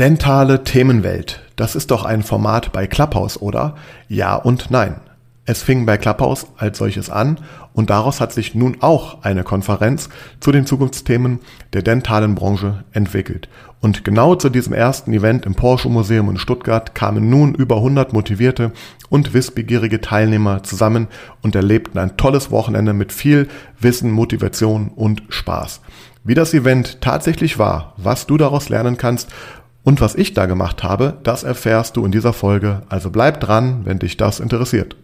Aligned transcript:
Dentale 0.00 0.64
Themenwelt. 0.64 1.42
Das 1.56 1.76
ist 1.76 1.90
doch 1.90 2.06
ein 2.06 2.22
Format 2.22 2.72
bei 2.72 2.86
Clubhouse, 2.86 3.42
oder? 3.42 3.74
Ja 4.08 4.34
und 4.34 4.70
nein. 4.70 4.94
Es 5.44 5.62
fing 5.62 5.84
bei 5.84 5.98
Clubhouse 5.98 6.46
als 6.56 6.78
solches 6.78 7.10
an 7.10 7.38
und 7.74 7.90
daraus 7.90 8.18
hat 8.18 8.32
sich 8.32 8.54
nun 8.54 8.78
auch 8.80 9.22
eine 9.24 9.44
Konferenz 9.44 10.08
zu 10.40 10.52
den 10.52 10.64
Zukunftsthemen 10.64 11.40
der 11.74 11.82
dentalen 11.82 12.34
Branche 12.34 12.84
entwickelt. 12.92 13.50
Und 13.82 14.02
genau 14.02 14.36
zu 14.36 14.48
diesem 14.48 14.72
ersten 14.72 15.12
Event 15.12 15.44
im 15.44 15.54
Porsche 15.54 15.90
Museum 15.90 16.30
in 16.30 16.38
Stuttgart 16.38 16.94
kamen 16.94 17.28
nun 17.28 17.54
über 17.54 17.76
100 17.76 18.14
motivierte 18.14 18.72
und 19.10 19.34
wissbegierige 19.34 20.00
Teilnehmer 20.00 20.62
zusammen 20.62 21.08
und 21.42 21.54
erlebten 21.54 21.98
ein 21.98 22.16
tolles 22.16 22.50
Wochenende 22.50 22.94
mit 22.94 23.12
viel 23.12 23.48
Wissen, 23.78 24.12
Motivation 24.12 24.92
und 24.96 25.24
Spaß. 25.28 25.82
Wie 26.22 26.34
das 26.34 26.52
Event 26.52 27.00
tatsächlich 27.00 27.58
war, 27.58 27.94
was 27.96 28.26
du 28.26 28.36
daraus 28.36 28.68
lernen 28.68 28.98
kannst 28.98 29.30
und 29.90 30.00
was 30.00 30.14
ich 30.14 30.34
da 30.34 30.46
gemacht 30.46 30.84
habe, 30.84 31.14
das 31.24 31.42
erfährst 31.42 31.96
du 31.96 32.04
in 32.04 32.12
dieser 32.12 32.32
Folge. 32.32 32.82
Also 32.88 33.10
bleib 33.10 33.40
dran, 33.40 33.80
wenn 33.84 33.98
dich 33.98 34.16
das 34.16 34.38
interessiert. 34.38 34.94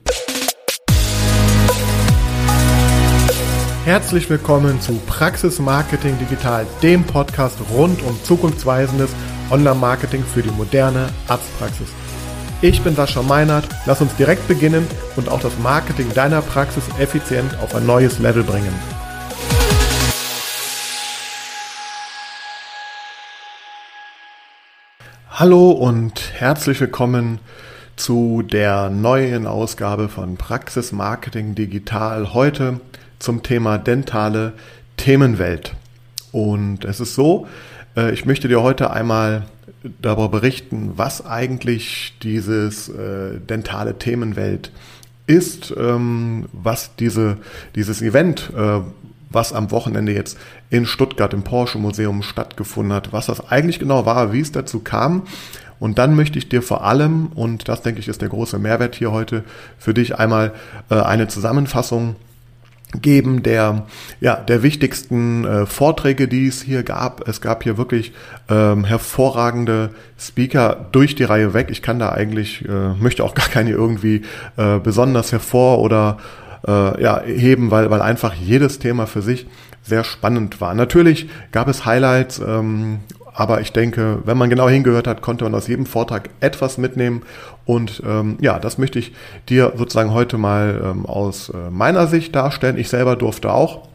Herzlich 3.84 4.30
willkommen 4.30 4.80
zu 4.80 4.92
Praxis 5.08 5.58
Marketing 5.58 6.16
Digital, 6.20 6.68
dem 6.84 7.02
Podcast 7.02 7.58
rund 7.74 8.00
um 8.04 8.16
zukunftsweisendes 8.22 9.10
Online-Marketing 9.50 10.22
für 10.22 10.42
die 10.42 10.52
moderne 10.52 11.08
Arztpraxis. 11.26 11.88
Ich 12.62 12.80
bin 12.82 12.94
Sascha 12.94 13.22
Meinert, 13.22 13.68
lass 13.86 14.00
uns 14.00 14.14
direkt 14.14 14.46
beginnen 14.46 14.86
und 15.16 15.28
auch 15.28 15.40
das 15.40 15.58
Marketing 15.58 16.14
deiner 16.14 16.42
Praxis 16.42 16.84
effizient 17.00 17.58
auf 17.58 17.74
ein 17.74 17.86
neues 17.86 18.20
Level 18.20 18.44
bringen. 18.44 18.72
Hallo 25.38 25.70
und 25.70 26.32
herzlich 26.32 26.80
willkommen 26.80 27.40
zu 27.96 28.40
der 28.40 28.88
neuen 28.88 29.46
Ausgabe 29.46 30.08
von 30.08 30.38
Praxis 30.38 30.92
Marketing 30.92 31.54
Digital. 31.54 32.32
Heute 32.32 32.80
zum 33.18 33.42
Thema 33.42 33.76
dentale 33.76 34.54
Themenwelt. 34.96 35.74
Und 36.32 36.86
es 36.86 37.00
ist 37.00 37.14
so, 37.14 37.46
äh, 37.98 38.14
ich 38.14 38.24
möchte 38.24 38.48
dir 38.48 38.62
heute 38.62 38.90
einmal 38.92 39.44
darüber 40.00 40.30
berichten, 40.30 40.92
was 40.96 41.26
eigentlich 41.26 42.14
dieses 42.22 42.88
äh, 42.88 43.38
dentale 43.38 43.98
Themenwelt 43.98 44.72
ist, 45.26 45.70
ähm, 45.76 46.46
was 46.54 46.96
diese, 46.96 47.36
dieses 47.74 48.00
Event, 48.00 48.50
äh, 48.56 48.80
was 49.30 49.52
am 49.52 49.70
Wochenende 49.70 50.12
jetzt 50.12 50.38
in 50.70 50.86
Stuttgart 50.86 51.34
im 51.34 51.42
Porsche 51.42 51.78
Museum 51.78 52.22
stattgefunden 52.22 52.92
hat, 52.92 53.12
was 53.12 53.26
das 53.26 53.50
eigentlich 53.50 53.78
genau 53.78 54.06
war, 54.06 54.32
wie 54.32 54.40
es 54.40 54.52
dazu 54.52 54.80
kam. 54.80 55.22
Und 55.78 55.98
dann 55.98 56.14
möchte 56.14 56.38
ich 56.38 56.48
dir 56.48 56.62
vor 56.62 56.84
allem, 56.84 57.26
und 57.34 57.68
das 57.68 57.82
denke 57.82 58.00
ich 58.00 58.08
ist 58.08 58.22
der 58.22 58.30
große 58.30 58.58
Mehrwert 58.58 58.94
hier 58.94 59.12
heute, 59.12 59.44
für 59.78 59.92
dich 59.92 60.18
einmal 60.18 60.52
äh, 60.90 60.94
eine 60.94 61.28
Zusammenfassung 61.28 62.16
geben 63.02 63.42
der 63.42 63.86
ja 64.20 64.36
der 64.36 64.62
wichtigsten 64.62 65.44
äh, 65.44 65.66
Vorträge, 65.66 66.28
die 66.28 66.46
es 66.46 66.62
hier 66.62 66.82
gab. 66.82 67.26
Es 67.28 67.40
gab 67.40 67.64
hier 67.64 67.76
wirklich 67.76 68.12
ähm, 68.48 68.84
hervorragende 68.84 69.90
Speaker 70.18 70.86
durch 70.92 71.14
die 71.14 71.24
Reihe 71.24 71.52
weg. 71.52 71.68
Ich 71.70 71.82
kann 71.82 71.98
da 71.98 72.10
eigentlich 72.12 72.64
äh, 72.66 72.94
möchte 72.94 73.24
auch 73.24 73.34
gar 73.34 73.48
keine 73.48 73.70
irgendwie 73.70 74.22
äh, 74.56 74.78
besonders 74.78 75.32
hervor 75.32 75.80
oder 75.80 76.18
äh, 76.66 77.02
ja, 77.02 77.22
heben, 77.22 77.70
weil, 77.70 77.90
weil 77.90 78.02
einfach 78.02 78.34
jedes 78.34 78.78
Thema 78.78 79.06
für 79.06 79.22
sich 79.22 79.46
sehr 79.82 80.04
spannend 80.04 80.60
war. 80.60 80.74
Natürlich 80.74 81.28
gab 81.52 81.68
es 81.68 81.86
Highlights, 81.86 82.40
ähm, 82.40 83.00
aber 83.32 83.60
ich 83.60 83.72
denke, 83.72 84.20
wenn 84.24 84.38
man 84.38 84.50
genau 84.50 84.68
hingehört 84.68 85.06
hat, 85.06 85.20
konnte 85.20 85.44
man 85.44 85.54
aus 85.54 85.68
jedem 85.68 85.86
Vortrag 85.86 86.30
etwas 86.40 86.78
mitnehmen. 86.78 87.22
Und 87.66 88.02
ähm, 88.06 88.38
ja, 88.40 88.58
das 88.58 88.78
möchte 88.78 88.98
ich 88.98 89.12
dir 89.48 89.74
sozusagen 89.76 90.12
heute 90.12 90.38
mal 90.38 90.80
ähm, 90.82 91.06
aus 91.06 91.50
äh, 91.50 91.70
meiner 91.70 92.06
Sicht 92.06 92.34
darstellen. 92.34 92.78
Ich 92.78 92.88
selber 92.88 93.14
durfte 93.14 93.52
auch 93.52 93.88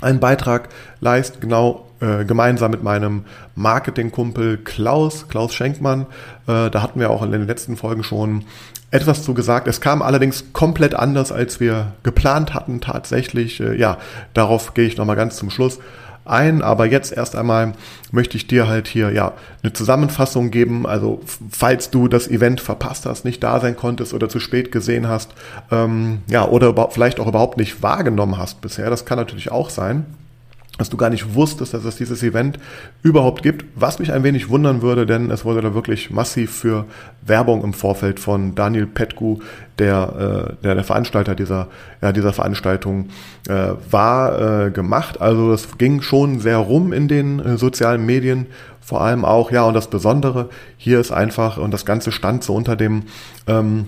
einen 0.00 0.20
Beitrag 0.20 0.70
leisten, 1.00 1.40
genau 1.40 1.86
äh, 2.00 2.24
gemeinsam 2.24 2.72
mit 2.72 2.82
meinem 2.82 3.24
Marketingkumpel 3.54 4.58
Klaus, 4.58 5.28
Klaus 5.28 5.54
Schenkmann. 5.54 6.06
Äh, 6.46 6.68
da 6.70 6.82
hatten 6.82 6.98
wir 6.98 7.10
auch 7.10 7.22
in 7.22 7.30
den 7.30 7.46
letzten 7.46 7.76
Folgen 7.76 8.02
schon 8.02 8.44
etwas 8.94 9.24
zu 9.24 9.34
gesagt. 9.34 9.66
Es 9.66 9.80
kam 9.80 10.02
allerdings 10.02 10.52
komplett 10.52 10.94
anders, 10.94 11.32
als 11.32 11.58
wir 11.58 11.92
geplant 12.04 12.54
hatten 12.54 12.80
tatsächlich. 12.80 13.58
Äh, 13.58 13.76
ja, 13.76 13.98
darauf 14.34 14.72
gehe 14.72 14.86
ich 14.86 14.96
nochmal 14.96 15.16
ganz 15.16 15.36
zum 15.36 15.50
Schluss 15.50 15.80
ein. 16.24 16.62
Aber 16.62 16.86
jetzt 16.86 17.12
erst 17.12 17.34
einmal 17.34 17.72
möchte 18.12 18.36
ich 18.36 18.46
dir 18.46 18.68
halt 18.68 18.86
hier 18.86 19.10
ja 19.10 19.32
eine 19.64 19.72
Zusammenfassung 19.72 20.52
geben. 20.52 20.86
Also 20.86 21.20
falls 21.50 21.90
du 21.90 22.06
das 22.06 22.28
Event 22.28 22.60
verpasst 22.60 23.04
hast, 23.04 23.24
nicht 23.24 23.42
da 23.42 23.58
sein 23.58 23.76
konntest 23.76 24.14
oder 24.14 24.28
zu 24.28 24.38
spät 24.38 24.70
gesehen 24.70 25.08
hast, 25.08 25.32
ähm, 25.72 26.20
ja, 26.28 26.46
oder 26.46 26.88
vielleicht 26.90 27.18
auch 27.18 27.26
überhaupt 27.26 27.58
nicht 27.58 27.82
wahrgenommen 27.82 28.38
hast 28.38 28.60
bisher, 28.60 28.90
das 28.90 29.04
kann 29.04 29.18
natürlich 29.18 29.50
auch 29.50 29.70
sein 29.70 30.06
dass 30.78 30.90
du 30.90 30.96
gar 30.96 31.10
nicht 31.10 31.34
wusstest, 31.34 31.72
dass 31.72 31.84
es 31.84 31.96
dieses 31.96 32.22
Event 32.22 32.58
überhaupt 33.02 33.42
gibt, 33.42 33.64
was 33.76 34.00
mich 34.00 34.12
ein 34.12 34.24
wenig 34.24 34.48
wundern 34.48 34.82
würde, 34.82 35.06
denn 35.06 35.30
es 35.30 35.44
wurde 35.44 35.62
da 35.62 35.72
wirklich 35.72 36.10
massiv 36.10 36.52
für 36.52 36.86
Werbung 37.22 37.62
im 37.62 37.72
Vorfeld 37.72 38.18
von 38.18 38.54
Daniel 38.56 38.86
Petku, 38.86 39.38
der 39.78 40.56
äh, 40.58 40.64
der, 40.64 40.74
der 40.74 40.84
Veranstalter 40.84 41.34
dieser 41.36 41.68
ja, 42.02 42.12
dieser 42.12 42.32
Veranstaltung 42.32 43.08
äh, 43.48 43.72
war, 43.90 44.66
äh, 44.66 44.70
gemacht. 44.70 45.20
Also 45.20 45.50
das 45.50 45.78
ging 45.78 46.02
schon 46.02 46.40
sehr 46.40 46.58
rum 46.58 46.92
in 46.92 47.06
den 47.06 47.38
äh, 47.38 47.56
sozialen 47.56 48.04
Medien, 48.04 48.46
vor 48.80 49.00
allem 49.00 49.24
auch 49.24 49.52
ja 49.52 49.64
und 49.64 49.74
das 49.74 49.88
Besondere 49.88 50.48
hier 50.76 50.98
ist 50.98 51.12
einfach 51.12 51.56
und 51.56 51.70
das 51.70 51.84
Ganze 51.84 52.10
stand 52.10 52.42
so 52.42 52.54
unter 52.54 52.74
dem 52.74 53.04
ähm, 53.46 53.86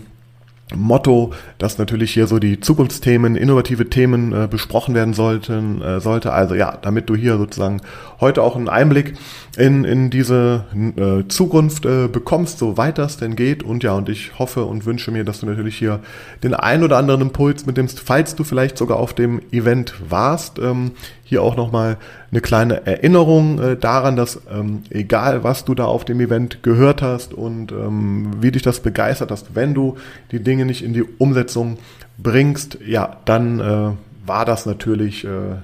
Motto, 0.74 1.32
dass 1.58 1.78
natürlich 1.78 2.12
hier 2.12 2.26
so 2.26 2.40
die 2.40 2.58
Zukunftsthemen, 2.58 3.36
innovative 3.36 3.88
Themen 3.88 4.32
äh, 4.32 4.48
besprochen 4.48 4.94
werden 4.96 5.14
sollten, 5.14 5.80
äh, 5.80 6.00
sollte. 6.00 6.32
Also 6.32 6.56
ja, 6.56 6.76
damit 6.82 7.08
du 7.08 7.14
hier 7.14 7.38
sozusagen 7.38 7.82
heute 8.20 8.42
auch 8.42 8.56
einen 8.56 8.68
Einblick 8.68 9.14
in, 9.56 9.84
in 9.84 10.10
diese 10.10 10.64
äh, 10.74 11.28
Zukunft 11.28 11.86
äh, 11.86 12.08
bekommst, 12.08 12.58
so 12.58 12.76
weit 12.76 12.98
das 12.98 13.16
denn 13.16 13.36
geht. 13.36 13.62
Und 13.62 13.82
ja, 13.82 13.92
und 13.92 14.08
ich 14.08 14.38
hoffe 14.38 14.64
und 14.64 14.86
wünsche 14.86 15.10
mir, 15.10 15.24
dass 15.24 15.40
du 15.40 15.46
natürlich 15.46 15.76
hier 15.76 16.00
den 16.42 16.54
ein 16.54 16.82
oder 16.82 16.96
anderen 16.96 17.22
Impuls 17.22 17.66
mitnimmst, 17.66 18.00
falls 18.00 18.34
du 18.34 18.44
vielleicht 18.44 18.78
sogar 18.78 18.98
auf 18.98 19.14
dem 19.14 19.40
Event 19.52 19.94
warst. 20.08 20.58
Ähm, 20.58 20.92
hier 21.24 21.42
auch 21.42 21.56
nochmal 21.56 21.96
eine 22.30 22.40
kleine 22.40 22.86
Erinnerung 22.86 23.58
äh, 23.58 23.76
daran, 23.76 24.14
dass 24.16 24.40
ähm, 24.50 24.82
egal 24.90 25.42
was 25.42 25.64
du 25.64 25.74
da 25.74 25.84
auf 25.84 26.04
dem 26.04 26.20
Event 26.20 26.62
gehört 26.62 27.02
hast 27.02 27.34
und 27.34 27.72
ähm, 27.72 28.36
wie 28.40 28.52
dich 28.52 28.62
das 28.62 28.80
begeistert 28.80 29.30
hast, 29.30 29.54
wenn 29.54 29.74
du 29.74 29.96
die 30.30 30.42
Dinge 30.42 30.64
nicht 30.66 30.84
in 30.84 30.92
die 30.92 31.02
Umsetzung 31.02 31.78
bringst, 32.18 32.78
ja, 32.86 33.16
dann 33.24 33.60
äh, 33.60 33.90
war 34.24 34.44
das 34.44 34.66
natürlich 34.66 35.24
äh, 35.24 35.56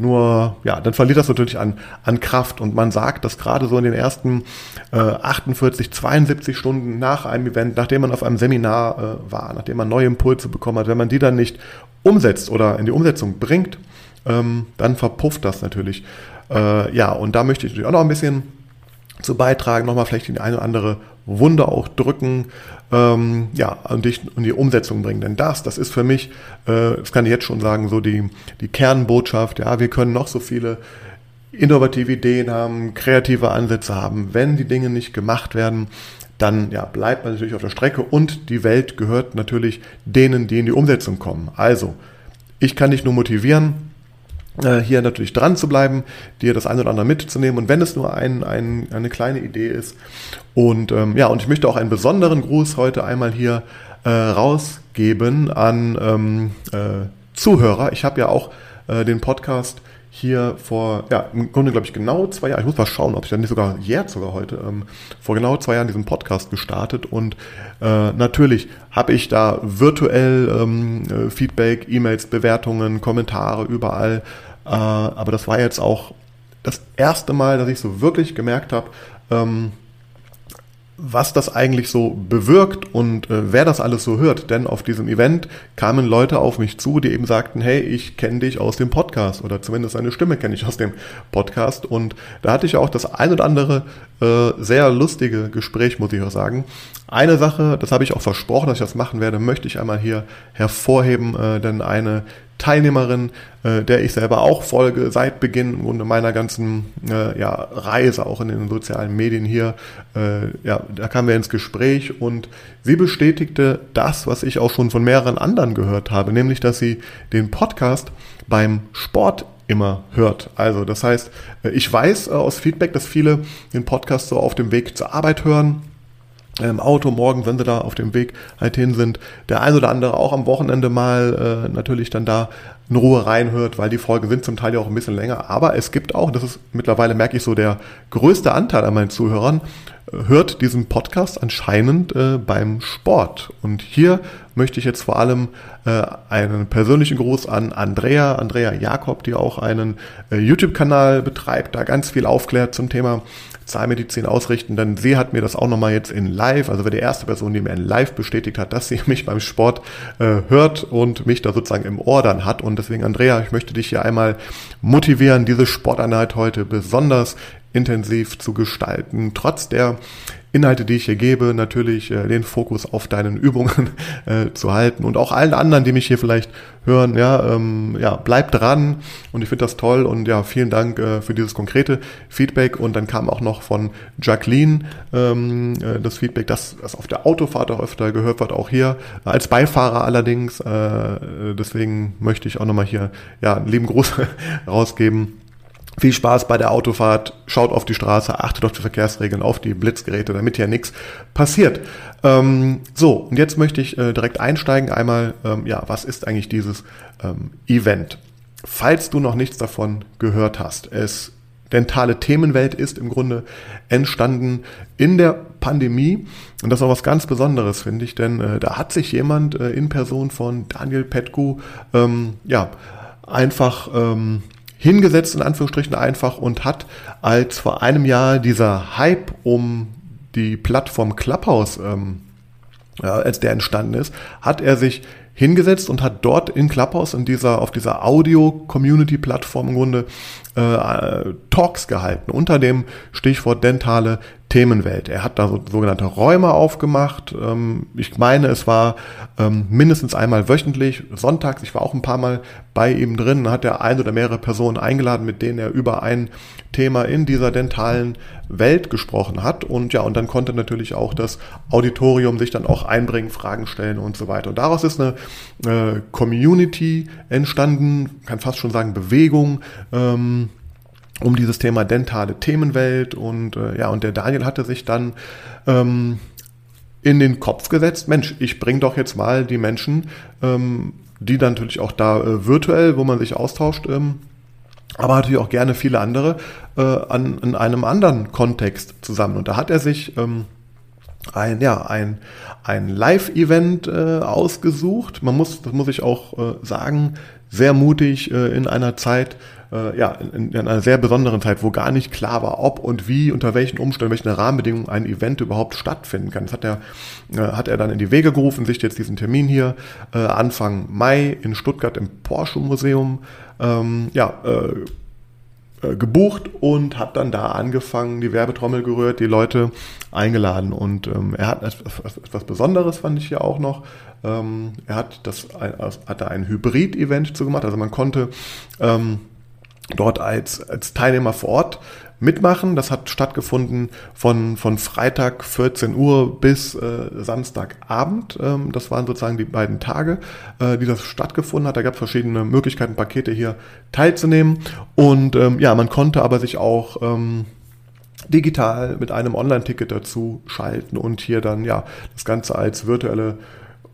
nur, 0.00 0.56
ja, 0.64 0.80
dann 0.80 0.94
verliert 0.94 1.18
das 1.18 1.28
natürlich 1.28 1.58
an, 1.58 1.74
an 2.04 2.20
Kraft. 2.20 2.60
Und 2.60 2.74
man 2.74 2.90
sagt, 2.90 3.24
dass 3.24 3.38
gerade 3.38 3.66
so 3.68 3.76
in 3.78 3.84
den 3.84 3.92
ersten 3.92 4.44
äh, 4.92 4.96
48, 4.96 5.90
72 5.90 6.56
Stunden 6.56 6.98
nach 6.98 7.26
einem 7.26 7.46
Event, 7.46 7.76
nachdem 7.76 8.02
man 8.02 8.12
auf 8.12 8.22
einem 8.22 8.38
Seminar 8.38 8.98
äh, 8.98 9.32
war, 9.32 9.52
nachdem 9.54 9.76
man 9.76 9.88
neue 9.88 10.06
Impulse 10.06 10.48
bekommen 10.48 10.78
hat, 10.78 10.86
wenn 10.86 10.98
man 10.98 11.08
die 11.08 11.18
dann 11.18 11.36
nicht 11.36 11.58
umsetzt 12.02 12.50
oder 12.50 12.78
in 12.78 12.86
die 12.86 12.92
Umsetzung 12.92 13.38
bringt, 13.38 13.78
ähm, 14.26 14.66
dann 14.76 14.96
verpufft 14.96 15.44
das 15.44 15.62
natürlich. 15.62 16.04
Äh, 16.50 16.94
ja, 16.94 17.12
und 17.12 17.36
da 17.36 17.44
möchte 17.44 17.66
ich 17.66 17.72
natürlich 17.72 17.86
auch 17.86 17.92
noch 17.92 18.00
ein 18.00 18.08
bisschen 18.08 18.42
zu 19.22 19.36
beitragen, 19.36 19.86
nochmal 19.86 20.06
vielleicht 20.06 20.28
die 20.28 20.40
eine 20.40 20.56
oder 20.56 20.64
andere 20.64 20.96
Wunder 21.26 21.70
auch 21.70 21.88
drücken, 21.88 22.46
ähm, 22.92 23.48
ja, 23.54 23.72
und 23.88 24.04
dich 24.04 24.20
in 24.36 24.42
die 24.42 24.52
Umsetzung 24.52 25.02
bringen. 25.02 25.20
Denn 25.20 25.36
das, 25.36 25.62
das 25.62 25.78
ist 25.78 25.92
für 25.92 26.04
mich, 26.04 26.30
äh, 26.66 26.96
das 26.96 27.12
kann 27.12 27.24
ich 27.26 27.30
jetzt 27.30 27.44
schon 27.44 27.60
sagen, 27.60 27.88
so 27.88 28.00
die, 28.00 28.28
die 28.60 28.68
Kernbotschaft, 28.68 29.60
ja, 29.60 29.78
wir 29.78 29.88
können 29.88 30.12
noch 30.12 30.28
so 30.28 30.40
viele 30.40 30.78
innovative 31.52 32.12
Ideen 32.12 32.50
haben, 32.50 32.94
kreative 32.94 33.50
Ansätze 33.50 33.94
haben, 33.94 34.30
wenn 34.32 34.56
die 34.56 34.64
Dinge 34.64 34.90
nicht 34.90 35.12
gemacht 35.12 35.54
werden, 35.54 35.88
dann 36.38 36.70
ja, 36.70 36.84
bleibt 36.84 37.24
man 37.24 37.34
natürlich 37.34 37.54
auf 37.54 37.60
der 37.60 37.70
Strecke 37.70 38.02
und 38.02 38.48
die 38.48 38.64
Welt 38.64 38.96
gehört 38.96 39.34
natürlich 39.34 39.80
denen, 40.04 40.46
die 40.46 40.58
in 40.58 40.66
die 40.66 40.72
Umsetzung 40.72 41.18
kommen. 41.18 41.50
Also, 41.54 41.94
ich 42.58 42.76
kann 42.76 42.90
dich 42.90 43.04
nur 43.04 43.14
motivieren, 43.14 43.89
hier 44.82 45.00
natürlich 45.00 45.32
dran 45.32 45.56
zu 45.56 45.68
bleiben, 45.68 46.02
dir 46.42 46.52
das 46.52 46.66
eine 46.66 46.80
oder 46.82 46.90
andere 46.90 47.06
mitzunehmen 47.06 47.56
und 47.56 47.68
wenn 47.68 47.80
es 47.80 47.96
nur 47.96 48.14
ein, 48.14 48.44
ein, 48.44 48.88
eine 48.92 49.08
kleine 49.08 49.38
Idee 49.38 49.68
ist. 49.68 49.96
Und 50.54 50.92
ähm, 50.92 51.16
ja, 51.16 51.28
und 51.28 51.40
ich 51.40 51.48
möchte 51.48 51.68
auch 51.68 51.76
einen 51.76 51.88
besonderen 51.88 52.42
Gruß 52.42 52.76
heute 52.76 53.04
einmal 53.04 53.32
hier 53.32 53.62
äh, 54.04 54.10
rausgeben 54.10 55.50
an 55.50 55.98
ähm, 56.00 56.50
äh, 56.72 57.06
Zuhörer. 57.34 57.92
Ich 57.92 58.04
habe 58.04 58.20
ja 58.20 58.28
auch 58.28 58.50
äh, 58.88 59.04
den 59.04 59.20
Podcast 59.20 59.80
hier 60.10 60.56
vor, 60.62 61.04
ja, 61.10 61.26
im 61.32 61.52
Grunde 61.52 61.70
glaube 61.70 61.86
ich 61.86 61.92
genau 61.92 62.26
zwei 62.26 62.48
Jahren, 62.48 62.60
ich 62.60 62.66
muss 62.66 62.76
mal 62.76 62.86
schauen, 62.86 63.14
ob 63.14 63.24
ich 63.24 63.30
dann 63.30 63.40
nicht 63.40 63.48
sogar 63.48 63.78
jährt 63.78 64.10
sogar 64.10 64.32
heute, 64.32 64.58
ähm, 64.66 64.82
vor 65.20 65.36
genau 65.36 65.56
zwei 65.56 65.76
Jahren 65.76 65.86
diesen 65.86 66.04
Podcast 66.04 66.50
gestartet 66.50 67.06
und 67.06 67.36
äh, 67.80 68.12
natürlich 68.12 68.68
habe 68.90 69.12
ich 69.12 69.28
da 69.28 69.60
virtuell 69.62 70.48
ähm, 70.60 71.02
äh, 71.08 71.30
Feedback, 71.30 71.86
E-Mails, 71.88 72.26
Bewertungen, 72.26 73.00
Kommentare 73.00 73.64
überall, 73.64 74.22
äh, 74.66 74.70
aber 74.70 75.30
das 75.30 75.46
war 75.46 75.60
jetzt 75.60 75.78
auch 75.78 76.12
das 76.64 76.82
erste 76.96 77.32
Mal, 77.32 77.58
dass 77.58 77.68
ich 77.68 77.78
so 77.78 78.00
wirklich 78.00 78.34
gemerkt 78.34 78.72
habe, 78.72 78.88
ähm, 79.30 79.72
was 81.02 81.32
das 81.32 81.54
eigentlich 81.54 81.88
so 81.88 82.10
bewirkt 82.28 82.94
und 82.94 83.30
äh, 83.30 83.52
wer 83.52 83.64
das 83.64 83.80
alles 83.80 84.04
so 84.04 84.18
hört. 84.18 84.50
Denn 84.50 84.66
auf 84.66 84.82
diesem 84.82 85.08
Event 85.08 85.48
kamen 85.76 86.06
Leute 86.06 86.38
auf 86.38 86.58
mich 86.58 86.78
zu, 86.78 87.00
die 87.00 87.12
eben 87.12 87.26
sagten, 87.26 87.60
hey, 87.60 87.80
ich 87.80 88.16
kenne 88.16 88.40
dich 88.40 88.60
aus 88.60 88.76
dem 88.76 88.90
Podcast 88.90 89.42
oder 89.42 89.62
zumindest 89.62 89.96
eine 89.96 90.12
Stimme 90.12 90.36
kenne 90.36 90.54
ich 90.54 90.66
aus 90.66 90.76
dem 90.76 90.92
Podcast. 91.32 91.86
Und 91.86 92.14
da 92.42 92.52
hatte 92.52 92.66
ich 92.66 92.76
auch 92.76 92.90
das 92.90 93.12
ein 93.12 93.32
oder 93.32 93.44
andere 93.44 93.82
äh, 94.20 94.52
sehr 94.62 94.90
lustige 94.90 95.48
Gespräch, 95.48 95.98
muss 95.98 96.12
ich 96.12 96.22
auch 96.22 96.30
sagen. 96.30 96.64
Eine 97.08 97.38
Sache, 97.38 97.78
das 97.80 97.92
habe 97.92 98.04
ich 98.04 98.14
auch 98.14 98.20
versprochen, 98.22 98.66
dass 98.66 98.76
ich 98.76 98.84
das 98.84 98.94
machen 98.94 99.20
werde, 99.20 99.38
möchte 99.38 99.66
ich 99.66 99.80
einmal 99.80 99.98
hier 99.98 100.24
hervorheben, 100.52 101.34
äh, 101.34 101.60
denn 101.60 101.82
eine 101.82 102.24
Teilnehmerin, 102.60 103.30
äh, 103.62 103.82
der 103.82 104.04
ich 104.04 104.12
selber 104.12 104.42
auch 104.42 104.62
folge 104.62 105.10
seit 105.10 105.40
Beginn 105.40 105.82
Grunde 105.82 106.04
meiner 106.04 106.32
ganzen 106.32 106.92
äh, 107.08 107.38
ja, 107.38 107.50
Reise, 107.72 108.26
auch 108.26 108.40
in 108.40 108.48
den 108.48 108.68
sozialen 108.68 109.16
Medien 109.16 109.44
hier. 109.44 109.74
Äh, 110.14 110.48
ja, 110.62 110.82
da 110.94 111.08
kamen 111.08 111.28
wir 111.28 111.36
ins 111.36 111.48
Gespräch 111.48 112.20
und 112.20 112.48
sie 112.82 112.96
bestätigte 112.96 113.80
das, 113.94 114.26
was 114.26 114.42
ich 114.42 114.58
auch 114.58 114.72
schon 114.72 114.90
von 114.90 115.04
mehreren 115.04 115.38
anderen 115.38 115.74
gehört 115.74 116.10
habe, 116.10 116.32
nämlich, 116.32 116.60
dass 116.60 116.78
sie 116.78 117.00
den 117.32 117.50
Podcast 117.50 118.12
beim 118.46 118.80
Sport 118.92 119.44
immer 119.66 120.02
hört. 120.12 120.50
Also 120.56 120.84
das 120.84 121.04
heißt, 121.04 121.30
äh, 121.62 121.70
ich 121.70 121.90
weiß 121.90 122.28
äh, 122.28 122.32
aus 122.32 122.58
Feedback, 122.58 122.92
dass 122.92 123.06
viele 123.06 123.40
den 123.72 123.84
Podcast 123.84 124.28
so 124.28 124.38
auf 124.38 124.54
dem 124.54 124.72
Weg 124.72 124.96
zur 124.96 125.14
Arbeit 125.14 125.44
hören 125.44 125.82
im 126.60 126.80
Auto 126.80 127.10
morgen, 127.10 127.46
wenn 127.46 127.56
sie 127.56 127.64
da 127.64 127.78
auf 127.78 127.94
dem 127.94 128.12
Weg 128.12 128.34
halt 128.60 128.76
hin 128.76 128.92
sind. 128.92 129.18
Der 129.48 129.62
ein 129.62 129.74
oder 129.74 129.88
andere 129.88 130.14
auch 130.14 130.32
am 130.32 130.46
Wochenende 130.46 130.90
mal 130.90 131.66
äh, 131.66 131.72
natürlich 131.72 132.10
dann 132.10 132.24
da 132.24 132.50
in 132.90 132.96
Ruhe 132.96 133.24
reinhört, 133.24 133.78
weil 133.78 133.88
die 133.88 133.98
Folgen 133.98 134.28
sind 134.28 134.44
zum 134.44 134.56
Teil 134.56 134.74
ja 134.74 134.80
auch 134.80 134.88
ein 134.88 134.94
bisschen 134.94 135.14
länger. 135.14 135.48
Aber 135.48 135.76
es 135.76 135.92
gibt 135.92 136.14
auch, 136.14 136.32
das 136.32 136.42
ist 136.42 136.58
mittlerweile 136.72 137.14
merke 137.14 137.36
ich 137.36 137.44
so, 137.44 137.54
der 137.54 137.78
größte 138.10 138.52
Anteil 138.52 138.84
an 138.84 138.94
meinen 138.94 139.10
Zuhörern 139.10 139.60
äh, 140.12 140.24
hört 140.26 140.60
diesen 140.60 140.86
Podcast 140.86 141.40
anscheinend 141.40 142.14
äh, 142.16 142.36
beim 142.38 142.80
Sport. 142.80 143.52
Und 143.62 143.80
hier 143.80 144.18
möchte 144.56 144.80
ich 144.80 144.84
jetzt 144.84 145.04
vor 145.04 145.20
allem 145.20 145.48
äh, 145.86 146.02
einen 146.28 146.66
persönlichen 146.66 147.16
Gruß 147.16 147.46
an 147.48 147.72
Andrea, 147.72 148.34
Andrea 148.34 148.74
Jakob, 148.74 149.22
die 149.22 149.34
auch 149.34 149.58
einen 149.58 149.96
äh, 150.32 150.38
YouTube-Kanal 150.38 151.22
betreibt, 151.22 151.76
da 151.76 151.84
ganz 151.84 152.10
viel 152.10 152.26
aufklärt 152.26 152.74
zum 152.74 152.88
Thema 152.88 153.22
Zahnmedizin 153.70 154.26
ausrichten, 154.26 154.76
denn 154.76 154.96
sie 154.96 155.16
hat 155.16 155.32
mir 155.32 155.40
das 155.40 155.56
auch 155.56 155.68
nochmal 155.68 155.92
jetzt 155.92 156.10
in 156.10 156.26
live, 156.26 156.68
also 156.68 156.84
war 156.84 156.90
die 156.90 156.98
erste 156.98 157.26
Person, 157.26 157.54
die 157.54 157.60
mir 157.60 157.70
in 157.70 157.86
live 157.86 158.12
bestätigt 158.12 158.58
hat, 158.58 158.72
dass 158.72 158.88
sie 158.88 159.00
mich 159.06 159.24
beim 159.24 159.40
Sport 159.40 159.80
äh, 160.18 160.42
hört 160.48 160.84
und 160.84 161.26
mich 161.26 161.40
da 161.40 161.52
sozusagen 161.52 161.84
im 161.84 162.00
Ohr 162.00 162.22
dann 162.22 162.44
hat. 162.44 162.62
Und 162.62 162.78
deswegen, 162.80 163.04
Andrea, 163.04 163.40
ich 163.40 163.52
möchte 163.52 163.74
dich 163.74 163.88
hier 163.88 164.04
einmal 164.04 164.36
motivieren, 164.80 165.44
diese 165.44 165.66
Sporteinheit 165.66 166.34
heute 166.34 166.64
besonders 166.64 167.36
intensiv 167.72 168.38
zu 168.38 168.52
gestalten, 168.52 169.32
trotz 169.34 169.68
der 169.68 169.98
Inhalte, 170.52 170.84
die 170.84 170.96
ich 170.96 171.04
hier 171.04 171.16
gebe, 171.16 171.54
natürlich 171.54 172.10
äh, 172.10 172.26
den 172.26 172.42
Fokus 172.42 172.92
auf 172.92 173.06
deinen 173.06 173.36
Übungen 173.36 173.90
äh, 174.26 174.52
zu 174.52 174.72
halten 174.72 175.04
und 175.04 175.16
auch 175.16 175.32
allen 175.32 175.54
anderen, 175.54 175.84
die 175.84 175.92
mich 175.92 176.06
hier 176.06 176.18
vielleicht 176.18 176.50
hören, 176.84 177.16
ja, 177.16 177.54
ähm, 177.54 177.96
ja, 178.00 178.16
bleib 178.16 178.50
dran 178.50 178.96
und 179.32 179.42
ich 179.42 179.48
finde 179.48 179.64
das 179.64 179.76
toll 179.76 180.06
und 180.06 180.26
ja, 180.26 180.42
vielen 180.42 180.70
Dank 180.70 180.98
äh, 180.98 181.20
für 181.20 181.34
dieses 181.34 181.54
konkrete 181.54 182.00
Feedback. 182.28 182.80
Und 182.80 182.96
dann 182.96 183.06
kam 183.06 183.28
auch 183.28 183.40
noch 183.40 183.62
von 183.62 183.90
Jacqueline 184.20 184.80
ähm, 185.12 185.74
äh, 185.82 186.00
das 186.00 186.18
Feedback, 186.18 186.46
dass 186.46 186.76
das 186.80 186.94
auf 186.94 187.06
der 187.06 187.26
Autofahrt 187.26 187.70
auch 187.70 187.80
öfter 187.80 188.12
gehört 188.12 188.40
wird, 188.40 188.52
auch 188.52 188.68
hier 188.68 188.96
als 189.24 189.48
Beifahrer 189.48 190.04
allerdings, 190.04 190.60
äh, 190.60 191.54
deswegen 191.54 192.14
möchte 192.18 192.48
ich 192.48 192.60
auch 192.60 192.64
nochmal 192.64 192.86
hier 192.86 193.10
ja, 193.40 193.56
einen 193.56 193.68
lieben 193.68 193.86
Gruß 193.86 194.14
rausgeben 194.66 195.40
viel 196.00 196.12
Spaß 196.14 196.48
bei 196.48 196.56
der 196.56 196.70
Autofahrt, 196.70 197.34
schaut 197.46 197.72
auf 197.72 197.84
die 197.84 197.94
Straße, 197.94 198.42
achtet 198.42 198.64
auf 198.64 198.72
die 198.72 198.80
Verkehrsregeln, 198.80 199.42
auf 199.42 199.58
die 199.58 199.74
Blitzgeräte, 199.74 200.32
damit 200.32 200.56
hier 200.56 200.66
nichts 200.66 200.94
passiert. 201.34 201.80
Ähm, 202.22 202.80
so, 202.94 203.12
und 203.12 203.38
jetzt 203.38 203.58
möchte 203.58 203.82
ich 203.82 203.98
äh, 203.98 204.14
direkt 204.14 204.40
einsteigen. 204.40 204.90
Einmal, 204.90 205.34
ähm, 205.44 205.66
ja, 205.66 205.82
was 205.86 206.04
ist 206.04 206.26
eigentlich 206.26 206.48
dieses 206.48 206.84
ähm, 207.22 207.50
Event? 207.66 208.18
Falls 208.64 209.10
du 209.10 209.20
noch 209.20 209.34
nichts 209.34 209.58
davon 209.58 210.04
gehört 210.18 210.58
hast, 210.58 210.90
es 210.90 211.32
dentale 211.70 212.18
Themenwelt 212.18 212.74
ist 212.74 212.96
im 212.96 213.10
Grunde 213.10 213.44
entstanden 213.90 214.64
in 214.96 215.18
der 215.18 215.34
Pandemie. 215.60 216.26
Und 216.62 216.70
das 216.70 216.80
ist 216.80 216.82
auch 216.82 216.90
was 216.90 217.02
ganz 217.02 217.26
Besonderes, 217.26 217.82
finde 217.82 218.06
ich, 218.06 218.14
denn 218.14 218.40
äh, 218.40 218.58
da 218.58 218.78
hat 218.78 218.92
sich 218.92 219.12
jemand 219.12 219.60
äh, 219.60 219.70
in 219.70 219.90
Person 219.90 220.30
von 220.30 220.66
Daniel 220.68 221.04
Petku, 221.04 221.58
ähm, 221.92 222.34
ja, 222.44 222.70
einfach, 223.26 223.90
ähm, 223.94 224.42
hingesetzt, 224.80 225.34
in 225.34 225.42
Anführungsstrichen 225.42 225.94
einfach, 225.94 226.38
und 226.38 226.64
hat, 226.64 226.86
als 227.20 227.58
vor 227.58 227.82
einem 227.82 228.06
Jahr 228.06 228.38
dieser 228.38 228.96
Hype 228.96 229.32
um 229.44 229.88
die 230.34 230.56
Plattform 230.56 231.16
Clubhouse, 231.16 231.76
ähm, 231.76 232.22
ja, 233.02 233.12
als 233.12 233.40
der 233.40 233.52
entstanden 233.52 233.94
ist, 233.94 234.14
hat 234.40 234.62
er 234.62 234.76
sich 234.76 235.02
hingesetzt 235.34 235.90
und 235.90 236.02
hat 236.02 236.24
dort 236.24 236.48
in 236.48 236.68
Clubhouse, 236.68 237.12
in 237.12 237.26
dieser, 237.26 237.60
auf 237.60 237.70
dieser 237.70 238.04
Audio-Community-Plattform 238.04 239.68
im 239.68 239.74
Grunde, 239.74 240.06
äh, 240.54 241.34
Talks 241.50 241.86
gehalten 241.86 242.30
unter 242.30 242.58
dem 242.58 242.84
Stichwort 243.12 243.62
dentale 243.62 244.18
Themenwelt. 244.50 245.08
Er 245.08 245.22
hat 245.22 245.38
da 245.38 245.46
so, 245.46 245.62
sogenannte 245.70 246.04
Räume 246.04 246.52
aufgemacht. 246.52 247.32
Ähm, 247.40 247.86
ich 247.96 248.18
meine, 248.18 248.48
es 248.48 248.66
war 248.66 248.96
ähm, 249.38 249.66
mindestens 249.70 250.12
einmal 250.14 250.48
wöchentlich, 250.48 251.04
sonntags. 251.14 251.62
Ich 251.62 251.72
war 251.72 251.82
auch 251.82 251.94
ein 251.94 252.02
paar 252.02 252.18
Mal 252.18 252.40
bei 252.74 252.92
ihm 252.92 253.16
drin. 253.16 253.48
Hat 253.48 253.64
er 253.64 253.80
ein 253.80 254.00
oder 254.00 254.10
mehrere 254.10 254.38
Personen 254.38 254.76
eingeladen, 254.76 255.24
mit 255.24 255.40
denen 255.40 255.60
er 255.60 255.70
über 255.70 256.02
ein 256.02 256.30
Thema 256.72 257.02
in 257.04 257.26
dieser 257.26 257.52
dentalen 257.52 258.18
Welt 258.48 258.90
gesprochen 258.90 259.44
hat. 259.44 259.62
Und 259.62 259.92
ja, 259.92 260.00
und 260.00 260.16
dann 260.16 260.26
konnte 260.26 260.52
natürlich 260.52 260.94
auch 260.94 261.14
das 261.14 261.38
Auditorium 261.70 262.40
sich 262.40 262.50
dann 262.50 262.66
auch 262.66 262.82
einbringen, 262.84 263.30
Fragen 263.30 263.68
stellen 263.68 263.98
und 263.98 264.16
so 264.16 264.26
weiter. 264.26 264.50
Und 264.50 264.58
daraus 264.58 264.82
ist 264.82 265.00
eine 265.00 265.14
äh, 265.64 266.00
Community 266.10 267.06
entstanden, 267.28 268.20
kann 268.26 268.40
fast 268.40 268.58
schon 268.58 268.72
sagen 268.72 268.94
Bewegung. 268.94 269.60
Ähm, 269.92 270.48
um 271.22 271.36
dieses 271.36 271.58
Thema 271.58 271.84
dentale 271.84 272.38
Themenwelt 272.38 273.14
und 273.14 273.56
äh, 273.56 273.78
ja, 273.78 273.88
und 273.88 274.02
der 274.04 274.12
Daniel 274.12 274.44
hatte 274.44 274.64
sich 274.64 274.84
dann 274.84 275.12
ähm, 275.66 276.18
in 277.02 277.18
den 277.18 277.40
Kopf 277.40 277.68
gesetzt, 277.68 278.08
Mensch, 278.08 278.34
ich 278.38 278.60
bringe 278.60 278.80
doch 278.80 278.96
jetzt 278.96 279.16
mal 279.16 279.44
die 279.44 279.58
Menschen, 279.58 280.08
ähm, 280.42 280.92
die 281.18 281.38
dann 281.38 281.54
natürlich 281.54 281.80
auch 281.80 281.92
da 281.92 282.20
äh, 282.20 282.46
virtuell, 282.46 282.96
wo 282.96 283.04
man 283.04 283.18
sich 283.18 283.34
austauscht, 283.34 283.86
ähm, 283.88 284.16
aber 284.96 285.16
natürlich 285.16 285.38
auch 285.38 285.48
gerne 285.48 285.74
viele 285.74 286.00
andere 286.00 286.36
äh, 286.76 286.82
an 286.82 287.38
in 287.42 287.54
einem 287.54 287.84
anderen 287.84 288.32
Kontext 288.32 288.94
zusammen. 289.02 289.36
Und 289.36 289.48
da 289.48 289.56
hat 289.56 289.70
er 289.70 289.78
sich 289.78 290.16
ähm, 290.16 290.46
ein 291.32 291.60
ja 291.60 291.86
ein 291.86 292.18
ein 292.62 292.88
Live-Event 292.88 293.88
äh, 293.88 294.20
ausgesucht. 294.20 295.22
Man 295.22 295.36
muss, 295.36 295.62
das 295.62 295.72
muss 295.72 295.88
ich 295.88 296.02
auch 296.02 296.38
äh, 296.38 296.54
sagen, 296.62 297.14
sehr 297.48 297.72
mutig 297.72 298.30
äh, 298.30 298.48
in 298.54 298.66
einer 298.66 298.96
Zeit, 298.96 299.36
äh, 299.72 299.98
ja, 299.98 300.12
in, 300.12 300.52
in, 300.52 300.56
einer 300.56 300.80
sehr 300.80 300.98
besonderen 300.98 301.40
Zeit, 301.40 301.62
wo 301.62 301.70
gar 301.70 301.92
nicht 301.92 302.12
klar 302.12 302.42
war, 302.42 302.58
ob 302.60 302.78
und 302.78 303.08
wie, 303.08 303.32
unter 303.32 303.54
welchen 303.54 303.78
Umständen, 303.78 304.10
welchen 304.10 304.28
Rahmenbedingungen 304.28 304.88
ein 304.88 305.06
Event 305.06 305.40
überhaupt 305.40 305.74
stattfinden 305.74 306.30
kann. 306.30 306.44
Das 306.44 306.52
hat 306.52 306.64
er, 306.64 306.80
äh, 307.32 307.52
hat 307.52 307.68
er 307.68 307.76
dann 307.76 307.90
in 307.90 307.98
die 307.98 308.10
Wege 308.10 308.32
gerufen, 308.32 308.64
sich 308.64 308.80
jetzt 308.82 308.98
diesen 308.98 309.16
Termin 309.16 309.48
hier 309.48 309.76
äh, 310.14 310.18
Anfang 310.18 310.86
Mai 310.90 311.36
in 311.42 311.54
Stuttgart 311.54 311.96
im 311.96 312.08
Porsche 312.22 312.58
Museum 312.58 313.20
ähm, 313.60 314.08
ja, 314.12 314.34
äh, 314.44 314.84
äh, 315.82 315.96
gebucht 315.96 316.50
und 316.60 316.98
hat 316.98 317.16
dann 317.16 317.30
da 317.30 317.52
angefangen, 317.52 318.20
die 318.20 318.32
Werbetrommel 318.32 318.82
gerührt, 318.82 319.18
die 319.18 319.26
Leute 319.26 319.70
eingeladen. 320.12 320.72
Und 320.72 321.06
ähm, 321.06 321.34
er 321.34 321.46
hat 321.46 321.62
etwas, 321.62 322.16
etwas 322.18 322.44
Besonderes, 322.44 322.98
fand 322.98 323.18
ich 323.18 323.28
hier 323.28 323.42
auch 323.42 323.58
noch. 323.58 323.84
Ähm, 324.22 324.72
er 324.86 324.96
hat 324.96 325.20
das 325.22 325.48
hat 325.54 326.20
da 326.20 326.26
ein 326.26 326.48
Hybrid-Event 326.48 327.34
zu 327.34 327.46
gemacht. 327.46 327.64
Also 327.64 327.78
man 327.78 327.90
konnte 327.90 328.28
ähm, 328.78 329.20
dort 329.96 330.20
als, 330.20 330.68
als 330.68 330.94
Teilnehmer 330.94 331.32
vor 331.32 331.50
Ort 331.50 331.80
mitmachen. 332.20 332.76
Das 332.76 332.90
hat 332.90 333.10
stattgefunden 333.10 333.88
von, 334.14 334.56
von 334.56 334.78
Freitag 334.78 335.42
14 335.42 335.94
Uhr 335.94 336.40
bis 336.40 336.74
äh, 336.74 337.08
Samstagabend. 337.12 338.38
Ähm, 338.40 338.72
das 338.72 338.90
waren 338.90 339.06
sozusagen 339.06 339.38
die 339.38 339.44
beiden 339.44 339.80
Tage, 339.80 340.18
äh, 340.58 340.78
die 340.78 340.86
das 340.86 341.02
stattgefunden 341.02 341.66
hat. 341.66 341.76
Da 341.76 341.82
gab 341.82 341.94
es 341.94 341.98
verschiedene 341.98 342.44
Möglichkeiten, 342.44 342.94
Pakete 342.94 343.32
hier 343.32 343.56
teilzunehmen. 343.90 344.60
Und 344.94 345.34
ähm, 345.34 345.58
ja, 345.58 345.74
man 345.74 345.88
konnte 345.88 346.22
aber 346.22 346.38
sich 346.38 346.58
auch 346.58 347.00
ähm, 347.02 347.46
digital 348.28 348.96
mit 349.00 349.10
einem 349.10 349.34
Online-Ticket 349.34 349.90
dazu 349.90 350.42
schalten 350.46 350.96
und 350.96 351.20
hier 351.20 351.40
dann 351.40 351.64
ja 351.64 351.84
das 352.12 352.24
Ganze 352.24 352.54
als 352.54 352.86
virtuelle 352.86 353.38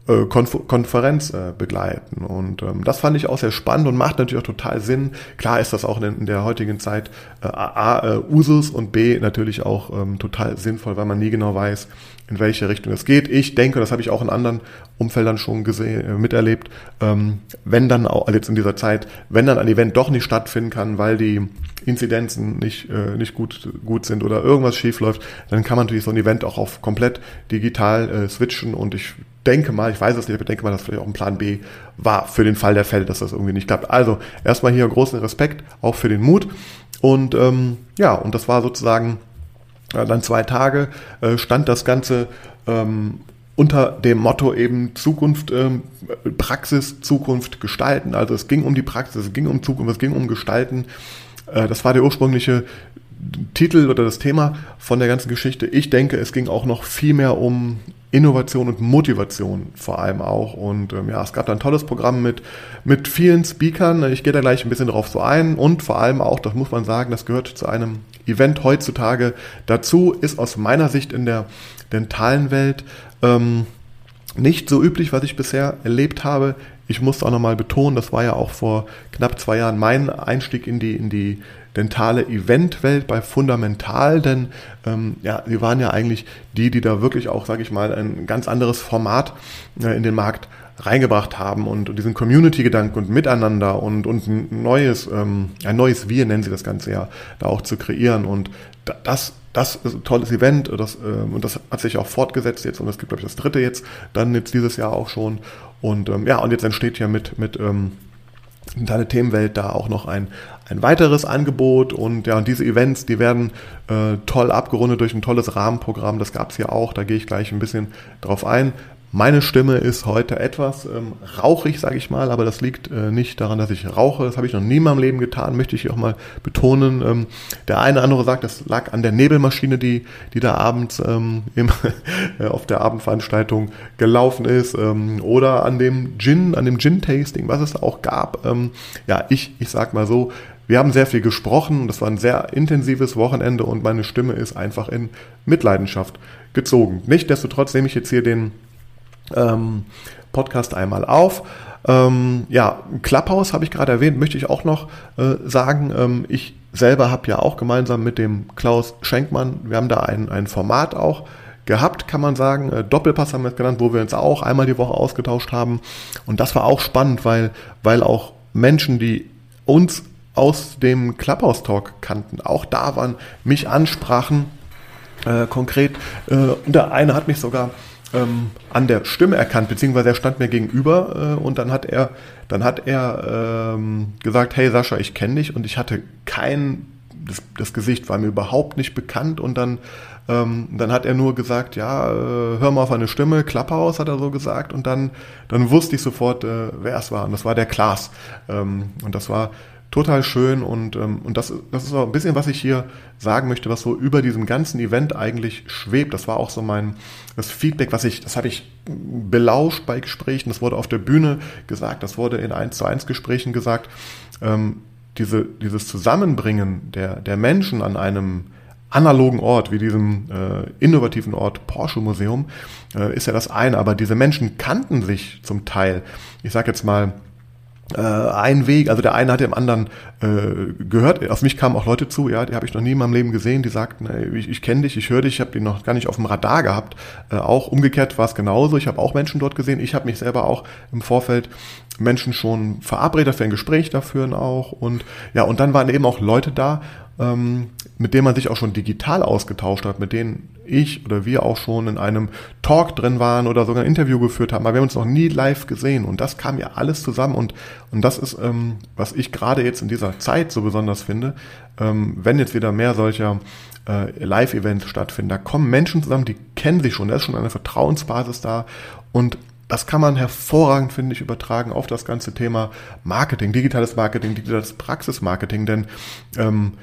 äh, 0.08 0.24
Konf 0.26 0.56
Konferenz 0.66 1.30
äh, 1.30 1.52
begleiten. 1.56 2.24
Und 2.24 2.62
ähm, 2.62 2.84
das 2.84 3.00
fand 3.00 3.16
ich 3.16 3.28
auch 3.28 3.38
sehr 3.38 3.50
spannend 3.50 3.88
und 3.88 3.96
macht 3.96 4.18
natürlich 4.18 4.40
auch 4.40 4.46
total 4.46 4.80
Sinn. 4.80 5.12
Klar 5.36 5.60
ist 5.60 5.72
das 5.72 5.84
auch 5.84 6.00
in, 6.00 6.20
in 6.20 6.26
der 6.26 6.44
heutigen 6.44 6.78
Zeit 6.80 7.10
äh, 7.42 7.48
A, 7.48 8.14
äh, 8.14 8.18
Usus 8.18 8.70
und 8.70 8.92
B 8.92 9.18
natürlich 9.18 9.64
auch 9.64 9.90
ähm, 9.90 10.18
total 10.18 10.56
sinnvoll, 10.58 10.96
weil 10.96 11.06
man 11.06 11.18
nie 11.18 11.30
genau 11.30 11.54
weiß, 11.54 11.88
in 12.28 12.38
welche 12.38 12.68
Richtung 12.68 12.92
es 12.92 13.04
geht. 13.04 13.28
Ich 13.28 13.54
denke, 13.54 13.80
das 13.80 13.92
habe 13.92 14.02
ich 14.02 14.10
auch 14.10 14.22
in 14.22 14.30
anderen 14.30 14.60
Umfeldern 14.98 15.38
schon 15.38 15.64
gesehen, 15.64 16.00
äh, 16.04 16.14
miterlebt, 16.14 16.68
ähm, 17.00 17.38
wenn 17.64 17.88
dann 17.88 18.06
auch, 18.06 18.26
also 18.26 18.36
jetzt 18.36 18.48
in 18.48 18.54
dieser 18.54 18.76
Zeit, 18.76 19.06
wenn 19.28 19.46
dann 19.46 19.58
ein 19.58 19.68
Event 19.68 19.96
doch 19.96 20.10
nicht 20.10 20.24
stattfinden 20.24 20.70
kann, 20.70 20.98
weil 20.98 21.16
die 21.16 21.48
Inzidenzen 21.84 22.58
nicht, 22.58 22.90
äh, 22.90 23.16
nicht 23.16 23.34
gut, 23.34 23.68
gut 23.84 24.06
sind 24.06 24.24
oder 24.24 24.42
irgendwas 24.42 24.76
schief 24.76 25.00
läuft, 25.00 25.22
dann 25.50 25.62
kann 25.62 25.76
man 25.76 25.86
natürlich 25.86 26.04
so 26.04 26.10
ein 26.10 26.16
Event 26.16 26.44
auch 26.44 26.58
auf 26.58 26.82
komplett 26.82 27.20
digital 27.50 28.08
äh, 28.08 28.28
switchen 28.28 28.74
und 28.74 28.94
ich 28.94 29.14
denke 29.46 29.72
mal, 29.72 29.90
ich 29.90 30.00
weiß 30.00 30.16
es 30.16 30.28
nicht, 30.28 30.34
aber 30.34 30.42
ich 30.42 30.48
denke 30.48 30.64
mal, 30.64 30.70
dass 30.70 30.82
vielleicht 30.82 31.02
auch 31.02 31.06
ein 31.06 31.12
Plan 31.12 31.38
B 31.38 31.58
war 31.96 32.26
für 32.26 32.44
den 32.44 32.56
Fall 32.56 32.74
der 32.74 32.84
Fälle, 32.84 33.04
dass 33.04 33.20
das 33.20 33.32
irgendwie 33.32 33.52
nicht 33.52 33.66
klappt. 33.66 33.90
Also 33.90 34.18
erstmal 34.44 34.72
hier 34.72 34.88
großen 34.88 35.18
Respekt 35.20 35.64
auch 35.80 35.94
für 35.94 36.08
den 36.08 36.20
Mut 36.20 36.48
und 37.00 37.34
ähm, 37.34 37.78
ja, 37.98 38.14
und 38.14 38.34
das 38.34 38.48
war 38.48 38.62
sozusagen 38.62 39.18
äh, 39.94 40.06
dann 40.06 40.22
zwei 40.22 40.42
Tage, 40.42 40.88
äh, 41.20 41.38
stand 41.38 41.68
das 41.68 41.84
Ganze 41.84 42.28
ähm, 42.66 43.20
unter 43.54 43.92
dem 43.92 44.18
Motto 44.18 44.52
eben 44.52 44.94
Zukunft, 44.94 45.50
ähm, 45.50 45.82
Praxis, 46.36 47.00
Zukunft 47.00 47.60
gestalten. 47.60 48.14
Also 48.14 48.34
es 48.34 48.48
ging 48.48 48.64
um 48.64 48.74
die 48.74 48.82
Praxis, 48.82 49.26
es 49.26 49.32
ging 49.32 49.46
um 49.46 49.62
Zukunft, 49.62 49.92
es 49.92 49.98
ging 49.98 50.12
um 50.12 50.28
Gestalten. 50.28 50.84
Äh, 51.46 51.66
das 51.66 51.84
war 51.84 51.94
der 51.94 52.04
ursprüngliche 52.04 52.64
Titel 53.54 53.88
oder 53.88 54.04
das 54.04 54.18
Thema 54.18 54.56
von 54.78 54.98
der 54.98 55.08
ganzen 55.08 55.28
Geschichte. 55.28 55.66
Ich 55.66 55.90
denke, 55.90 56.16
es 56.16 56.32
ging 56.32 56.48
auch 56.48 56.66
noch 56.66 56.84
viel 56.84 57.14
mehr 57.14 57.38
um 57.38 57.78
Innovation 58.16 58.68
und 58.68 58.80
Motivation 58.80 59.66
vor 59.74 59.98
allem 59.98 60.22
auch. 60.22 60.54
Und 60.54 60.94
ähm, 60.94 61.10
ja, 61.10 61.22
es 61.22 61.34
gab 61.34 61.46
da 61.46 61.52
ein 61.52 61.60
tolles 61.60 61.84
Programm 61.84 62.22
mit, 62.22 62.40
mit 62.82 63.08
vielen 63.08 63.44
Speakern. 63.44 64.10
Ich 64.10 64.22
gehe 64.22 64.32
da 64.32 64.40
gleich 64.40 64.64
ein 64.64 64.70
bisschen 64.70 64.86
drauf 64.86 65.08
so 65.08 65.20
ein. 65.20 65.56
Und 65.56 65.82
vor 65.82 65.98
allem 66.00 66.22
auch, 66.22 66.40
das 66.40 66.54
muss 66.54 66.70
man 66.70 66.84
sagen, 66.86 67.10
das 67.10 67.26
gehört 67.26 67.48
zu 67.48 67.66
einem 67.66 67.98
Event 68.26 68.64
heutzutage 68.64 69.34
dazu, 69.66 70.14
ist 70.18 70.38
aus 70.38 70.56
meiner 70.56 70.88
Sicht 70.88 71.12
in 71.12 71.26
der 71.26 71.44
dentalen 71.92 72.50
Welt 72.50 72.84
ähm, 73.20 73.66
nicht 74.34 74.70
so 74.70 74.82
üblich, 74.82 75.12
was 75.12 75.22
ich 75.22 75.36
bisher 75.36 75.76
erlebt 75.84 76.24
habe. 76.24 76.54
Ich 76.88 77.02
muss 77.02 77.22
auch 77.22 77.30
nochmal 77.30 77.56
betonen, 77.56 77.96
das 77.96 78.12
war 78.12 78.24
ja 78.24 78.32
auch 78.32 78.50
vor 78.50 78.86
knapp 79.12 79.38
zwei 79.38 79.58
Jahren 79.58 79.78
mein 79.78 80.08
Einstieg 80.08 80.66
in 80.66 80.78
die, 80.78 80.96
in 80.96 81.10
die 81.10 81.42
dentale 81.76 82.26
Eventwelt 82.26 83.06
bei 83.06 83.20
Fundamental, 83.20 84.20
denn 84.20 84.48
ähm, 84.86 85.16
ja, 85.22 85.42
sie 85.46 85.60
waren 85.60 85.80
ja 85.80 85.90
eigentlich 85.90 86.24
die, 86.56 86.70
die 86.70 86.80
da 86.80 87.02
wirklich 87.02 87.28
auch, 87.28 87.46
sage 87.46 87.62
ich 87.62 87.70
mal, 87.70 87.94
ein 87.94 88.26
ganz 88.26 88.48
anderes 88.48 88.80
Format 88.80 89.34
äh, 89.82 89.96
in 89.96 90.02
den 90.02 90.14
Markt 90.14 90.48
reingebracht 90.78 91.38
haben 91.38 91.66
und, 91.66 91.96
diesen 91.96 92.14
Community-Gedanken 92.14 92.98
und 92.98 93.08
Miteinander 93.08 93.82
und, 93.82 94.06
und 94.06 94.26
ein 94.26 94.62
neues, 94.62 95.06
ähm, 95.06 95.50
ein 95.64 95.76
neues 95.76 96.08
Wir 96.08 96.26
nennen 96.26 96.42
sie 96.42 96.50
das 96.50 96.64
Ganze 96.64 96.90
ja, 96.90 97.08
da 97.38 97.46
auch 97.46 97.62
zu 97.62 97.76
kreieren 97.76 98.24
und 98.24 98.50
das 99.04 99.32
das 99.52 99.76
ist 99.76 99.94
ein 99.94 100.04
tolles 100.04 100.30
Event 100.32 100.70
das, 100.76 100.96
ähm, 100.96 101.32
und 101.32 101.42
das 101.42 101.58
hat 101.70 101.80
sich 101.80 101.96
auch 101.96 102.06
fortgesetzt 102.06 102.66
jetzt 102.66 102.78
und 102.78 102.88
es 102.88 102.98
gibt, 102.98 103.08
glaube 103.08 103.22
ich, 103.22 103.26
das 103.26 103.36
dritte 103.36 103.58
jetzt, 103.58 103.86
dann 104.12 104.34
jetzt 104.34 104.52
dieses 104.52 104.76
Jahr 104.76 104.92
auch 104.92 105.08
schon. 105.08 105.38
Und 105.80 106.10
ähm, 106.10 106.26
ja, 106.26 106.40
und 106.40 106.50
jetzt 106.50 106.62
entsteht 106.62 106.98
ja 106.98 107.08
mit, 107.08 107.38
mit 107.38 107.58
ähm, 107.58 107.92
Deine 108.76 109.08
Themenwelt 109.08 109.56
da 109.56 109.70
auch 109.70 109.88
noch 109.88 110.06
ein, 110.06 110.28
ein 110.68 110.82
weiteres 110.82 111.24
Angebot 111.24 111.92
und 111.92 112.26
ja, 112.26 112.36
und 112.36 112.48
diese 112.48 112.64
Events, 112.64 113.06
die 113.06 113.18
werden 113.18 113.52
äh, 113.88 114.16
toll 114.26 114.50
abgerundet 114.50 115.00
durch 115.00 115.14
ein 115.14 115.22
tolles 115.22 115.54
Rahmenprogramm. 115.54 116.18
Das 116.18 116.32
gab 116.32 116.50
es 116.50 116.56
hier 116.56 116.72
auch, 116.72 116.92
da 116.92 117.04
gehe 117.04 117.16
ich 117.16 117.26
gleich 117.26 117.52
ein 117.52 117.58
bisschen 117.58 117.88
drauf 118.20 118.44
ein. 118.44 118.72
Meine 119.12 119.40
Stimme 119.40 119.76
ist 119.76 120.04
heute 120.04 120.38
etwas 120.40 120.84
ähm, 120.84 121.12
rauchig, 121.40 121.78
sage 121.80 121.96
ich 121.96 122.10
mal, 122.10 122.30
aber 122.30 122.44
das 122.44 122.60
liegt 122.60 122.90
äh, 122.90 123.12
nicht 123.12 123.40
daran, 123.40 123.56
dass 123.56 123.70
ich 123.70 123.96
rauche. 123.96 124.24
Das 124.24 124.36
habe 124.36 124.46
ich 124.46 124.52
noch 124.52 124.60
nie 124.60 124.76
in 124.76 124.82
meinem 124.82 124.98
Leben 124.98 125.18
getan, 125.18 125.56
möchte 125.56 125.76
ich 125.76 125.88
auch 125.90 125.96
mal 125.96 126.16
betonen. 126.42 127.02
Ähm, 127.02 127.26
der 127.66 127.80
eine 127.80 127.98
oder 127.98 128.04
andere 128.04 128.24
sagt, 128.24 128.44
das 128.44 128.66
lag 128.66 128.92
an 128.92 129.02
der 129.02 129.12
Nebelmaschine, 129.12 129.78
die, 129.78 130.04
die 130.34 130.40
da 130.40 130.56
abends 130.56 131.00
ähm, 131.06 131.44
im, 131.54 131.70
äh, 132.38 132.46
auf 132.46 132.66
der 132.66 132.80
Abendveranstaltung 132.80 133.70
gelaufen 133.96 134.44
ist, 134.44 134.74
ähm, 134.74 135.22
oder 135.22 135.64
an 135.64 135.78
dem 135.78 136.18
Gin, 136.18 136.54
an 136.54 136.64
dem 136.64 136.78
Gin-Tasting, 136.78 137.46
was 137.48 137.60
es 137.60 137.74
auch 137.74 138.02
gab. 138.02 138.44
Ähm, 138.44 138.72
ja, 139.06 139.24
ich, 139.30 139.54
ich 139.60 139.70
sag 139.70 139.94
mal 139.94 140.06
so, 140.06 140.30
wir 140.66 140.78
haben 140.78 140.92
sehr 140.92 141.06
viel 141.06 141.20
gesprochen, 141.20 141.86
das 141.86 142.00
war 142.00 142.08
ein 142.08 142.18
sehr 142.18 142.52
intensives 142.52 143.16
Wochenende 143.16 143.64
und 143.64 143.82
meine 143.82 144.04
Stimme 144.04 144.32
ist 144.32 144.56
einfach 144.56 144.88
in 144.88 145.10
Mitleidenschaft 145.44 146.18
gezogen. 146.52 147.02
Nichtsdestotrotz 147.06 147.74
nehme 147.74 147.86
ich 147.86 147.94
jetzt 147.94 148.10
hier 148.10 148.22
den 148.22 148.52
ähm, 149.34 149.84
Podcast 150.32 150.74
einmal 150.74 151.04
auf. 151.04 151.42
Ähm, 151.86 152.46
ja, 152.48 152.80
Clubhouse 153.02 153.52
habe 153.52 153.64
ich 153.64 153.70
gerade 153.70 153.92
erwähnt, 153.92 154.18
möchte 154.18 154.36
ich 154.36 154.50
auch 154.50 154.64
noch 154.64 154.88
äh, 155.16 155.36
sagen. 155.44 155.92
Ähm, 155.96 156.24
ich 156.28 156.54
selber 156.72 157.10
habe 157.10 157.28
ja 157.28 157.38
auch 157.38 157.56
gemeinsam 157.56 158.02
mit 158.02 158.18
dem 158.18 158.46
Klaus 158.56 158.94
Schenkmann, 159.02 159.60
wir 159.64 159.76
haben 159.76 159.88
da 159.88 160.00
ein, 160.00 160.28
ein 160.28 160.46
Format 160.46 160.94
auch 160.94 161.26
gehabt, 161.64 162.08
kann 162.08 162.20
man 162.20 162.34
sagen. 162.34 162.72
Äh, 162.72 162.84
Doppelpass 162.84 163.34
haben 163.34 163.42
wir 163.42 163.50
es 163.50 163.56
genannt, 163.56 163.80
wo 163.80 163.92
wir 163.92 164.00
uns 164.00 164.14
auch 164.14 164.42
einmal 164.42 164.66
die 164.66 164.78
Woche 164.78 164.94
ausgetauscht 164.94 165.52
haben. 165.52 165.80
Und 166.26 166.40
das 166.40 166.54
war 166.54 166.64
auch 166.64 166.80
spannend, 166.80 167.24
weil, 167.24 167.50
weil 167.82 168.02
auch 168.02 168.32
Menschen, 168.52 168.98
die 168.98 169.30
uns 169.64 170.02
aus 170.36 170.78
dem 170.78 171.16
Clubhouse-Talk 171.16 171.94
kannten, 172.00 172.40
auch 172.40 172.64
da 172.64 172.94
waren, 172.96 173.16
mich 173.44 173.68
ansprachen, 173.68 174.46
äh, 175.24 175.46
konkret. 175.46 175.92
Äh, 176.28 176.34
und 176.34 176.74
der 176.74 176.92
eine 176.92 177.14
hat 177.14 177.26
mich 177.26 177.40
sogar 177.40 177.70
ähm, 178.14 178.50
an 178.70 178.86
der 178.86 179.04
Stimme 179.04 179.36
erkannt, 179.36 179.68
beziehungsweise 179.68 180.10
er 180.10 180.14
stand 180.14 180.38
mir 180.38 180.48
gegenüber 180.48 181.36
äh, 181.38 181.42
und 181.42 181.58
dann 181.58 181.72
hat 181.72 181.84
er, 181.86 182.10
dann 182.48 182.64
hat 182.64 182.86
er 182.86 183.74
ähm, 183.74 184.14
gesagt, 184.22 184.56
hey 184.56 184.70
Sascha, 184.70 184.96
ich 184.98 185.14
kenne 185.14 185.36
dich 185.36 185.56
und 185.56 185.66
ich 185.66 185.78
hatte 185.78 186.02
kein, 186.24 186.86
das, 187.26 187.42
das, 187.58 187.72
Gesicht 187.72 188.08
war 188.08 188.18
mir 188.18 188.28
überhaupt 188.28 188.76
nicht 188.76 188.94
bekannt 188.94 189.40
und 189.40 189.58
dann, 189.58 189.78
ähm, 190.28 190.68
dann 190.72 190.92
hat 190.92 191.06
er 191.06 191.14
nur 191.14 191.34
gesagt, 191.34 191.76
ja, 191.76 192.10
äh, 192.10 192.58
hör 192.58 192.70
mal 192.70 192.82
auf 192.82 192.92
eine 192.92 193.08
Stimme, 193.08 193.42
Klapphaus 193.42 193.98
hat 193.98 194.08
er 194.08 194.18
so 194.18 194.30
gesagt 194.30 194.72
und 194.72 194.86
dann, 194.86 195.10
dann 195.48 195.70
wusste 195.70 195.96
ich 195.96 196.02
sofort, 196.02 196.44
äh, 196.44 196.68
wer 196.80 196.96
es 196.96 197.10
war 197.10 197.24
und 197.24 197.32
das 197.32 197.44
war 197.44 197.54
der 197.54 197.66
Klaas 197.66 198.10
ähm, 198.48 198.90
und 199.04 199.14
das 199.14 199.28
war 199.28 199.50
total 199.96 200.22
schön 200.22 200.62
und, 200.62 200.94
ähm, 200.94 201.20
und 201.24 201.38
das, 201.38 201.54
das 201.72 201.84
ist 201.84 201.94
auch 201.94 202.04
ein 202.04 202.12
bisschen, 202.12 202.34
was 202.34 202.48
ich 202.48 202.60
hier 202.60 202.84
sagen 203.16 203.48
möchte, 203.48 203.70
was 203.70 203.80
so 203.80 203.96
über 203.96 204.20
diesem 204.20 204.44
ganzen 204.44 204.78
Event 204.78 205.16
eigentlich 205.16 205.64
schwebt. 205.68 206.12
Das 206.12 206.28
war 206.28 206.36
auch 206.36 206.50
so 206.50 206.60
mein, 206.60 206.96
das 207.34 207.50
Feedback, 207.50 207.92
was 207.92 208.04
ich, 208.04 208.20
das 208.20 208.36
habe 208.36 208.46
ich 208.46 208.70
belauscht 208.84 209.86
bei 209.86 210.00
Gesprächen, 210.00 210.50
das 210.50 210.60
wurde 210.60 210.76
auf 210.76 210.86
der 210.86 210.98
Bühne 210.98 211.38
gesagt, 211.66 212.02
das 212.02 212.18
wurde 212.18 212.36
in 212.36 212.52
1 212.52 212.76
zu 212.76 212.84
1 212.84 213.06
Gesprächen 213.06 213.54
gesagt. 213.54 213.88
Ähm, 214.42 214.82
diese, 215.16 215.46
dieses 215.62 215.88
Zusammenbringen 215.88 216.92
der, 216.92 217.16
der 217.20 217.38
Menschen 217.38 217.80
an 217.80 217.96
einem 217.96 218.44
analogen 218.90 219.40
Ort, 219.40 219.72
wie 219.72 219.78
diesem 219.78 220.26
äh, 220.30 220.70
innovativen 220.78 221.32
Ort 221.32 221.66
Porsche 221.66 222.00
Museum, 222.00 222.44
äh, 222.94 223.16
ist 223.16 223.26
ja 223.26 223.32
das 223.32 223.48
eine. 223.48 223.78
Aber 223.78 223.94
diese 223.94 224.14
Menschen 224.14 224.58
kannten 224.58 225.00
sich 225.00 225.40
zum 225.42 225.64
Teil, 225.64 226.02
ich 226.42 226.52
sage 226.52 226.66
jetzt 226.66 226.84
mal, 226.84 227.14
äh, 227.94 228.00
ein 228.00 228.66
Weg, 228.66 228.90
also 228.90 229.00
der 229.00 229.14
eine 229.14 229.32
hat 229.32 229.40
dem 229.40 229.54
anderen 229.54 229.88
äh, 230.20 230.72
gehört, 230.88 231.28
auf 231.30 231.42
mich 231.42 231.56
kamen 231.56 231.76
auch 231.76 231.86
Leute 231.86 232.08
zu, 232.08 232.28
ja, 232.28 232.44
die 232.44 232.54
habe 232.54 232.66
ich 232.66 232.74
noch 232.74 232.80
nie 232.80 232.92
in 232.92 232.98
meinem 232.98 233.12
Leben 233.12 233.30
gesehen, 233.30 233.62
die 233.62 233.68
sagten, 233.68 234.06
ey, 234.06 234.36
ich, 234.36 234.48
ich 234.48 234.60
kenne 234.60 234.82
dich, 234.82 234.96
ich 234.96 235.08
höre 235.10 235.22
dich, 235.22 235.34
ich 235.34 235.40
habe 235.40 235.52
die 235.52 235.60
noch 235.60 235.84
gar 235.84 235.94
nicht 235.94 236.08
auf 236.08 236.16
dem 236.16 236.26
Radar 236.26 236.62
gehabt. 236.62 236.96
Äh, 237.30 237.36
auch 237.36 237.68
umgekehrt 237.68 238.18
war 238.18 238.24
es 238.24 238.34
genauso, 238.34 238.76
ich 238.76 238.88
habe 238.88 238.98
auch 238.98 239.14
Menschen 239.14 239.38
dort 239.38 239.54
gesehen, 239.54 239.78
ich 239.78 239.94
habe 239.94 240.06
mich 240.06 240.18
selber 240.18 240.44
auch 240.44 240.64
im 240.92 241.00
Vorfeld 241.00 241.48
Menschen 241.98 242.32
schon 242.32 242.82
verabredet 242.82 243.34
für 243.36 243.44
ein 243.44 243.50
Gespräch 243.50 243.90
dafür 243.90 244.36
auch. 244.38 244.72
Und 244.72 245.04
ja, 245.34 245.44
und 245.44 245.60
dann 245.60 245.72
waren 245.72 245.88
eben 245.88 246.04
auch 246.04 246.20
Leute 246.20 246.50
da, 246.50 246.82
ähm, 247.18 247.68
mit 247.98 248.14
denen 248.14 248.24
man 248.24 248.34
sich 248.34 248.50
auch 248.50 248.56
schon 248.56 248.72
digital 248.72 249.22
ausgetauscht 249.22 249.84
hat, 249.84 250.00
mit 250.00 250.12
denen 250.12 250.50
ich 250.64 251.04
oder 251.06 251.24
wir 251.24 251.44
auch 251.44 251.56
schon 251.56 251.88
in 251.88 251.98
einem 251.98 252.28
Talk 252.62 252.96
drin 252.96 253.18
waren 253.18 253.46
oder 253.46 253.64
sogar 253.64 253.84
ein 253.84 253.88
Interview 253.88 254.18
geführt 254.18 254.52
haben, 254.52 254.66
aber 254.66 254.74
wir 254.74 254.80
haben 254.80 254.88
uns 254.88 254.94
noch 254.94 255.04
nie 255.04 255.28
live 255.28 255.66
gesehen 255.66 256.04
und 256.04 256.20
das 256.20 256.36
kam 256.36 256.58
ja 256.58 256.72
alles 256.74 257.02
zusammen 257.02 257.34
und, 257.34 257.54
und 257.90 258.02
das 258.02 258.18
ist, 258.18 258.36
ähm, 258.42 258.76
was 258.96 259.12
ich 259.12 259.32
gerade 259.32 259.64
jetzt 259.64 259.80
in 259.82 259.88
dieser 259.88 260.18
Zeit 260.18 260.52
so 260.52 260.62
besonders 260.62 261.02
finde, 261.02 261.34
ähm, 261.78 262.16
wenn 262.16 262.38
jetzt 262.38 262.54
wieder 262.54 262.72
mehr 262.72 262.94
solcher 262.94 263.40
äh, 263.88 264.10
Live-Events 264.22 264.86
stattfinden, 264.86 265.28
da 265.28 265.38
kommen 265.38 265.70
Menschen 265.70 266.02
zusammen, 266.02 266.24
die 266.24 266.36
kennen 266.54 266.80
sich 266.80 266.94
schon, 266.94 267.08
da 267.08 267.16
ist 267.16 267.22
schon 267.22 267.36
eine 267.36 267.50
Vertrauensbasis 267.50 268.40
da 268.40 268.66
und 269.12 269.38
das 269.68 269.86
kann 269.86 270.00
man 270.00 270.14
hervorragend, 270.14 270.92
finde 270.92 271.12
ich, 271.12 271.20
übertragen 271.20 271.72
auf 271.72 271.88
das 271.88 272.04
ganze 272.04 272.32
Thema 272.32 272.70
Marketing, 273.02 273.52
digitales 273.52 273.96
Marketing, 273.96 274.34
digitales 274.36 274.74
Praxismarketing, 274.74 275.66
denn 275.66 275.86
ähm, 276.36 276.74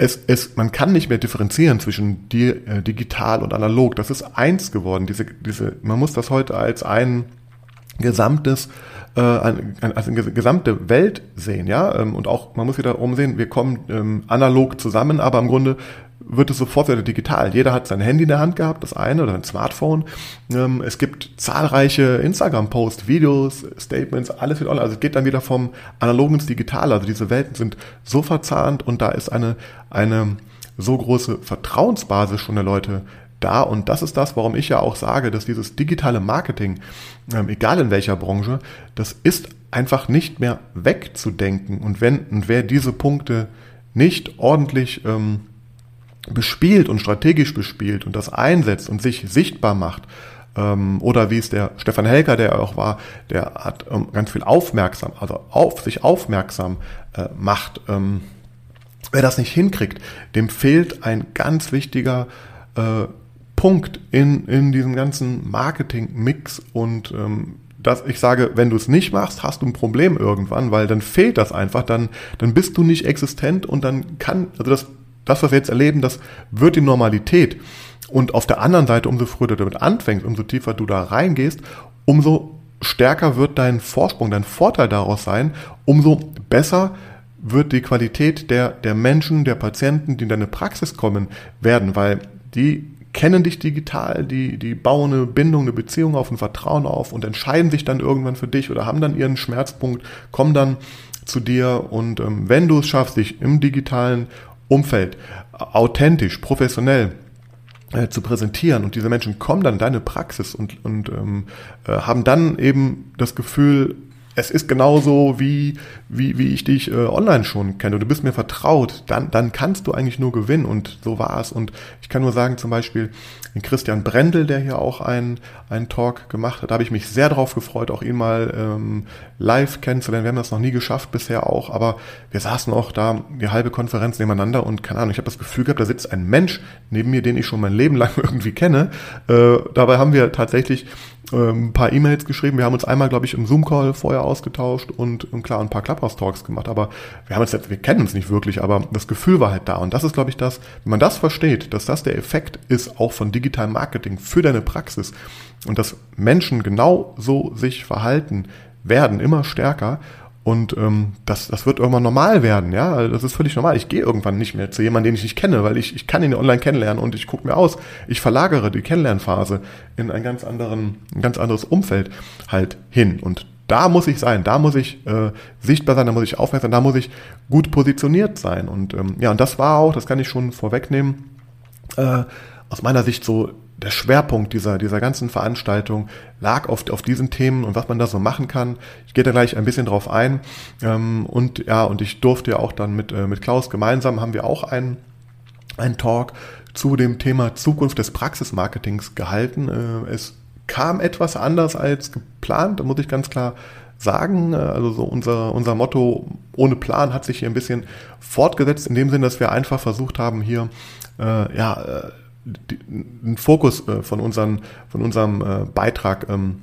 es, 0.00 0.18
es, 0.26 0.56
man 0.56 0.72
kann 0.72 0.92
nicht 0.92 1.10
mehr 1.10 1.18
differenzieren 1.18 1.78
zwischen 1.78 2.26
di, 2.30 2.48
äh, 2.48 2.82
digital 2.82 3.42
und 3.42 3.52
analog. 3.52 3.96
Das 3.96 4.10
ist 4.10 4.22
eins 4.22 4.72
geworden. 4.72 5.06
Diese, 5.06 5.26
diese, 5.26 5.76
man 5.82 5.98
muss 5.98 6.14
das 6.14 6.30
heute 6.30 6.56
als 6.56 6.82
ein 6.82 7.26
gesamtes, 7.98 8.70
äh, 9.14 9.20
ein, 9.20 9.76
als 9.82 10.08
eine 10.08 10.22
gesamte 10.22 10.88
Welt 10.88 11.20
sehen, 11.36 11.66
ja. 11.66 11.94
Ähm, 12.00 12.14
und 12.14 12.26
auch, 12.26 12.56
man 12.56 12.66
muss 12.66 12.78
wieder 12.78 12.98
umsehen, 12.98 13.36
wir 13.36 13.50
kommen 13.50 13.80
ähm, 13.90 14.24
analog 14.26 14.80
zusammen, 14.80 15.20
aber 15.20 15.38
im 15.38 15.48
Grunde 15.48 15.76
wird 16.32 16.50
es 16.50 16.58
sofort 16.58 16.88
wieder 16.88 17.02
digital. 17.02 17.52
Jeder 17.54 17.72
hat 17.72 17.86
sein 17.86 18.00
Handy 18.00 18.22
in 18.22 18.28
der 18.28 18.38
Hand 18.38 18.56
gehabt, 18.56 18.82
das 18.82 18.92
eine 18.92 19.22
oder 19.22 19.34
ein 19.34 19.44
Smartphone. 19.44 20.04
Ähm, 20.52 20.80
es 20.80 20.98
gibt 20.98 21.30
zahlreiche 21.36 22.02
Instagram-Posts, 22.02 23.08
Videos, 23.08 23.66
Statements, 23.78 24.30
alles 24.30 24.60
wird 24.60 24.70
online. 24.70 24.82
Also 24.82 24.94
es 24.94 25.00
geht 25.00 25.16
dann 25.16 25.24
wieder 25.24 25.40
vom 25.40 25.70
Analogen 25.98 26.34
ins 26.34 26.46
Digitale. 26.46 26.94
Also 26.94 27.06
diese 27.06 27.30
Welten 27.30 27.56
sind 27.56 27.76
so 28.04 28.22
verzahnt 28.22 28.86
und 28.86 29.02
da 29.02 29.08
ist 29.08 29.28
eine, 29.30 29.56
eine 29.90 30.36
so 30.78 30.96
große 30.96 31.38
Vertrauensbasis 31.42 32.40
schon 32.40 32.54
der 32.54 32.64
Leute 32.64 33.02
da. 33.40 33.62
Und 33.62 33.88
das 33.88 34.02
ist 34.02 34.16
das, 34.16 34.36
warum 34.36 34.54
ich 34.54 34.68
ja 34.68 34.78
auch 34.78 34.94
sage, 34.94 35.32
dass 35.32 35.46
dieses 35.46 35.74
digitale 35.74 36.20
Marketing, 36.20 36.78
ähm, 37.34 37.48
egal 37.48 37.80
in 37.80 37.90
welcher 37.90 38.14
Branche, 38.14 38.60
das 38.94 39.16
ist 39.24 39.48
einfach 39.72 40.08
nicht 40.08 40.38
mehr 40.38 40.60
wegzudenken. 40.74 41.78
Und 41.78 42.00
wenn 42.00 42.20
und 42.30 42.48
wer 42.48 42.62
diese 42.62 42.92
Punkte 42.92 43.48
nicht 43.94 44.38
ordentlich 44.38 45.04
ähm, 45.04 45.40
bespielt 46.28 46.88
und 46.88 46.98
strategisch 47.00 47.54
bespielt 47.54 48.04
und 48.04 48.14
das 48.14 48.30
einsetzt 48.30 48.88
und 48.88 49.00
sich 49.00 49.24
sichtbar 49.28 49.74
macht, 49.74 50.02
ähm, 50.56 51.00
oder 51.00 51.30
wie 51.30 51.38
es 51.38 51.50
der 51.50 51.72
Stefan 51.76 52.06
Helker, 52.06 52.36
der 52.36 52.58
auch 52.58 52.76
war, 52.76 52.98
der 53.30 53.52
hat 53.54 53.86
ähm, 53.90 54.08
ganz 54.12 54.32
viel 54.32 54.42
aufmerksam, 54.42 55.12
also 55.18 55.40
auf 55.50 55.80
sich 55.80 56.02
aufmerksam 56.02 56.78
äh, 57.14 57.28
macht. 57.38 57.80
Ähm, 57.88 58.22
wer 59.12 59.22
das 59.22 59.38
nicht 59.38 59.52
hinkriegt, 59.52 60.02
dem 60.34 60.48
fehlt 60.48 61.04
ein 61.04 61.26
ganz 61.34 61.72
wichtiger 61.72 62.26
äh, 62.74 63.06
Punkt 63.56 64.00
in, 64.10 64.46
in 64.46 64.72
diesem 64.72 64.94
ganzen 64.94 65.50
Marketing-Mix 65.50 66.62
und 66.72 67.12
dass 67.82 68.02
ich 68.06 68.18
sage, 68.18 68.52
wenn 68.54 68.70
du 68.70 68.76
es 68.76 68.88
nicht 68.88 69.12
machst, 69.12 69.42
hast 69.42 69.60
du 69.60 69.66
ein 69.66 69.74
Problem 69.74 70.16
irgendwann, 70.16 70.70
weil 70.70 70.86
dann 70.86 71.02
fehlt 71.02 71.36
das 71.36 71.52
einfach, 71.52 71.82
dann, 71.82 72.08
dann 72.38 72.54
bist 72.54 72.78
du 72.78 72.82
nicht 72.82 73.04
existent 73.04 73.66
und 73.66 73.84
dann 73.84 74.18
kann, 74.18 74.48
also 74.58 74.70
das, 74.70 74.86
das, 75.24 75.42
was 75.42 75.50
wir 75.50 75.58
jetzt 75.58 75.68
erleben, 75.68 76.00
das 76.00 76.20
wird 76.50 76.76
die 76.76 76.80
Normalität. 76.80 77.60
Und 78.08 78.34
auf 78.34 78.46
der 78.46 78.60
anderen 78.60 78.86
Seite, 78.86 79.08
umso 79.08 79.26
früher 79.26 79.48
du 79.48 79.56
damit 79.56 79.80
anfängst, 79.80 80.24
umso 80.24 80.42
tiefer 80.42 80.74
du 80.74 80.86
da 80.86 81.04
reingehst, 81.04 81.60
umso 82.04 82.58
stärker 82.82 83.36
wird 83.36 83.58
dein 83.58 83.80
Vorsprung, 83.80 84.30
dein 84.30 84.44
Vorteil 84.44 84.88
daraus 84.88 85.24
sein, 85.24 85.52
umso 85.84 86.16
besser 86.48 86.94
wird 87.42 87.72
die 87.72 87.82
Qualität 87.82 88.50
der, 88.50 88.70
der 88.70 88.94
Menschen, 88.94 89.44
der 89.44 89.54
Patienten, 89.54 90.16
die 90.16 90.24
in 90.24 90.28
deine 90.28 90.46
Praxis 90.46 90.96
kommen, 90.96 91.28
werden, 91.60 91.96
weil 91.96 92.20
die 92.54 92.86
kennen 93.12 93.42
dich 93.42 93.58
digital, 93.58 94.24
die, 94.24 94.56
die 94.56 94.74
bauen 94.74 95.12
eine 95.12 95.26
Bindung, 95.26 95.62
eine 95.62 95.72
Beziehung 95.72 96.14
auf, 96.14 96.30
ein 96.30 96.38
Vertrauen 96.38 96.86
auf 96.86 97.12
und 97.12 97.24
entscheiden 97.24 97.70
sich 97.70 97.84
dann 97.84 98.00
irgendwann 98.00 98.36
für 98.36 98.46
dich 98.46 98.70
oder 98.70 98.86
haben 98.86 99.00
dann 99.00 99.16
ihren 99.16 99.36
Schmerzpunkt, 99.36 100.04
kommen 100.30 100.54
dann 100.54 100.76
zu 101.24 101.40
dir 101.40 101.86
und 101.90 102.20
ähm, 102.20 102.48
wenn 102.48 102.68
du 102.68 102.78
es 102.78 102.86
schaffst, 102.86 103.16
dich 103.16 103.40
im 103.40 103.60
digitalen 103.60 104.28
Umfeld 104.70 105.18
authentisch, 105.52 106.38
professionell 106.38 107.12
äh, 107.92 108.08
zu 108.08 108.20
präsentieren. 108.22 108.84
Und 108.84 108.94
diese 108.94 109.08
Menschen 109.08 109.38
kommen 109.38 109.62
dann 109.62 109.74
in 109.74 109.78
deine 109.78 110.00
Praxis 110.00 110.54
und, 110.54 110.84
und 110.84 111.08
ähm, 111.08 111.46
äh, 111.86 111.92
haben 111.92 112.24
dann 112.24 112.58
eben 112.58 113.12
das 113.18 113.34
Gefühl, 113.34 113.96
es 114.36 114.50
ist 114.50 114.68
genauso 114.68 115.40
wie, 115.40 115.74
wie, 116.08 116.38
wie 116.38 116.48
ich 116.54 116.62
dich 116.62 116.90
äh, 116.90 116.94
online 116.94 117.44
schon 117.44 117.78
kenne. 117.78 117.98
Du 117.98 118.06
bist 118.06 118.22
mir 118.22 118.32
vertraut, 118.32 119.02
dann, 119.06 119.30
dann 119.30 119.52
kannst 119.52 119.86
du 119.86 119.92
eigentlich 119.92 120.18
nur 120.18 120.30
gewinnen 120.30 120.64
und 120.64 120.98
so 121.02 121.18
war 121.18 121.38
es. 121.40 121.50
Und 121.50 121.72
ich 122.00 122.08
kann 122.08 122.22
nur 122.22 122.32
sagen, 122.32 122.56
zum 122.56 122.70
Beispiel 122.70 123.10
den 123.54 123.62
Christian 123.62 124.04
Brendel, 124.04 124.46
der 124.46 124.60
hier 124.60 124.78
auch 124.78 125.00
einen, 125.00 125.40
einen 125.68 125.88
Talk 125.88 126.28
gemacht 126.28 126.62
hat, 126.62 126.70
da 126.70 126.74
habe 126.74 126.84
ich 126.84 126.92
mich 126.92 127.08
sehr 127.08 127.28
darauf 127.28 127.56
gefreut, 127.56 127.90
auch 127.90 128.02
ihn 128.02 128.14
mal 128.14 128.54
ähm, 128.56 129.06
live 129.38 129.80
kennenzulernen. 129.80 130.24
Wir 130.24 130.28
haben 130.28 130.36
das 130.36 130.52
noch 130.52 130.60
nie 130.60 130.70
geschafft 130.70 131.10
bisher 131.10 131.50
auch, 131.50 131.68
aber 131.70 131.96
wir 132.30 132.38
saßen 132.38 132.72
auch 132.72 132.92
da 132.92 133.24
die 133.40 133.48
halbe 133.48 133.70
Konferenz 133.70 134.20
nebeneinander 134.20 134.64
und 134.64 134.84
keine 134.84 135.00
Ahnung, 135.00 135.10
ich 135.10 135.18
habe 135.18 135.24
das 135.24 135.38
Gefühl 135.38 135.64
gehabt, 135.64 135.80
da 135.80 135.84
sitzt 135.84 136.12
ein 136.12 136.24
Mensch 136.24 136.60
neben 136.90 137.10
mir, 137.10 137.22
den 137.22 137.36
ich 137.36 137.46
schon 137.46 137.60
mein 137.60 137.72
Leben 137.72 137.96
lang 137.96 138.10
irgendwie 138.16 138.52
kenne. 138.52 138.90
Äh, 139.26 139.56
dabei 139.74 139.98
haben 139.98 140.12
wir 140.12 140.30
tatsächlich 140.30 140.86
ein 141.32 141.72
paar 141.72 141.92
E-Mails 141.92 142.24
geschrieben. 142.24 142.58
Wir 142.58 142.64
haben 142.64 142.74
uns 142.74 142.84
einmal, 142.84 143.08
glaube 143.08 143.26
ich, 143.26 143.34
im 143.34 143.46
Zoom-Call 143.46 143.94
vorher 143.94 144.24
ausgetauscht 144.24 144.90
und, 144.90 145.32
und 145.32 145.42
klar 145.42 145.60
ein 145.60 145.70
paar 145.70 145.82
Clubhouse-Talks 145.82 146.44
gemacht. 146.44 146.68
Aber 146.68 146.90
wir 147.26 147.36
haben 147.36 147.42
uns 147.42 147.52
jetzt, 147.52 147.70
wir 147.70 147.76
kennen 147.76 148.00
uns 148.00 148.14
nicht 148.14 148.30
wirklich, 148.30 148.62
aber 148.62 148.88
das 148.92 149.06
Gefühl 149.06 149.40
war 149.40 149.50
halt 149.50 149.68
da. 149.68 149.76
Und 149.76 149.94
das 149.94 150.04
ist, 150.04 150.14
glaube 150.14 150.30
ich, 150.30 150.36
das, 150.36 150.60
wenn 150.84 150.90
man 150.90 151.00
das 151.00 151.18
versteht, 151.18 151.72
dass 151.72 151.84
das 151.84 152.02
der 152.02 152.16
Effekt 152.18 152.58
ist, 152.68 152.98
auch 152.98 153.12
von 153.12 153.32
digitalem 153.32 153.72
Marketing 153.72 154.18
für 154.18 154.42
deine 154.42 154.60
Praxis 154.60 155.12
und 155.66 155.78
dass 155.78 155.96
Menschen 156.16 156.62
genau 156.62 157.14
so 157.18 157.52
sich 157.54 157.84
verhalten 157.84 158.46
werden, 158.82 159.20
immer 159.20 159.44
stärker, 159.44 160.00
und 160.50 160.76
ähm, 160.76 161.12
das, 161.26 161.46
das 161.46 161.64
wird 161.64 161.78
irgendwann 161.78 162.02
normal 162.02 162.42
werden, 162.42 162.72
ja. 162.72 162.92
Also 162.92 163.12
das 163.12 163.22
ist 163.22 163.34
völlig 163.34 163.54
normal. 163.54 163.76
Ich 163.76 163.88
gehe 163.88 164.00
irgendwann 164.00 164.36
nicht 164.36 164.56
mehr 164.56 164.72
zu 164.72 164.82
jemandem, 164.82 165.12
den 165.12 165.14
ich 165.14 165.22
nicht 165.22 165.36
kenne, 165.36 165.62
weil 165.62 165.76
ich, 165.76 165.94
ich 165.94 166.08
kann 166.08 166.24
ihn 166.24 166.34
online 166.34 166.58
kennenlernen 166.58 167.00
und 167.00 167.14
ich 167.14 167.28
gucke 167.28 167.46
mir 167.46 167.56
aus. 167.56 167.78
Ich 168.08 168.20
verlagere 168.20 168.72
die 168.72 168.82
Kennenlernphase 168.82 169.60
in 169.96 170.10
ein 170.10 170.24
ganz 170.24 170.42
anderen, 170.42 170.96
ein 171.14 171.22
ganz 171.22 171.38
anderes 171.38 171.62
Umfeld 171.62 172.10
halt 172.48 172.78
hin. 172.90 173.20
Und 173.20 173.46
da 173.68 173.88
muss 173.88 174.08
ich 174.08 174.18
sein, 174.18 174.42
da 174.42 174.58
muss 174.58 174.74
ich 174.74 175.06
äh, 175.06 175.30
sichtbar 175.60 175.94
sein, 175.94 176.06
da 176.06 176.12
muss 176.12 176.24
ich 176.24 176.36
aufmerksam 176.36 176.72
sein, 176.72 176.72
da 176.72 176.80
muss 176.80 176.96
ich 176.96 177.10
gut 177.48 177.70
positioniert 177.70 178.36
sein. 178.36 178.66
Und 178.66 178.92
ähm, 178.94 179.18
ja, 179.20 179.30
und 179.30 179.40
das 179.40 179.56
war 179.56 179.78
auch, 179.78 179.94
das 179.94 180.04
kann 180.04 180.18
ich 180.18 180.26
schon 180.26 180.50
vorwegnehmen, 180.50 181.30
äh, 181.96 182.24
aus 182.70 182.82
meiner 182.82 183.04
Sicht 183.04 183.22
so 183.22 183.52
der 183.82 183.90
Schwerpunkt 183.90 184.52
dieser, 184.52 184.78
dieser 184.78 185.00
ganzen 185.00 185.30
Veranstaltung 185.30 186.08
lag 186.40 186.68
oft 186.68 186.90
auf 186.90 187.02
diesen 187.02 187.30
Themen 187.30 187.64
und 187.64 187.74
was 187.74 187.88
man 187.88 187.98
da 187.98 188.06
so 188.06 188.18
machen 188.18 188.46
kann. 188.46 188.76
Ich 189.06 189.14
gehe 189.14 189.24
da 189.24 189.30
gleich 189.30 189.56
ein 189.56 189.64
bisschen 189.64 189.86
drauf 189.86 190.08
ein. 190.08 190.40
Ähm, 190.82 191.26
und 191.26 191.66
ja, 191.66 191.84
und 191.84 192.02
ich 192.02 192.20
durfte 192.20 192.52
ja 192.52 192.58
auch 192.58 192.72
dann 192.72 192.94
mit, 192.94 193.12
äh, 193.12 193.26
mit 193.26 193.40
Klaus 193.40 193.70
gemeinsam 193.70 194.20
haben 194.20 194.34
wir 194.34 194.44
auch 194.44 194.64
einen, 194.64 194.98
einen 195.76 195.96
Talk 195.96 196.32
zu 196.74 196.96
dem 196.96 197.18
Thema 197.18 197.54
Zukunft 197.54 197.98
des 197.98 198.10
Praxismarketings 198.10 199.14
gehalten. 199.14 199.68
Äh, 199.68 200.10
es 200.10 200.34
kam 200.66 201.00
etwas 201.00 201.36
anders 201.36 201.74
als 201.74 202.12
geplant, 202.12 202.80
da 202.80 202.84
muss 202.84 202.98
ich 202.98 203.08
ganz 203.08 203.30
klar 203.30 203.54
sagen. 203.98 204.52
Äh, 204.52 204.56
also 204.56 204.92
so 204.92 205.04
unser, 205.04 205.54
unser 205.54 205.74
Motto 205.74 206.26
ohne 206.54 206.76
Plan 206.76 207.14
hat 207.14 207.24
sich 207.24 207.38
hier 207.38 207.48
ein 207.48 207.54
bisschen 207.54 207.84
fortgesetzt, 208.18 208.86
in 208.86 208.94
dem 208.94 209.08
Sinn, 209.10 209.22
dass 209.22 209.40
wir 209.40 209.50
einfach 209.50 209.80
versucht 209.80 210.18
haben, 210.18 210.42
hier 210.42 210.68
äh, 211.18 211.56
ja, 211.56 212.10
den 212.44 213.36
Fokus 213.36 213.86
äh, 213.86 214.02
von, 214.02 214.20
unseren, 214.20 214.62
von 214.88 215.02
unserem 215.02 215.42
äh, 215.42 215.64
Beitrag 215.66 216.28
ähm, 216.28 216.60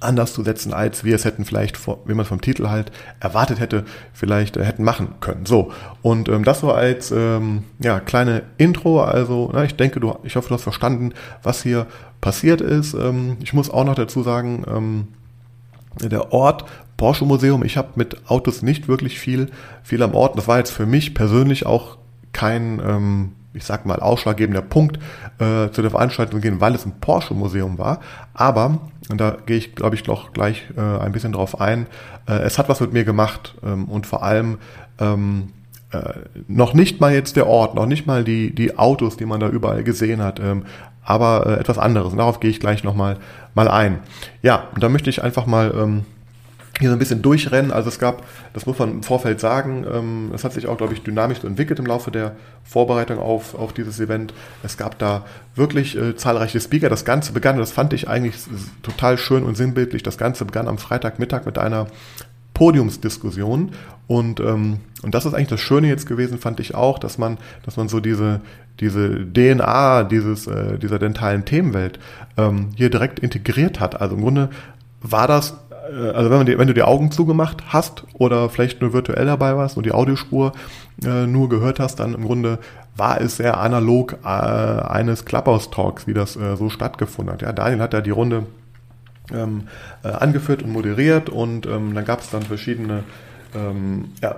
anders 0.00 0.34
zu 0.34 0.42
setzen, 0.42 0.74
als 0.74 1.04
wir 1.04 1.14
es 1.14 1.24
hätten 1.24 1.44
vielleicht, 1.44 1.78
wie 1.86 2.14
man 2.14 2.26
vom 2.26 2.40
Titel 2.40 2.68
halt 2.68 2.92
erwartet 3.20 3.60
hätte, 3.60 3.84
vielleicht 4.12 4.56
äh, 4.56 4.64
hätten 4.64 4.84
machen 4.84 5.14
können. 5.20 5.46
So, 5.46 5.72
und 6.02 6.28
ähm, 6.28 6.44
das 6.44 6.60
so 6.60 6.72
als 6.72 7.10
ähm, 7.10 7.64
ja, 7.78 8.00
kleine 8.00 8.42
Intro, 8.58 9.02
also 9.02 9.52
ich 9.64 9.76
denke, 9.76 10.00
du, 10.00 10.16
ich 10.22 10.36
hoffe, 10.36 10.48
du 10.48 10.54
hast 10.54 10.62
verstanden, 10.62 11.12
was 11.42 11.62
hier 11.62 11.86
passiert 12.20 12.60
ist. 12.60 12.96
Ich 13.40 13.52
muss 13.52 13.70
auch 13.70 13.84
noch 13.84 13.94
dazu 13.94 14.22
sagen, 14.22 15.06
der 16.02 16.32
Ort 16.32 16.64
Porsche 16.96 17.26
Museum, 17.26 17.62
ich 17.62 17.76
habe 17.76 17.90
mit 17.96 18.28
Autos 18.30 18.62
nicht 18.62 18.88
wirklich 18.88 19.18
viel, 19.18 19.50
viel 19.82 20.02
am 20.02 20.14
Ort. 20.14 20.36
Das 20.36 20.48
war 20.48 20.58
jetzt 20.58 20.70
für 20.70 20.86
mich 20.86 21.14
persönlich 21.14 21.66
auch 21.66 21.98
kein 22.32 22.80
ähm, 22.84 23.32
ich 23.56 23.64
sag 23.64 23.86
mal, 23.86 24.00
ausschlaggebender 24.00 24.62
Punkt 24.62 24.98
äh, 25.38 25.70
zu 25.70 25.82
der 25.82 25.90
Veranstaltung 25.90 26.40
gehen, 26.40 26.60
weil 26.60 26.74
es 26.74 26.86
ein 26.86 27.00
Porsche-Museum 27.00 27.78
war. 27.78 28.00
Aber, 28.34 28.78
und 29.08 29.20
da 29.20 29.36
gehe 29.46 29.56
ich, 29.56 29.74
glaube 29.74 29.96
ich, 29.96 30.02
doch 30.02 30.32
gleich 30.32 30.64
äh, 30.76 30.80
ein 30.80 31.12
bisschen 31.12 31.32
drauf 31.32 31.60
ein, 31.60 31.86
äh, 32.28 32.34
es 32.34 32.58
hat 32.58 32.68
was 32.68 32.80
mit 32.80 32.92
mir 32.92 33.04
gemacht 33.04 33.54
ähm, 33.64 33.86
und 33.86 34.06
vor 34.06 34.22
allem 34.22 34.58
ähm, 34.98 35.52
äh, 35.92 35.98
noch 36.48 36.74
nicht 36.74 37.00
mal 37.00 37.12
jetzt 37.12 37.36
der 37.36 37.46
Ort, 37.46 37.74
noch 37.74 37.86
nicht 37.86 38.06
mal 38.06 38.24
die, 38.24 38.54
die 38.54 38.78
Autos, 38.78 39.16
die 39.16 39.26
man 39.26 39.40
da 39.40 39.48
überall 39.48 39.82
gesehen 39.84 40.22
hat, 40.22 40.40
ähm, 40.40 40.64
aber 41.04 41.46
äh, 41.46 41.60
etwas 41.60 41.78
anderes. 41.78 42.12
Und 42.12 42.18
darauf 42.18 42.40
gehe 42.40 42.50
ich 42.50 42.60
gleich 42.60 42.82
nochmal 42.84 43.18
mal 43.54 43.68
ein. 43.68 44.00
Ja, 44.42 44.68
und 44.74 44.82
da 44.82 44.88
möchte 44.88 45.10
ich 45.10 45.22
einfach 45.22 45.46
mal 45.46 45.72
ähm, 45.76 46.04
hier 46.78 46.90
so 46.90 46.96
ein 46.96 46.98
bisschen 46.98 47.22
durchrennen. 47.22 47.72
Also 47.72 47.88
es 47.88 47.98
gab, 47.98 48.22
das 48.52 48.66
muss 48.66 48.78
man 48.78 48.90
im 48.90 49.02
Vorfeld 49.02 49.40
sagen, 49.40 49.86
ähm, 49.90 50.30
es 50.34 50.44
hat 50.44 50.52
sich 50.52 50.66
auch, 50.66 50.76
glaube 50.76 50.94
ich, 50.94 51.02
dynamisch 51.02 51.42
entwickelt 51.44 51.78
im 51.78 51.86
Laufe 51.86 52.10
der 52.10 52.32
Vorbereitung 52.64 53.18
auf, 53.18 53.54
auf 53.54 53.72
dieses 53.72 53.98
Event. 54.00 54.34
Es 54.62 54.76
gab 54.76 54.98
da 54.98 55.24
wirklich 55.54 55.96
äh, 55.96 56.16
zahlreiche 56.16 56.60
Speaker. 56.60 56.88
Das 56.88 57.04
Ganze 57.04 57.32
begann, 57.32 57.56
das 57.56 57.72
fand 57.72 57.92
ich 57.92 58.08
eigentlich 58.08 58.34
total 58.82 59.18
schön 59.18 59.44
und 59.44 59.56
sinnbildlich, 59.56 60.02
das 60.02 60.18
Ganze 60.18 60.44
begann 60.44 60.68
am 60.68 60.78
Freitagmittag 60.78 61.46
mit 61.46 61.58
einer 61.58 61.86
Podiumsdiskussion. 62.54 63.72
Und, 64.06 64.40
ähm, 64.40 64.80
und 65.02 65.14
das 65.14 65.26
ist 65.26 65.34
eigentlich 65.34 65.48
das 65.48 65.60
Schöne 65.60 65.88
jetzt 65.88 66.06
gewesen, 66.06 66.38
fand 66.38 66.60
ich 66.60 66.74
auch, 66.74 66.98
dass 66.98 67.18
man, 67.18 67.38
dass 67.64 67.76
man 67.76 67.88
so 67.88 68.00
diese, 68.00 68.40
diese 68.80 69.26
DNA 69.26 70.04
dieses, 70.04 70.46
äh, 70.46 70.78
dieser 70.78 70.98
dentalen 70.98 71.44
Themenwelt 71.44 71.98
ähm, 72.36 72.68
hier 72.76 72.90
direkt 72.90 73.18
integriert 73.18 73.80
hat. 73.80 74.00
Also 74.00 74.14
im 74.14 74.22
Grunde 74.22 74.50
war 75.00 75.28
das 75.28 75.58
also 75.92 76.30
wenn, 76.30 76.46
die, 76.46 76.58
wenn 76.58 76.68
du 76.68 76.74
die 76.74 76.82
Augen 76.82 77.10
zugemacht 77.10 77.64
hast 77.68 78.04
oder 78.14 78.48
vielleicht 78.48 78.80
nur 78.80 78.92
virtuell 78.92 79.26
dabei 79.26 79.56
warst 79.56 79.76
und 79.76 79.86
die 79.86 79.92
Audiospur 79.92 80.52
äh, 81.04 81.26
nur 81.26 81.48
gehört 81.48 81.80
hast, 81.80 82.00
dann 82.00 82.14
im 82.14 82.24
Grunde 82.24 82.58
war 82.96 83.20
es 83.20 83.36
sehr 83.36 83.58
analog 83.58 84.18
äh, 84.24 84.28
eines 84.28 85.24
Clubhouse-Talks, 85.24 86.06
wie 86.06 86.14
das 86.14 86.36
äh, 86.36 86.56
so 86.56 86.70
stattgefunden 86.70 87.34
hat. 87.34 87.42
Ja, 87.42 87.52
Daniel 87.52 87.80
hat 87.80 87.92
ja 87.92 88.00
die 88.00 88.10
Runde 88.10 88.44
ähm, 89.32 89.68
äh, 90.02 90.08
angeführt 90.08 90.62
und 90.62 90.72
moderiert 90.72 91.28
und 91.28 91.66
ähm, 91.66 91.94
dann 91.94 92.04
gab 92.04 92.20
es 92.20 92.30
dann 92.30 92.42
verschiedene 92.42 93.02
ähm, 93.54 94.12
ja, 94.22 94.36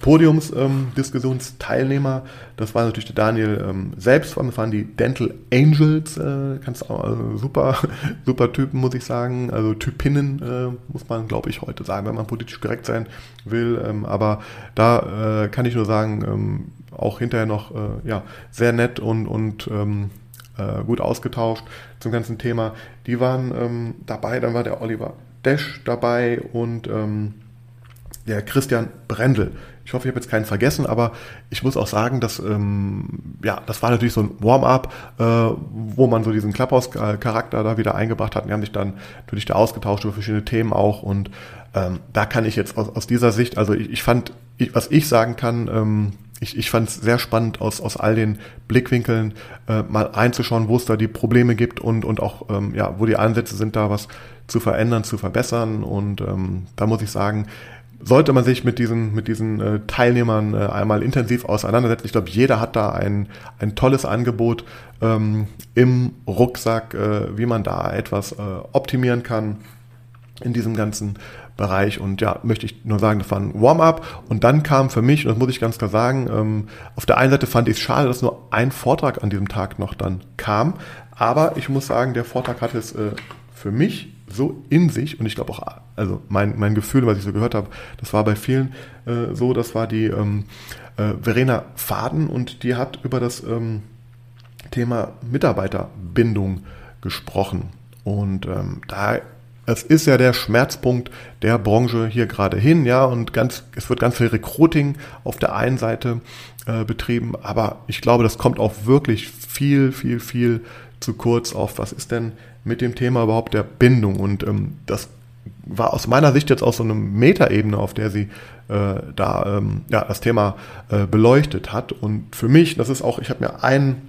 Podiumsdiskussionsteilnehmer, 0.00 2.22
ähm, 2.24 2.30
das 2.56 2.74
war 2.74 2.84
natürlich 2.84 3.06
der 3.06 3.14
Daniel 3.14 3.64
ähm, 3.68 3.92
selbst, 3.96 4.36
das 4.36 4.56
waren 4.56 4.70
die 4.70 4.84
Dental 4.84 5.34
Angels, 5.52 6.16
äh, 6.16 6.58
auch, 6.88 7.04
also 7.04 7.36
super, 7.36 7.76
super 8.24 8.52
Typen, 8.52 8.80
muss 8.80 8.94
ich 8.94 9.04
sagen, 9.04 9.50
also 9.50 9.74
Typinnen, 9.74 10.42
äh, 10.42 10.92
muss 10.92 11.08
man, 11.08 11.28
glaube 11.28 11.50
ich, 11.50 11.62
heute 11.62 11.84
sagen, 11.84 12.06
wenn 12.06 12.14
man 12.14 12.26
politisch 12.26 12.60
korrekt 12.60 12.86
sein 12.86 13.06
will, 13.44 13.82
ähm, 13.86 14.04
aber 14.04 14.40
da 14.74 15.44
äh, 15.44 15.48
kann 15.48 15.66
ich 15.66 15.74
nur 15.74 15.84
sagen, 15.84 16.24
ähm, 16.26 16.66
auch 16.90 17.18
hinterher 17.18 17.46
noch, 17.46 17.74
äh, 17.74 18.08
ja, 18.08 18.22
sehr 18.50 18.72
nett 18.72 19.00
und, 19.00 19.26
und 19.26 19.68
ähm, 19.70 20.10
äh, 20.58 20.82
gut 20.84 21.00
ausgetauscht 21.00 21.64
zum 22.00 22.12
ganzen 22.12 22.38
Thema. 22.38 22.74
Die 23.06 23.20
waren 23.20 23.52
ähm, 23.54 23.94
dabei, 24.06 24.40
dann 24.40 24.54
war 24.54 24.64
der 24.64 24.80
Oliver 24.80 25.14
Desch 25.44 25.82
dabei 25.84 26.40
und 26.52 26.88
ähm, 26.88 27.34
der 28.26 28.42
Christian 28.42 28.88
Brendel. 29.08 29.52
Ich 29.84 29.94
hoffe, 29.94 30.08
ich 30.08 30.12
habe 30.12 30.20
jetzt 30.20 30.30
keinen 30.30 30.44
vergessen, 30.44 30.84
aber 30.84 31.12
ich 31.48 31.62
muss 31.62 31.76
auch 31.76 31.86
sagen, 31.86 32.20
dass 32.20 32.40
ähm, 32.40 33.36
ja, 33.44 33.62
das 33.66 33.82
war 33.82 33.90
natürlich 33.90 34.14
so 34.14 34.22
ein 34.22 34.30
Warm-up, 34.40 34.92
äh, 35.18 35.22
wo 35.22 36.08
man 36.08 36.24
so 36.24 36.32
diesen 36.32 36.52
Clubhouse-Charakter 36.52 37.62
da 37.62 37.78
wieder 37.78 37.94
eingebracht 37.94 38.34
hat. 38.34 38.46
Die 38.46 38.52
haben 38.52 38.62
sich 38.62 38.72
dann 38.72 38.94
natürlich 39.18 39.44
da 39.44 39.54
ausgetauscht 39.54 40.04
über 40.04 40.12
verschiedene 40.12 40.44
Themen 40.44 40.72
auch. 40.72 41.04
Und 41.04 41.30
ähm, 41.74 42.00
da 42.12 42.26
kann 42.26 42.44
ich 42.44 42.56
jetzt 42.56 42.76
aus, 42.76 42.88
aus 42.88 43.06
dieser 43.06 43.30
Sicht, 43.30 43.58
also 43.58 43.74
ich, 43.74 43.90
ich 43.90 44.02
fand, 44.02 44.32
ich, 44.56 44.74
was 44.74 44.90
ich 44.90 45.06
sagen 45.06 45.36
kann, 45.36 45.68
ähm, 45.68 46.12
ich, 46.40 46.56
ich 46.56 46.70
fand 46.70 46.88
es 46.88 46.96
sehr 46.96 47.18
spannend, 47.18 47.60
aus, 47.60 47.80
aus 47.80 47.96
all 47.96 48.14
den 48.14 48.38
Blickwinkeln 48.68 49.34
äh, 49.68 49.82
mal 49.82 50.10
einzuschauen, 50.12 50.68
wo 50.68 50.76
es 50.76 50.84
da 50.84 50.96
die 50.96 51.08
Probleme 51.08 51.54
gibt 51.54 51.80
und, 51.80 52.04
und 52.04 52.20
auch, 52.20 52.50
ähm, 52.50 52.74
ja, 52.74 52.98
wo 52.98 53.06
die 53.06 53.16
Ansätze 53.16 53.56
sind, 53.56 53.76
da 53.76 53.88
was 53.88 54.08
zu 54.46 54.60
verändern, 54.60 55.04
zu 55.04 55.16
verbessern. 55.16 55.82
Und 55.82 56.20
ähm, 56.20 56.66
da 56.76 56.86
muss 56.86 57.02
ich 57.02 57.10
sagen, 57.10 57.46
sollte 58.00 58.32
man 58.32 58.44
sich 58.44 58.64
mit 58.64 58.78
diesen, 58.78 59.14
mit 59.14 59.28
diesen 59.28 59.60
äh, 59.60 59.80
Teilnehmern 59.86 60.54
äh, 60.54 60.66
einmal 60.66 61.02
intensiv 61.02 61.44
auseinandersetzen. 61.44 62.06
Ich 62.06 62.12
glaube, 62.12 62.28
jeder 62.28 62.60
hat 62.60 62.76
da 62.76 62.90
ein, 62.90 63.28
ein 63.58 63.74
tolles 63.74 64.04
Angebot 64.04 64.64
ähm, 65.00 65.46
im 65.74 66.12
Rucksack, 66.26 66.94
äh, 66.94 67.36
wie 67.36 67.46
man 67.46 67.62
da 67.62 67.92
etwas 67.92 68.32
äh, 68.32 68.36
optimieren 68.72 69.22
kann 69.22 69.58
in 70.42 70.52
diesem 70.52 70.76
ganzen 70.76 71.18
Bereich. 71.56 72.00
Und 72.00 72.20
ja, 72.20 72.38
möchte 72.42 72.66
ich 72.66 72.84
nur 72.84 72.98
sagen, 72.98 73.18
das 73.18 73.30
war 73.30 73.40
ein 73.40 73.60
Warm-up. 73.60 74.24
Und 74.28 74.44
dann 74.44 74.62
kam 74.62 74.90
für 74.90 75.02
mich, 75.02 75.26
und 75.26 75.32
das 75.32 75.38
muss 75.38 75.50
ich 75.50 75.60
ganz 75.60 75.78
klar 75.78 75.90
sagen, 75.90 76.28
ähm, 76.30 76.68
auf 76.96 77.06
der 77.06 77.18
einen 77.18 77.30
Seite 77.30 77.46
fand 77.46 77.68
ich 77.68 77.76
es 77.76 77.80
schade, 77.80 78.08
dass 78.08 78.22
nur 78.22 78.46
ein 78.50 78.70
Vortrag 78.70 79.22
an 79.22 79.30
diesem 79.30 79.48
Tag 79.48 79.78
noch 79.78 79.94
dann 79.94 80.20
kam. 80.36 80.74
Aber 81.10 81.56
ich 81.56 81.68
muss 81.68 81.86
sagen, 81.86 82.12
der 82.14 82.24
Vortrag 82.24 82.60
hat 82.60 82.74
es 82.74 82.92
äh, 82.92 83.12
für 83.54 83.70
mich 83.70 84.15
so 84.28 84.62
in 84.70 84.90
sich 84.90 85.20
und 85.20 85.26
ich 85.26 85.34
glaube 85.34 85.52
auch, 85.52 85.60
also 85.94 86.20
mein, 86.28 86.58
mein 86.58 86.74
Gefühl, 86.74 87.06
was 87.06 87.18
ich 87.18 87.24
so 87.24 87.32
gehört 87.32 87.54
habe, 87.54 87.68
das 87.98 88.12
war 88.12 88.24
bei 88.24 88.36
vielen 88.36 88.74
äh, 89.06 89.34
so, 89.34 89.52
das 89.52 89.74
war 89.74 89.86
die 89.86 90.06
ähm, 90.06 90.44
äh, 90.96 91.12
Verena 91.22 91.64
Faden 91.74 92.28
und 92.28 92.62
die 92.62 92.74
hat 92.74 93.00
über 93.04 93.20
das 93.20 93.42
ähm, 93.42 93.82
Thema 94.70 95.12
Mitarbeiterbindung 95.30 96.62
gesprochen. 97.00 97.70
Und 98.04 98.46
ähm, 98.46 98.82
da 98.88 99.18
es 99.66 99.82
ist 99.82 100.06
ja 100.06 100.16
der 100.16 100.32
Schmerzpunkt 100.32 101.10
der 101.42 101.58
Branche 101.58 102.06
hier 102.06 102.26
gerade 102.26 102.56
hin, 102.56 102.86
ja, 102.86 103.04
und 103.04 103.32
ganz, 103.32 103.64
es 103.74 103.88
wird 103.90 103.98
ganz 103.98 104.16
viel 104.16 104.28
Recruiting 104.28 104.96
auf 105.24 105.38
der 105.38 105.56
einen 105.56 105.76
Seite 105.76 106.20
äh, 106.66 106.84
betrieben, 106.84 107.34
aber 107.42 107.80
ich 107.88 108.00
glaube, 108.00 108.22
das 108.22 108.38
kommt 108.38 108.60
auch 108.60 108.72
wirklich 108.84 109.28
viel, 109.28 109.90
viel, 109.90 110.20
viel 110.20 110.60
zu 111.00 111.14
kurz 111.14 111.52
auf, 111.52 111.78
was 111.78 111.92
ist 111.92 112.12
denn 112.12 112.32
mit 112.66 112.80
dem 112.80 112.94
Thema 112.94 113.22
überhaupt 113.22 113.54
der 113.54 113.62
Bindung. 113.62 114.16
Und 114.16 114.42
ähm, 114.42 114.74
das 114.86 115.08
war 115.64 115.94
aus 115.94 116.06
meiner 116.06 116.32
Sicht 116.32 116.50
jetzt 116.50 116.62
auch 116.62 116.72
so 116.72 116.82
eine 116.82 116.94
Metaebene, 116.94 117.78
auf 117.78 117.94
der 117.94 118.10
sie 118.10 118.28
äh, 118.68 118.94
da 119.14 119.58
ähm, 119.58 119.82
ja, 119.88 120.04
das 120.04 120.20
Thema 120.20 120.56
äh, 120.90 121.06
beleuchtet 121.06 121.72
hat. 121.72 121.92
Und 121.92 122.34
für 122.34 122.48
mich, 122.48 122.76
das 122.76 122.88
ist 122.88 123.02
auch, 123.02 123.18
ich 123.18 123.30
habe 123.30 123.44
mir 123.44 123.62
ein, 123.62 124.02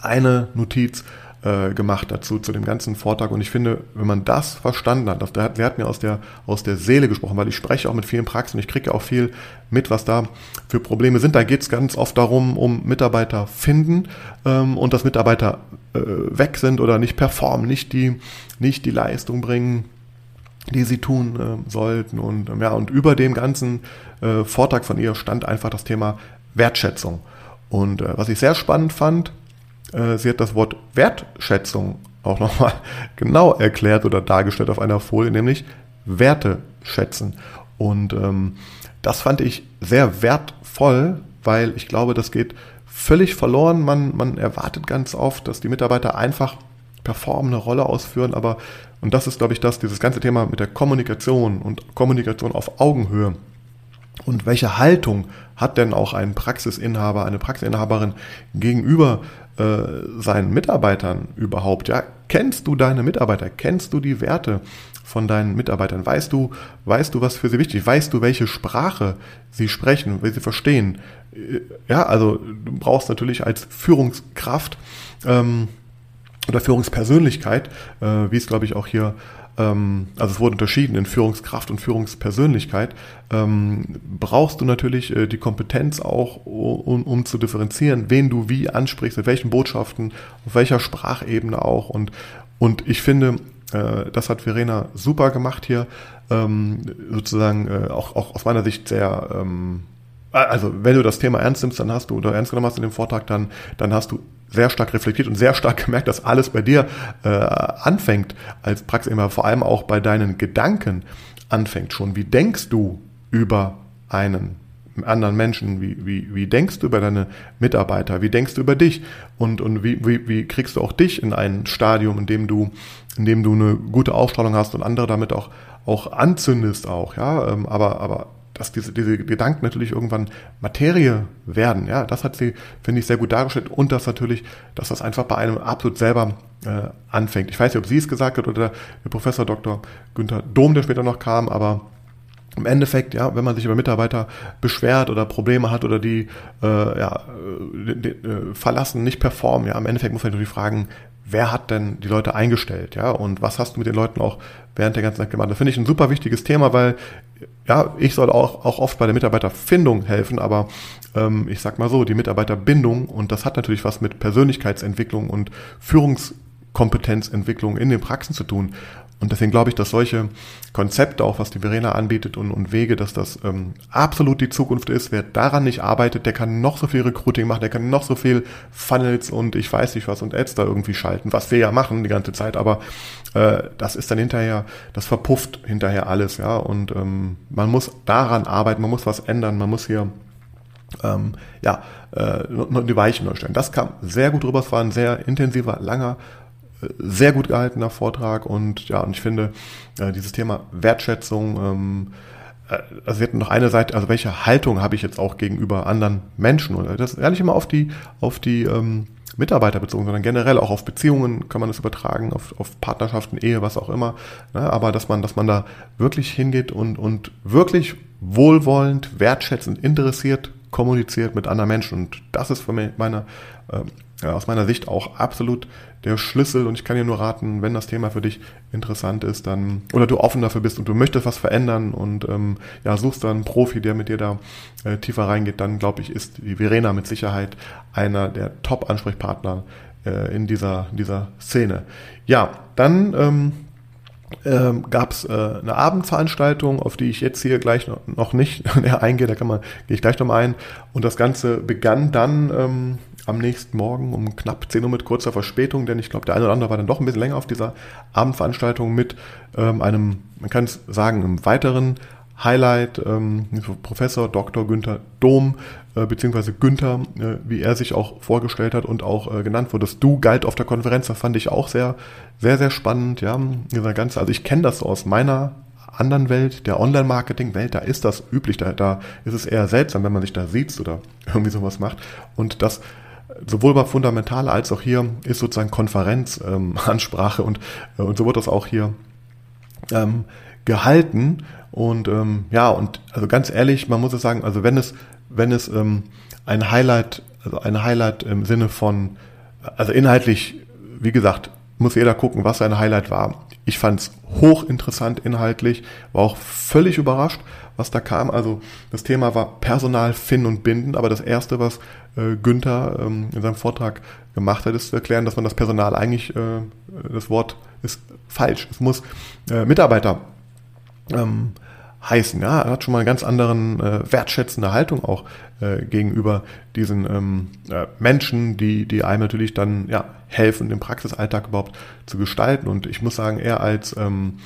eine 0.00 0.48
Notiz 0.54 1.04
äh, 1.42 1.72
gemacht 1.74 2.10
dazu, 2.10 2.38
zu 2.38 2.52
dem 2.52 2.64
ganzen 2.64 2.96
Vortrag. 2.96 3.30
Und 3.30 3.40
ich 3.40 3.50
finde, 3.50 3.84
wenn 3.94 4.06
man 4.06 4.24
das 4.24 4.54
verstanden 4.54 5.08
hat, 5.08 5.36
der 5.36 5.42
hat, 5.42 5.58
der 5.58 5.66
hat 5.66 5.78
mir 5.78 5.86
aus 5.86 5.98
der, 5.98 6.18
aus 6.46 6.62
der 6.62 6.76
Seele 6.76 7.08
gesprochen, 7.08 7.36
weil 7.36 7.48
ich 7.48 7.56
spreche 7.56 7.88
auch 7.88 7.94
mit 7.94 8.06
vielen 8.06 8.24
Praxen 8.24 8.56
und 8.56 8.60
ich 8.60 8.68
kriege 8.68 8.94
auch 8.94 9.02
viel 9.02 9.32
mit, 9.70 9.90
was 9.90 10.04
da 10.04 10.24
für 10.68 10.80
Probleme 10.80 11.20
sind. 11.20 11.34
Da 11.34 11.44
geht 11.44 11.62
es 11.62 11.68
ganz 11.68 11.96
oft 11.96 12.18
darum, 12.18 12.56
um 12.56 12.82
Mitarbeiter 12.84 13.46
finden 13.46 14.08
ähm, 14.44 14.76
und 14.76 14.92
dass 14.92 15.04
Mitarbeiter 15.04 15.58
weg 16.06 16.56
sind 16.56 16.80
oder 16.80 16.98
nicht 16.98 17.16
performen, 17.16 17.66
nicht 17.66 17.92
die, 17.92 18.20
nicht 18.58 18.84
die 18.84 18.90
Leistung 18.90 19.40
bringen, 19.40 19.84
die 20.74 20.84
sie 20.84 20.98
tun 20.98 21.36
äh, 21.66 21.70
sollten. 21.70 22.18
Und 22.18 22.50
ähm, 22.50 22.60
ja, 22.60 22.70
und 22.70 22.90
über 22.90 23.16
dem 23.16 23.34
ganzen 23.34 23.80
äh, 24.20 24.44
Vortrag 24.44 24.84
von 24.84 24.98
ihr 24.98 25.14
stand 25.14 25.44
einfach 25.44 25.70
das 25.70 25.84
Thema 25.84 26.18
Wertschätzung. 26.54 27.20
Und 27.70 28.02
äh, 28.02 28.16
was 28.16 28.28
ich 28.28 28.38
sehr 28.38 28.54
spannend 28.54 28.92
fand, 28.92 29.32
äh, 29.92 30.18
sie 30.18 30.28
hat 30.28 30.40
das 30.40 30.54
Wort 30.54 30.76
Wertschätzung 30.94 31.98
auch 32.22 32.40
nochmal 32.40 32.72
genau 33.16 33.52
erklärt 33.54 34.04
oder 34.04 34.20
dargestellt 34.20 34.70
auf 34.70 34.78
einer 34.78 35.00
Folie, 35.00 35.30
nämlich 35.30 35.64
Werte 36.04 36.58
schätzen. 36.82 37.34
Und 37.76 38.12
ähm, 38.12 38.56
das 39.02 39.20
fand 39.20 39.40
ich 39.40 39.62
sehr 39.80 40.22
wertvoll, 40.22 41.20
weil 41.44 41.72
ich 41.76 41.88
glaube, 41.88 42.14
das 42.14 42.32
geht 42.32 42.54
völlig 42.98 43.36
verloren. 43.36 43.84
Man, 43.84 44.16
man 44.16 44.38
erwartet 44.38 44.86
ganz 44.88 45.14
oft, 45.14 45.46
dass 45.46 45.60
die 45.60 45.68
Mitarbeiter 45.68 46.18
einfach 46.18 46.56
performen, 47.04 47.54
eine 47.54 47.62
Rolle 47.62 47.86
ausführen, 47.86 48.34
aber, 48.34 48.58
und 49.00 49.14
das 49.14 49.28
ist, 49.28 49.38
glaube 49.38 49.54
ich, 49.54 49.60
das, 49.60 49.78
dieses 49.78 50.00
ganze 50.00 50.18
Thema 50.18 50.46
mit 50.46 50.58
der 50.58 50.66
Kommunikation 50.66 51.62
und 51.62 51.94
Kommunikation 51.94 52.52
auf 52.52 52.80
Augenhöhe. 52.80 53.34
Und 54.26 54.46
welche 54.46 54.78
Haltung 54.78 55.26
hat 55.54 55.78
denn 55.78 55.94
auch 55.94 56.12
ein 56.12 56.34
Praxisinhaber, 56.34 57.24
eine 57.24 57.38
Praxisinhaberin 57.38 58.14
gegenüber 58.52 59.20
äh, 59.58 59.78
seinen 60.18 60.52
Mitarbeitern 60.52 61.28
überhaupt? 61.36 61.88
Ja, 61.88 62.02
kennst 62.26 62.66
du 62.66 62.74
deine 62.74 63.04
Mitarbeiter? 63.04 63.48
Kennst 63.48 63.92
du 63.92 64.00
die 64.00 64.20
Werte 64.20 64.60
von 65.08 65.26
deinen 65.26 65.56
Mitarbeitern? 65.56 66.04
Weißt 66.04 66.32
du, 66.32 66.50
weißt 66.84 67.14
du, 67.14 67.22
was 67.22 67.36
für 67.36 67.48
sie 67.48 67.58
wichtig 67.58 67.76
ist? 67.76 67.86
Weißt 67.86 68.12
du, 68.12 68.20
welche 68.20 68.46
Sprache 68.46 69.16
sie 69.50 69.68
sprechen, 69.68 70.22
wie 70.22 70.30
sie 70.30 70.40
verstehen? 70.40 70.98
Äh, 71.32 71.60
ja, 71.88 72.02
also 72.04 72.36
du 72.36 72.72
brauchst 72.78 73.08
natürlich 73.08 73.46
als 73.46 73.66
Führungskraft 73.70 74.76
ähm, 75.24 75.68
oder 76.46 76.60
Führungspersönlichkeit, 76.60 77.68
äh, 78.00 78.30
wie 78.30 78.36
es 78.36 78.46
glaube 78.46 78.66
ich 78.66 78.76
auch 78.76 78.86
hier 78.86 79.14
ähm, 79.56 80.08
also 80.18 80.32
es 80.32 80.40
wurde 80.40 80.52
unterschieden 80.52 80.94
in 80.94 81.06
Führungskraft 81.06 81.70
und 81.70 81.80
Führungspersönlichkeit, 81.80 82.94
ähm, 83.30 83.86
brauchst 84.20 84.60
du 84.60 84.66
natürlich 84.66 85.14
äh, 85.16 85.26
die 85.26 85.38
Kompetenz 85.38 86.00
auch, 86.00 86.44
um, 86.44 87.02
um 87.02 87.24
zu 87.24 87.38
differenzieren, 87.38 88.06
wen 88.08 88.28
du 88.28 88.50
wie 88.50 88.68
ansprichst, 88.68 89.16
mit 89.16 89.26
welchen 89.26 89.48
Botschaften, 89.48 90.12
auf 90.46 90.54
welcher 90.54 90.80
Sprachebene 90.80 91.60
auch. 91.62 91.88
Und, 91.88 92.12
und 92.58 92.86
ich 92.86 93.00
finde, 93.02 93.36
äh, 93.72 94.10
das 94.12 94.30
hat 94.30 94.42
Verena 94.42 94.86
super 94.94 95.30
gemacht 95.30 95.66
hier, 95.66 95.86
ähm, 96.30 96.82
sozusagen 97.10 97.68
äh, 97.68 97.90
auch, 97.90 98.16
auch 98.16 98.34
aus 98.34 98.44
meiner 98.44 98.62
Sicht 98.62 98.88
sehr 98.88 99.28
ähm, 99.32 99.82
also 100.32 100.72
wenn 100.84 100.94
du 100.94 101.02
das 101.02 101.18
Thema 101.18 101.40
ernst 101.40 101.62
nimmst, 101.62 101.80
dann 101.80 101.90
hast 101.90 102.10
du, 102.10 102.16
oder 102.16 102.34
ernst 102.34 102.50
genommen 102.50 102.66
hast 102.66 102.76
in 102.76 102.82
dem 102.82 102.92
Vortrag, 102.92 103.26
dann, 103.26 103.50
dann 103.76 103.92
hast 103.92 104.12
du 104.12 104.20
sehr 104.50 104.70
stark 104.70 104.92
reflektiert 104.94 105.28
und 105.28 105.36
sehr 105.36 105.54
stark 105.54 105.84
gemerkt, 105.84 106.08
dass 106.08 106.24
alles 106.24 106.50
bei 106.50 106.62
dir 106.62 106.86
äh, 107.22 107.28
anfängt 107.28 108.34
als 108.62 108.82
Praxis 108.82 109.12
immer, 109.12 109.30
vor 109.30 109.44
allem 109.44 109.62
auch 109.62 109.84
bei 109.84 110.00
deinen 110.00 110.38
Gedanken 110.38 111.04
anfängt 111.48 111.92
schon. 111.92 112.16
Wie 112.16 112.24
denkst 112.24 112.68
du 112.68 113.00
über 113.30 113.78
einen 114.08 114.56
anderen 115.04 115.36
Menschen? 115.36 115.80
Wie, 115.80 116.06
wie, 116.06 116.34
wie 116.34 116.46
denkst 116.46 116.78
du 116.80 116.86
über 116.86 117.00
deine 117.00 117.26
Mitarbeiter? 117.58 118.22
Wie 118.22 118.30
denkst 118.30 118.54
du 118.54 118.60
über 118.60 118.76
dich? 118.76 119.02
Und, 119.36 119.60
und 119.60 119.82
wie, 119.82 120.04
wie, 120.06 120.28
wie 120.28 120.46
kriegst 120.46 120.76
du 120.76 120.80
auch 120.80 120.92
dich 120.92 121.22
in 121.22 121.32
ein 121.32 121.66
Stadium, 121.66 122.18
in 122.18 122.26
dem 122.26 122.46
du, 122.46 122.70
in 123.16 123.24
dem 123.24 123.42
du 123.42 123.52
eine 123.52 123.74
gute 123.76 124.14
Ausstrahlung 124.14 124.54
hast 124.54 124.74
und 124.74 124.82
andere 124.82 125.06
damit 125.06 125.32
auch, 125.32 125.50
auch 125.86 126.12
anzündest 126.12 126.86
auch, 126.86 127.16
ja? 127.16 127.52
Ähm, 127.52 127.66
aber, 127.66 128.00
aber 128.00 128.28
dass 128.58 128.72
diese, 128.72 128.92
diese 128.92 129.16
Gedanken 129.18 129.64
natürlich 129.64 129.92
irgendwann 129.92 130.28
Materie 130.60 131.24
werden. 131.46 131.86
Ja, 131.86 132.04
das 132.04 132.24
hat 132.24 132.36
sie, 132.36 132.54
finde 132.82 132.98
ich, 133.00 133.06
sehr 133.06 133.16
gut 133.16 133.32
dargestellt. 133.32 133.70
Und 133.70 133.92
das 133.92 134.06
natürlich, 134.06 134.44
dass 134.74 134.88
das 134.88 135.00
einfach 135.00 135.24
bei 135.24 135.36
einem 135.36 135.58
absolut 135.58 135.96
selber 135.96 136.34
äh, 136.66 136.88
anfängt. 137.10 137.50
Ich 137.50 137.58
weiß 137.58 137.72
nicht, 137.72 137.82
ob 137.82 137.86
sie 137.86 137.98
es 137.98 138.08
gesagt 138.08 138.38
hat 138.38 138.48
oder 138.48 138.72
der 139.04 139.10
Professor 139.10 139.46
Dr. 139.46 139.80
Günther 140.14 140.42
Dom, 140.42 140.74
der 140.74 140.82
später 140.82 141.02
noch 141.02 141.18
kam, 141.18 141.48
aber 141.48 141.82
im 142.56 142.66
Endeffekt, 142.66 143.14
ja, 143.14 143.34
wenn 143.34 143.44
man 143.44 143.54
sich 143.54 143.64
über 143.64 143.74
Mitarbeiter 143.74 144.26
beschwert 144.60 145.10
oder 145.10 145.24
Probleme 145.26 145.70
hat 145.70 145.84
oder 145.84 145.98
die, 145.98 146.28
äh, 146.62 146.98
ja, 146.98 147.22
die, 147.72 148.08
äh, 148.08 148.54
verlassen, 148.54 149.04
nicht 149.04 149.20
performen, 149.20 149.68
ja, 149.68 149.78
im 149.78 149.86
Endeffekt 149.86 150.12
muss 150.12 150.24
man 150.24 150.32
natürlich 150.32 150.48
fragen, 150.48 150.88
wer 151.30 151.52
hat 151.52 151.70
denn 151.70 152.00
die 152.00 152.08
Leute 152.08 152.34
eingestellt, 152.34 152.96
ja, 152.96 153.10
und 153.10 153.42
was 153.42 153.58
hast 153.58 153.76
du 153.76 153.80
mit 153.80 153.86
den 153.86 153.94
Leuten 153.94 154.20
auch 154.20 154.38
während 154.74 154.96
der 154.96 155.02
ganzen 155.02 155.18
Zeit 155.18 155.30
gemacht? 155.30 155.50
Das 155.50 155.58
finde 155.58 155.70
ich 155.70 155.76
ein 155.76 155.86
super 155.86 156.10
wichtiges 156.10 156.42
Thema, 156.42 156.72
weil, 156.72 156.96
ja, 157.66 157.94
ich 157.98 158.14
soll 158.14 158.30
auch, 158.30 158.64
auch 158.64 158.78
oft 158.78 158.98
bei 158.98 159.06
der 159.06 159.14
Mitarbeiterfindung 159.14 160.04
helfen, 160.04 160.38
aber 160.38 160.68
ähm, 161.14 161.46
ich 161.48 161.60
sag 161.60 161.78
mal 161.78 161.88
so, 161.90 162.04
die 162.04 162.14
Mitarbeiterbindung, 162.14 163.06
und 163.06 163.30
das 163.30 163.44
hat 163.44 163.56
natürlich 163.56 163.84
was 163.84 164.00
mit 164.00 164.18
Persönlichkeitsentwicklung 164.20 165.28
und 165.30 165.50
Führungskompetenzentwicklung 165.80 167.76
in 167.76 167.90
den 167.90 168.00
Praxen 168.00 168.34
zu 168.34 168.44
tun. 168.44 168.74
Und 169.20 169.32
deswegen 169.32 169.50
glaube 169.50 169.70
ich, 169.70 169.74
dass 169.74 169.90
solche 169.90 170.28
Konzepte, 170.72 171.24
auch 171.24 171.40
was 171.40 171.50
die 171.50 171.58
Verena 171.58 171.92
anbietet 171.92 172.36
und, 172.36 172.52
und 172.52 172.70
Wege, 172.70 172.94
dass 172.94 173.12
das 173.12 173.38
ähm, 173.42 173.74
absolut 173.90 174.40
die 174.40 174.48
Zukunft 174.48 174.90
ist. 174.90 175.10
Wer 175.10 175.24
daran 175.24 175.64
nicht 175.64 175.80
arbeitet, 175.80 176.24
der 176.24 176.32
kann 176.32 176.60
noch 176.60 176.78
so 176.78 176.86
viel 176.86 177.02
Recruiting 177.02 177.48
machen, 177.48 177.60
der 177.60 177.68
kann 177.68 177.90
noch 177.90 178.04
so 178.04 178.14
viel 178.14 178.44
Funnels 178.70 179.30
und 179.30 179.56
ich 179.56 179.72
weiß 179.72 179.96
nicht 179.96 180.06
was 180.06 180.22
und 180.22 180.34
Ads 180.34 180.54
da 180.54 180.62
irgendwie 180.62 180.94
schalten, 180.94 181.32
was 181.32 181.50
wir 181.50 181.58
ja 181.58 181.72
machen 181.72 182.04
die 182.04 182.08
ganze 182.08 182.32
Zeit, 182.32 182.56
aber 182.56 182.78
äh, 183.34 183.64
das 183.76 183.96
ist 183.96 184.10
dann 184.10 184.18
hinterher, 184.18 184.64
das 184.92 185.06
verpufft 185.06 185.60
hinterher 185.64 186.06
alles, 186.06 186.36
ja. 186.36 186.56
Und 186.56 186.92
ähm, 186.92 187.38
man 187.50 187.68
muss 187.68 187.90
daran 188.04 188.46
arbeiten, 188.46 188.82
man 188.82 188.90
muss 188.90 189.04
was 189.04 189.20
ändern, 189.20 189.58
man 189.58 189.68
muss 189.68 189.88
hier 189.88 190.08
ähm, 191.02 191.34
ja, 191.62 191.82
äh, 192.12 192.44
die 192.48 192.96
Weichen 192.96 193.26
neu 193.26 193.34
stellen. 193.34 193.52
Das 193.52 193.72
kam 193.72 193.90
sehr 194.00 194.30
gut 194.30 194.44
rüber, 194.44 194.60
es 194.60 194.70
war 194.72 194.80
ein 194.80 194.92
sehr 194.92 195.26
intensiver, 195.26 195.78
langer 195.80 196.16
sehr 196.98 197.32
gut 197.32 197.48
gehaltener 197.48 197.90
Vortrag 197.90 198.46
und 198.46 198.88
ja, 198.88 199.00
und 199.00 199.10
ich 199.10 199.20
finde, 199.20 199.52
äh, 199.98 200.12
dieses 200.12 200.32
Thema 200.32 200.60
Wertschätzung, 200.72 201.56
ähm, 201.56 202.06
äh, 202.68 202.78
also 203.04 203.20
wir 203.20 203.26
hatten 203.26 203.38
noch 203.38 203.50
eine 203.50 203.68
Seite, 203.68 203.94
also 203.94 204.08
welche 204.08 204.46
Haltung 204.46 204.80
habe 204.80 204.94
ich 204.94 205.02
jetzt 205.02 205.18
auch 205.18 205.36
gegenüber 205.36 205.86
anderen 205.86 206.22
Menschen? 206.36 206.76
Und 206.76 207.00
das 207.00 207.14
ist 207.14 207.30
nicht 207.30 207.40
immer 207.40 207.54
auf 207.54 207.66
die, 207.66 207.90
auf 208.20 208.38
die 208.38 208.62
ähm, 208.62 209.06
Mitarbeiter 209.36 209.80
bezogen, 209.80 210.04
sondern 210.04 210.22
generell 210.22 210.58
auch 210.58 210.70
auf 210.70 210.84
Beziehungen 210.84 211.48
kann 211.48 211.60
man 211.60 211.70
das 211.70 211.78
übertragen, 211.78 212.32
auf, 212.32 212.58
auf 212.58 212.80
Partnerschaften, 212.80 213.38
Ehe, 213.38 213.62
was 213.62 213.76
auch 213.76 213.88
immer. 213.88 214.14
Ne? 214.54 214.60
Aber 214.60 214.92
dass 214.92 215.08
man, 215.08 215.22
dass 215.22 215.36
man 215.36 215.46
da 215.46 215.64
wirklich 215.96 216.30
hingeht 216.30 216.72
und, 216.72 216.98
und 216.98 217.30
wirklich 217.44 217.94
wohlwollend, 218.20 219.20
wertschätzend, 219.20 219.82
interessiert 219.84 220.50
kommuniziert 220.70 221.34
mit 221.34 221.46
anderen 221.46 221.68
Menschen. 221.68 221.98
Und 221.98 222.22
das 222.32 222.50
ist 222.50 222.60
von 222.60 222.90
meiner, 222.96 223.24
äh, 223.68 224.26
aus 224.26 224.46
meiner 224.46 224.66
Sicht 224.66 224.88
auch 224.88 225.16
absolut 225.16 225.66
der 226.04 226.16
Schlüssel. 226.16 226.66
Und 226.66 226.74
ich 226.74 226.84
kann 226.84 226.96
dir 226.96 227.04
nur 227.04 227.20
raten, 227.20 227.62
wenn 227.62 227.74
das 227.74 227.86
Thema 227.86 228.10
für 228.10 228.20
dich 228.20 228.40
interessant 228.72 229.24
ist, 229.24 229.46
dann 229.46 229.82
oder 229.92 230.06
du 230.06 230.18
offen 230.18 230.42
dafür 230.42 230.60
bist 230.60 230.78
und 230.78 230.88
du 230.88 230.94
möchtest 230.94 231.26
was 231.26 231.38
verändern 231.38 231.92
und 231.92 232.28
ähm, 232.28 232.56
ja 232.84 232.96
suchst 232.96 233.24
dann 233.24 233.36
einen 233.36 233.44
Profi, 233.44 233.80
der 233.80 233.94
mit 233.94 234.08
dir 234.08 234.16
da 234.16 234.38
äh, 234.84 234.98
tiefer 234.98 235.24
reingeht, 235.24 235.60
dann 235.60 235.78
glaube 235.78 236.02
ich, 236.02 236.10
ist 236.10 236.38
die 236.38 236.56
Verena 236.56 236.92
mit 236.92 237.06
Sicherheit 237.06 237.56
einer 237.92 238.28
der 238.28 238.62
Top-Ansprechpartner 238.62 239.64
äh, 240.04 240.34
in 240.34 240.46
dieser 240.46 240.86
dieser 240.92 241.28
Szene. 241.40 241.84
Ja, 242.26 242.50
dann 242.76 243.14
ähm, 243.14 243.52
ähm, 244.44 244.84
gab 244.90 245.12
es 245.12 245.24
äh, 245.24 245.32
eine 245.32 245.74
Abendveranstaltung, 245.74 246.80
auf 246.80 246.96
die 246.96 247.10
ich 247.10 247.20
jetzt 247.20 247.42
hier 247.42 247.58
gleich 247.58 247.88
noch, 247.88 248.00
noch 248.06 248.32
nicht 248.32 248.76
näher 248.76 249.02
eingehe, 249.02 249.26
da 249.26 249.34
kann 249.34 249.46
man, 249.46 249.60
gehe 249.86 249.94
ich 249.94 250.02
gleich 250.02 250.18
nochmal 250.18 250.44
ein. 250.44 250.54
Und 250.92 251.04
das 251.04 251.16
Ganze 251.16 251.58
begann 251.58 252.12
dann 252.12 252.50
ähm, 252.54 252.98
am 253.28 253.38
nächsten 253.38 253.76
Morgen 253.76 254.14
um 254.14 254.36
knapp 254.36 254.70
10 254.70 254.82
Uhr 254.84 254.90
mit 254.90 255.04
kurzer 255.04 255.32
Verspätung, 255.32 255.86
denn 255.86 255.98
ich 255.98 256.10
glaube, 256.10 256.26
der 256.26 256.34
eine 256.34 256.44
oder 256.44 256.52
andere 256.52 256.70
war 256.70 256.76
dann 256.76 256.86
doch 256.86 257.00
ein 257.00 257.06
bisschen 257.06 257.20
länger 257.20 257.36
auf 257.36 257.46
dieser 257.46 257.74
Abendveranstaltung 258.12 258.94
mit 258.94 259.16
ähm, 259.56 259.82
einem, 259.82 260.18
man 260.40 260.50
kann 260.50 260.64
es 260.64 260.80
sagen, 260.86 261.22
einem 261.22 261.44
weiteren 261.44 261.96
Highlight, 262.42 263.02
ähm, 263.04 263.46
Professor 263.82 264.28
Dr. 264.28 264.66
Günther 264.66 265.00
Dom, 265.18 265.56
äh, 265.96 266.06
beziehungsweise 266.06 266.52
Günther, 266.52 267.00
äh, 267.18 267.36
wie 267.44 267.60
er 267.60 267.74
sich 267.74 267.92
auch 267.92 268.22
vorgestellt 268.22 268.74
hat 268.74 268.84
und 268.84 269.02
auch 269.02 269.34
äh, 269.34 269.42
genannt 269.42 269.72
wurde. 269.72 269.86
Das 269.86 269.98
Du 269.98 270.20
galt 270.20 270.44
auf 270.44 270.54
der 270.54 270.66
Konferenz, 270.66 271.08
das 271.08 271.18
fand 271.18 271.36
ich 271.36 271.48
auch 271.48 271.68
sehr, 271.68 271.96
sehr, 272.38 272.56
sehr 272.56 272.70
spannend. 272.70 273.20
Ja, 273.20 273.40
dieser 273.72 273.92
ganze, 273.92 274.20
also 274.20 274.30
ich 274.30 274.44
kenne 274.44 274.62
das 274.62 274.78
so 274.78 274.86
aus 274.86 275.04
meiner 275.04 275.52
anderen 275.92 276.28
Welt, 276.28 276.66
der 276.66 276.78
Online-Marketing-Welt, 276.78 277.74
da 277.74 277.80
ist 277.80 278.04
das 278.04 278.22
üblich, 278.32 278.56
da, 278.56 278.72
da 278.72 279.00
ist 279.24 279.34
es 279.34 279.46
eher 279.46 279.66
seltsam, 279.66 280.04
wenn 280.04 280.12
man 280.12 280.22
sich 280.22 280.32
da 280.32 280.46
sieht 280.46 280.78
oder 280.78 281.00
irgendwie 281.26 281.50
sowas 281.50 281.80
macht. 281.80 281.98
Und 282.36 282.62
das 282.62 282.80
sowohl 283.46 283.74
bei 283.74 283.84
Fundamentale 283.84 284.50
als 284.50 284.72
auch 284.72 284.80
hier 284.80 285.06
ist 285.24 285.38
sozusagen 285.38 285.70
Konferenzansprache 285.70 287.42
ähm, 287.42 287.48
und, 287.48 287.60
äh, 287.98 288.02
und 288.02 288.18
so 288.18 288.26
wird 288.26 288.36
das 288.36 288.48
auch 288.48 288.66
hier 288.66 288.94
ähm, 289.92 290.24
gehalten. 290.64 291.44
Und 291.70 292.08
ähm, 292.08 292.46
ja, 292.50 292.68
und 292.68 293.00
also 293.12 293.28
ganz 293.28 293.50
ehrlich, 293.50 293.88
man 293.88 294.00
muss 294.00 294.12
es 294.12 294.22
sagen, 294.22 294.44
also 294.44 294.62
wenn 294.62 294.76
es, 294.76 294.94
wenn 295.28 295.52
es 295.52 295.68
ähm, 295.68 296.04
ein 296.46 296.70
Highlight, 296.70 297.22
also 297.44 297.60
ein 297.60 297.82
Highlight 297.82 298.22
im 298.22 298.44
Sinne 298.44 298.68
von, 298.68 299.16
also 299.76 299.92
inhaltlich, 299.92 300.54
wie 300.98 301.12
gesagt, 301.12 301.50
muss 301.78 301.94
jeder 301.94 302.14
gucken, 302.14 302.44
was 302.44 302.58
sein 302.58 302.78
Highlight 302.78 303.10
war. 303.10 303.46
Ich 303.64 303.78
fand 303.78 304.00
es 304.00 304.10
hochinteressant 304.40 305.20
inhaltlich, 305.20 305.84
war 306.12 306.22
auch 306.22 306.36
völlig 306.36 306.98
überrascht, 306.98 307.40
was 307.78 307.90
da 307.90 308.00
kam. 308.00 308.30
Also 308.30 308.60
das 308.90 309.04
Thema 309.04 309.34
war 309.34 309.60
Personal, 309.60 310.12
Finn 310.12 310.44
und 310.44 310.62
Binden, 310.62 310.96
aber 310.96 311.08
das 311.08 311.20
Erste, 311.20 311.58
was 311.58 311.78
äh, 312.16 312.36
Günther 312.42 312.98
ähm, 313.00 313.28
in 313.34 313.40
seinem 313.40 313.54
Vortrag 313.54 314.02
gemacht 314.34 314.66
hat, 314.66 314.74
ist 314.74 314.88
zu 314.88 314.96
erklären, 314.96 315.24
dass 315.24 315.36
man 315.36 315.44
das 315.44 315.54
Personal 315.54 315.94
eigentlich, 315.94 316.36
äh, 316.36 316.60
das 317.10 317.30
Wort 317.30 317.56
ist 317.82 318.00
falsch. 318.26 318.68
Es 318.70 318.80
muss 318.80 319.02
äh, 319.50 319.64
Mitarbeiter 319.64 320.20
ähm, 321.12 321.52
heißen. 322.02 322.40
Ja, 322.42 322.62
er 322.62 322.72
hat 322.72 322.84
schon 322.84 322.92
mal 322.92 322.98
eine 322.98 323.06
ganz 323.06 323.22
anderen 323.22 323.80
äh, 323.80 324.12
wertschätzende 324.12 324.72
Haltung 324.72 325.04
auch 325.04 325.24
äh, 325.60 325.84
gegenüber 325.84 326.42
diesen 326.76 327.06
ähm, 327.06 327.48
äh, 327.70 327.86
Menschen, 327.98 328.56
die, 328.56 328.86
die 328.86 329.04
einem 329.04 329.22
natürlich 329.22 329.54
dann 329.54 329.88
ja, 329.88 330.04
helfen, 330.26 330.68
den 330.68 330.80
Praxisalltag 330.80 331.48
überhaupt 331.48 331.76
zu 332.06 332.18
gestalten. 332.18 332.66
Und 332.66 332.86
ich 332.86 333.02
muss 333.02 333.16
sagen, 333.16 333.38
er 333.38 333.60
als 333.60 333.96
ähm, 333.96 334.38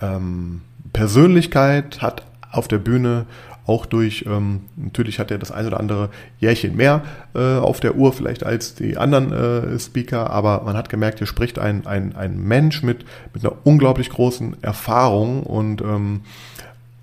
ähm, 0.00 0.62
Persönlichkeit 0.92 2.02
hat 2.02 2.24
auf 2.50 2.68
der 2.68 2.78
Bühne 2.78 3.26
auch 3.66 3.86
durch, 3.86 4.24
ähm, 4.26 4.62
natürlich 4.76 5.18
hat 5.18 5.30
er 5.30 5.38
das 5.38 5.52
ein 5.52 5.66
oder 5.66 5.78
andere 5.78 6.08
Jährchen 6.40 6.76
mehr 6.76 7.02
äh, 7.34 7.56
auf 7.56 7.78
der 7.78 7.94
Uhr 7.94 8.12
vielleicht 8.12 8.44
als 8.44 8.74
die 8.74 8.96
anderen 8.96 9.32
äh, 9.32 9.78
Speaker, 9.78 10.30
aber 10.30 10.62
man 10.64 10.76
hat 10.76 10.88
gemerkt, 10.88 11.18
hier 11.18 11.26
spricht 11.26 11.58
ein, 11.58 11.86
ein, 11.86 12.16
ein 12.16 12.36
Mensch 12.38 12.82
mit, 12.82 13.04
mit 13.32 13.44
einer 13.44 13.54
unglaublich 13.64 14.10
großen 14.10 14.62
Erfahrung 14.62 15.42
und 15.44 15.82
ähm, 15.82 16.22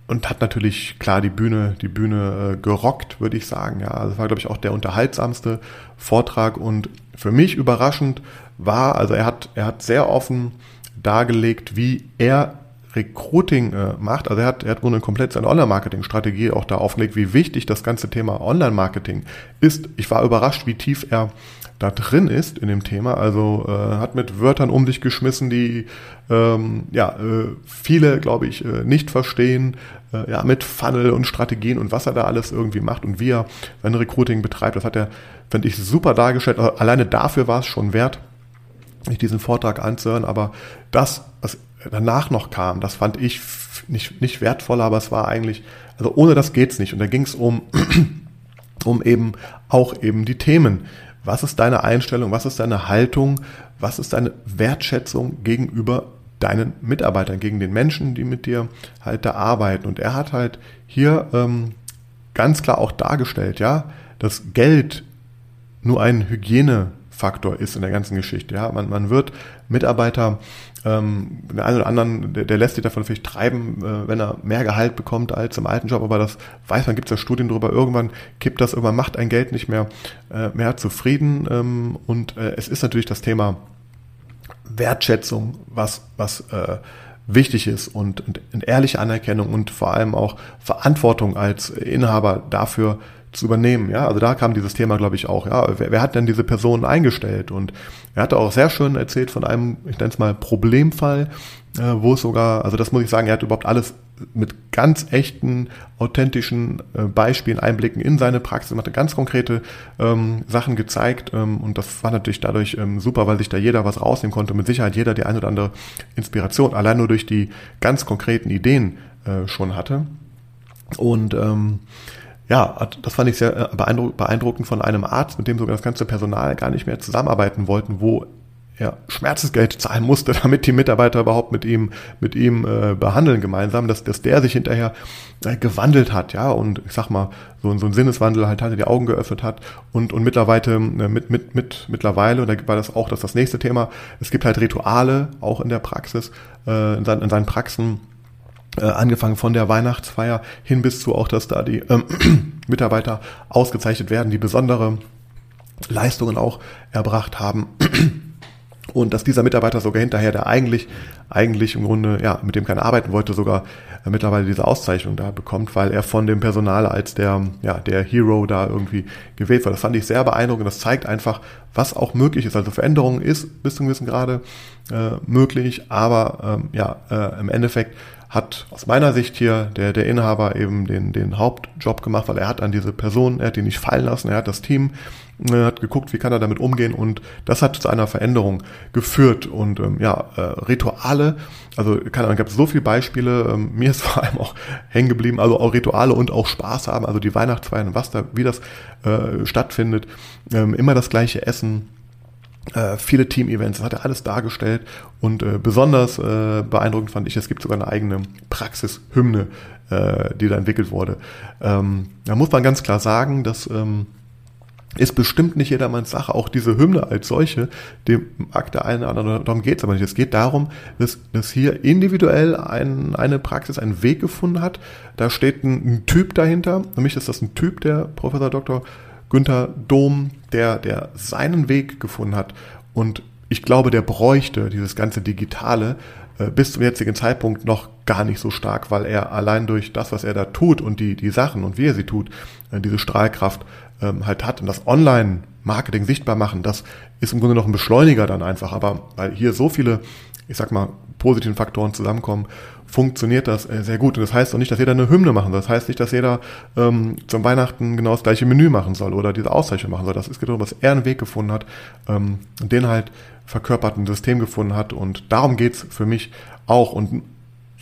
und 0.09 0.29
hat 0.29 0.39
natürlich 0.39 0.99
klar 0.99 1.19
die 1.19 1.29
Bühne, 1.29 1.75
die 1.81 1.89
Bühne 1.89 2.53
äh, 2.53 2.57
gerockt, 2.57 3.19
würde 3.19 3.35
ich 3.35 3.45
sagen. 3.45 3.81
Ja, 3.81 4.05
das 4.05 4.17
war 4.17 4.27
glaube 4.27 4.39
ich 4.39 4.47
auch 4.47 4.55
der 4.55 4.71
unterhaltsamste 4.71 5.59
Vortrag 5.97 6.55
und 6.55 6.89
für 7.13 7.33
mich 7.33 7.55
überraschend 7.55 8.21
war, 8.57 8.95
also 8.95 9.13
er 9.13 9.25
hat, 9.25 9.49
er 9.55 9.65
hat 9.65 9.81
sehr 9.81 10.09
offen 10.09 10.53
dargelegt, 11.01 11.75
wie 11.75 12.05
er 12.17 12.59
Recruiting 12.95 13.73
äh, 13.73 13.93
macht. 13.99 14.29
Also 14.29 14.41
er 14.41 14.47
hat, 14.47 14.63
er 14.63 14.71
hat 14.71 14.83
eine 14.83 14.99
komplett 14.99 15.33
seine 15.33 15.47
Online-Marketing-Strategie 15.47 16.51
auch 16.51 16.65
da 16.65 16.75
aufgelegt, 16.75 17.15
wie 17.15 17.33
wichtig 17.33 17.65
das 17.65 17.83
ganze 17.83 18.09
Thema 18.09 18.41
Online-Marketing 18.41 19.23
ist. 19.59 19.89
Ich 19.97 20.09
war 20.09 20.23
überrascht, 20.23 20.65
wie 20.65 20.75
tief 20.75 21.05
er 21.09 21.31
da 21.79 21.91
drin 21.91 22.27
ist 22.27 22.57
in 22.57 22.69
dem 22.69 22.83
Thema. 22.83 23.15
Also 23.15 23.65
äh, 23.67 23.71
hat 23.71 24.15
mit 24.15 24.39
Wörtern 24.39 24.69
um 24.69 24.85
sich 24.85 24.99
geschmissen, 24.99 25.49
die 25.49 25.85
ähm, 26.29 26.83
ja 26.91 27.09
äh, 27.19 27.49
viele, 27.65 28.19
glaube 28.19 28.47
ich, 28.47 28.65
äh, 28.65 28.83
nicht 28.83 29.11
verstehen. 29.11 29.77
Äh, 30.13 30.31
ja, 30.31 30.43
mit 30.43 30.63
Funnel 30.63 31.11
und 31.11 31.27
Strategien 31.27 31.77
und 31.77 31.91
was 31.91 32.05
er 32.05 32.13
da 32.13 32.23
alles 32.23 32.51
irgendwie 32.51 32.79
macht 32.79 33.03
und 33.03 33.19
wie 33.19 33.31
er 33.31 33.45
sein 33.83 33.93
Recruiting 33.93 34.41
betreibt. 34.41 34.75
Das 34.75 34.85
hat 34.85 34.95
er, 34.95 35.09
finde 35.49 35.67
ich, 35.67 35.75
super 35.75 36.13
dargestellt. 36.13 36.59
Alleine 36.59 37.05
dafür 37.05 37.47
war 37.47 37.59
es 37.59 37.65
schon 37.65 37.91
wert, 37.93 38.19
sich 39.05 39.17
diesen 39.17 39.39
Vortrag 39.39 39.83
anzuhören. 39.83 40.23
Aber 40.23 40.53
das, 40.91 41.25
was 41.41 41.57
danach 41.91 42.29
noch 42.29 42.49
kam, 42.49 42.81
das 42.81 42.95
fand 42.95 43.21
ich 43.21 43.41
nicht, 43.87 44.21
nicht 44.21 44.41
wertvoll, 44.41 44.81
aber 44.81 44.97
es 44.97 45.11
war 45.11 45.27
eigentlich, 45.27 45.63
also 45.97 46.13
ohne 46.15 46.35
das 46.35 46.53
geht's 46.53 46.79
nicht. 46.79 46.93
Und 46.93 46.99
da 46.99 47.07
ging 47.07 47.23
es 47.23 47.35
um, 47.35 47.61
um 48.85 49.01
eben 49.01 49.33
auch 49.69 50.01
eben 50.01 50.25
die 50.25 50.37
Themen. 50.37 50.85
Was 51.23 51.43
ist 51.43 51.59
deine 51.59 51.83
Einstellung? 51.83 52.31
Was 52.31 52.45
ist 52.45 52.59
deine 52.59 52.87
Haltung? 52.87 53.41
Was 53.79 53.99
ist 53.99 54.13
deine 54.13 54.33
Wertschätzung 54.45 55.43
gegenüber 55.43 56.05
deinen 56.39 56.73
Mitarbeitern, 56.81 57.39
gegen 57.39 57.59
den 57.59 57.73
Menschen, 57.73 58.15
die 58.15 58.23
mit 58.23 58.45
dir 58.45 58.69
halt 59.03 59.25
da 59.25 59.31
arbeiten? 59.31 59.87
Und 59.87 59.99
er 59.99 60.13
hat 60.13 60.33
halt 60.33 60.59
hier 60.87 61.27
ähm, 61.33 61.73
ganz 62.33 62.61
klar 62.61 62.77
auch 62.77 62.91
dargestellt, 62.91 63.59
ja, 63.59 63.85
dass 64.19 64.53
Geld 64.53 65.03
nur 65.81 66.01
ein 66.01 66.29
Hygienefaktor 66.29 67.59
ist 67.59 67.75
in 67.75 67.81
der 67.81 67.91
ganzen 67.91 68.15
Geschichte. 68.15 68.55
Ja, 68.55 68.71
man, 68.71 68.89
man 68.89 69.09
wird 69.09 69.31
Mitarbeiter 69.69 70.39
ähm, 70.85 71.39
der 71.51 71.65
eine 71.65 71.77
oder 71.77 71.87
anderen, 71.87 72.33
der, 72.33 72.45
der 72.45 72.57
lässt 72.57 72.75
sich 72.75 72.83
davon 72.83 73.03
vielleicht 73.03 73.23
treiben, 73.23 73.83
äh, 73.83 74.07
wenn 74.07 74.19
er 74.19 74.37
mehr 74.43 74.63
Gehalt 74.63 74.95
bekommt 74.95 75.33
als 75.33 75.57
im 75.57 75.67
alten 75.67 75.87
Job, 75.87 76.03
aber 76.03 76.17
das 76.17 76.37
weiß 76.67 76.87
man, 76.87 76.95
gibt 76.95 77.07
es 77.07 77.11
ja 77.11 77.17
Studien 77.17 77.49
darüber, 77.49 77.71
irgendwann 77.71 78.11
kippt 78.39 78.61
das, 78.61 78.73
irgendwann 78.73 78.95
macht 78.95 79.17
ein 79.17 79.29
Geld 79.29 79.51
nicht 79.51 79.67
mehr, 79.67 79.87
äh, 80.31 80.49
mehr 80.49 80.77
zufrieden 80.77 81.47
ähm, 81.49 81.97
und 82.07 82.37
äh, 82.37 82.53
es 82.55 82.67
ist 82.67 82.83
natürlich 82.83 83.05
das 83.05 83.21
Thema 83.21 83.57
Wertschätzung, 84.69 85.57
was, 85.67 86.03
was 86.17 86.41
äh, 86.51 86.77
wichtig 87.27 87.67
ist 87.67 87.89
und, 87.89 88.25
und, 88.25 88.39
und 88.53 88.67
ehrliche 88.67 88.99
Anerkennung 88.99 89.53
und 89.53 89.69
vor 89.69 89.93
allem 89.93 90.15
auch 90.15 90.37
Verantwortung 90.59 91.35
als 91.35 91.69
Inhaber 91.69 92.43
dafür 92.49 92.99
zu 93.31 93.45
übernehmen. 93.45 93.89
Ja, 93.89 94.07
also 94.07 94.19
da 94.19 94.35
kam 94.35 94.53
dieses 94.53 94.73
Thema, 94.73 94.97
glaube 94.97 95.15
ich, 95.15 95.27
auch. 95.27 95.45
Ja, 95.47 95.67
wer, 95.77 95.91
wer 95.91 96.01
hat 96.01 96.15
denn 96.15 96.25
diese 96.25 96.43
Personen 96.43 96.85
eingestellt? 96.85 97.51
Und 97.51 97.73
er 98.15 98.23
hatte 98.23 98.37
auch 98.37 98.51
sehr 98.51 98.69
schön 98.69 98.95
erzählt 98.95 99.31
von 99.31 99.43
einem, 99.43 99.77
ich 99.85 99.97
nenne 99.99 100.09
es 100.09 100.19
mal 100.19 100.33
Problemfall, 100.33 101.29
äh, 101.77 101.93
wo 101.97 102.13
es 102.13 102.21
sogar, 102.21 102.65
also 102.65 102.77
das 102.77 102.91
muss 102.91 103.03
ich 103.03 103.09
sagen, 103.09 103.27
er 103.27 103.33
hat 103.33 103.43
überhaupt 103.43 103.65
alles 103.65 103.93
mit 104.33 104.71
ganz 104.71 105.07
echten, 105.11 105.69
authentischen 105.99 106.81
äh, 106.93 107.03
Beispielen, 107.03 107.59
Einblicken 107.59 108.01
in 108.01 108.17
seine 108.17 108.39
Praxis, 108.39 108.71
man 108.71 108.83
hat 108.83 108.93
ganz 108.93 109.15
konkrete 109.15 109.61
ähm, 109.99 110.43
Sachen 110.47 110.75
gezeigt 110.75 111.31
ähm, 111.33 111.57
und 111.57 111.77
das 111.77 112.03
war 112.03 112.09
natürlich 112.11 112.39
dadurch 112.39 112.77
ähm, 112.79 112.99
super, 112.99 113.27
weil 113.27 113.37
sich 113.37 113.49
da 113.49 113.57
jeder 113.57 113.85
was 113.85 114.01
rausnehmen 114.01 114.33
konnte. 114.33 114.55
Mit 114.55 114.65
Sicherheit 114.65 114.95
jeder 114.95 115.13
die 115.13 115.23
eine 115.23 115.37
oder 115.37 115.47
andere 115.47 115.71
Inspiration, 116.15 116.73
allein 116.73 116.97
nur 116.97 117.07
durch 117.07 117.25
die 117.25 117.49
ganz 117.79 118.05
konkreten 118.05 118.49
Ideen 118.49 118.97
äh, 119.25 119.47
schon 119.47 119.75
hatte. 119.75 120.07
Und 120.97 121.33
ähm, 121.33 121.79
ja, 122.49 122.87
das 123.01 123.15
fand 123.15 123.29
ich 123.29 123.37
sehr 123.37 123.71
äh, 123.73 123.75
beeindruckend 123.75 124.67
von 124.67 124.81
einem 124.81 125.03
Arzt, 125.03 125.37
mit 125.37 125.47
dem 125.47 125.57
sogar 125.57 125.75
das 125.75 125.83
ganze 125.83 126.05
Personal 126.05 126.55
gar 126.55 126.69
nicht 126.69 126.87
mehr 126.87 126.99
zusammenarbeiten 126.99 127.67
wollten, 127.67 127.99
wo 127.99 128.25
ja, 128.79 128.93
Schmerzensgeld 129.07 129.81
zahlen 129.81 130.03
musste, 130.03 130.31
damit 130.43 130.65
die 130.65 130.71
Mitarbeiter 130.71 131.19
überhaupt 131.19 131.51
mit 131.51 131.65
ihm, 131.65 131.91
mit 132.19 132.35
ihm 132.35 132.65
äh, 132.65 132.95
behandeln 132.95 133.41
gemeinsam, 133.41 133.87
dass, 133.87 134.03
dass 134.03 134.21
der 134.21 134.41
sich 134.41 134.53
hinterher 134.53 134.93
äh, 135.43 135.57
gewandelt 135.57 136.13
hat, 136.13 136.33
ja, 136.33 136.51
und 136.51 136.81
ich 136.85 136.93
sag 136.93 137.09
mal, 137.09 137.29
so, 137.61 137.75
so 137.77 137.87
ein 137.87 137.93
Sinneswandel 137.93 138.47
halt 138.47 138.61
hatte, 138.61 138.77
die 138.77 138.85
Augen 138.85 139.07
geöffnet 139.07 139.43
hat 139.43 139.61
und, 139.91 140.13
und 140.13 140.23
mittlerweile, 140.23 140.75
äh, 140.75 140.79
mit, 140.79 141.29
mit, 141.29 141.55
mit, 141.55 141.87
mittlerweile, 141.89 142.41
und 142.41 142.49
da 142.49 142.55
war 142.67 142.75
das 142.75 142.95
auch 142.95 143.09
das, 143.09 143.21
das 143.21 143.35
nächste 143.35 143.59
Thema, 143.59 143.89
es 144.19 144.31
gibt 144.31 144.45
halt 144.45 144.59
Rituale, 144.59 145.29
auch 145.41 145.59
in 145.59 145.69
der 145.69 145.79
Praxis, 145.79 146.31
äh, 146.67 146.97
in, 146.97 147.05
seinen, 147.05 147.23
in 147.23 147.29
seinen 147.29 147.45
Praxen, 147.45 147.99
äh, 148.79 148.85
angefangen 148.85 149.35
von 149.35 149.53
der 149.53 149.69
Weihnachtsfeier 149.69 150.41
hin 150.63 150.81
bis 150.81 151.01
zu 151.01 151.15
auch, 151.15 151.27
dass 151.27 151.47
da 151.47 151.61
die 151.63 151.79
ähm, 151.89 152.03
Mitarbeiter 152.67 153.21
ausgezeichnet 153.49 154.09
werden, 154.09 154.29
die 154.29 154.37
besondere 154.37 154.97
Leistungen 155.89 156.37
auch 156.37 156.59
erbracht 156.91 157.39
haben. 157.39 157.67
Und 158.93 159.13
dass 159.13 159.23
dieser 159.23 159.43
Mitarbeiter 159.43 159.81
sogar 159.81 159.99
hinterher, 159.99 160.31
der 160.31 160.47
eigentlich, 160.47 160.87
eigentlich 161.29 161.75
im 161.75 161.83
Grunde, 161.83 162.19
ja, 162.23 162.39
mit 162.41 162.55
dem 162.55 162.63
keiner 162.65 162.83
arbeiten 162.83 163.11
wollte, 163.11 163.33
sogar 163.33 163.65
äh, 164.05 164.09
mittlerweile 164.09 164.45
diese 164.45 164.65
Auszeichnung 164.65 165.15
da 165.15 165.31
bekommt, 165.31 165.75
weil 165.75 165.91
er 165.91 166.03
von 166.03 166.25
dem 166.25 166.39
Personal 166.39 166.85
als 166.85 167.13
der, 167.13 167.45
ja, 167.61 167.75
der 167.79 168.03
Hero 168.03 168.45
da 168.45 168.65
irgendwie 168.65 169.05
gewählt 169.35 169.65
war. 169.65 169.71
Das 169.71 169.81
fand 169.81 169.95
ich 169.95 170.07
sehr 170.07 170.23
beeindruckend. 170.23 170.65
Das 170.65 170.79
zeigt 170.79 171.05
einfach, 171.05 171.41
was 171.73 171.95
auch 171.95 172.13
möglich 172.13 172.45
ist. 172.45 172.55
Also 172.55 172.71
Veränderung 172.71 173.21
ist 173.21 173.61
bis 173.61 173.75
zu 173.75 173.81
einem 173.81 173.89
gewissen 173.89 174.07
Grade 174.07 174.41
äh, 174.91 175.11
möglich, 175.25 175.91
aber 175.91 176.59
ähm, 176.61 176.69
ja, 176.71 176.95
äh, 177.11 177.39
im 177.39 177.49
Endeffekt 177.49 177.95
hat 178.29 178.67
aus 178.71 178.87
meiner 178.87 179.13
Sicht 179.13 179.37
hier 179.37 179.71
der, 179.75 179.93
der 179.93 180.05
Inhaber 180.05 180.55
eben 180.55 180.85
den, 180.85 181.13
den 181.13 181.37
Hauptjob 181.37 182.01
gemacht, 182.01 182.27
weil 182.27 182.37
er 182.37 182.47
hat 182.47 182.61
an 182.61 182.71
diese 182.71 182.91
Person, 182.91 183.39
er 183.39 183.47
hat 183.47 183.55
die 183.55 183.61
nicht 183.61 183.79
fallen 183.79 184.05
lassen, 184.05 184.29
er 184.29 184.37
hat 184.37 184.47
das 184.47 184.61
Team, 184.61 184.91
er 185.49 185.65
hat 185.65 185.79
geguckt, 185.79 186.11
wie 186.11 186.17
kann 186.17 186.33
er 186.33 186.39
damit 186.39 186.59
umgehen 186.59 186.93
und 186.93 187.21
das 187.45 187.61
hat 187.61 187.77
zu 187.77 187.87
einer 187.87 188.07
Veränderung 188.07 188.63
geführt 188.91 189.45
und 189.45 189.79
ähm, 189.79 189.97
ja, 189.99 190.25
äh, 190.35 190.41
Rituale, 190.41 191.37
also 191.77 191.97
keine 192.11 192.27
Ahnung, 192.27 192.37
gab 192.37 192.47
es 192.47 192.55
so 192.55 192.65
viele 192.65 192.81
Beispiele, 192.81 193.47
ähm, 193.53 193.71
mir 193.75 193.91
ist 193.91 194.01
vor 194.03 194.23
allem 194.23 194.37
auch 194.39 194.55
hängen 194.89 195.09
geblieben, 195.09 195.39
also 195.39 195.59
auch 195.59 195.73
Rituale 195.73 196.13
und 196.13 196.29
auch 196.31 196.47
Spaß 196.47 196.87
haben, 196.87 197.05
also 197.05 197.19
die 197.19 197.33
Weihnachtsfeiern, 197.33 197.95
was 197.95 198.11
da, 198.11 198.25
wie 198.33 198.43
das 198.43 198.59
äh, 199.03 199.45
stattfindet, 199.45 200.07
ähm, 200.53 200.73
immer 200.73 200.95
das 200.95 201.09
gleiche 201.09 201.45
Essen, 201.45 201.89
äh, 202.73 202.97
viele 202.97 203.29
Team-Events, 203.29 203.79
das 203.79 203.85
hat 203.85 203.93
er 203.93 204.05
alles 204.05 204.23
dargestellt 204.23 204.81
und 205.21 205.43
äh, 205.43 205.59
besonders 205.61 206.19
äh, 206.19 206.63
beeindruckend 206.63 207.11
fand 207.11 207.27
ich, 207.27 207.37
es 207.37 207.47
gibt 207.47 207.61
sogar 207.61 207.77
eine 207.77 207.87
eigene 207.87 208.21
Praxishymne, 208.49 209.47
äh, 209.89 210.35
die 210.35 210.47
da 210.47 210.55
entwickelt 210.55 210.91
wurde. 210.91 211.17
Ähm, 211.61 212.09
da 212.25 212.35
muss 212.35 212.51
man 212.51 212.63
ganz 212.63 212.83
klar 212.83 212.99
sagen, 212.99 213.43
dass 213.43 213.69
ähm, 213.69 214.07
ist 214.97 215.13
bestimmt 215.13 215.55
nicht 215.55 215.69
jedermanns 215.69 216.11
Sache. 216.11 216.33
Auch 216.33 216.49
diese 216.49 216.77
Hymne 216.77 217.07
als 217.07 217.27
solche, 217.27 217.69
dem 218.07 218.27
mag 218.51 218.71
der 218.71 218.85
eine 218.85 219.09
oder 219.09 219.19
andere, 219.19 219.43
darum 219.43 219.61
geht 219.61 219.79
es 219.79 219.83
aber 219.83 219.93
nicht. 219.93 220.01
Es 220.01 220.15
geht 220.15 220.33
darum, 220.33 220.69
dass, 220.97 221.19
dass 221.33 221.51
hier 221.51 221.83
individuell 221.83 222.55
ein, 222.55 223.15
eine 223.15 223.39
Praxis 223.39 223.77
einen 223.77 224.01
Weg 224.01 224.21
gefunden 224.21 224.61
hat. 224.61 224.79
Da 225.15 225.29
steht 225.29 225.63
ein, 225.63 225.85
ein 225.85 226.05
Typ 226.05 226.33
dahinter. 226.33 226.83
Für 226.95 227.01
mich 227.01 227.15
ist 227.15 227.27
das 227.27 227.41
ein 227.41 227.53
Typ, 227.53 227.81
der 227.81 228.05
Professor 228.05 228.49
Dr. 228.49 228.83
Günther 229.29 229.69
Dom, 229.87 230.31
der, 230.51 230.77
der 230.77 231.09
seinen 231.15 231.69
Weg 231.69 231.99
gefunden 231.99 232.35
hat. 232.35 232.53
Und 232.93 233.21
ich 233.49 233.61
glaube, 233.61 233.91
der 233.91 234.01
bräuchte 234.01 234.69
dieses 234.69 234.95
ganze 234.95 235.21
Digitale 235.21 235.95
äh, 236.39 236.49
bis 236.49 236.73
zum 236.73 236.83
jetzigen 236.83 237.15
Zeitpunkt 237.15 237.65
noch 237.65 237.89
gar 238.05 238.23
nicht 238.23 238.39
so 238.39 238.49
stark, 238.49 238.91
weil 238.91 239.05
er 239.05 239.31
allein 239.31 239.67
durch 239.67 239.93
das, 239.93 240.11
was 240.11 240.23
er 240.23 240.33
da 240.33 240.45
tut 240.45 240.81
und 240.81 240.99
die, 240.99 241.15
die 241.15 241.29
Sachen 241.29 241.63
und 241.63 241.77
wie 241.77 241.87
er 241.87 241.93
sie 241.93 242.03
tut, 242.05 242.29
äh, 242.71 242.79
diese 242.79 242.99
Strahlkraft 242.99 243.65
ähm, 244.01 244.25
halt 244.25 244.45
hat. 244.45 244.61
Und 244.61 244.67
das 244.67 244.87
Online-Marketing 244.87 246.05
sichtbar 246.05 246.35
machen, 246.35 246.63
das 246.63 246.83
ist 247.19 247.33
im 247.33 247.39
Grunde 247.39 247.55
noch 247.55 247.65
ein 247.65 247.71
Beschleuniger 247.71 248.27
dann 248.27 248.43
einfach. 248.43 248.73
Aber 248.73 249.09
weil 249.15 249.33
hier 249.33 249.53
so 249.53 249.69
viele, 249.69 249.99
ich 250.47 250.57
sag 250.57 250.71
mal, 250.71 250.89
positiven 251.19 251.55
Faktoren 251.55 251.93
zusammenkommen, 251.93 252.47
funktioniert 252.85 253.47
das 253.47 253.69
äh, 253.69 253.83
sehr 253.83 253.97
gut. 253.97 254.17
Und 254.17 254.21
das 254.21 254.33
heißt 254.33 254.53
auch 254.53 254.59
nicht, 254.59 254.71
dass 254.71 254.79
jeder 254.79 254.93
eine 254.93 255.09
Hymne 255.09 255.33
machen 255.33 255.51
soll. 255.51 255.61
Das 255.61 255.69
heißt 255.69 255.87
nicht, 255.89 255.99
dass 255.99 256.11
jeder 256.11 256.39
ähm, 256.75 257.17
zum 257.27 257.43
Weihnachten 257.43 257.97
genau 257.97 258.11
das 258.11 258.23
gleiche 258.23 258.45
Menü 258.45 258.69
machen 258.69 258.95
soll 258.95 259.13
oder 259.13 259.33
diese 259.33 259.51
Auszeichnung 259.51 259.91
machen 259.91 260.05
soll. 260.05 260.13
Das 260.13 260.27
ist 260.27 260.39
genau, 260.39 260.59
was 260.59 260.75
er 260.79 260.93
einen 260.93 261.05
Weg 261.05 261.19
gefunden 261.19 261.51
hat, 261.51 261.65
ähm, 262.07 262.39
den 262.61 262.87
halt 262.87 263.11
verkörperten 263.45 264.05
System 264.05 264.39
gefunden 264.39 264.75
hat. 264.75 264.93
Und 264.93 265.31
darum 265.31 265.57
geht's 265.57 265.85
für 265.89 266.05
mich 266.05 266.31
auch. 266.65 266.93
Und 266.93 267.23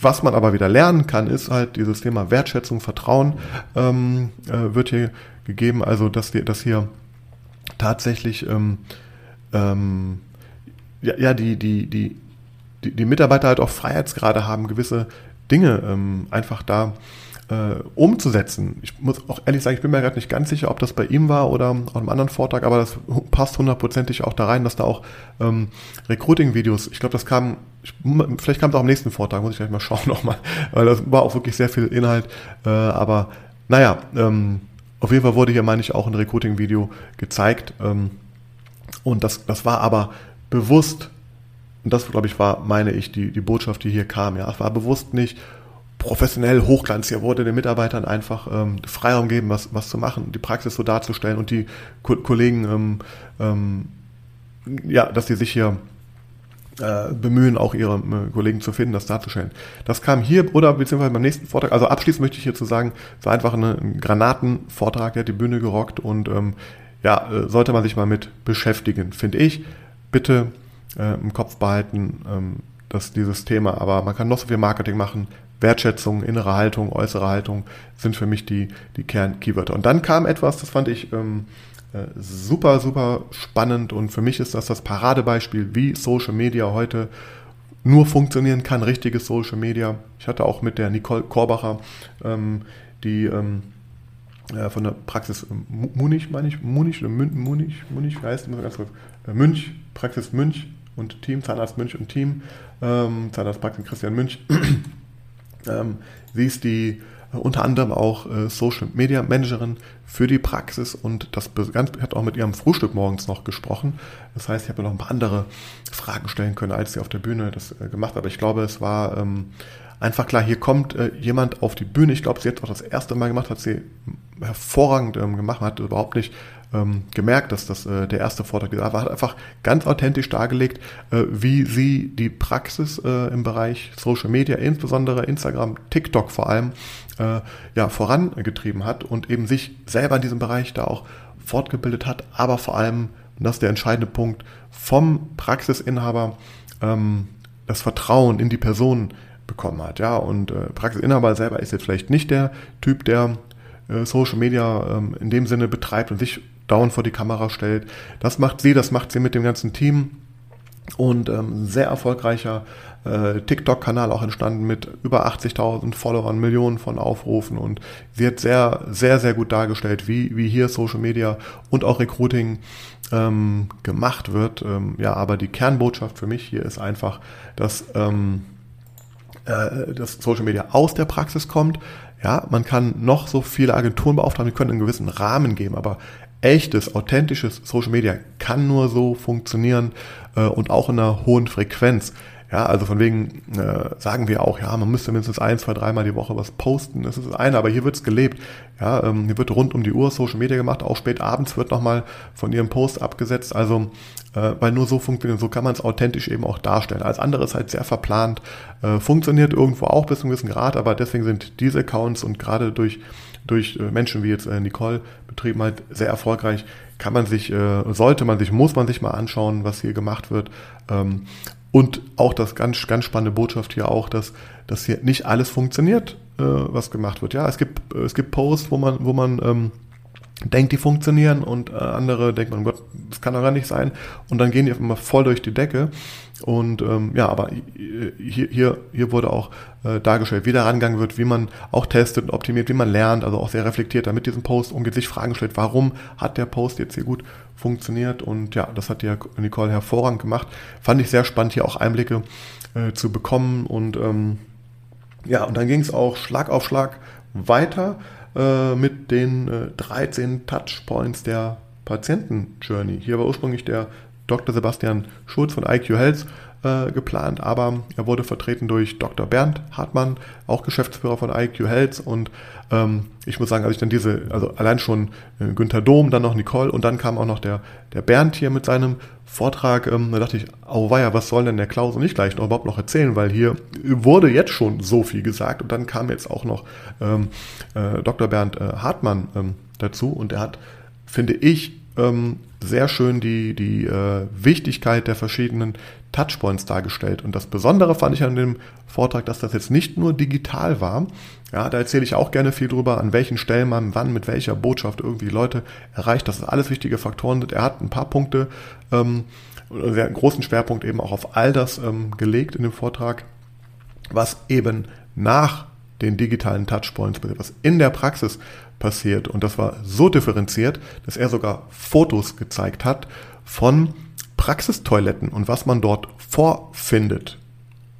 was 0.01 0.23
man 0.23 0.33
aber 0.33 0.53
wieder 0.53 0.69
lernen 0.69 1.07
kann, 1.07 1.27
ist 1.27 1.49
halt 1.49 1.75
dieses 1.75 2.01
Thema 2.01 2.31
Wertschätzung, 2.31 2.81
Vertrauen 2.81 3.33
ähm, 3.75 4.29
äh, 4.47 4.73
wird 4.73 4.89
hier 4.89 5.11
gegeben. 5.45 5.83
Also 5.83 6.09
dass, 6.09 6.31
die, 6.31 6.43
dass 6.43 6.61
hier 6.61 6.87
tatsächlich 7.77 8.47
ähm, 8.47 8.79
ähm, 9.53 10.19
ja, 11.01 11.17
ja 11.17 11.33
die, 11.33 11.57
die, 11.57 11.87
die 11.87 12.15
die, 12.85 12.91
die 12.91 13.05
Mitarbeiter 13.05 13.47
halt 13.47 13.59
auch 13.59 13.69
Freiheitsgrade 13.69 14.47
haben, 14.47 14.67
gewisse 14.67 15.07
Dinge 15.51 15.81
ähm, 15.85 16.27
einfach 16.31 16.63
da 16.63 16.93
äh, 17.49 17.75
umzusetzen. 17.93 18.77
Ich 18.81 18.99
muss 18.99 19.29
auch 19.29 19.39
ehrlich 19.45 19.61
sagen, 19.61 19.75
ich 19.75 19.81
bin 19.81 19.91
mir 19.91 20.01
gerade 20.01 20.15
nicht 20.15 20.29
ganz 20.29 20.49
sicher, 20.49 20.71
ob 20.71 20.79
das 20.79 20.93
bei 20.93 21.05
ihm 21.05 21.29
war 21.29 21.51
oder 21.51 21.69
auf 21.69 21.95
einem 21.95 22.09
anderen 22.09 22.29
Vortrag, 22.29 22.63
aber 22.63 22.77
das 22.77 22.97
passt 23.29 23.57
hundertprozentig 23.57 24.23
auch 24.23 24.33
da 24.33 24.45
rein, 24.45 24.63
dass 24.63 24.75
da 24.75 24.83
auch 24.83 25.03
ähm, 25.39 25.67
Recruiting-Videos, 26.09 26.87
ich 26.87 26.99
glaube, 26.99 27.13
das 27.13 27.25
kam, 27.25 27.57
ich, 27.83 27.93
vielleicht 28.37 28.59
kam 28.59 28.71
es 28.71 28.75
auch 28.75 28.79
am 28.79 28.87
nächsten 28.87 29.11
Vortrag, 29.11 29.43
muss 29.43 29.51
ich 29.51 29.57
gleich 29.57 29.69
mal 29.69 29.79
schauen 29.81 29.99
nochmal, 30.05 30.37
weil 30.71 30.85
das 30.85 31.03
war 31.11 31.21
auch 31.21 31.35
wirklich 31.35 31.55
sehr 31.55 31.69
viel 31.69 31.85
Inhalt, 31.85 32.27
äh, 32.65 32.69
aber 32.69 33.29
naja, 33.67 33.99
ähm, 34.15 34.61
auf 34.99 35.11
jeden 35.11 35.23
Fall 35.23 35.35
wurde 35.35 35.51
hier, 35.51 35.63
meine 35.63 35.81
ich, 35.81 35.93
auch 35.93 36.07
ein 36.07 36.15
Recruiting-Video 36.15 36.89
gezeigt 37.17 37.73
ähm, 37.79 38.11
und 39.03 39.23
das, 39.23 39.45
das 39.45 39.65
war 39.65 39.81
aber 39.81 40.11
bewusst 40.49 41.11
und 41.85 41.93
das, 41.93 42.09
glaube 42.09 42.27
ich, 42.27 42.37
war, 42.39 42.61
meine 42.65 42.91
ich, 42.91 43.11
die, 43.11 43.31
die 43.31 43.41
Botschaft, 43.41 43.83
die 43.83 43.91
hier 43.91 44.05
kam. 44.05 44.37
Ja, 44.37 44.49
es 44.49 44.59
war 44.59 44.71
bewusst 44.71 45.13
nicht 45.13 45.37
professionell 45.99 46.61
Hochglanz. 46.61 47.09
Hier 47.09 47.21
wurde 47.21 47.43
den 47.43 47.53
Mitarbeitern 47.55 48.05
einfach 48.05 48.47
ähm, 48.51 48.77
Freiraum 48.85 49.27
geben, 49.27 49.49
was, 49.49 49.69
was 49.73 49.87
zu 49.87 49.97
machen, 49.97 50.31
die 50.31 50.39
Praxis 50.39 50.75
so 50.75 50.83
darzustellen 50.83 51.37
und 51.37 51.51
die 51.51 51.67
Ko 52.01 52.15
Kollegen, 52.15 52.65
ähm, 52.65 52.99
ähm, 53.39 53.85
ja, 54.83 55.05
dass 55.11 55.27
die 55.27 55.35
sich 55.35 55.51
hier 55.51 55.77
äh, 56.81 57.13
bemühen, 57.13 57.55
auch 57.55 57.75
ihre 57.75 57.97
äh, 57.97 58.31
Kollegen 58.33 58.61
zu 58.61 58.71
finden, 58.71 58.93
das 58.93 59.05
darzustellen. 59.05 59.51
Das 59.85 60.01
kam 60.01 60.21
hier 60.21 60.53
oder 60.55 60.73
beziehungsweise 60.73 61.13
beim 61.13 61.21
nächsten 61.21 61.45
Vortrag, 61.45 61.71
also 61.71 61.87
abschließend 61.87 62.21
möchte 62.21 62.37
ich 62.37 62.43
hierzu 62.43 62.65
sagen, 62.65 62.93
es 63.19 63.27
war 63.27 63.33
einfach 63.33 63.53
eine, 63.53 63.77
ein 63.79 63.99
Granatenvortrag, 64.01 65.13
der 65.13 65.19
hat 65.21 65.27
die 65.27 65.33
Bühne 65.33 65.59
gerockt 65.59 65.99
und 65.99 66.27
ähm, 66.29 66.55
ja, 67.03 67.31
äh, 67.31 67.47
sollte 67.47 67.73
man 67.73 67.83
sich 67.83 67.95
mal 67.95 68.07
mit 68.07 68.29
beschäftigen, 68.43 69.13
finde 69.13 69.37
ich. 69.37 69.63
Bitte 70.11 70.47
äh, 70.97 71.15
im 71.15 71.33
Kopf 71.33 71.57
behalten, 71.57 72.21
ähm, 72.29 72.55
dass 72.89 73.13
dieses 73.13 73.45
Thema, 73.45 73.81
aber 73.81 74.01
man 74.03 74.15
kann 74.15 74.27
noch 74.27 74.37
so 74.37 74.47
viel 74.47 74.57
Marketing 74.57 74.97
machen. 74.97 75.27
Wertschätzung, 75.61 76.23
innere 76.23 76.53
Haltung, 76.53 76.91
äußere 76.91 77.27
Haltung 77.27 77.63
sind 77.97 78.15
für 78.15 78.25
mich 78.25 78.45
die, 78.45 78.67
die 78.97 79.03
Kern-Keywörter. 79.03 79.73
Und 79.73 79.85
dann 79.85 80.01
kam 80.01 80.25
etwas, 80.25 80.57
das 80.57 80.69
fand 80.69 80.87
ich 80.87 81.11
ähm, 81.13 81.45
äh, 81.93 82.07
super, 82.19 82.79
super 82.79 83.23
spannend 83.31 83.93
und 83.93 84.09
für 84.09 84.21
mich 84.21 84.39
ist 84.39 84.53
das 84.53 84.65
das 84.65 84.81
Paradebeispiel, 84.81 85.73
wie 85.73 85.95
Social 85.95 86.33
Media 86.33 86.71
heute 86.71 87.07
nur 87.85 88.05
funktionieren 88.05 88.63
kann, 88.63 88.83
richtiges 88.83 89.27
Social 89.27 89.57
Media. 89.57 89.95
Ich 90.19 90.27
hatte 90.27 90.43
auch 90.43 90.61
mit 90.61 90.77
der 90.77 90.89
Nicole 90.89 91.21
Korbacher, 91.21 91.79
ähm, 92.23 92.63
die 93.03 93.25
ähm, 93.25 93.63
äh, 94.53 94.69
von 94.69 94.83
der 94.83 94.95
Praxis 95.05 95.45
Munich, 95.69 96.31
meine 96.31 96.47
ich, 96.47 96.61
Munich 96.61 96.99
oder 96.99 97.09
Munich, 97.09 97.83
Munich, 97.89 98.21
wie 98.21 98.25
heißt 98.25 98.47
das 98.47 98.61
ganz 98.61 98.75
kurz? 98.75 98.89
Äh, 99.27 99.33
Münch, 99.33 99.71
Praxis 99.93 100.33
Münch 100.33 100.67
und 100.95 101.21
Team, 101.21 101.43
Zahnarzt 101.43 101.77
Münch 101.77 101.99
und 101.99 102.09
Team, 102.09 102.43
ähm, 102.81 103.29
Zahnarztpraxis 103.31 103.85
Christian 103.85 104.15
Münch. 104.15 104.39
ähm, 105.67 105.97
sie 106.33 106.45
ist 106.45 106.63
die 106.63 107.01
äh, 107.33 107.37
unter 107.37 107.63
anderem 107.63 107.91
auch 107.91 108.25
äh, 108.29 108.49
Social 108.49 108.87
Media 108.93 109.23
Managerin 109.23 109.77
für 110.05 110.27
die 110.27 110.39
Praxis 110.39 110.95
und 110.95 111.29
das 111.35 111.49
hat 112.01 112.13
auch 112.13 112.23
mit 112.23 112.37
ihrem 112.37 112.53
Frühstück 112.53 112.95
morgens 112.95 113.27
noch 113.27 113.43
gesprochen. 113.43 113.99
Das 114.33 114.47
heißt, 114.47 114.65
ich 114.65 114.69
habe 114.69 114.83
noch 114.83 114.91
ein 114.91 114.97
paar 114.97 115.11
andere 115.11 115.45
Fragen 115.91 116.27
stellen 116.27 116.55
können, 116.55 116.71
als 116.71 116.93
sie 116.93 116.99
auf 116.99 117.09
der 117.09 117.19
Bühne 117.19 117.51
das 117.51 117.73
äh, 117.79 117.89
gemacht 117.89 118.11
hat. 118.11 118.19
Aber 118.19 118.27
ich 118.27 118.37
glaube, 118.37 118.63
es 118.63 118.81
war 118.81 119.17
ähm, 119.17 119.47
einfach 119.99 120.27
klar, 120.27 120.43
hier 120.43 120.59
kommt 120.59 120.95
äh, 120.95 121.11
jemand 121.19 121.61
auf 121.61 121.75
die 121.75 121.85
Bühne. 121.85 122.13
Ich 122.13 122.23
glaube, 122.23 122.39
sie 122.39 122.49
hat 122.49 122.63
auch 122.63 122.67
das 122.67 122.81
erste 122.81 123.15
Mal 123.15 123.27
gemacht, 123.27 123.49
hat 123.49 123.59
sie 123.59 123.81
hervorragend 124.41 125.17
ähm, 125.17 125.35
gemacht, 125.35 125.61
hat 125.61 125.79
überhaupt 125.79 126.15
nicht 126.15 126.33
ähm, 126.75 127.03
gemerkt, 127.13 127.51
dass 127.51 127.65
das 127.65 127.85
äh, 127.85 128.07
der 128.07 128.19
erste 128.19 128.43
Vortrag 128.43 128.75
war. 128.77 128.91
Hat 128.91 129.09
einfach 129.09 129.35
ganz 129.63 129.85
authentisch 129.87 130.29
dargelegt, 130.29 130.79
äh, 131.11 131.23
wie 131.29 131.63
sie 131.63 132.15
die 132.15 132.29
Praxis 132.29 133.01
äh, 133.03 133.27
im 133.33 133.43
Bereich 133.43 133.91
Social 133.97 134.29
Media, 134.29 134.57
insbesondere 134.57 135.25
Instagram, 135.25 135.75
TikTok 135.89 136.31
vor 136.31 136.49
allem, 136.49 136.71
äh, 137.17 137.41
ja, 137.75 137.89
vorangetrieben 137.89 138.83
hat 138.83 139.03
und 139.03 139.29
eben 139.29 139.47
sich 139.47 139.71
selber 139.85 140.17
in 140.17 140.21
diesem 140.21 140.39
Bereich 140.39 140.73
da 140.73 140.85
auch 140.85 141.05
fortgebildet 141.43 142.05
hat, 142.05 142.23
aber 142.33 142.57
vor 142.57 142.77
allem, 142.77 143.09
und 143.37 143.45
das 143.45 143.57
ist 143.57 143.61
der 143.61 143.69
entscheidende 143.69 144.07
Punkt, 144.07 144.43
vom 144.71 145.29
Praxisinhaber 145.37 146.37
ähm, 146.81 147.27
das 147.67 147.81
Vertrauen 147.81 148.39
in 148.39 148.49
die 148.49 148.57
Person 148.57 149.13
bekommen 149.47 149.81
hat. 149.81 149.99
Ja, 149.99 150.17
und 150.17 150.51
äh, 150.51 150.71
Praxisinhaber 150.73 151.35
selber 151.35 151.59
ist 151.59 151.71
jetzt 151.71 151.83
vielleicht 151.83 152.09
nicht 152.09 152.31
der 152.31 152.51
Typ, 152.81 153.05
der 153.05 153.37
äh, 153.87 154.05
Social 154.05 154.37
Media 154.37 154.97
ähm, 154.97 155.15
in 155.19 155.29
dem 155.29 155.47
Sinne 155.47 155.67
betreibt 155.67 156.11
und 156.11 156.17
sich 156.17 156.41
dauernd 156.67 156.93
vor 156.93 157.03
die 157.03 157.11
Kamera 157.11 157.49
stellt. 157.49 157.87
Das 158.19 158.39
macht 158.39 158.61
sie, 158.61 158.73
das 158.73 158.91
macht 158.91 159.11
sie 159.11 159.19
mit 159.19 159.35
dem 159.35 159.43
ganzen 159.43 159.73
Team 159.73 160.11
und 160.97 161.29
ähm, 161.29 161.65
sehr 161.65 161.87
erfolgreicher 161.87 162.65
äh, 163.05 163.41
TikTok-Kanal 163.41 164.11
auch 164.11 164.21
entstanden 164.21 164.65
mit 164.65 164.89
über 165.03 165.27
80.000 165.27 165.93
Followern, 165.93 166.39
Millionen 166.39 166.77
von 166.77 166.99
Aufrufen 166.99 167.57
und 167.57 167.79
sie 168.13 168.27
hat 168.27 168.39
sehr, 168.39 168.85
sehr, 168.89 169.19
sehr 169.19 169.33
gut 169.33 169.51
dargestellt, 169.51 170.07
wie, 170.07 170.35
wie 170.35 170.47
hier 170.47 170.69
Social 170.69 170.99
Media 170.99 171.37
und 171.69 171.83
auch 171.83 171.99
Recruiting 171.99 172.59
ähm, 173.11 173.69
gemacht 173.83 174.33
wird. 174.33 174.63
Ähm, 174.63 174.95
ja, 174.97 175.13
aber 175.13 175.37
die 175.37 175.47
Kernbotschaft 175.47 176.17
für 176.17 176.27
mich 176.27 176.43
hier 176.43 176.63
ist 176.63 176.77
einfach, 176.77 177.19
dass, 177.55 177.85
ähm, 177.93 178.45
äh, 179.45 179.93
dass 179.93 180.13
Social 180.13 180.43
Media 180.43 180.67
aus 180.71 180.93
der 180.93 181.05
Praxis 181.05 181.47
kommt. 181.47 181.79
Ja, 182.23 182.47
man 182.49 182.63
kann 182.63 182.95
noch 183.01 183.27
so 183.27 183.41
viele 183.41 183.75
Agenturen 183.75 184.15
beauftragen, 184.15 184.51
die 184.51 184.57
können 184.57 184.71
einen 184.71 184.79
gewissen 184.79 185.09
Rahmen 185.09 185.53
geben, 185.53 185.75
aber 185.75 185.99
echtes, 186.45 186.93
authentisches 186.93 187.61
Social 187.63 187.91
Media 187.91 188.17
kann 188.37 188.67
nur 188.67 188.87
so 188.87 189.15
funktionieren 189.15 189.93
äh, 190.35 190.41
und 190.41 190.69
auch 190.69 190.89
in 190.89 190.99
einer 190.99 191.25
hohen 191.25 191.47
Frequenz. 191.47 192.13
Ja, 192.51 192.67
also 192.67 192.85
von 192.85 192.99
wegen 192.99 193.41
äh, 193.57 193.89
sagen 193.97 194.27
wir 194.27 194.41
auch, 194.41 194.59
ja, 194.59 194.77
man 194.77 194.89
müsste 194.89 195.11
mindestens 195.11 195.39
ein, 195.39 195.57
zwei, 195.57 195.73
dreimal 195.73 196.03
die 196.03 196.13
Woche 196.13 196.37
was 196.37 196.51
posten. 196.51 197.01
Das 197.01 197.17
ist 197.17 197.27
das 197.27 197.35
eine, 197.35 197.57
aber 197.57 197.69
hier 197.69 197.83
wird's 197.83 198.03
gelebt. 198.03 198.39
Ja, 198.79 199.03
ähm, 199.03 199.25
hier 199.25 199.39
wird 199.39 199.49
rund 199.49 199.73
um 199.73 199.81
die 199.81 199.91
Uhr 199.91 200.11
Social 200.11 200.37
Media 200.37 200.55
gemacht, 200.55 200.83
auch 200.83 200.95
spät 200.95 201.19
abends 201.19 201.57
wird 201.57 201.71
nochmal 201.71 202.03
von 202.35 202.53
ihrem 202.53 202.69
Post 202.69 203.01
abgesetzt. 203.01 203.55
Also, 203.55 203.89
äh, 204.35 204.53
weil 204.59 204.71
nur 204.71 204.85
so 204.85 204.99
funktioniert, 204.99 205.39
so 205.39 205.49
kann 205.49 205.63
man 205.63 205.73
es 205.73 205.83
authentisch 205.83 206.27
eben 206.27 206.43
auch 206.43 206.59
darstellen. 206.59 207.01
Als 207.01 207.17
andere 207.17 207.43
ist 207.43 207.55
halt 207.55 207.71
sehr 207.71 207.83
verplant, 207.83 208.43
äh, 208.83 208.99
funktioniert 208.99 209.51
irgendwo 209.51 209.87
auch 209.87 210.05
bis 210.05 210.19
zu 210.19 210.25
einem 210.25 210.35
gewissen 210.35 210.49
Grad, 210.49 210.77
aber 210.77 210.93
deswegen 210.93 211.23
sind 211.23 211.59
diese 211.59 211.79
Accounts 211.79 212.23
und 212.23 212.37
gerade 212.37 212.71
durch 212.71 212.99
durch 213.45 213.77
äh, 213.79 213.91
Menschen 213.91 214.23
wie 214.23 214.29
jetzt 214.29 214.47
äh, 214.47 214.59
Nicole 214.59 215.01
betrieben 215.27 215.61
halt 215.61 215.83
sehr 215.89 216.07
erfolgreich. 216.07 216.65
Kann 216.97 217.13
man 217.13 217.25
sich, 217.25 217.51
äh, 217.51 217.83
sollte 217.93 218.25
man 218.25 218.39
sich, 218.39 218.51
muss 218.51 218.75
man 218.75 218.87
sich 218.87 219.01
mal 219.01 219.11
anschauen, 219.11 219.63
was 219.63 219.81
hier 219.81 219.93
gemacht 219.93 220.31
wird. 220.31 220.49
Ähm, 220.89 221.27
und 221.71 222.01
auch 222.15 222.33
das 222.33 222.55
ganz, 222.55 222.87
ganz 222.87 223.05
spannende 223.05 223.31
Botschaft 223.31 223.73
hier 223.73 223.89
auch, 223.89 224.07
dass, 224.07 224.33
dass 224.65 224.85
hier 224.85 224.99
nicht 225.01 225.25
alles 225.25 225.49
funktioniert, 225.49 226.17
was 226.37 226.89
gemacht 226.89 227.21
wird. 227.21 227.33
Ja, 227.33 227.49
es 227.49 227.57
gibt, 227.57 227.93
es 227.93 228.15
gibt 228.15 228.31
Posts, 228.31 228.71
wo 228.71 228.77
man, 228.77 228.97
wo 228.99 229.11
man 229.11 229.41
ähm, 229.43 229.71
denkt, 230.43 230.73
die 230.73 230.77
funktionieren 230.77 231.43
und 231.43 231.69
äh, 231.69 231.75
andere 231.75 232.33
denkt 232.33 232.51
man, 232.51 232.63
Gott, 232.63 232.81
das 233.09 233.21
kann 233.21 233.33
doch 233.33 233.41
gar 233.41 233.51
nicht 233.51 233.67
sein. 233.67 233.91
Und 234.29 234.37
dann 234.37 234.51
gehen 234.51 234.65
die 234.65 234.71
einfach 234.71 234.83
mal 234.83 234.95
voll 234.95 235.23
durch 235.23 235.41
die 235.41 235.53
Decke. 235.53 235.89
Und 236.41 236.81
ähm, 236.81 237.13
ja, 237.15 237.29
aber 237.29 237.49
hier, 237.77 238.47
hier, 238.49 238.77
hier 238.91 239.11
wurde 239.13 239.31
auch 239.31 239.51
äh, 239.85 240.01
dargestellt, 240.01 240.45
wie 240.45 240.51
der 240.51 240.65
rangegangen 240.65 240.99
wird, 240.99 241.17
wie 241.17 241.23
man 241.23 241.47
auch 241.71 241.85
testet 241.85 242.25
und 242.25 242.31
optimiert, 242.31 242.67
wie 242.67 242.73
man 242.73 242.91
lernt, 242.91 243.23
also 243.23 243.37
auch 243.37 243.47
sehr 243.47 243.63
reflektiert 243.63 244.07
damit 244.07 244.25
diesem 244.25 244.43
Post 244.43 244.73
umgeht, 244.73 244.93
sich 244.93 245.07
Fragen 245.07 245.33
stellt, 245.33 245.55
warum 245.55 245.93
hat 246.17 246.37
der 246.37 246.45
Post 246.45 246.79
jetzt 246.79 246.95
hier 246.95 247.05
gut 247.05 247.23
funktioniert? 247.55 248.21
Und 248.21 248.53
ja, 248.53 248.67
das 248.75 248.89
hat 248.89 249.01
ja 249.01 249.17
Nicole 249.37 249.71
hervorragend 249.71 250.21
gemacht. 250.21 250.47
Fand 250.81 250.99
ich 250.99 251.09
sehr 251.09 251.23
spannend, 251.23 251.53
hier 251.53 251.63
auch 251.63 251.77
Einblicke 251.77 252.23
äh, 252.73 252.91
zu 252.91 253.11
bekommen. 253.13 253.65
Und 253.65 253.95
ähm, 253.95 254.39
ja, 255.25 255.45
und 255.45 255.55
dann 255.55 255.67
ging 255.67 255.79
es 255.79 255.93
auch 255.93 256.17
Schlag 256.17 256.49
auf 256.49 256.65
Schlag 256.65 256.99
weiter 257.33 257.97
äh, 258.35 258.75
mit 258.75 259.11
den 259.11 259.47
äh, 259.47 259.67
13 259.77 260.45
Touchpoints 260.45 261.23
der 261.23 261.57
Patienten-Journey. 261.85 262.99
Hier 263.01 263.19
war 263.19 263.25
ursprünglich 263.25 263.63
der 263.63 263.87
Dr. 264.27 264.53
Sebastian 264.53 265.05
Schulz 265.25 265.53
von 265.53 265.65
IQ 265.67 265.89
Health 265.89 266.25
äh, 266.65 266.91
geplant, 266.91 267.41
aber 267.41 267.83
er 267.95 268.07
wurde 268.07 268.23
vertreten 268.23 268.67
durch 268.67 268.97
Dr. 268.97 269.27
Bernd 269.27 269.61
Hartmann, 269.71 270.17
auch 270.47 270.63
Geschäftsführer 270.63 271.15
von 271.15 271.29
IQ 271.29 271.59
Health 271.67 272.01
und 272.03 272.31
ähm, 272.71 273.05
ich 273.27 273.39
muss 273.39 273.49
sagen, 273.49 273.63
als 273.63 273.73
ich 273.73 273.77
dann 273.77 273.89
diese, 273.89 274.23
also 274.29 274.55
allein 274.55 274.79
schon 274.79 275.09
äh, 275.39 275.53
Günther 275.53 275.81
Dom, 275.81 276.09
dann 276.09 276.23
noch 276.23 276.33
Nicole 276.33 276.71
und 276.71 276.83
dann 276.83 276.97
kam 276.97 277.19
auch 277.19 277.25
noch 277.25 277.37
der, 277.37 277.61
der 277.93 278.01
Bernd 278.01 278.35
hier 278.35 278.49
mit 278.49 278.65
seinem 278.65 278.95
Vortrag, 279.25 279.85
ähm, 279.85 280.11
da 280.11 280.19
dachte 280.19 280.37
ich, 280.37 280.45
oh 280.67 280.89
weia, 280.89 281.13
was 281.13 281.29
soll 281.29 281.45
denn 281.45 281.57
der 281.57 281.67
Klaus 281.67 281.95
und 281.95 282.03
ich 282.03 282.15
gleich 282.15 282.35
noch 282.35 282.45
überhaupt 282.45 282.65
noch 282.65 282.79
erzählen, 282.79 283.15
weil 283.15 283.29
hier 283.29 283.55
wurde 283.83 284.29
jetzt 284.29 284.51
schon 284.51 284.79
so 284.79 285.03
viel 285.03 285.21
gesagt 285.21 285.61
und 285.61 285.71
dann 285.71 285.85
kam 285.85 286.09
jetzt 286.09 286.29
auch 286.31 286.45
noch 286.45 286.63
ähm, 286.99 287.27
äh, 287.75 288.01
Dr. 288.01 288.27
Bernd 288.27 288.59
äh, 288.59 288.77
Hartmann 288.77 289.27
ähm, 289.35 289.53
dazu 289.77 290.09
und 290.09 290.33
er 290.33 290.39
hat, 290.39 290.57
finde 291.05 291.33
ich, 291.33 291.73
ähm, 291.97 292.37
sehr 292.63 292.87
schön 292.87 293.19
die, 293.19 293.53
die 293.53 293.85
äh, 293.85 294.27
Wichtigkeit 294.35 295.07
der 295.07 295.15
verschiedenen 295.15 295.75
Touchpoints 296.15 296.65
dargestellt. 296.65 297.23
Und 297.23 297.35
das 297.35 297.45
Besondere 297.45 297.93
fand 297.93 298.15
ich 298.15 298.23
an 298.23 298.35
dem 298.35 298.55
Vortrag, 298.87 299.25
dass 299.25 299.39
das 299.39 299.51
jetzt 299.51 299.69
nicht 299.69 299.97
nur 299.97 300.13
digital 300.13 300.79
war. 300.79 301.07
Ja, 301.51 301.69
da 301.69 301.77
erzähle 301.77 302.03
ich 302.03 302.15
auch 302.15 302.31
gerne 302.31 302.53
viel 302.53 302.69
drüber, 302.69 302.99
an 302.99 303.11
welchen 303.11 303.37
Stellen 303.37 303.67
man 303.67 303.93
wann 303.95 304.13
mit 304.13 304.27
welcher 304.27 304.55
Botschaft 304.55 305.01
irgendwie 305.01 305.27
Leute 305.27 305.63
erreicht. 305.93 306.27
Das 306.27 306.37
ist 306.37 306.45
alles 306.45 306.69
wichtige 306.69 306.97
Faktoren 306.97 307.41
sind. 307.41 307.51
Er 307.51 307.63
hat 307.63 307.81
ein 307.81 307.89
paar 307.89 308.09
Punkte, 308.09 308.47
ähm, 308.93 309.25
einen 309.69 309.93
sehr 309.93 310.09
großen 310.09 310.41
Schwerpunkt 310.41 310.85
eben 310.85 311.01
auch 311.01 311.11
auf 311.11 311.35
all 311.35 311.51
das 311.51 311.79
ähm, 311.79 312.11
gelegt 312.15 312.55
in 312.55 312.63
dem 312.63 312.71
Vortrag, 312.71 313.25
was 314.09 314.37
eben 314.47 314.85
nach 315.15 315.65
den 316.01 316.15
digitalen 316.15 316.65
Touchpoints, 316.65 317.19
was 317.37 317.53
in 317.61 317.77
der 317.77 317.89
Praxis 317.89 318.39
passiert. 318.79 319.27
Und 319.27 319.43
das 319.43 319.57
war 319.57 319.77
so 319.83 320.07
differenziert, 320.07 320.79
dass 321.05 321.17
er 321.17 321.27
sogar 321.27 321.63
Fotos 321.69 322.37
gezeigt 322.37 322.85
hat 322.85 323.07
von 323.43 323.93
Praxistoiletten 324.37 325.29
und 325.29 325.47
was 325.47 325.65
man 325.65 325.81
dort 325.81 326.07
vorfindet 326.17 327.39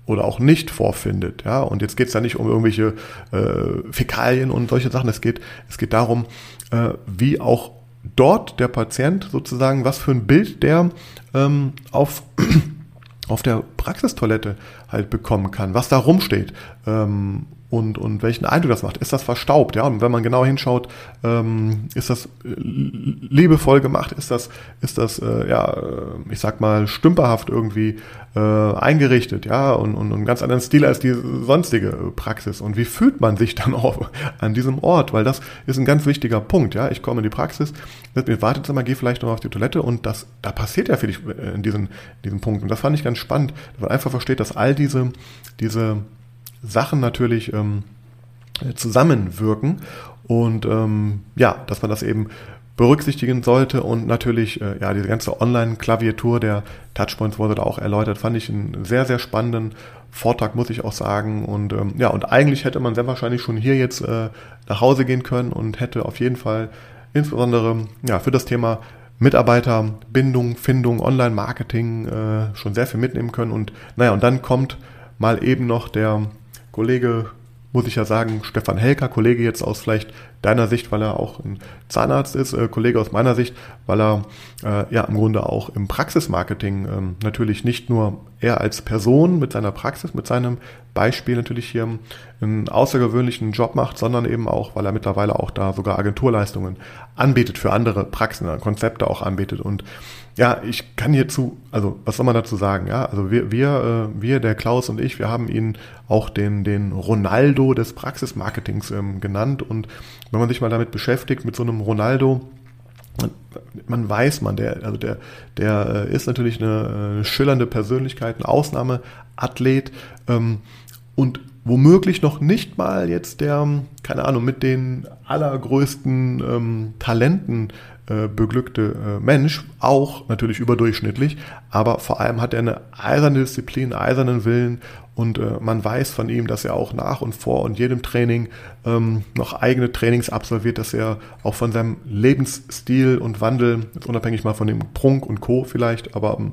oder 0.06 0.26
auch 0.26 0.40
nicht 0.40 0.70
vorfindet. 0.70 1.44
Ja, 1.46 1.62
und 1.62 1.82
jetzt 1.82 1.98
geht 1.98 2.08
es 2.08 2.14
ja 2.14 2.22
nicht 2.22 2.38
um 2.38 2.48
irgendwelche 2.48 2.94
äh, 3.32 3.92
Fäkalien 3.92 4.52
und 4.52 4.70
solche 4.70 4.92
Sachen. 4.92 5.10
Es 5.10 5.22
geht, 5.22 5.42
es 5.70 5.78
geht 5.78 5.94
darum, 5.94 6.26
äh, 6.72 6.90
wie 7.08 7.40
auch 7.40 7.72
dort 8.16 8.60
der 8.60 8.68
Patient 8.68 9.28
sozusagen, 9.32 9.84
was 9.84 9.98
für 9.98 10.12
ein 10.12 10.28
Bild 10.28 10.62
der 10.62 10.90
ähm, 11.34 11.74
auf 11.92 12.24
auf 13.28 13.42
der 13.42 13.64
Praxistoilette 13.78 14.56
halt 14.88 15.10
bekommen 15.10 15.50
kann, 15.50 15.74
was 15.74 15.90
da 15.90 15.98
rumsteht. 15.98 16.54
Ähm, 16.86 17.48
und, 17.76 17.98
und 17.98 18.24
welchen 18.24 18.46
Eindruck 18.46 18.72
das 18.72 18.84
macht. 18.84 18.98
Ist 18.98 19.12
das 19.12 19.22
verstaubt? 19.22 19.76
Ja, 19.76 19.84
und 19.84 20.00
wenn 20.00 20.12
man 20.12 20.24
genau 20.24 20.46
hinschaut, 20.46 20.88
ähm, 21.24 21.90
ist 21.94 22.10
das 22.10 22.26
äh, 22.26 22.56
liebevoll 22.56 23.82
gemacht? 23.82 24.14
Ist 24.14 24.32
das, 24.32 24.50
ist 24.82 24.98
das, 24.98 25.20
äh, 25.20 25.50
ja, 25.50 25.74
äh, 25.74 26.32
ich 26.32 26.40
sag 26.40 26.62
mal, 26.62 26.88
stümperhaft 26.88 27.50
irgendwie 27.50 27.98
äh, 28.34 28.40
eingerichtet? 28.40 29.46
Ja, 29.46 29.74
und, 29.74 29.96
und, 29.96 30.08
und 30.08 30.14
einen 30.14 30.26
ganz 30.26 30.42
anderen 30.42 30.62
Stil 30.62 30.86
als 30.86 31.00
die 31.00 31.14
sonstige 31.42 32.14
Praxis. 32.16 32.62
Und 32.62 32.78
wie 32.78 32.86
fühlt 32.86 33.20
man 33.20 33.36
sich 33.36 33.56
dann 33.56 33.74
auch 33.74 34.10
an 34.40 34.54
diesem 34.54 34.80
Ort? 34.80 35.12
Weil 35.12 35.26
das 35.26 35.42
ist 35.68 35.78
ein 35.78 35.86
ganz 35.86 36.06
wichtiger 36.06 36.40
Punkt. 36.40 36.76
Ja, 36.76 36.90
ich 36.90 37.02
komme 37.02 37.20
in 37.20 37.24
die 37.24 37.30
Praxis, 37.30 37.74
wird 38.14 38.30
mir 38.30 38.42
Wartezimmer, 38.42 38.84
gehe 38.84 38.96
vielleicht 38.96 39.24
noch 39.24 39.32
auf 39.32 39.42
die 39.42 39.50
Toilette 39.50 39.82
und 39.82 40.06
das, 40.06 40.28
da 40.42 40.54
passiert 40.54 40.88
ja 40.88 40.96
für 40.96 41.08
dich 41.08 41.20
in 41.54 41.62
diesen, 41.62 41.90
diesen 42.24 42.40
Punkten. 42.40 42.64
Und 42.64 42.70
das 42.70 42.80
fand 42.80 42.96
ich 42.96 43.04
ganz 43.04 43.18
spannend, 43.18 43.54
dass 43.74 43.82
man 43.82 43.92
einfach 43.92 44.12
versteht, 44.12 44.40
dass 44.40 44.56
all 44.56 44.74
diese, 44.76 45.12
diese 45.60 45.98
Sachen 46.68 47.00
natürlich 47.00 47.54
ähm, 47.54 47.84
zusammenwirken 48.76 49.82
und 50.28 50.66
ähm, 50.66 51.22
ja, 51.36 51.64
dass 51.68 51.82
man 51.82 51.90
das 51.90 52.04
eben 52.04 52.30
berücksichtigen 52.78 53.42
sollte 53.42 53.84
und 53.84 54.06
natürlich 54.06 54.60
äh, 54.62 54.80
ja 54.82 54.94
diese 54.94 55.08
ganze 55.08 55.40
Online-Klaviatur 55.40 56.40
der 56.40 56.64
Touchpoints 56.94 57.40
wurde 57.40 57.56
da 57.56 57.64
auch 57.64 57.80
erläutert, 57.80 58.18
fand 58.18 58.36
ich 58.36 58.50
einen 58.50 58.84
sehr 58.84 59.06
sehr 59.06 59.20
spannenden 59.20 59.74
Vortrag 60.12 60.56
muss 60.56 60.70
ich 60.70 60.84
auch 60.84 60.92
sagen 60.92 61.46
und 61.46 61.74
ähm, 61.74 61.94
ja 61.98 62.10
und 62.10 62.32
eigentlich 62.32 62.66
hätte 62.66 62.80
man 62.80 62.96
sehr 62.96 63.08
wahrscheinlich 63.08 63.42
schon 63.42 63.58
hier 63.58 63.76
jetzt 63.76 64.02
äh, 64.02 64.30
nach 64.68 64.82
Hause 64.82 65.06
gehen 65.06 65.24
können 65.24 65.52
und 65.52 65.80
hätte 65.80 66.06
auf 66.06 66.20
jeden 66.20 66.36
Fall 66.36 66.70
insbesondere 67.14 67.88
ja 68.08 68.20
für 68.20 68.32
das 68.32 68.46
Thema 68.46 68.80
Mitarbeiterbindung, 69.20 70.58
Findung, 70.58 71.00
Online-Marketing 71.00 72.08
äh, 72.08 72.56
schon 72.56 72.74
sehr 72.74 72.88
viel 72.88 73.00
mitnehmen 73.00 73.32
können 73.32 73.52
und 73.52 73.72
naja 73.96 74.12
und 74.12 74.22
dann 74.24 74.42
kommt 74.42 74.78
mal 75.18 75.42
eben 75.44 75.66
noch 75.66 75.88
der 75.88 76.24
Kollege 76.76 77.28
muss 77.72 77.88
ich 77.88 77.96
ja 77.96 78.04
sagen, 78.04 78.42
Stefan 78.44 78.78
Helker, 78.78 79.08
Kollege 79.08 79.44
jetzt 79.44 79.62
aus 79.62 79.80
vielleicht 79.80 80.14
deiner 80.42 80.68
Sicht, 80.68 80.92
weil 80.92 81.02
er 81.02 81.18
auch 81.22 81.40
ein 81.40 81.60
Zahnarzt 81.88 82.36
ist, 82.36 82.52
äh, 82.52 82.68
Kollege 82.68 83.00
aus 83.00 83.14
meiner 83.14 83.34
Sicht, 83.34 83.56
weil 83.86 84.02
er 84.02 84.24
äh, 84.62 84.94
ja 84.94 85.06
im 85.06 85.16
Grunde 85.16 85.48
auch 85.48 85.70
im 85.70 85.88
Praxismarketing 85.88 86.86
ähm, 86.86 87.16
natürlich 87.24 87.64
nicht 87.64 87.90
nur 87.90 88.26
er 88.42 88.60
als 88.60 88.82
Person 88.82 89.40
mit 89.40 89.54
seiner 89.54 89.72
Praxis, 89.72 90.14
mit 90.14 90.28
seinem 90.28 90.58
Beispiel 90.96 91.36
natürlich 91.36 91.70
hier 91.70 91.88
einen 92.42 92.70
außergewöhnlichen 92.70 93.52
Job 93.52 93.76
macht, 93.76 94.00
sondern 94.00 94.26
eben 94.26 94.48
auch, 94.48 94.76
weil 94.76 94.86
er 94.88 94.92
mittlerweile 94.92 95.38
auch 95.38 95.52
da 95.52 95.74
sogar 95.74 96.00
Agenturleistungen 96.00 96.78
anbietet 97.16 97.60
für 97.60 97.72
andere 97.72 98.06
Praxen, 98.06 98.48
Konzepte 98.60 99.08
auch 99.08 99.22
anbietet. 99.22 99.62
Und 99.62 99.84
ja, 100.38 100.62
ich 100.64 100.96
kann 100.96 101.14
hierzu, 101.14 101.58
also 101.72 102.00
was 102.04 102.18
soll 102.18 102.26
man 102.26 102.34
dazu 102.34 102.56
sagen? 102.56 102.88
Ja, 102.88 103.06
also 103.06 103.30
wir, 103.30 103.52
wir, 103.52 104.10
äh, 104.18 104.22
wir, 104.22 104.40
der 104.40 104.56
Klaus 104.56 104.90
und 104.90 105.00
ich, 105.00 105.20
wir 105.20 105.30
haben 105.30 105.48
ihn 105.48 105.78
auch 106.08 106.30
den, 106.30 106.64
den 106.64 106.92
Ronaldo 106.92 107.74
des 107.74 107.94
Praxismarketings 107.94 108.92
ähm, 108.92 109.22
genannt. 109.22 109.62
Und 109.62 109.88
wenn 110.32 110.40
man 110.40 110.50
sich 110.50 110.62
mal 110.62 110.70
damit 110.70 110.92
beschäftigt, 110.92 111.46
mit 111.46 111.56
so 111.56 111.64
einem 111.64 111.80
Ronaldo, 111.80 112.42
man, 113.88 114.10
weiß 114.10 114.42
man, 114.42 114.56
der, 114.58 114.84
also 114.84 114.98
der, 114.98 115.18
der 115.58 116.08
äh, 116.10 116.14
ist 116.14 116.28
natürlich 116.28 116.62
eine, 116.62 117.12
eine 117.14 117.26
schillernde 117.26 117.66
Persönlichkeit, 117.66 118.40
ein 118.40 118.46
Ausnahmeathlet 118.46 119.92
ähm, 120.28 120.60
und 121.16 121.40
womöglich 121.64 122.22
noch 122.22 122.40
nicht 122.40 122.78
mal 122.78 123.10
jetzt 123.10 123.42
der, 123.42 123.68
keine 124.04 124.26
Ahnung, 124.26 124.44
mit 124.46 124.62
den 124.64 125.08
allergrößten 125.26 126.44
ähm, 126.48 126.94
Talenten 127.00 127.70
äh, 128.08 128.28
beglückte 128.28 128.96
äh, 128.96 129.20
Mensch, 129.20 129.66
auch 129.80 130.30
natürlich 130.30 130.60
überdurchschnittlich, 130.60 131.38
aber 131.72 131.98
vor 132.00 132.22
allem 132.22 132.40
hat 132.40 132.54
er 132.54 132.60
eine 132.60 132.82
eiserne 132.96 133.40
Disziplin, 133.40 133.94
einen 133.94 134.02
eisernen 134.02 134.46
Willen 134.46 134.82
und 135.16 135.40
äh, 135.40 135.54
man 135.60 135.84
weiß 135.84 136.12
von 136.12 136.30
ihm, 136.30 136.46
dass 136.46 136.66
er 136.66 136.76
auch 136.76 136.94
nach 136.94 137.22
und 137.22 137.34
vor 137.34 137.64
und 137.64 137.80
jedem 137.80 138.04
Training 138.04 138.50
ähm, 138.86 139.24
noch 139.36 139.54
eigene 139.54 139.92
Trainings 139.92 140.30
absolviert, 140.30 140.78
dass 140.78 140.94
er 140.94 141.18
auch 141.42 141.56
von 141.56 141.72
seinem 141.72 141.98
Lebensstil 142.06 143.18
und 143.18 143.42
Wandel, 143.42 143.88
jetzt 143.96 144.06
unabhängig 144.06 144.44
mal 144.44 144.54
von 144.54 144.68
dem 144.68 144.80
Prunk 144.94 145.26
und 145.26 145.42
Co. 145.42 145.64
vielleicht, 145.64 146.16
aber 146.16 146.38
ähm, 146.38 146.52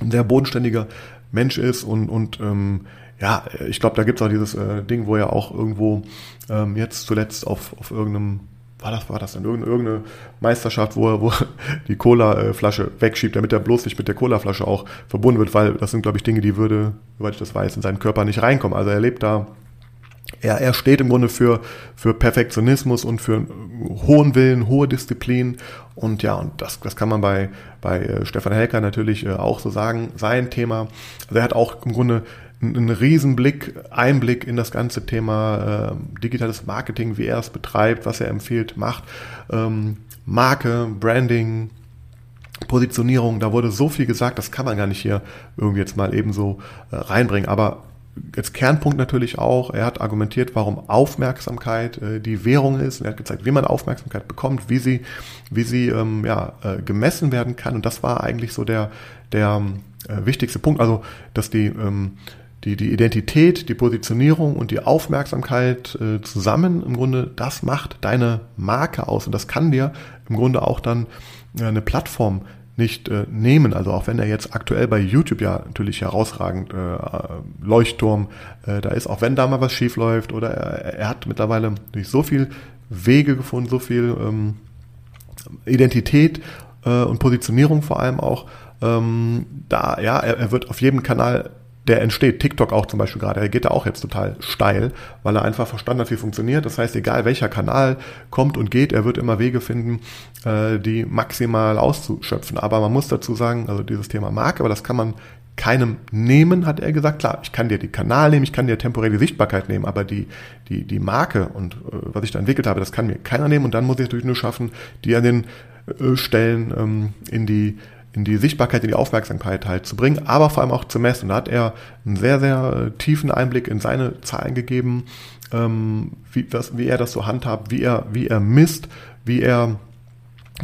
ein 0.00 0.10
sehr 0.10 0.24
bodenständiger 0.24 0.88
Mensch 1.30 1.58
ist 1.58 1.84
und, 1.84 2.08
und 2.08 2.40
ähm, 2.40 2.86
ja, 3.24 3.42
ich 3.66 3.80
glaube, 3.80 3.96
da 3.96 4.04
gibt 4.04 4.20
es 4.20 4.26
auch 4.26 4.28
dieses 4.28 4.54
äh, 4.54 4.82
Ding, 4.82 5.06
wo 5.06 5.16
er 5.16 5.32
auch 5.32 5.50
irgendwo 5.50 6.02
ähm, 6.50 6.76
jetzt 6.76 7.06
zuletzt 7.06 7.46
auf, 7.46 7.74
auf 7.78 7.90
irgendeinem 7.90 8.40
war 8.80 8.90
das, 8.90 9.08
war 9.08 9.18
das 9.18 9.32
dann 9.32 9.44
irgendeine 9.44 10.02
Meisterschaft, 10.40 10.94
wo 10.94 11.08
er, 11.08 11.22
wo 11.22 11.32
die 11.88 11.96
Cola-Flasche 11.96 12.90
wegschiebt, 12.98 13.34
damit 13.34 13.50
er 13.54 13.60
bloß 13.60 13.86
nicht 13.86 13.96
mit 13.96 14.08
der 14.08 14.14
Cola-Flasche 14.14 14.66
auch 14.66 14.84
verbunden 15.08 15.38
wird, 15.38 15.54
weil 15.54 15.72
das 15.72 15.90
sind, 15.90 16.02
glaube 16.02 16.18
ich, 16.18 16.22
Dinge, 16.22 16.42
die 16.42 16.58
würde, 16.58 16.92
soweit 17.18 17.32
ich 17.32 17.38
das 17.38 17.54
weiß, 17.54 17.76
in 17.76 17.82
seinen 17.82 17.98
Körper 17.98 18.26
nicht 18.26 18.42
reinkommen. 18.42 18.76
Also 18.76 18.90
er 18.90 19.00
lebt 19.00 19.22
da, 19.22 19.46
er, 20.42 20.60
er 20.60 20.74
steht 20.74 21.00
im 21.00 21.08
Grunde 21.08 21.30
für, 21.30 21.60
für 21.96 22.12
Perfektionismus 22.12 23.06
und 23.06 23.22
für 23.22 23.46
hohen 24.06 24.34
Willen, 24.34 24.68
hohe 24.68 24.86
Disziplin. 24.86 25.56
Und 25.94 26.22
ja, 26.22 26.34
und 26.34 26.60
das, 26.60 26.78
das 26.80 26.94
kann 26.94 27.08
man 27.08 27.22
bei, 27.22 27.48
bei 27.80 28.00
äh, 28.00 28.26
Stefan 28.26 28.52
Helker 28.52 28.82
natürlich 28.82 29.24
äh, 29.24 29.30
auch 29.30 29.60
so 29.60 29.70
sagen. 29.70 30.12
Sein 30.16 30.50
Thema, 30.50 30.88
also 31.28 31.36
er 31.36 31.42
hat 31.42 31.54
auch 31.54 31.86
im 31.86 31.94
Grunde 31.94 32.22
einen 32.68 32.90
Riesenblick, 32.90 33.74
Einblick 33.90 34.46
in 34.46 34.56
das 34.56 34.70
ganze 34.70 35.06
Thema 35.06 35.92
äh, 35.92 36.20
digitales 36.20 36.66
Marketing, 36.66 37.18
wie 37.18 37.26
er 37.26 37.38
es 37.38 37.50
betreibt, 37.50 38.06
was 38.06 38.20
er 38.20 38.28
empfiehlt, 38.28 38.76
macht. 38.76 39.04
Ähm, 39.50 39.98
Marke, 40.26 40.88
Branding, 40.98 41.70
Positionierung, 42.68 43.40
da 43.40 43.52
wurde 43.52 43.70
so 43.70 43.88
viel 43.88 44.06
gesagt, 44.06 44.38
das 44.38 44.50
kann 44.50 44.64
man 44.64 44.76
gar 44.76 44.86
nicht 44.86 45.00
hier 45.00 45.22
irgendwie 45.56 45.80
jetzt 45.80 45.96
mal 45.96 46.14
eben 46.14 46.32
so 46.32 46.58
äh, 46.90 46.96
reinbringen. 46.96 47.48
Aber 47.48 47.82
jetzt 48.36 48.54
Kernpunkt 48.54 48.96
natürlich 48.96 49.38
auch, 49.38 49.70
er 49.70 49.84
hat 49.84 50.00
argumentiert, 50.00 50.54
warum 50.54 50.88
Aufmerksamkeit 50.88 51.98
äh, 51.98 52.20
die 52.20 52.44
Währung 52.44 52.80
ist. 52.80 53.00
er 53.00 53.10
hat 53.10 53.16
gezeigt, 53.16 53.44
wie 53.44 53.50
man 53.50 53.64
Aufmerksamkeit 53.64 54.28
bekommt, 54.28 54.68
wie 54.68 54.78
sie, 54.78 55.02
wie 55.50 55.64
sie 55.64 55.88
ähm, 55.88 56.24
ja, 56.24 56.54
äh, 56.62 56.82
gemessen 56.82 57.32
werden 57.32 57.56
kann. 57.56 57.74
Und 57.74 57.86
das 57.86 58.02
war 58.02 58.22
eigentlich 58.22 58.52
so 58.52 58.64
der, 58.64 58.90
der 59.32 59.62
äh, 60.08 60.24
wichtigste 60.24 60.58
Punkt. 60.58 60.80
Also, 60.80 61.02
dass 61.34 61.50
die 61.50 61.66
ähm, 61.66 62.12
die, 62.64 62.76
die 62.76 62.92
Identität, 62.92 63.68
die 63.68 63.74
Positionierung 63.74 64.56
und 64.56 64.70
die 64.70 64.80
Aufmerksamkeit 64.80 65.98
äh, 66.00 66.22
zusammen 66.22 66.82
im 66.82 66.96
Grunde, 66.96 67.30
das 67.36 67.62
macht 67.62 67.98
deine 68.00 68.40
Marke 68.56 69.06
aus. 69.08 69.26
Und 69.26 69.32
das 69.32 69.48
kann 69.48 69.70
dir 69.70 69.92
im 70.28 70.36
Grunde 70.36 70.62
auch 70.62 70.80
dann 70.80 71.06
äh, 71.58 71.64
eine 71.64 71.82
Plattform 71.82 72.42
nicht 72.76 73.08
äh, 73.08 73.26
nehmen. 73.30 73.74
Also 73.74 73.92
auch 73.92 74.06
wenn 74.06 74.18
er 74.18 74.26
jetzt 74.26 74.54
aktuell 74.54 74.88
bei 74.88 74.98
YouTube 74.98 75.40
ja 75.40 75.62
natürlich 75.64 76.00
herausragend 76.00 76.72
äh, 76.72 76.96
Leuchtturm 77.62 78.28
äh, 78.66 78.80
da 78.80 78.90
ist, 78.90 79.06
auch 79.06 79.20
wenn 79.20 79.36
da 79.36 79.46
mal 79.46 79.60
was 79.60 79.72
schief 79.72 79.96
läuft 79.96 80.32
oder 80.32 80.50
er, 80.50 80.94
er 80.94 81.08
hat 81.08 81.26
mittlerweile 81.26 81.74
durch 81.92 82.08
so 82.08 82.22
viel 82.22 82.48
Wege 82.88 83.36
gefunden, 83.36 83.68
so 83.68 83.78
viel 83.78 84.16
ähm, 84.18 84.56
Identität 85.66 86.40
äh, 86.84 87.02
und 87.02 87.18
Positionierung 87.18 87.82
vor 87.82 88.00
allem 88.00 88.18
auch, 88.18 88.46
ähm, 88.82 89.46
da 89.68 90.00
ja, 90.00 90.18
er, 90.18 90.38
er 90.38 90.50
wird 90.50 90.68
auf 90.68 90.80
jedem 90.80 91.02
Kanal 91.02 91.50
der 91.86 92.00
entsteht. 92.00 92.40
TikTok 92.40 92.72
auch 92.72 92.86
zum 92.86 92.98
Beispiel 92.98 93.20
gerade, 93.20 93.40
der 93.40 93.48
geht 93.48 93.64
da 93.64 93.70
auch 93.70 93.86
jetzt 93.86 94.00
total 94.00 94.36
steil, 94.40 94.92
weil 95.22 95.36
er 95.36 95.42
einfach 95.42 95.66
verstanden 95.66 96.00
hat, 96.00 96.10
wie 96.10 96.16
funktioniert. 96.16 96.64
Das 96.64 96.78
heißt, 96.78 96.96
egal 96.96 97.24
welcher 97.24 97.48
Kanal 97.48 97.98
kommt 98.30 98.56
und 98.56 98.70
geht, 98.70 98.92
er 98.92 99.04
wird 99.04 99.18
immer 99.18 99.38
Wege 99.38 99.60
finden, 99.60 100.00
äh, 100.44 100.78
die 100.78 101.04
maximal 101.04 101.78
auszuschöpfen. 101.78 102.58
Aber 102.58 102.80
man 102.80 102.92
muss 102.92 103.08
dazu 103.08 103.34
sagen, 103.34 103.68
also 103.68 103.82
dieses 103.82 104.08
Thema 104.08 104.30
Marke, 104.30 104.60
aber 104.60 104.68
das 104.68 104.84
kann 104.84 104.96
man 104.96 105.14
keinem 105.56 105.98
nehmen, 106.10 106.66
hat 106.66 106.80
er 106.80 106.92
gesagt. 106.92 107.20
Klar, 107.20 107.38
ich 107.42 107.52
kann 107.52 107.68
dir 107.68 107.78
die 107.78 107.88
Kanal 107.88 108.30
nehmen, 108.30 108.42
ich 108.42 108.52
kann 108.52 108.66
dir 108.66 108.78
temporäre 108.78 109.18
Sichtbarkeit 109.18 109.68
nehmen, 109.68 109.84
aber 109.84 110.04
die, 110.04 110.26
die, 110.68 110.84
die 110.84 110.98
Marke 110.98 111.48
und 111.48 111.74
äh, 111.74 111.96
was 112.04 112.24
ich 112.24 112.32
da 112.32 112.38
entwickelt 112.38 112.66
habe, 112.66 112.80
das 112.80 112.92
kann 112.92 113.06
mir 113.06 113.16
keiner 113.16 113.48
nehmen 113.48 113.64
und 113.64 113.74
dann 113.74 113.84
muss 113.84 113.96
ich 113.96 114.06
natürlich 114.06 114.24
nur 114.24 114.36
schaffen, 114.36 114.72
die 115.04 115.14
an 115.14 115.22
den 115.22 115.44
äh, 115.86 116.16
Stellen 116.16 116.74
ähm, 116.76 117.12
in 117.30 117.46
die 117.46 117.78
in 118.14 118.24
die 118.24 118.36
Sichtbarkeit, 118.36 118.84
in 118.84 118.88
die 118.88 118.94
Aufmerksamkeit 118.94 119.66
halt 119.66 119.86
zu 119.86 119.96
bringen, 119.96 120.26
aber 120.26 120.48
vor 120.48 120.62
allem 120.62 120.72
auch 120.72 120.84
zu 120.84 120.98
messen. 120.98 121.28
Da 121.30 121.34
hat 121.36 121.48
er 121.48 121.74
einen 122.06 122.16
sehr, 122.16 122.38
sehr 122.38 122.86
äh, 122.86 122.90
tiefen 122.98 123.30
Einblick 123.30 123.68
in 123.68 123.80
seine 123.80 124.20
Zahlen 124.20 124.54
gegeben, 124.54 125.04
ähm, 125.52 126.12
wie, 126.32 126.44
das, 126.44 126.78
wie 126.78 126.86
er 126.86 126.96
das 126.96 127.12
so 127.12 127.26
handhabt, 127.26 127.70
wie 127.70 127.82
er, 127.82 128.06
wie 128.12 128.28
er 128.28 128.40
misst, 128.40 128.88
wie 129.24 129.42
er 129.42 129.80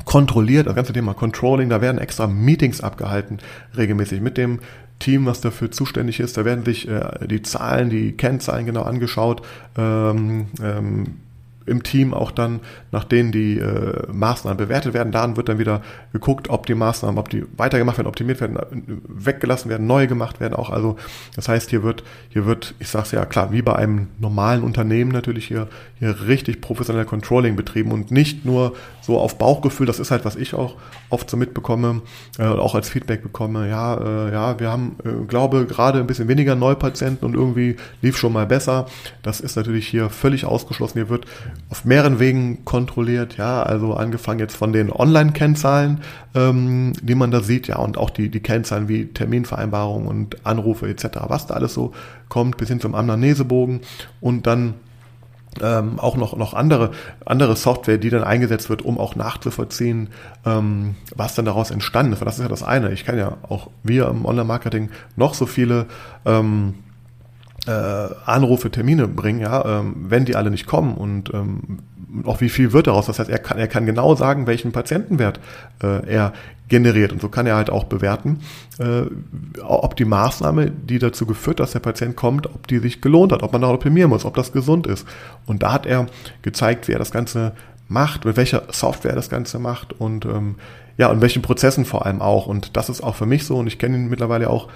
kontrolliert, 0.05 0.69
das 0.69 0.77
ganze 0.77 0.93
Thema 0.93 1.15
Controlling, 1.15 1.69
da 1.69 1.81
werden 1.81 1.99
extra 1.99 2.29
Meetings 2.29 2.81
abgehalten, 2.81 3.39
regelmäßig 3.77 4.21
mit 4.21 4.37
dem 4.37 4.61
Team, 5.01 5.27
was 5.27 5.41
dafür 5.41 5.73
zuständig 5.73 6.21
ist. 6.21 6.37
Da 6.37 6.45
werden 6.45 6.65
sich 6.65 6.87
äh, 6.87 7.27
die 7.27 7.43
Zahlen, 7.43 7.91
die 7.91 8.13
Kennzahlen 8.13 8.67
genau 8.67 8.83
angeschaut. 8.83 9.43
Ähm, 9.77 10.47
ähm, 10.63 11.17
im 11.71 11.83
Team 11.83 12.13
auch 12.13 12.31
dann, 12.31 12.61
nach 12.91 13.05
denen 13.05 13.33
die 13.33 13.59
äh, 13.59 14.07
Maßnahmen 14.13 14.59
bewertet 14.59 14.93
werden. 14.93 15.13
Dann 15.13 15.37
wird 15.37 15.49
dann 15.49 15.59
wieder 15.59 15.83
geguckt, 16.13 16.51
ob 16.51 16.67
die 16.67 16.75
Maßnahmen, 16.75 17.19
ob 17.19 17.29
die 17.29 17.45
weitergemacht 17.57 17.99
werden, 17.99 18.09
optimiert 18.09 18.41
werden, 18.41 18.59
weggelassen 19.07 19.71
werden, 19.71 19.87
neu 19.87 20.07
gemacht 20.07 20.41
werden 20.41 20.55
auch. 20.55 20.71
Also 20.71 20.97
das 21.37 21.49
heißt, 21.49 21.71
hier 21.71 21.83
wird, 21.83 22.03
hier 22.29 22.45
wird, 22.47 22.75
ich 22.79 22.89
sage 22.89 23.05
es 23.05 23.13
ja 23.13 23.25
klar, 23.25 23.53
wie 23.53 23.63
bei 23.63 23.77
einem 23.77 24.09
normalen 24.19 24.63
Unternehmen 24.63 25.13
natürlich 25.13 25.47
hier, 25.47 25.69
hier 25.99 26.27
richtig 26.27 26.61
professionell 26.61 27.05
Controlling 27.05 27.57
betrieben 27.57 27.93
und 27.93 28.11
nicht 28.11 28.45
nur 28.45 28.75
so 29.01 29.19
auf 29.19 29.39
Bauchgefühl. 29.39 29.87
Das 29.87 30.01
ist 30.01 30.11
halt, 30.11 30.25
was 30.25 30.37
ich 30.37 30.55
auch 30.55 30.77
oft 31.09 31.31
so 31.31 31.37
mitbekomme, 31.37 32.03
äh, 32.39 32.45
auch 32.45 32.75
als 32.75 32.89
Feedback 32.89 33.23
bekomme. 33.23 33.69
Ja, 33.69 33.95
äh, 33.95 34.33
ja, 34.33 34.61
wir 34.61 34.71
haben, 34.71 34.97
äh, 35.05 35.25
glaube 35.27 35.67
gerade 35.67 36.01
ein 36.01 36.07
bisschen 36.07 36.29
weniger 36.29 36.55
Neupatienten 36.55 37.27
und 37.27 37.35
irgendwie 37.35 37.77
lief 38.03 38.17
schon 38.17 38.33
mal 38.33 38.47
besser. 38.47 38.87
Das 39.23 39.41
ist 39.41 39.57
natürlich 39.57 39.87
hier 39.87 40.11
völlig 40.11 40.45
ausgeschlossen. 40.45 40.99
Hier 40.99 41.09
wird 41.09 41.27
auf 41.69 41.85
mehreren 41.85 42.19
Wegen 42.19 42.65
kontrolliert, 42.65 43.37
ja, 43.37 43.63
also 43.63 43.95
angefangen 43.95 44.41
jetzt 44.41 44.57
von 44.57 44.73
den 44.73 44.91
Online-Kennzahlen, 44.91 46.01
ähm, 46.35 46.93
die 47.01 47.15
man 47.15 47.31
da 47.31 47.41
sieht, 47.41 47.69
ja, 47.69 47.77
und 47.79 47.99
auch 47.99 48.11
die, 48.11 48.29
die 48.29 48.41
Kennzahlen 48.41 48.89
wie 48.89 49.07
Terminvereinbarungen 49.07 50.09
und 50.09 50.47
Anrufe 50.47 50.89
etc., 50.89 51.21
was 51.29 51.47
da 51.47 51.55
alles 51.55 51.75
so 51.75 51.93
kommt, 52.29 52.57
bis 52.57 52.69
hin 52.69 52.81
zum 52.81 52.95
Amnesebogen 52.95 53.81
und 54.21 54.47
dann 54.47 54.75
ähm, 55.61 55.99
auch 55.99 56.17
noch, 56.17 56.37
noch 56.37 56.55
andere, 56.55 56.93
andere 57.25 57.57
Software, 57.57 57.99
die 57.99 58.11
dann 58.11 58.25
eingesetzt 58.25 58.71
wird, 58.71 58.83
um 58.83 58.99
auch 58.99 59.17
nachzuvollziehen, 59.17 60.09
ähm, 60.47 60.95
was 61.15 61.35
dann 61.35 61.45
daraus 61.45 61.71
entstanden 61.71 62.13
ist. 62.13 62.23
das 62.23 62.39
ist 62.39 62.43
ja 62.43 62.49
das 62.49 62.63
eine. 62.63 62.93
Ich 62.93 63.05
kann 63.05 63.19
ja 63.19 63.39
auch 63.49 63.69
wir 63.83 64.09
im 64.09 64.25
Online-Marketing 64.25 64.91
noch 65.17 65.35
so 65.35 65.47
viele 65.47 65.87
ähm, 66.25 66.75
äh, 67.67 67.71
Anrufe, 67.71 68.71
Termine 68.71 69.09
bringen, 69.09 69.41
ja, 69.41 69.81
ähm, 69.81 70.07
wenn 70.09 70.25
die 70.25 70.37
alle 70.37 70.51
nicht 70.51 70.67
kommen 70.67 70.95
und 70.95 71.33
ähm, 71.35 71.81
auch 72.25 72.41
wie 72.41 72.49
viel 72.49 72.73
wird 72.73 72.87
daraus. 72.87 73.07
Das 73.07 73.19
heißt, 73.19 73.31
er 73.31 73.39
kann, 73.39 73.59
er 73.59 73.69
kann 73.69 73.87
genau 73.87 74.15
sagen, 74.15 74.47
welchen 74.47 74.73
Patientenwert 74.73 75.41
äh, 75.83 76.07
er 76.07 76.33
generiert. 76.69 77.13
Und 77.13 77.21
so 77.21 77.29
kann 77.29 77.47
er 77.47 77.57
halt 77.57 77.71
auch 77.71 77.85
bewerten, 77.85 78.41
äh, 78.79 79.03
ob 79.63 79.97
die 79.97 80.05
Maßnahme, 80.05 80.71
die 80.71 80.99
dazu 80.99 81.27
geführt, 81.27 81.61
dass 81.61 81.73
der 81.73 81.81
Patient 81.81 82.17
kommt, 82.17 82.47
ob 82.47 82.67
die 82.67 82.79
sich 82.79 83.01
gelohnt 83.01 83.33
hat, 83.33 83.43
ob 83.43 83.53
man 83.53 83.63
da 83.63 83.69
optimieren 83.69 84.11
muss, 84.11 84.25
ob 84.25 84.35
das 84.35 84.53
gesund 84.53 84.87
ist. 84.87 85.07
Und 85.47 85.63
da 85.63 85.73
hat 85.73 85.87
er 85.87 86.07
gezeigt, 86.43 86.89
wie 86.89 86.93
er 86.93 86.99
das 86.99 87.11
Ganze 87.11 87.53
macht, 87.89 88.25
mit 88.25 88.37
welcher 88.37 88.63
Software 88.71 89.15
das 89.15 89.29
Ganze 89.29 89.59
macht 89.59 89.93
und 90.01 90.25
ähm, 90.25 90.55
ja, 91.01 91.09
und 91.09 91.23
welchen 91.23 91.41
Prozessen 91.41 91.87
vor 91.87 92.05
allem 92.05 92.21
auch. 92.21 92.45
Und 92.47 92.77
das 92.77 92.91
ist 92.91 93.01
auch 93.01 93.15
für 93.15 93.25
mich 93.25 93.47
so 93.47 93.57
und 93.57 93.67
ich 93.67 93.79
kenne 93.79 93.97
ihn 93.97 94.11
mittlerweile 94.11 94.51
auch 94.51 94.69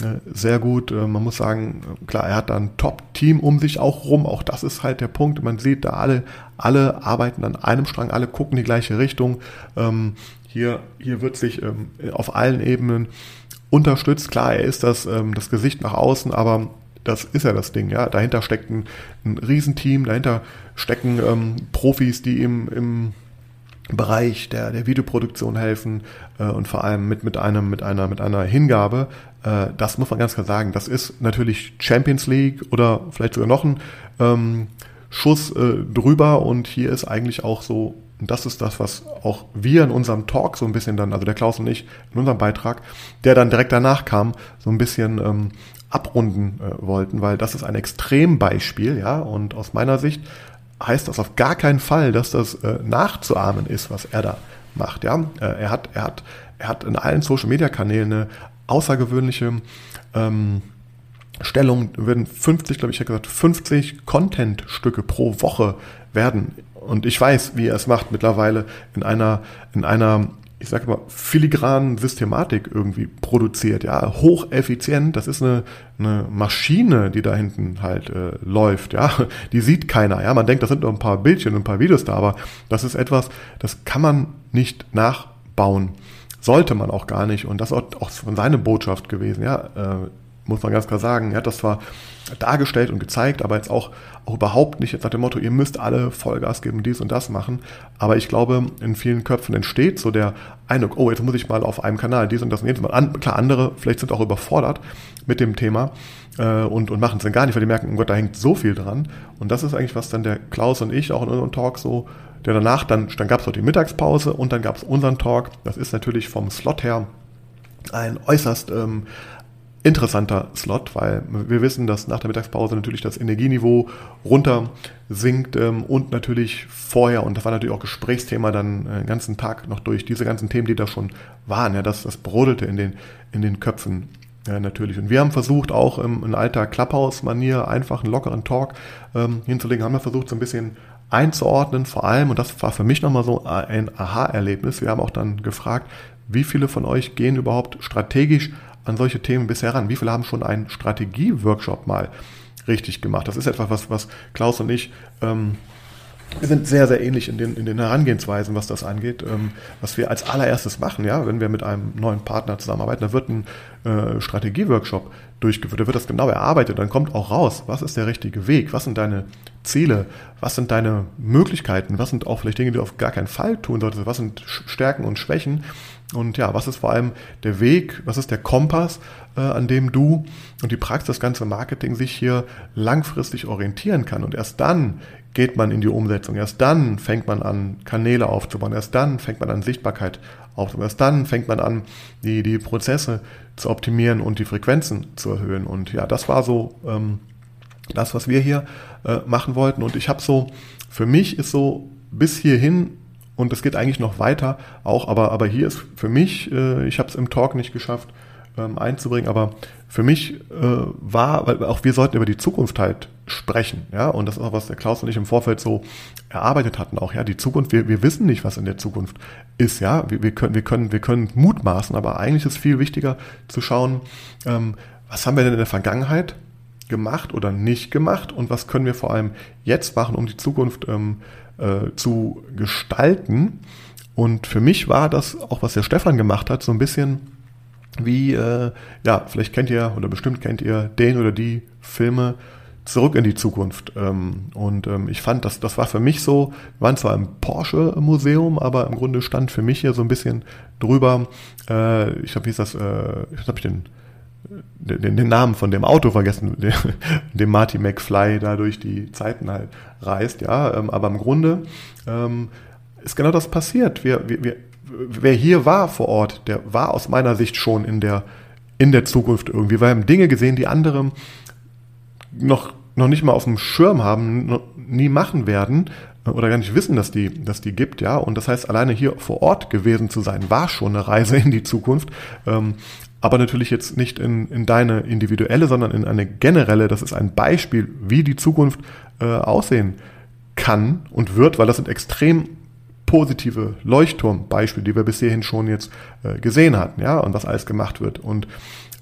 äh, 0.00 0.20
sehr 0.32 0.60
gut. 0.60 0.92
Äh, 0.92 1.08
man 1.08 1.24
muss 1.24 1.38
sagen, 1.38 1.80
klar, 2.06 2.28
er 2.28 2.36
hat 2.36 2.50
da 2.50 2.56
ein 2.56 2.76
Top-Team 2.76 3.40
um 3.40 3.58
sich 3.58 3.80
auch 3.80 4.04
rum. 4.04 4.24
Auch 4.24 4.44
das 4.44 4.62
ist 4.62 4.84
halt 4.84 5.00
der 5.00 5.08
Punkt. 5.08 5.42
Man 5.42 5.58
sieht 5.58 5.84
da 5.84 5.90
alle, 5.90 6.22
alle 6.56 7.02
arbeiten 7.02 7.42
an 7.42 7.56
einem 7.56 7.84
Strang, 7.86 8.12
alle 8.12 8.28
gucken 8.28 8.56
die 8.56 8.62
gleiche 8.62 8.96
Richtung. 8.98 9.40
Ähm, 9.76 10.14
hier, 10.46 10.78
hier 11.00 11.20
wird 11.20 11.36
sich 11.36 11.62
ähm, 11.62 11.90
auf 12.12 12.36
allen 12.36 12.64
Ebenen 12.64 13.08
unterstützt. 13.70 14.30
Klar, 14.30 14.54
er 14.54 14.62
ist 14.62 14.84
das, 14.84 15.04
ähm, 15.06 15.34
das 15.34 15.50
Gesicht 15.50 15.80
nach 15.80 15.94
außen, 15.94 16.32
aber 16.32 16.70
das 17.02 17.24
ist 17.24 17.44
ja 17.44 17.52
das 17.52 17.72
Ding, 17.72 17.90
ja. 17.90 18.08
Dahinter 18.08 18.40
steckt 18.40 18.70
ein, 18.70 18.84
ein 19.24 19.36
Riesenteam, 19.36 20.04
dahinter 20.04 20.42
stecken 20.76 21.18
ähm, 21.18 21.56
Profis, 21.72 22.22
die 22.22 22.40
ihm 22.40 22.68
im 22.68 23.14
Bereich 23.96 24.48
der, 24.48 24.70
der 24.70 24.86
Videoproduktion 24.86 25.56
helfen 25.56 26.02
äh, 26.38 26.44
und 26.44 26.68
vor 26.68 26.84
allem 26.84 27.08
mit, 27.08 27.24
mit, 27.24 27.36
einem, 27.36 27.70
mit, 27.70 27.82
einer, 27.82 28.08
mit 28.08 28.20
einer 28.20 28.42
Hingabe. 28.42 29.08
Äh, 29.42 29.68
das 29.76 29.98
muss 29.98 30.10
man 30.10 30.18
ganz 30.18 30.34
klar 30.34 30.46
sagen. 30.46 30.72
Das 30.72 30.88
ist 30.88 31.20
natürlich 31.20 31.74
Champions 31.78 32.26
League 32.26 32.62
oder 32.70 33.00
vielleicht 33.10 33.34
sogar 33.34 33.48
noch 33.48 33.64
ein 33.64 33.80
ähm, 34.18 34.68
Schuss 35.10 35.50
äh, 35.50 35.74
drüber 35.92 36.42
und 36.42 36.66
hier 36.66 36.90
ist 36.90 37.04
eigentlich 37.04 37.44
auch 37.44 37.62
so, 37.62 37.94
und 38.18 38.30
das 38.30 38.46
ist 38.46 38.62
das, 38.62 38.80
was 38.80 39.04
auch 39.22 39.44
wir 39.52 39.84
in 39.84 39.90
unserem 39.90 40.26
Talk 40.26 40.56
so 40.56 40.64
ein 40.64 40.72
bisschen 40.72 40.96
dann, 40.96 41.12
also 41.12 41.24
der 41.24 41.34
Klaus 41.34 41.58
und 41.58 41.66
ich 41.66 41.86
in 42.12 42.20
unserem 42.20 42.38
Beitrag, 42.38 42.80
der 43.24 43.34
dann 43.34 43.50
direkt 43.50 43.72
danach 43.72 44.04
kam, 44.06 44.32
so 44.58 44.70
ein 44.70 44.78
bisschen 44.78 45.18
ähm, 45.18 45.48
abrunden 45.90 46.60
äh, 46.60 46.86
wollten, 46.86 47.20
weil 47.20 47.36
das 47.36 47.54
ist 47.54 47.62
ein 47.62 47.74
Extrembeispiel, 47.74 48.98
ja, 48.98 49.18
und 49.18 49.54
aus 49.54 49.74
meiner 49.74 49.98
Sicht 49.98 50.22
heißt 50.86 51.08
das 51.08 51.18
auf 51.18 51.36
gar 51.36 51.54
keinen 51.54 51.80
Fall, 51.80 52.12
dass 52.12 52.30
das 52.30 52.54
äh, 52.54 52.78
nachzuahmen 52.84 53.66
ist, 53.66 53.90
was 53.90 54.04
er 54.06 54.22
da 54.22 54.36
macht. 54.74 55.04
Ja, 55.04 55.24
äh, 55.40 55.62
er 55.62 55.70
hat, 55.70 55.90
er 55.94 56.02
hat, 56.02 56.22
er 56.58 56.68
hat 56.68 56.84
in 56.84 56.96
allen 56.96 57.22
Social 57.22 57.48
Media 57.48 57.68
Kanälen 57.68 58.12
eine 58.12 58.28
außergewöhnliche 58.66 59.60
ähm, 60.14 60.62
Stellung. 61.40 61.90
Werden 61.96 62.26
50, 62.26 62.78
glaube 62.78 62.92
ich, 62.92 63.00
ich 63.00 63.06
gesagt, 63.06 63.26
50 63.26 64.06
Content-Stücke 64.06 65.02
pro 65.02 65.40
Woche 65.40 65.74
werden. 66.12 66.54
Und 66.74 67.06
ich 67.06 67.20
weiß, 67.20 67.52
wie 67.56 67.68
er 67.68 67.76
es 67.76 67.86
macht 67.86 68.12
mittlerweile 68.12 68.66
in 68.94 69.02
einer, 69.02 69.42
in 69.72 69.84
einer 69.84 70.28
ich 70.62 70.68
sage 70.68 70.86
mal, 70.86 71.00
filigranen 71.08 71.98
Systematik 71.98 72.70
irgendwie 72.72 73.08
produziert, 73.08 73.82
ja, 73.82 74.14
hocheffizient. 74.14 75.16
Das 75.16 75.26
ist 75.26 75.42
eine, 75.42 75.64
eine 75.98 76.24
Maschine, 76.30 77.10
die 77.10 77.20
da 77.20 77.34
hinten 77.34 77.82
halt 77.82 78.10
äh, 78.10 78.38
läuft, 78.44 78.92
ja. 78.92 79.10
Die 79.52 79.60
sieht 79.60 79.88
keiner, 79.88 80.22
ja. 80.22 80.32
Man 80.32 80.46
denkt, 80.46 80.62
das 80.62 80.70
sind 80.70 80.82
nur 80.82 80.90
ein 80.92 81.00
paar 81.00 81.18
Bildchen, 81.18 81.56
ein 81.56 81.64
paar 81.64 81.80
Videos 81.80 82.04
da, 82.04 82.14
aber 82.14 82.36
das 82.68 82.84
ist 82.84 82.94
etwas, 82.94 83.28
das 83.58 83.84
kann 83.84 84.02
man 84.02 84.28
nicht 84.52 84.86
nachbauen. 84.94 85.90
Sollte 86.40 86.76
man 86.76 86.92
auch 86.92 87.08
gar 87.08 87.26
nicht. 87.26 87.44
Und 87.44 87.60
das 87.60 87.72
ist 87.72 87.76
auch 87.76 88.10
von 88.10 88.36
seine 88.36 88.58
Botschaft 88.58 89.08
gewesen, 89.08 89.42
ja. 89.42 89.68
Äh, 89.74 90.10
muss 90.44 90.62
man 90.62 90.72
ganz 90.72 90.86
klar 90.86 90.98
sagen. 90.98 91.32
Er 91.32 91.38
hat 91.38 91.46
das 91.46 91.58
zwar 91.58 91.78
dargestellt 92.38 92.90
und 92.90 92.98
gezeigt, 92.98 93.42
aber 93.42 93.56
jetzt 93.56 93.70
auch, 93.70 93.90
auch 94.26 94.34
überhaupt 94.34 94.80
nicht 94.80 94.92
jetzt 94.92 95.02
nach 95.02 95.10
dem 95.10 95.20
Motto, 95.20 95.38
ihr 95.38 95.50
müsst 95.50 95.78
alle 95.78 96.10
Vollgas 96.10 96.62
geben, 96.62 96.82
dies 96.82 97.00
und 97.00 97.12
das 97.12 97.28
machen. 97.28 97.60
Aber 97.98 98.16
ich 98.16 98.28
glaube, 98.28 98.66
in 98.80 98.96
vielen 98.96 99.24
Köpfen 99.24 99.54
entsteht 99.54 99.98
so 99.98 100.10
der 100.10 100.34
Eindruck, 100.66 100.96
oh, 100.96 101.10
jetzt 101.10 101.22
muss 101.22 101.34
ich 101.34 101.48
mal 101.48 101.62
auf 101.62 101.84
einem 101.84 101.96
Kanal 101.96 102.28
dies 102.28 102.42
und 102.42 102.50
das 102.50 102.62
und 102.62 102.66
jenes 102.66 102.82
mal 102.82 102.92
an. 102.92 103.18
Klar, 103.20 103.36
andere 103.36 103.72
vielleicht 103.76 104.00
sind 104.00 104.12
auch 104.12 104.20
überfordert 104.20 104.80
mit 105.26 105.40
dem 105.40 105.56
Thema 105.56 105.92
äh, 106.38 106.62
und, 106.62 106.90
und 106.90 107.00
machen 107.00 107.18
es 107.18 107.22
dann 107.22 107.32
gar 107.32 107.46
nicht, 107.46 107.54
weil 107.54 107.60
die 107.60 107.66
merken, 107.66 107.90
oh 107.92 107.96
Gott, 107.96 108.10
da 108.10 108.14
hängt 108.14 108.36
so 108.36 108.54
viel 108.54 108.74
dran. 108.74 109.08
Und 109.38 109.50
das 109.50 109.62
ist 109.62 109.74
eigentlich, 109.74 109.94
was 109.94 110.08
dann 110.08 110.22
der 110.22 110.38
Klaus 110.38 110.80
und 110.82 110.92
ich 110.92 111.12
auch 111.12 111.22
in 111.22 111.28
unserem 111.28 111.52
Talk 111.52 111.78
so, 111.78 112.08
der 112.44 112.54
danach, 112.54 112.84
dann, 112.84 113.08
dann 113.16 113.28
gab 113.28 113.40
es 113.40 113.48
auch 113.48 113.52
die 113.52 113.62
Mittagspause 113.62 114.32
und 114.32 114.52
dann 114.52 114.62
gab 114.62 114.76
es 114.76 114.82
unseren 114.82 115.18
Talk. 115.18 115.50
Das 115.62 115.76
ist 115.76 115.92
natürlich 115.92 116.28
vom 116.28 116.50
Slot 116.50 116.82
her 116.82 117.06
ein 117.92 118.18
äußerst 118.26 118.70
ähm, 118.70 119.06
interessanter 119.84 120.48
Slot, 120.54 120.94
weil 120.94 121.22
wir 121.28 121.60
wissen, 121.60 121.86
dass 121.86 122.06
nach 122.06 122.20
der 122.20 122.28
Mittagspause 122.28 122.76
natürlich 122.76 123.00
das 123.00 123.18
Energieniveau 123.18 123.88
runter 124.24 124.70
sinkt 125.08 125.56
ähm, 125.56 125.82
und 125.82 126.12
natürlich 126.12 126.66
vorher, 126.66 127.24
und 127.24 127.36
das 127.36 127.44
war 127.44 127.52
natürlich 127.52 127.74
auch 127.74 127.80
Gesprächsthema 127.80 128.52
dann 128.52 128.86
äh, 128.86 128.98
den 128.98 129.06
ganzen 129.06 129.36
Tag 129.36 129.68
noch 129.68 129.80
durch, 129.80 130.04
diese 130.04 130.24
ganzen 130.24 130.48
Themen, 130.48 130.68
die 130.68 130.76
da 130.76 130.86
schon 130.86 131.10
waren, 131.46 131.74
ja, 131.74 131.82
das, 131.82 132.04
das 132.04 132.16
brodelte 132.16 132.64
in 132.64 132.76
den, 132.76 132.94
in 133.32 133.42
den 133.42 133.58
Köpfen 133.58 134.08
ja, 134.46 134.60
natürlich. 134.60 134.98
Und 134.98 135.10
wir 135.10 135.20
haben 135.20 135.32
versucht, 135.32 135.72
auch 135.72 136.02
ähm, 136.02 136.22
in 136.24 136.34
alter 136.34 136.66
Clubhouse-Manier 136.66 137.66
einfach 137.66 138.04
einen 138.04 138.12
lockeren 138.12 138.44
Talk 138.44 138.74
ähm, 139.14 139.42
hinzulegen, 139.46 139.84
haben 139.84 139.92
wir 139.92 140.00
versucht, 140.00 140.28
so 140.28 140.36
ein 140.36 140.40
bisschen 140.40 140.76
einzuordnen, 141.10 141.86
vor 141.86 142.04
allem, 142.04 142.30
und 142.30 142.38
das 142.38 142.62
war 142.62 142.72
für 142.72 142.84
mich 142.84 143.02
nochmal 143.02 143.24
so 143.24 143.44
ein 143.44 143.90
Aha-Erlebnis, 143.94 144.80
wir 144.80 144.88
haben 144.88 145.00
auch 145.00 145.10
dann 145.10 145.42
gefragt, 145.42 145.90
wie 146.28 146.44
viele 146.44 146.68
von 146.68 146.84
euch 146.84 147.14
gehen 147.16 147.36
überhaupt 147.36 147.76
strategisch 147.80 148.50
an 148.84 148.96
solche 148.96 149.20
Themen 149.20 149.46
bisher 149.46 149.74
ran? 149.74 149.88
Wie 149.88 149.96
viele 149.96 150.10
haben 150.10 150.24
schon 150.24 150.42
einen 150.42 150.68
Strategie-Workshop 150.68 151.86
mal 151.86 152.10
richtig 152.66 153.00
gemacht? 153.00 153.28
Das 153.28 153.36
ist 153.36 153.46
etwas, 153.46 153.70
was, 153.70 153.90
was 153.90 154.08
Klaus 154.32 154.60
und 154.60 154.70
ich 154.70 154.92
ähm, 155.20 155.56
wir 156.40 156.48
sind 156.48 156.66
sehr, 156.66 156.86
sehr 156.86 157.00
ähnlich 157.00 157.28
in 157.28 157.38
den, 157.38 157.56
in 157.56 157.66
den 157.66 157.78
Herangehensweisen, 157.78 158.54
was 158.54 158.66
das 158.66 158.84
angeht. 158.84 159.22
Ähm, 159.22 159.52
was 159.80 159.96
wir 159.96 160.10
als 160.10 160.28
allererstes 160.28 160.78
machen, 160.78 161.04
ja, 161.04 161.26
wenn 161.26 161.40
wir 161.40 161.48
mit 161.48 161.62
einem 161.62 161.92
neuen 161.94 162.20
Partner 162.20 162.58
zusammenarbeiten, 162.58 163.02
da 163.02 163.12
wird 163.12 163.28
ein 163.28 163.44
äh, 163.84 164.20
Strategieworkshop 164.20 165.12
durchgeführt, 165.40 165.80
da 165.80 165.86
wird 165.86 165.96
das 165.96 166.06
genau 166.06 166.28
erarbeitet, 166.28 166.78
dann 166.78 166.88
kommt 166.88 167.14
auch 167.14 167.30
raus, 167.30 167.64
was 167.66 167.82
ist 167.82 167.96
der 167.96 168.06
richtige 168.06 168.46
Weg, 168.46 168.72
was 168.72 168.84
sind 168.84 168.96
deine 168.96 169.24
Ziele, 169.64 170.06
was 170.40 170.54
sind 170.54 170.70
deine 170.70 171.06
Möglichkeiten, 171.18 171.98
was 171.98 172.10
sind 172.10 172.26
auch 172.26 172.40
vielleicht 172.40 172.58
Dinge, 172.58 172.70
die 172.70 172.76
du 172.76 172.82
auf 172.82 172.96
gar 172.96 173.10
keinen 173.10 173.26
Fall 173.26 173.56
tun 173.56 173.80
solltest, 173.80 174.06
was 174.06 174.16
sind 174.16 174.42
Stärken 174.46 175.04
und 175.04 175.18
Schwächen 175.18 175.64
und 176.14 176.36
ja, 176.36 176.52
was 176.54 176.68
ist 176.68 176.76
vor 176.76 176.92
allem 176.92 177.12
der 177.42 177.60
Weg, 177.60 178.02
was 178.04 178.18
ist 178.18 178.30
der 178.30 178.38
Kompass, 178.38 179.00
äh, 179.36 179.40
an 179.40 179.66
dem 179.66 179.92
du 179.92 180.24
und 180.62 180.72
die 180.72 180.76
Praxis, 180.76 181.06
das 181.06 181.20
ganze 181.20 181.44
Marketing 181.44 181.94
sich 181.94 182.12
hier 182.12 182.44
langfristig 182.74 183.46
orientieren 183.46 184.04
kann. 184.04 184.24
Und 184.24 184.34
erst 184.34 184.60
dann 184.60 185.00
geht 185.34 185.56
man 185.56 185.70
in 185.70 185.80
die 185.80 185.88
Umsetzung. 185.88 186.36
Erst 186.36 186.60
dann 186.60 186.98
fängt 186.98 187.26
man 187.26 187.42
an, 187.42 187.78
Kanäle 187.84 188.28
aufzubauen. 188.28 188.72
Erst 188.72 188.94
dann 188.94 189.18
fängt 189.18 189.40
man 189.40 189.50
an, 189.50 189.62
Sichtbarkeit 189.62 190.20
aufzubauen. 190.54 190.84
Erst 190.84 191.00
dann 191.00 191.24
fängt 191.24 191.48
man 191.48 191.60
an, 191.60 191.82
die, 192.22 192.42
die 192.42 192.58
Prozesse 192.58 193.20
zu 193.56 193.70
optimieren 193.70 194.20
und 194.20 194.38
die 194.38 194.44
Frequenzen 194.44 195.06
zu 195.16 195.30
erhöhen. 195.30 195.66
Und 195.66 195.92
ja, 195.92 196.06
das 196.06 196.28
war 196.28 196.42
so 196.42 196.78
ähm, 196.86 197.20
das, 197.94 198.14
was 198.14 198.28
wir 198.28 198.40
hier 198.40 198.66
äh, 199.04 199.20
machen 199.26 199.54
wollten. 199.54 199.82
Und 199.82 199.96
ich 199.96 200.08
habe 200.08 200.20
so, 200.20 200.48
für 200.90 201.06
mich 201.06 201.38
ist 201.38 201.50
so 201.50 201.88
bis 202.10 202.36
hierhin 202.36 202.98
und 203.36 203.52
es 203.52 203.62
geht 203.62 203.76
eigentlich 203.76 204.00
noch 204.00 204.18
weiter 204.18 204.58
auch, 204.84 205.08
aber, 205.08 205.32
aber 205.32 205.46
hier 205.46 205.66
ist 205.66 205.82
für 205.96 206.08
mich, 206.08 206.50
äh, 206.52 206.86
ich 206.86 206.98
habe 206.98 207.08
es 207.08 207.14
im 207.14 207.30
Talk 207.30 207.54
nicht 207.54 207.72
geschafft 207.72 208.08
ähm, 208.58 208.78
einzubringen, 208.78 209.28
aber 209.28 209.54
für 209.88 210.02
mich 210.02 210.34
äh, 210.34 210.40
war, 210.50 211.46
weil 211.46 211.64
auch 211.64 211.84
wir 211.84 211.92
sollten 211.92 212.16
über 212.16 212.26
die 212.26 212.36
Zukunft 212.36 212.78
halt 212.78 213.08
sprechen, 213.26 213.86
ja, 213.92 214.08
und 214.08 214.26
das 214.26 214.36
ist 214.36 214.42
auch, 214.42 214.52
was 214.52 214.66
der 214.66 214.76
Klaus 214.76 215.02
und 215.02 215.08
ich 215.08 215.16
im 215.16 215.26
Vorfeld 215.26 215.60
so 215.60 215.82
erarbeitet 216.28 216.78
hatten, 216.78 216.98
auch, 216.98 217.14
ja, 217.14 217.24
die 217.24 217.36
Zukunft, 217.36 217.72
wir, 217.72 217.88
wir 217.88 218.02
wissen 218.02 218.26
nicht, 218.26 218.44
was 218.44 218.58
in 218.58 218.64
der 218.64 218.78
Zukunft 218.78 219.16
ist, 219.58 219.80
ja, 219.80 220.04
wir, 220.10 220.22
wir 220.22 220.32
können, 220.32 220.54
wir 220.54 220.62
können, 220.62 220.92
wir 220.92 221.00
können 221.00 221.30
mutmaßen, 221.34 221.96
aber 221.96 222.20
eigentlich 222.20 222.44
ist 222.44 222.58
viel 222.58 222.78
wichtiger 222.78 223.16
zu 223.48 223.60
schauen, 223.60 224.00
ähm, 224.44 224.74
was 225.08 225.26
haben 225.26 225.36
wir 225.36 225.44
denn 225.44 225.52
in 225.52 225.58
der 225.58 225.66
Vergangenheit 225.66 226.34
gemacht 226.92 227.32
oder 227.32 227.50
nicht 227.50 227.90
gemacht 227.90 228.32
und 228.32 228.50
was 228.50 228.68
können 228.68 228.84
wir 228.84 228.94
vor 228.94 229.12
allem 229.12 229.30
jetzt 229.64 229.96
machen, 229.96 230.14
um 230.14 230.26
die 230.26 230.36
Zukunft 230.36 230.86
ähm, 230.88 231.16
äh, 231.56 231.96
zu 231.96 232.44
gestalten. 232.54 233.60
Und 234.14 234.46
für 234.46 234.60
mich 234.60 234.88
war 234.88 235.08
das 235.08 235.40
auch, 235.40 235.62
was 235.62 235.72
der 235.72 235.82
Stefan 235.82 236.18
gemacht 236.18 236.50
hat, 236.50 236.62
so 236.62 236.70
ein 236.70 236.78
bisschen 236.78 237.20
wie, 237.98 238.34
äh, 238.34 238.70
ja, 239.04 239.24
vielleicht 239.26 239.54
kennt 239.54 239.70
ihr 239.70 239.94
oder 239.96 240.08
bestimmt 240.08 240.42
kennt 240.42 240.60
ihr 240.60 240.90
den 240.98 241.18
oder 241.18 241.32
die 241.32 241.62
Filme 241.80 242.34
Zurück 242.84 243.14
in 243.14 243.22
die 243.22 243.34
Zukunft. 243.34 243.92
Ähm, 243.96 244.50
und 244.54 244.88
ähm, 244.88 245.08
ich 245.08 245.22
fand, 245.22 245.44
dass 245.44 245.60
das 245.60 245.78
war 245.78 245.86
für 245.86 246.00
mich 246.00 246.20
so, 246.20 246.52
wir 246.78 246.86
waren 246.86 246.96
zwar 246.96 247.14
im 247.14 247.28
Porsche-Museum, 247.40 248.58
aber 248.58 248.88
im 248.88 248.96
Grunde 248.96 249.22
stand 249.22 249.52
für 249.52 249.62
mich 249.62 249.80
hier 249.80 249.92
so 249.94 250.02
ein 250.02 250.08
bisschen 250.08 250.44
drüber, 250.80 251.28
äh, 251.70 252.10
ich 252.20 252.32
glaube, 252.32 252.46
wie 252.46 252.50
ist 252.50 252.58
das, 252.58 252.74
äh, 252.74 253.24
ich 253.40 253.46
habe 253.46 253.60
den 253.60 253.84
den, 254.48 255.16
den, 255.16 255.28
Namen 255.28 255.54
von 255.54 255.70
dem 255.70 255.84
Auto 255.84 256.10
vergessen, 256.10 256.56
dem, 256.58 256.72
dem 257.32 257.50
Marty 257.50 257.78
McFly 257.78 258.38
da 258.38 258.56
durch 258.56 258.78
die 258.78 259.12
Zeiten 259.12 259.50
halt 259.50 259.68
reist, 260.00 260.40
ja. 260.40 260.74
Ähm, 260.76 260.90
aber 260.90 261.08
im 261.08 261.18
Grunde 261.18 261.62
ähm, 262.06 262.48
ist 263.02 263.16
genau 263.16 263.30
das 263.30 263.48
passiert. 263.48 264.04
Wir, 264.04 264.28
wir, 264.28 264.42
wir, 264.42 264.56
wer 264.84 265.32
hier 265.32 265.64
war 265.64 265.88
vor 265.88 266.08
Ort, 266.08 266.42
der 266.46 266.60
war 266.72 266.92
aus 266.94 267.08
meiner 267.08 267.34
Sicht 267.36 267.56
schon 267.56 267.84
in 267.84 268.00
der, 268.00 268.24
in 268.78 268.92
der 268.92 269.04
Zukunft 269.04 269.48
irgendwie. 269.48 269.80
Wir 269.80 269.88
haben 269.88 270.06
Dinge 270.06 270.28
gesehen, 270.28 270.56
die 270.56 270.66
andere 270.66 271.12
noch, 272.32 272.72
noch 272.96 273.08
nicht 273.08 273.22
mal 273.22 273.32
auf 273.32 273.44
dem 273.44 273.58
Schirm 273.58 274.02
haben, 274.02 274.58
nie 274.76 275.08
machen 275.08 275.46
werden 275.46 275.90
oder 276.24 276.48
gar 276.48 276.58
nicht 276.58 276.74
wissen, 276.74 276.96
dass 276.96 277.10
die, 277.10 277.44
dass 277.44 277.60
die 277.60 277.72
gibt, 277.72 278.00
ja. 278.00 278.16
Und 278.16 278.36
das 278.36 278.48
heißt, 278.48 278.68
alleine 278.68 278.92
hier 278.92 279.14
vor 279.18 279.42
Ort 279.42 279.70
gewesen 279.70 280.08
zu 280.08 280.20
sein, 280.20 280.50
war 280.50 280.68
schon 280.68 280.94
eine 280.94 281.06
Reise 281.06 281.36
in 281.36 281.50
die 281.50 281.62
Zukunft. 281.62 282.10
Ähm, 282.46 282.74
aber 283.22 283.38
natürlich 283.38 283.70
jetzt 283.70 283.96
nicht 283.96 284.18
in, 284.18 284.48
in 284.48 284.66
deine 284.66 285.00
individuelle, 285.00 285.68
sondern 285.68 285.92
in 285.92 286.04
eine 286.04 286.26
generelle. 286.26 286.88
Das 286.88 287.02
ist 287.02 287.12
ein 287.12 287.34
Beispiel, 287.34 287.88
wie 288.00 288.24
die 288.24 288.36
Zukunft 288.36 288.80
äh, 289.20 289.24
aussehen 289.24 289.94
kann 290.56 291.06
und 291.10 291.36
wird, 291.36 291.58
weil 291.58 291.66
das 291.66 291.76
sind 291.76 291.88
extrem 291.88 292.48
positive 293.06 293.74
Leuchtturmbeispiele, 293.84 294.84
die 294.84 294.96
wir 294.96 295.04
bis 295.04 295.20
hierhin 295.20 295.42
schon 295.42 295.68
jetzt 295.68 295.90
äh, 296.24 296.38
gesehen 296.40 296.76
hatten, 296.76 297.00
ja, 297.00 297.18
und 297.18 297.32
was 297.32 297.44
alles 297.44 297.64
gemacht 297.64 298.00
wird. 298.00 298.18
Und 298.18 298.48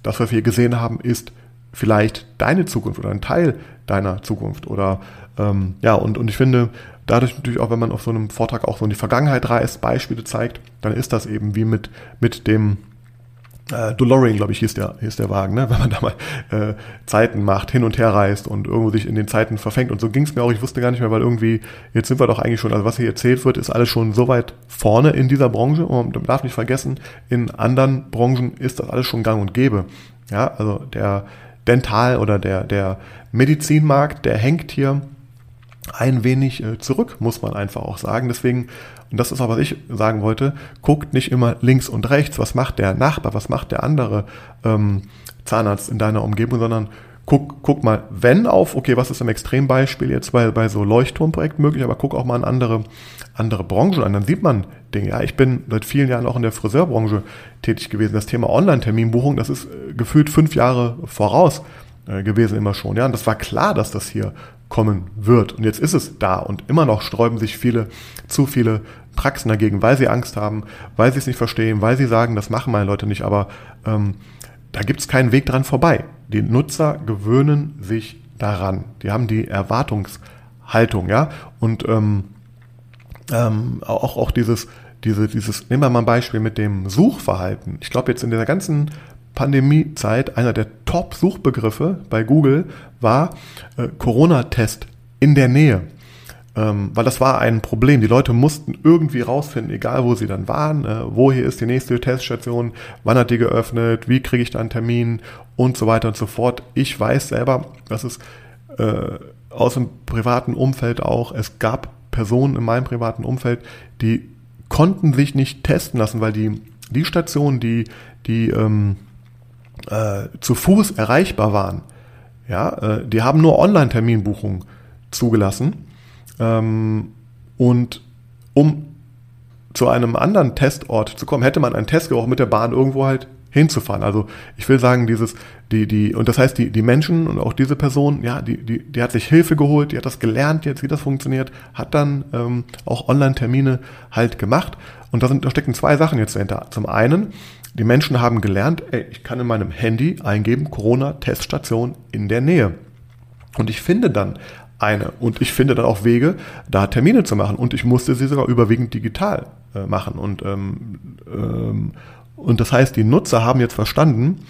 das, 0.03 0.21
was 0.21 0.31
wir 0.31 0.37
hier 0.37 0.43
gesehen 0.43 0.81
haben, 0.81 1.01
ist 1.01 1.33
vielleicht 1.73 2.27
deine 2.37 2.67
Zukunft 2.67 2.99
oder 2.99 3.11
ein 3.11 3.23
Teil 3.23 3.55
deiner 3.87 4.23
Zukunft. 4.23 4.67
Oder 4.67 5.01
ähm, 5.39 5.77
ja, 5.81 5.95
und, 5.95 6.19
und 6.19 6.29
ich 6.29 6.37
finde, 6.37 6.69
dadurch 7.07 7.37
natürlich 7.37 7.61
auch, 7.61 7.71
wenn 7.71 7.79
man 7.79 7.93
auf 7.93 8.03
so 8.03 8.11
einem 8.11 8.29
Vortrag 8.29 8.65
auch 8.69 8.79
so 8.79 8.85
in 8.85 8.91
die 8.91 8.97
Vergangenheit 8.97 9.49
reist, 9.49 9.81
Beispiele 9.81 10.25
zeigt, 10.25 10.61
dann 10.83 10.93
ist 10.93 11.13
das 11.13 11.25
eben 11.25 11.55
wie 11.55 11.65
mit, 11.65 11.89
mit 12.21 12.47
dem 12.47 12.79
äh, 13.73 13.95
DeLorean, 13.95 14.37
glaube 14.37 14.53
ich, 14.53 14.59
hieß 14.59 14.75
der, 14.75 14.97
hieß 15.01 15.17
der 15.17 15.31
Wagen, 15.31 15.55
ne? 15.55 15.69
wenn 15.71 15.79
man 15.79 15.91
da 15.91 16.01
mal 16.01 16.15
äh, 16.51 16.75
Zeiten 17.07 17.43
macht, 17.45 17.71
hin 17.71 17.85
und 17.85 17.99
her 17.99 18.11
reist 18.11 18.47
und 18.47 18.67
irgendwo 18.67 18.91
sich 18.91 19.07
in 19.07 19.15
den 19.15 19.29
Zeiten 19.29 19.59
verfängt. 19.59 19.91
Und 19.91 20.01
so 20.01 20.11
ging 20.11 20.25
es 20.25 20.35
mir 20.35 20.43
auch, 20.43 20.53
ich 20.53 20.63
wusste 20.63 20.81
gar 20.81 20.91
nicht 20.91 21.01
mehr, 21.01 21.11
weil 21.11 21.21
irgendwie, 21.21 21.61
jetzt 21.93 22.09
sind 22.09 22.21
wir 22.21 22.27
doch 22.27 22.39
eigentlich 22.39 22.61
schon, 22.61 22.73
also 22.73 22.85
was 22.85 22.97
hier 22.97 23.07
erzählt 23.07 23.45
wird, 23.45 23.57
ist 23.57 23.71
alles 23.71 23.89
schon 23.89 24.13
so 24.13 24.29
weit 24.29 24.55
vorne 24.69 25.11
in 25.11 25.29
dieser 25.29 25.49
Branche. 25.49 25.87
Und 25.87 26.15
man 26.15 26.25
darf 26.25 26.43
nicht 26.43 26.55
vergessen, 26.55 27.01
in 27.29 27.51
anderen 27.51 28.11
Branchen 28.11 28.55
ist 28.59 28.81
das 28.81 28.91
alles 28.91 29.07
schon 29.07 29.23
gang 29.23 29.41
und 29.41 29.55
gäbe. 29.55 29.85
Ja, 30.31 30.49
also 30.49 30.85
der 30.93 31.25
Dental- 31.67 32.19
oder 32.19 32.39
der, 32.39 32.65
der 32.65 32.99
Medizinmarkt, 33.33 34.25
der 34.25 34.37
hängt 34.37 34.71
hier 34.71 35.03
ein 35.99 36.25
wenig 36.25 36.63
äh, 36.63 36.79
zurück, 36.79 37.17
muss 37.21 37.43
man 37.43 37.55
einfach 37.55 37.83
auch 37.83 37.99
sagen. 37.99 38.29
Deswegen, 38.29 38.69
und 39.11 39.19
das 39.19 39.33
ist 39.33 39.41
auch, 39.41 39.49
was 39.49 39.59
ich 39.59 39.77
sagen 39.89 40.23
wollte, 40.23 40.55
guckt 40.83 41.15
nicht 41.15 41.33
immer 41.33 41.57
links 41.61 41.89
und 41.89 42.11
rechts, 42.11 42.39
was 42.39 42.55
macht 42.55 42.79
der 42.79 42.95
Nachbar, 42.95 43.35
was 43.35 43.49
macht 43.49 43.73
der 43.73 43.83
andere 43.83 44.25
ähm, 44.65 45.03
Zahnarzt 45.45 45.91
in 45.91 45.99
deiner 45.99 46.23
Umgebung, 46.23 46.59
sondern 46.59 46.89
guck, 47.27 47.63
guck 47.63 47.85
mal, 47.85 48.05
wenn 48.11 48.47
auf, 48.47 48.75
okay, 48.75 48.97
was 48.97 49.11
ist 49.11 49.21
im 49.21 49.29
Extrembeispiel 49.29 50.11
jetzt 50.11 50.33
bei, 50.33 50.51
bei 50.51 50.69
so 50.69 50.83
Leuchtturmprojekten 50.85 51.63
möglich, 51.63 51.85
aber 51.85 51.95
guck 51.95 52.15
auch 52.15 52.25
mal 52.25 52.37
in 52.37 52.45
andere, 52.45 52.85
andere 53.35 53.65
Branchen 53.65 54.03
an, 54.03 54.13
dann 54.13 54.25
sieht 54.25 54.43
man 54.43 54.67
Dinge. 54.95 55.11
Ja, 55.11 55.21
ich 55.23 55.37
bin 55.37 55.65
seit 55.71 55.85
vielen 55.85 56.09
Jahren 56.09 56.27
auch 56.27 56.37
in 56.37 56.43
der 56.43 56.53
Friseurbranche 56.53 57.23
tätig 57.63 57.89
gewesen. 57.89 58.15
Das 58.15 58.27
Thema 58.27 58.51
Online-Terminbuchung, 58.51 59.37
das 59.37 59.49
ist 59.49 59.67
äh, 59.67 59.93
gefühlt 59.95 60.29
fünf 60.29 60.55
Jahre 60.55 60.99
voraus 61.05 61.63
äh, 62.07 62.23
gewesen 62.23 62.59
immer 62.59 62.75
schon. 62.75 62.97
Ja, 62.97 63.07
und 63.07 63.13
das 63.13 63.27
war 63.27 63.37
klar, 63.37 63.75
dass 63.75 63.93
das 63.93 64.09
hier 64.09 64.35
kommen 64.71 65.11
wird. 65.17 65.53
Und 65.53 65.65
jetzt 65.65 65.81
ist 65.81 65.93
es 65.93 66.19
da 66.19 66.37
und 66.37 66.65
immer 66.69 66.87
noch 66.87 67.03
sträuben 67.03 67.39
sich 67.39 67.59
viele, 67.59 67.91
zu 68.29 68.47
viele 68.47 68.81
Praxen 69.17 69.51
dagegen, 69.51 69.83
weil 69.83 69.99
sie 69.99 70.09
Angst 70.09 70.37
haben, 70.37 70.65
weil 70.97 71.13
sie 71.13 71.19
es 71.19 71.27
nicht 71.27 71.37
verstehen, 71.37 71.83
weil 71.83 71.99
sie 71.99 72.07
sagen, 72.07 72.37
das 72.37 72.49
machen 72.49 72.73
meine 72.73 72.87
Leute 72.87 73.07
nicht. 73.07 73.23
Aber 73.23 73.49
ähm, 73.85 74.15
da 74.73 74.81
gibt 74.81 75.01
es 75.01 75.09
keinen 75.09 75.33
Weg 75.33 75.45
dran 75.45 75.65
vorbei. 75.65 76.05
Die 76.29 76.41
Nutzer 76.41 76.99
gewöhnen 77.05 77.75
sich 77.81 78.17
daran. 78.39 78.85
Die 79.03 79.11
haben 79.11 79.27
die 79.27 79.49
Erwartungshaltung, 79.49 81.09
ja. 81.09 81.31
Und 81.59 81.87
ähm, 81.89 82.25
ähm, 83.33 83.83
auch, 83.85 84.17
auch 84.17 84.31
dieses, 84.31 84.69
diese, 85.05 85.29
dieses, 85.29 85.69
nehmen 85.69 85.83
wir 85.83 85.91
mal 85.91 85.99
ein 86.01 86.07
Beispiel 86.07 86.41
mit 86.41 86.59
dem 86.59 86.89
Suchverhalten. 86.89 87.79
Ich 87.81 87.91
glaube, 87.91 88.13
jetzt 88.13 88.23
in 88.23 88.31
der 88.31 88.45
ganzen 88.47 88.93
Pandemiezeit 89.35 90.37
einer 90.37 90.53
der 90.53 90.67
Top-Suchbegriffe 90.85 92.01
bei 92.11 92.23
Google 92.23 92.67
war 93.01 93.31
äh, 93.77 93.89
Corona-Test 93.99 94.87
in 95.21 95.35
der 95.35 95.49
Nähe. 95.49 95.83
Ähm, 96.57 96.91
weil 96.95 97.05
das 97.05 97.21
war 97.21 97.41
ein 97.41 97.61
Problem. 97.61 98.01
Die 98.01 98.09
Leute 98.09 98.33
mussten 98.33 98.77
irgendwie 98.83 99.21
rausfinden, 99.21 99.73
egal 99.73 100.03
wo 100.03 100.17
sie 100.17 100.27
dann 100.27 100.49
waren, 100.49 100.85
äh, 100.85 101.03
wo 101.07 101.31
hier 101.31 101.45
ist 101.45 101.61
die 101.61 101.67
nächste 101.67 102.01
Teststation, 102.01 102.73
wann 103.05 103.17
hat 103.17 103.31
die 103.31 103.39
geöffnet, 103.39 104.09
wie 104.09 104.21
kriege 104.21 104.43
ich 104.43 104.51
da 104.51 104.59
einen 104.59 104.71
Termin 104.71 105.21
und 105.55 105.77
so 105.77 105.87
weiter 105.87 106.09
und 106.09 106.17
so 106.17 106.27
fort. 106.27 106.65
Ich 106.75 106.99
weiß 106.99 107.29
selber, 107.29 107.67
dass 107.89 108.03
es 108.03 108.19
äh, 108.79 109.19
aus 109.49 109.75
dem 109.75 109.89
privaten 110.07 110.55
Umfeld 110.55 111.01
auch, 111.01 111.33
es 111.33 111.61
gab 111.61 111.89
Personen 112.11 112.57
in 112.57 112.65
meinem 112.65 112.85
privaten 112.85 113.25
Umfeld, 113.25 113.61
die 114.01 114.29
konnten 114.69 115.13
sich 115.13 115.37
nicht 115.37 115.63
testen 115.63 116.01
lassen, 116.01 116.21
weil 116.21 116.33
die, 116.33 116.61
die 116.91 117.05
Station, 117.05 117.61
die, 117.61 117.85
die 118.27 118.51
ähm, 118.51 118.97
äh, 119.89 120.29
zu 120.41 120.55
Fuß 120.55 120.93
erreichbar 120.93 121.53
waren, 121.53 121.83
ja, 122.49 122.69
äh, 122.99 123.07
die 123.07 123.23
haben 123.23 123.41
nur 123.41 123.59
Online-Terminbuchungen 123.59 124.65
zugelassen. 125.11 125.87
Ähm, 126.39 127.13
und 127.57 128.03
um 128.55 128.87
zu 129.73 129.89
einem 129.89 130.17
anderen 130.17 130.57
Testort 130.57 131.11
zu 131.11 131.27
kommen, 131.27 131.45
hätte 131.45 131.61
man 131.61 131.75
einen 131.75 131.87
Test 131.87 132.13
auch 132.13 132.27
mit 132.27 132.41
der 132.41 132.47
Bahn 132.47 132.73
irgendwo 132.73 133.07
halt 133.07 133.29
hinzufahren. 133.51 134.03
Also 134.03 134.27
ich 134.57 134.69
will 134.69 134.79
sagen, 134.79 135.07
dieses, 135.07 135.35
die, 135.71 135.87
die, 135.87 136.15
und 136.15 136.29
das 136.29 136.39
heißt, 136.39 136.57
die, 136.57 136.71
die 136.71 136.83
Menschen 136.83 137.27
und 137.27 137.39
auch 137.39 137.53
diese 137.53 137.77
Person, 137.77 138.23
ja, 138.23 138.43
die, 138.43 138.57
die, 138.57 138.79
die 138.81 139.03
hat 139.03 139.13
sich 139.13 139.27
Hilfe 139.27 139.57
geholt, 139.57 139.93
die 139.93 139.97
hat 139.97 140.07
das 140.07 140.19
gelernt 140.19 140.65
jetzt, 140.65 140.83
wie 140.83 140.89
das 140.89 141.01
funktioniert, 141.01 141.53
hat 141.75 141.95
dann 141.95 142.25
ähm, 142.33 142.65
auch 142.85 143.09
Online-Termine 143.09 143.81
halt 144.11 144.39
gemacht. 144.39 144.77
Und 145.11 145.23
da, 145.23 145.29
sind, 145.29 145.45
da 145.45 145.51
stecken 145.51 145.75
zwei 145.75 145.97
Sachen 145.97 146.19
jetzt 146.19 146.37
dahinter. 146.37 146.67
Zum 146.71 146.87
einen, 146.87 147.33
die 147.75 147.85
Menschen 147.85 148.21
haben 148.21 148.41
gelernt, 148.41 148.83
ey, 148.91 149.07
ich 149.11 149.23
kann 149.23 149.41
in 149.41 149.47
meinem 149.47 149.71
Handy 149.71 150.17
eingeben, 150.23 150.71
Corona-Teststation 150.71 151.97
in 152.13 152.29
der 152.29 152.41
Nähe. 152.41 152.75
Und 153.57 153.71
ich 153.71 153.81
finde 153.81 154.11
dann 154.11 154.39
eine. 154.79 155.13
Und 155.21 155.41
ich 155.41 155.53
finde 155.53 155.75
dann 155.75 155.85
auch 155.85 156.05
Wege, 156.05 156.37
da 156.69 156.87
Termine 156.87 157.25
zu 157.25 157.37
machen. 157.37 157.57
Und 157.57 157.75
ich 157.75 157.85
musste 157.85 158.15
sie 158.15 158.27
sogar 158.27 158.49
überwiegend 158.49 158.95
digital 158.95 159.47
äh, 159.75 159.87
machen. 159.87 160.15
Und, 160.15 160.43
ähm, 160.43 161.17
ähm, 161.33 161.93
und 162.37 162.61
das 162.61 162.73
heißt, 162.73 162.97
die 162.97 163.05
Nutzer 163.05 163.45
haben 163.45 163.61
jetzt 163.61 163.75
verstanden, 163.75 164.41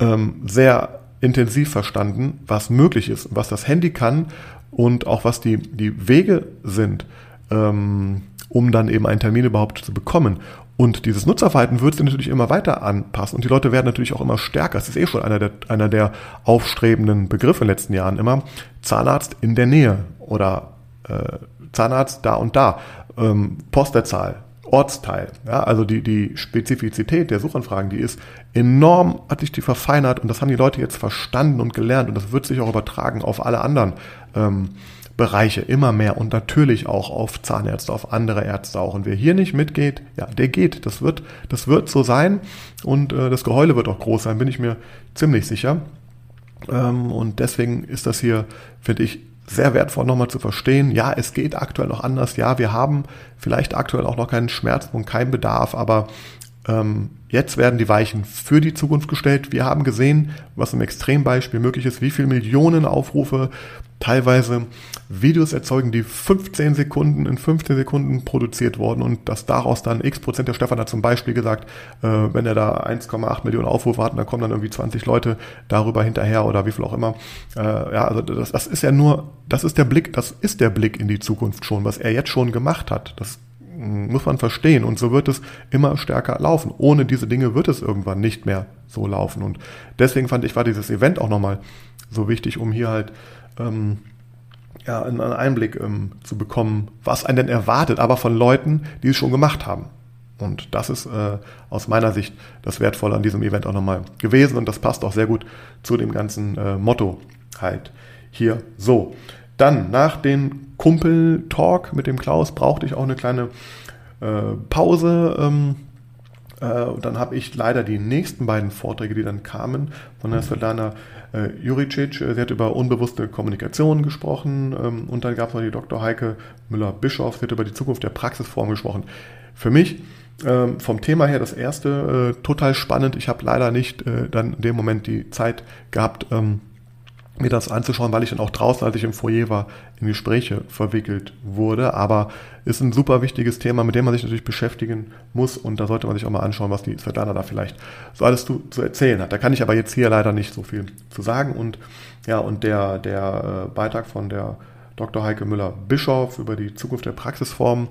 ähm, 0.00 0.42
sehr 0.46 1.00
intensiv 1.20 1.70
verstanden, 1.70 2.40
was 2.46 2.70
möglich 2.70 3.08
ist, 3.08 3.28
was 3.30 3.48
das 3.48 3.68
Handy 3.68 3.90
kann 3.90 4.26
und 4.70 5.06
auch 5.06 5.24
was 5.24 5.40
die, 5.40 5.58
die 5.58 6.08
Wege 6.08 6.46
sind, 6.64 7.06
ähm, 7.50 8.22
um 8.48 8.72
dann 8.72 8.88
eben 8.88 9.06
einen 9.06 9.20
Termin 9.20 9.44
überhaupt 9.44 9.78
zu 9.78 9.94
bekommen. 9.94 10.40
Und 10.82 11.06
dieses 11.06 11.26
Nutzerverhalten 11.26 11.80
wird 11.80 11.94
sich 11.94 12.02
natürlich 12.02 12.26
immer 12.26 12.50
weiter 12.50 12.82
anpassen. 12.82 13.36
Und 13.36 13.44
die 13.44 13.48
Leute 13.48 13.70
werden 13.70 13.86
natürlich 13.86 14.14
auch 14.14 14.20
immer 14.20 14.36
stärker. 14.36 14.78
Das 14.78 14.88
ist 14.88 14.96
eh 14.96 15.06
schon 15.06 15.22
einer 15.22 15.38
der, 15.38 15.52
einer 15.68 15.88
der 15.88 16.10
aufstrebenden 16.42 17.28
Begriffe 17.28 17.60
in 17.60 17.68
den 17.68 17.76
letzten 17.76 17.92
Jahren 17.94 18.18
immer. 18.18 18.42
Zahnarzt 18.80 19.36
in 19.42 19.54
der 19.54 19.66
Nähe 19.66 19.98
oder 20.18 20.72
äh, 21.08 21.38
Zahnarzt 21.70 22.26
da 22.26 22.34
und 22.34 22.56
da. 22.56 22.80
Ähm, 23.16 23.58
Postleitzahl, 23.70 24.42
Ortsteil. 24.64 25.28
Ja, 25.46 25.62
also 25.62 25.84
die, 25.84 26.02
die 26.02 26.36
Spezifizität 26.36 27.30
der 27.30 27.38
Suchanfragen, 27.38 27.88
die 27.88 27.98
ist 27.98 28.18
enorm, 28.52 29.20
hat 29.28 29.38
sich 29.38 29.52
die 29.52 29.62
verfeinert 29.62 30.18
und 30.18 30.26
das 30.26 30.40
haben 30.40 30.48
die 30.48 30.56
Leute 30.56 30.80
jetzt 30.80 30.96
verstanden 30.96 31.60
und 31.60 31.74
gelernt 31.74 32.08
und 32.08 32.16
das 32.16 32.32
wird 32.32 32.44
sich 32.44 32.60
auch 32.60 32.68
übertragen 32.68 33.22
auf 33.22 33.46
alle 33.46 33.60
anderen 33.60 33.92
ähm, 34.34 34.70
Bereiche 35.16 35.60
immer 35.60 35.92
mehr 35.92 36.16
und 36.16 36.32
natürlich 36.32 36.86
auch 36.86 37.10
auf 37.10 37.42
Zahnärzte, 37.42 37.92
auf 37.92 38.12
andere 38.12 38.44
Ärzte 38.44 38.80
auch. 38.80 38.94
Und 38.94 39.04
wer 39.04 39.14
hier 39.14 39.34
nicht 39.34 39.54
mitgeht, 39.54 40.02
ja, 40.16 40.26
der 40.26 40.48
geht. 40.48 40.86
Das 40.86 41.02
wird, 41.02 41.22
das 41.48 41.68
wird 41.68 41.88
so 41.88 42.02
sein 42.02 42.40
und 42.82 43.12
äh, 43.12 43.30
das 43.30 43.44
Geheule 43.44 43.76
wird 43.76 43.88
auch 43.88 43.98
groß 43.98 44.24
sein, 44.24 44.38
bin 44.38 44.48
ich 44.48 44.58
mir 44.58 44.76
ziemlich 45.14 45.46
sicher. 45.46 45.82
Ähm, 46.70 47.12
und 47.12 47.40
deswegen 47.40 47.84
ist 47.84 48.06
das 48.06 48.20
hier, 48.20 48.46
finde 48.80 49.02
ich, 49.02 49.20
sehr 49.46 49.74
wertvoll 49.74 50.06
nochmal 50.06 50.28
zu 50.28 50.38
verstehen. 50.38 50.90
Ja, 50.90 51.12
es 51.12 51.34
geht 51.34 51.56
aktuell 51.56 51.88
noch 51.88 52.02
anders. 52.02 52.36
Ja, 52.36 52.58
wir 52.58 52.72
haben 52.72 53.04
vielleicht 53.36 53.74
aktuell 53.74 54.06
auch 54.06 54.16
noch 54.16 54.28
keinen 54.28 54.48
Schmerzpunkt, 54.48 55.08
keinen 55.08 55.30
Bedarf, 55.30 55.74
aber 55.74 56.08
ähm, 56.68 57.10
jetzt 57.32 57.56
werden 57.56 57.78
die 57.78 57.88
Weichen 57.88 58.24
für 58.24 58.60
die 58.60 58.74
Zukunft 58.74 59.08
gestellt. 59.08 59.50
Wir 59.50 59.64
haben 59.64 59.82
gesehen, 59.82 60.30
was 60.54 60.72
im 60.72 60.80
Extrembeispiel 60.80 61.58
möglich 61.58 61.86
ist, 61.86 62.00
wie 62.00 62.10
viele 62.10 62.28
Millionen 62.28 62.84
Aufrufe 62.84 63.50
teilweise 64.02 64.66
Videos 65.08 65.52
erzeugen, 65.52 65.92
die 65.92 66.02
15 66.02 66.74
Sekunden 66.74 67.24
in 67.24 67.38
15 67.38 67.76
Sekunden 67.76 68.24
produziert 68.24 68.78
wurden 68.78 69.00
und 69.00 69.28
dass 69.28 69.46
daraus 69.46 69.82
dann 69.82 70.02
x 70.02 70.18
Prozent, 70.18 70.48
der 70.48 70.54
Stefan 70.54 70.80
hat 70.80 70.88
zum 70.88 71.02
Beispiel 71.02 71.34
gesagt, 71.34 71.68
äh, 72.02 72.08
wenn 72.08 72.44
er 72.44 72.54
da 72.54 72.78
1,8 72.78 73.44
Millionen 73.44 73.66
Aufrufe 73.66 74.02
hat, 74.02 74.18
dann 74.18 74.26
kommen 74.26 74.42
dann 74.42 74.50
irgendwie 74.50 74.70
20 74.70 75.06
Leute 75.06 75.36
darüber 75.68 76.02
hinterher 76.02 76.44
oder 76.44 76.66
wie 76.66 76.72
viel 76.72 76.84
auch 76.84 76.94
immer. 76.94 77.14
Äh, 77.56 77.60
ja, 77.62 78.08
also 78.08 78.22
das, 78.22 78.50
das 78.50 78.66
ist 78.66 78.82
ja 78.82 78.90
nur, 78.90 79.30
das 79.48 79.62
ist 79.62 79.78
der 79.78 79.84
Blick, 79.84 80.12
das 80.12 80.34
ist 80.40 80.60
der 80.60 80.70
Blick 80.70 80.98
in 80.98 81.06
die 81.06 81.20
Zukunft 81.20 81.64
schon, 81.64 81.84
was 81.84 81.96
er 81.96 82.12
jetzt 82.12 82.28
schon 82.28 82.50
gemacht 82.50 82.90
hat. 82.90 83.14
Das 83.18 83.38
muss 83.82 84.26
man 84.26 84.38
verstehen. 84.38 84.84
Und 84.84 84.98
so 84.98 85.12
wird 85.12 85.28
es 85.28 85.42
immer 85.70 85.96
stärker 85.96 86.38
laufen. 86.38 86.72
Ohne 86.78 87.04
diese 87.04 87.26
Dinge 87.26 87.54
wird 87.54 87.68
es 87.68 87.82
irgendwann 87.82 88.20
nicht 88.20 88.46
mehr 88.46 88.66
so 88.86 89.06
laufen. 89.06 89.42
Und 89.42 89.58
deswegen 89.98 90.28
fand 90.28 90.44
ich, 90.44 90.56
war 90.56 90.64
dieses 90.64 90.90
Event 90.90 91.20
auch 91.20 91.28
nochmal 91.28 91.58
so 92.10 92.28
wichtig, 92.28 92.58
um 92.58 92.72
hier 92.72 92.88
halt 92.88 93.12
ähm, 93.58 93.98
ja, 94.86 95.02
einen 95.02 95.20
Einblick 95.20 95.76
ähm, 95.80 96.12
zu 96.22 96.36
bekommen, 96.36 96.88
was 97.04 97.24
einen 97.24 97.36
denn 97.36 97.48
erwartet, 97.48 97.98
aber 97.98 98.16
von 98.16 98.36
Leuten, 98.36 98.82
die 99.02 99.08
es 99.08 99.16
schon 99.16 99.30
gemacht 99.30 99.66
haben. 99.66 99.86
Und 100.38 100.74
das 100.74 100.90
ist 100.90 101.06
äh, 101.06 101.38
aus 101.70 101.88
meiner 101.88 102.12
Sicht 102.12 102.34
das 102.62 102.80
Wertvolle 102.80 103.14
an 103.14 103.22
diesem 103.22 103.42
Event 103.42 103.66
auch 103.66 103.72
nochmal 103.72 104.02
gewesen 104.18 104.56
und 104.56 104.66
das 104.66 104.80
passt 104.80 105.04
auch 105.04 105.12
sehr 105.12 105.26
gut 105.26 105.46
zu 105.82 105.96
dem 105.96 106.10
ganzen 106.10 106.58
äh, 106.58 106.76
Motto 106.76 107.20
halt 107.60 107.92
hier 108.30 108.62
so. 108.76 109.14
Dann 109.56 109.90
nach 109.90 110.16
dem 110.16 110.76
Kumpel-Talk 110.76 111.94
mit 111.94 112.06
dem 112.06 112.18
Klaus 112.18 112.52
brauchte 112.52 112.86
ich 112.86 112.94
auch 112.94 113.04
eine 113.04 113.14
kleine 113.14 113.48
äh, 114.20 114.42
Pause. 114.68 115.36
Ähm, 115.38 115.76
Äh, 116.62 116.84
und 116.84 117.04
dann 117.04 117.18
habe 117.18 117.36
ich 117.36 117.54
leider 117.54 117.82
die 117.82 117.98
nächsten 117.98 118.46
beiden 118.46 118.70
Vorträge, 118.70 119.14
die 119.14 119.24
dann 119.24 119.42
kamen, 119.42 119.90
von 120.20 120.30
der 120.30 120.42
Svetlana 120.42 120.94
äh, 121.32 121.48
Juricic. 121.60 122.14
Sie 122.14 122.40
hat 122.40 122.50
über 122.50 122.76
unbewusste 122.76 123.26
Kommunikation 123.28 124.02
gesprochen 124.02 124.74
ähm, 124.80 125.04
und 125.08 125.24
dann 125.24 125.34
gab 125.34 125.48
es 125.48 125.54
noch 125.54 125.60
die 125.60 125.70
Dr. 125.70 126.00
Heike 126.00 126.36
Müller-Bischoff, 126.68 127.38
sie 127.38 127.42
hat 127.42 127.52
über 127.52 127.64
die 127.64 127.74
Zukunft 127.74 128.04
der 128.04 128.10
Praxisform 128.10 128.70
gesprochen. 128.70 129.04
Für 129.54 129.70
mich 129.70 130.00
ähm, 130.46 130.78
vom 130.78 131.00
Thema 131.00 131.26
her 131.26 131.40
das 131.40 131.52
erste 131.52 132.34
äh, 132.38 132.42
total 132.42 132.74
spannend. 132.74 133.16
Ich 133.16 133.28
habe 133.28 133.44
leider 133.44 133.70
nicht 133.72 134.06
äh, 134.06 134.28
dann 134.30 134.54
in 134.54 134.62
dem 134.62 134.76
Moment 134.76 135.06
die 135.08 135.30
Zeit 135.30 135.64
gehabt, 135.90 136.26
ähm, 136.30 136.60
mir 137.38 137.48
das 137.48 137.68
anzuschauen, 137.70 138.12
weil 138.12 138.22
ich 138.22 138.30
dann 138.30 138.40
auch 138.40 138.50
draußen, 138.50 138.86
als 138.86 138.94
ich 138.94 139.04
im 139.04 139.12
Foyer 139.12 139.48
war, 139.48 139.66
in 140.00 140.06
Gespräche 140.06 140.62
verwickelt 140.68 141.32
wurde. 141.42 141.94
Aber 141.94 142.30
ist 142.64 142.80
ein 142.80 142.92
super 142.92 143.22
wichtiges 143.22 143.58
Thema, 143.58 143.84
mit 143.84 143.94
dem 143.94 144.04
man 144.04 144.12
sich 144.14 144.22
natürlich 144.22 144.44
beschäftigen 144.44 145.12
muss 145.32 145.56
und 145.56 145.80
da 145.80 145.86
sollte 145.86 146.06
man 146.06 146.16
sich 146.16 146.26
auch 146.26 146.30
mal 146.30 146.40
anschauen, 146.40 146.70
was 146.70 146.82
die 146.82 146.96
Svetlana 146.96 147.32
da 147.32 147.42
vielleicht 147.42 147.76
so 148.14 148.24
alles 148.24 148.44
zu, 148.44 148.62
zu 148.70 148.82
erzählen 148.82 149.20
hat. 149.20 149.32
Da 149.32 149.38
kann 149.38 149.52
ich 149.52 149.62
aber 149.62 149.74
jetzt 149.74 149.94
hier 149.94 150.10
leider 150.10 150.32
nicht 150.32 150.54
so 150.54 150.62
viel 150.62 150.86
zu 151.10 151.22
sagen 151.22 151.52
und 151.52 151.78
ja, 152.26 152.38
und 152.38 152.62
der, 152.62 152.98
der 152.98 153.66
äh, 153.66 153.74
Beitrag 153.74 154.06
von 154.06 154.28
der 154.28 154.56
Dr. 154.94 155.24
Heike 155.24 155.44
Müller-Bischof 155.44 156.38
über 156.38 156.54
die 156.54 156.74
Zukunft 156.74 157.06
der 157.06 157.12
Praxisformen, 157.12 157.88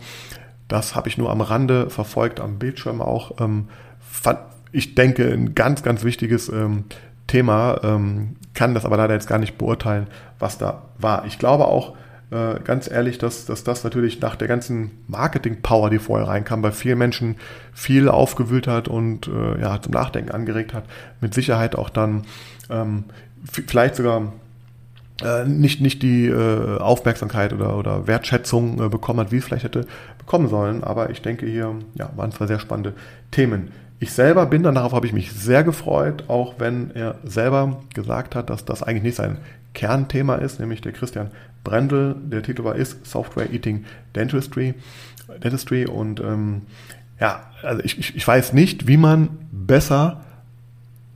das 0.68 0.96
habe 0.96 1.10
ich 1.10 1.18
nur 1.18 1.30
am 1.30 1.42
Rande 1.42 1.90
verfolgt, 1.90 2.40
am 2.40 2.58
Bildschirm 2.58 3.02
auch. 3.02 3.42
Ähm, 3.42 3.68
fand, 4.00 4.40
ich 4.72 4.96
denke, 4.96 5.28
ein 5.28 5.54
ganz, 5.54 5.84
ganz 5.84 6.06
wichtiges 6.06 6.48
ähm, 6.48 6.86
Thema, 7.32 7.80
ähm, 7.84 8.36
kann 8.54 8.74
das 8.74 8.84
aber 8.84 8.98
leider 8.98 9.14
jetzt 9.14 9.30
gar 9.30 9.40
nicht 9.40 9.58
beurteilen, 9.58 10.08
was 10.38 10.58
da 10.58 10.82
war. 10.98 11.26
Ich 11.26 11.40
glaube 11.40 11.66
auch, 11.66 11.96
äh, 12.30 12.60
ganz 12.62 12.92
ehrlich, 12.92 13.20
dass, 13.20 13.46
dass 13.46 13.64
das 13.64 13.86
natürlich 13.86 14.20
nach 14.20 14.36
der 14.36 14.50
ganzen 14.50 14.92
Marketing-Power, 15.08 15.90
die 15.90 16.00
vorher 16.00 16.28
reinkam, 16.28 16.62
bei 16.62 16.72
vielen 16.72 16.98
Menschen 16.98 17.38
viel 17.74 18.10
aufgewühlt 18.10 18.68
hat 18.68 18.90
und 18.90 19.28
äh, 19.28 19.62
ja, 19.62 19.82
zum 19.82 19.94
Nachdenken 19.94 20.32
angeregt 20.32 20.74
hat, 20.74 20.84
mit 21.22 21.34
Sicherheit 21.34 21.78
auch 21.78 21.90
dann 21.90 22.24
ähm, 22.70 23.06
vielleicht 23.46 23.96
sogar 23.96 24.34
äh, 25.24 25.46
nicht, 25.46 25.80
nicht 25.80 26.04
die 26.04 26.28
äh, 26.28 26.80
Aufmerksamkeit 26.80 27.54
oder, 27.54 27.78
oder 27.78 28.08
Wertschätzung 28.08 28.82
äh, 28.82 28.90
bekommen 28.90 29.22
hat, 29.22 29.32
wie 29.32 29.38
es 29.38 29.46
vielleicht 29.46 29.64
hätte 29.64 29.86
bekommen 30.18 30.50
sollen. 30.50 30.84
Aber 30.84 31.12
ich 31.12 31.22
denke, 31.22 31.46
hier 31.46 31.76
ja, 31.96 32.10
waren 32.18 32.34
zwar 32.34 32.48
sehr 32.48 32.60
spannende 32.60 32.94
Themen. 33.32 33.72
Ich 34.02 34.14
selber 34.14 34.48
bin 34.48 34.64
dann, 34.64 34.74
darauf 34.74 34.94
habe 34.94 35.06
ich 35.06 35.14
mich 35.14 35.32
sehr 35.32 35.64
gefreut, 35.64 36.24
auch 36.28 36.56
wenn 36.58 36.90
er 36.96 37.20
selber 37.24 37.84
gesagt 37.94 38.34
hat, 38.34 38.50
dass 38.50 38.66
das 38.66 38.82
eigentlich 38.82 39.04
nicht 39.04 39.16
sein 39.18 39.38
Kernthema 39.76 40.38
ist, 40.38 40.60
nämlich 40.60 40.82
der 40.82 40.92
Christian 40.92 41.30
Brendel, 41.64 42.16
der 42.20 42.42
Titel 42.42 42.64
war 42.64 42.76
ist 42.76 43.06
Software 43.06 43.54
Eating 43.54 43.86
Dentistry, 44.16 44.74
Dentistry? 45.44 45.86
Und 45.86 46.20
ähm, 46.20 46.64
ja, 47.20 47.44
also 47.62 47.84
ich, 47.84 48.00
ich, 48.00 48.16
ich 48.16 48.28
weiß 48.28 48.54
nicht, 48.54 48.88
wie 48.88 48.98
man 48.98 49.30
besser 49.52 50.22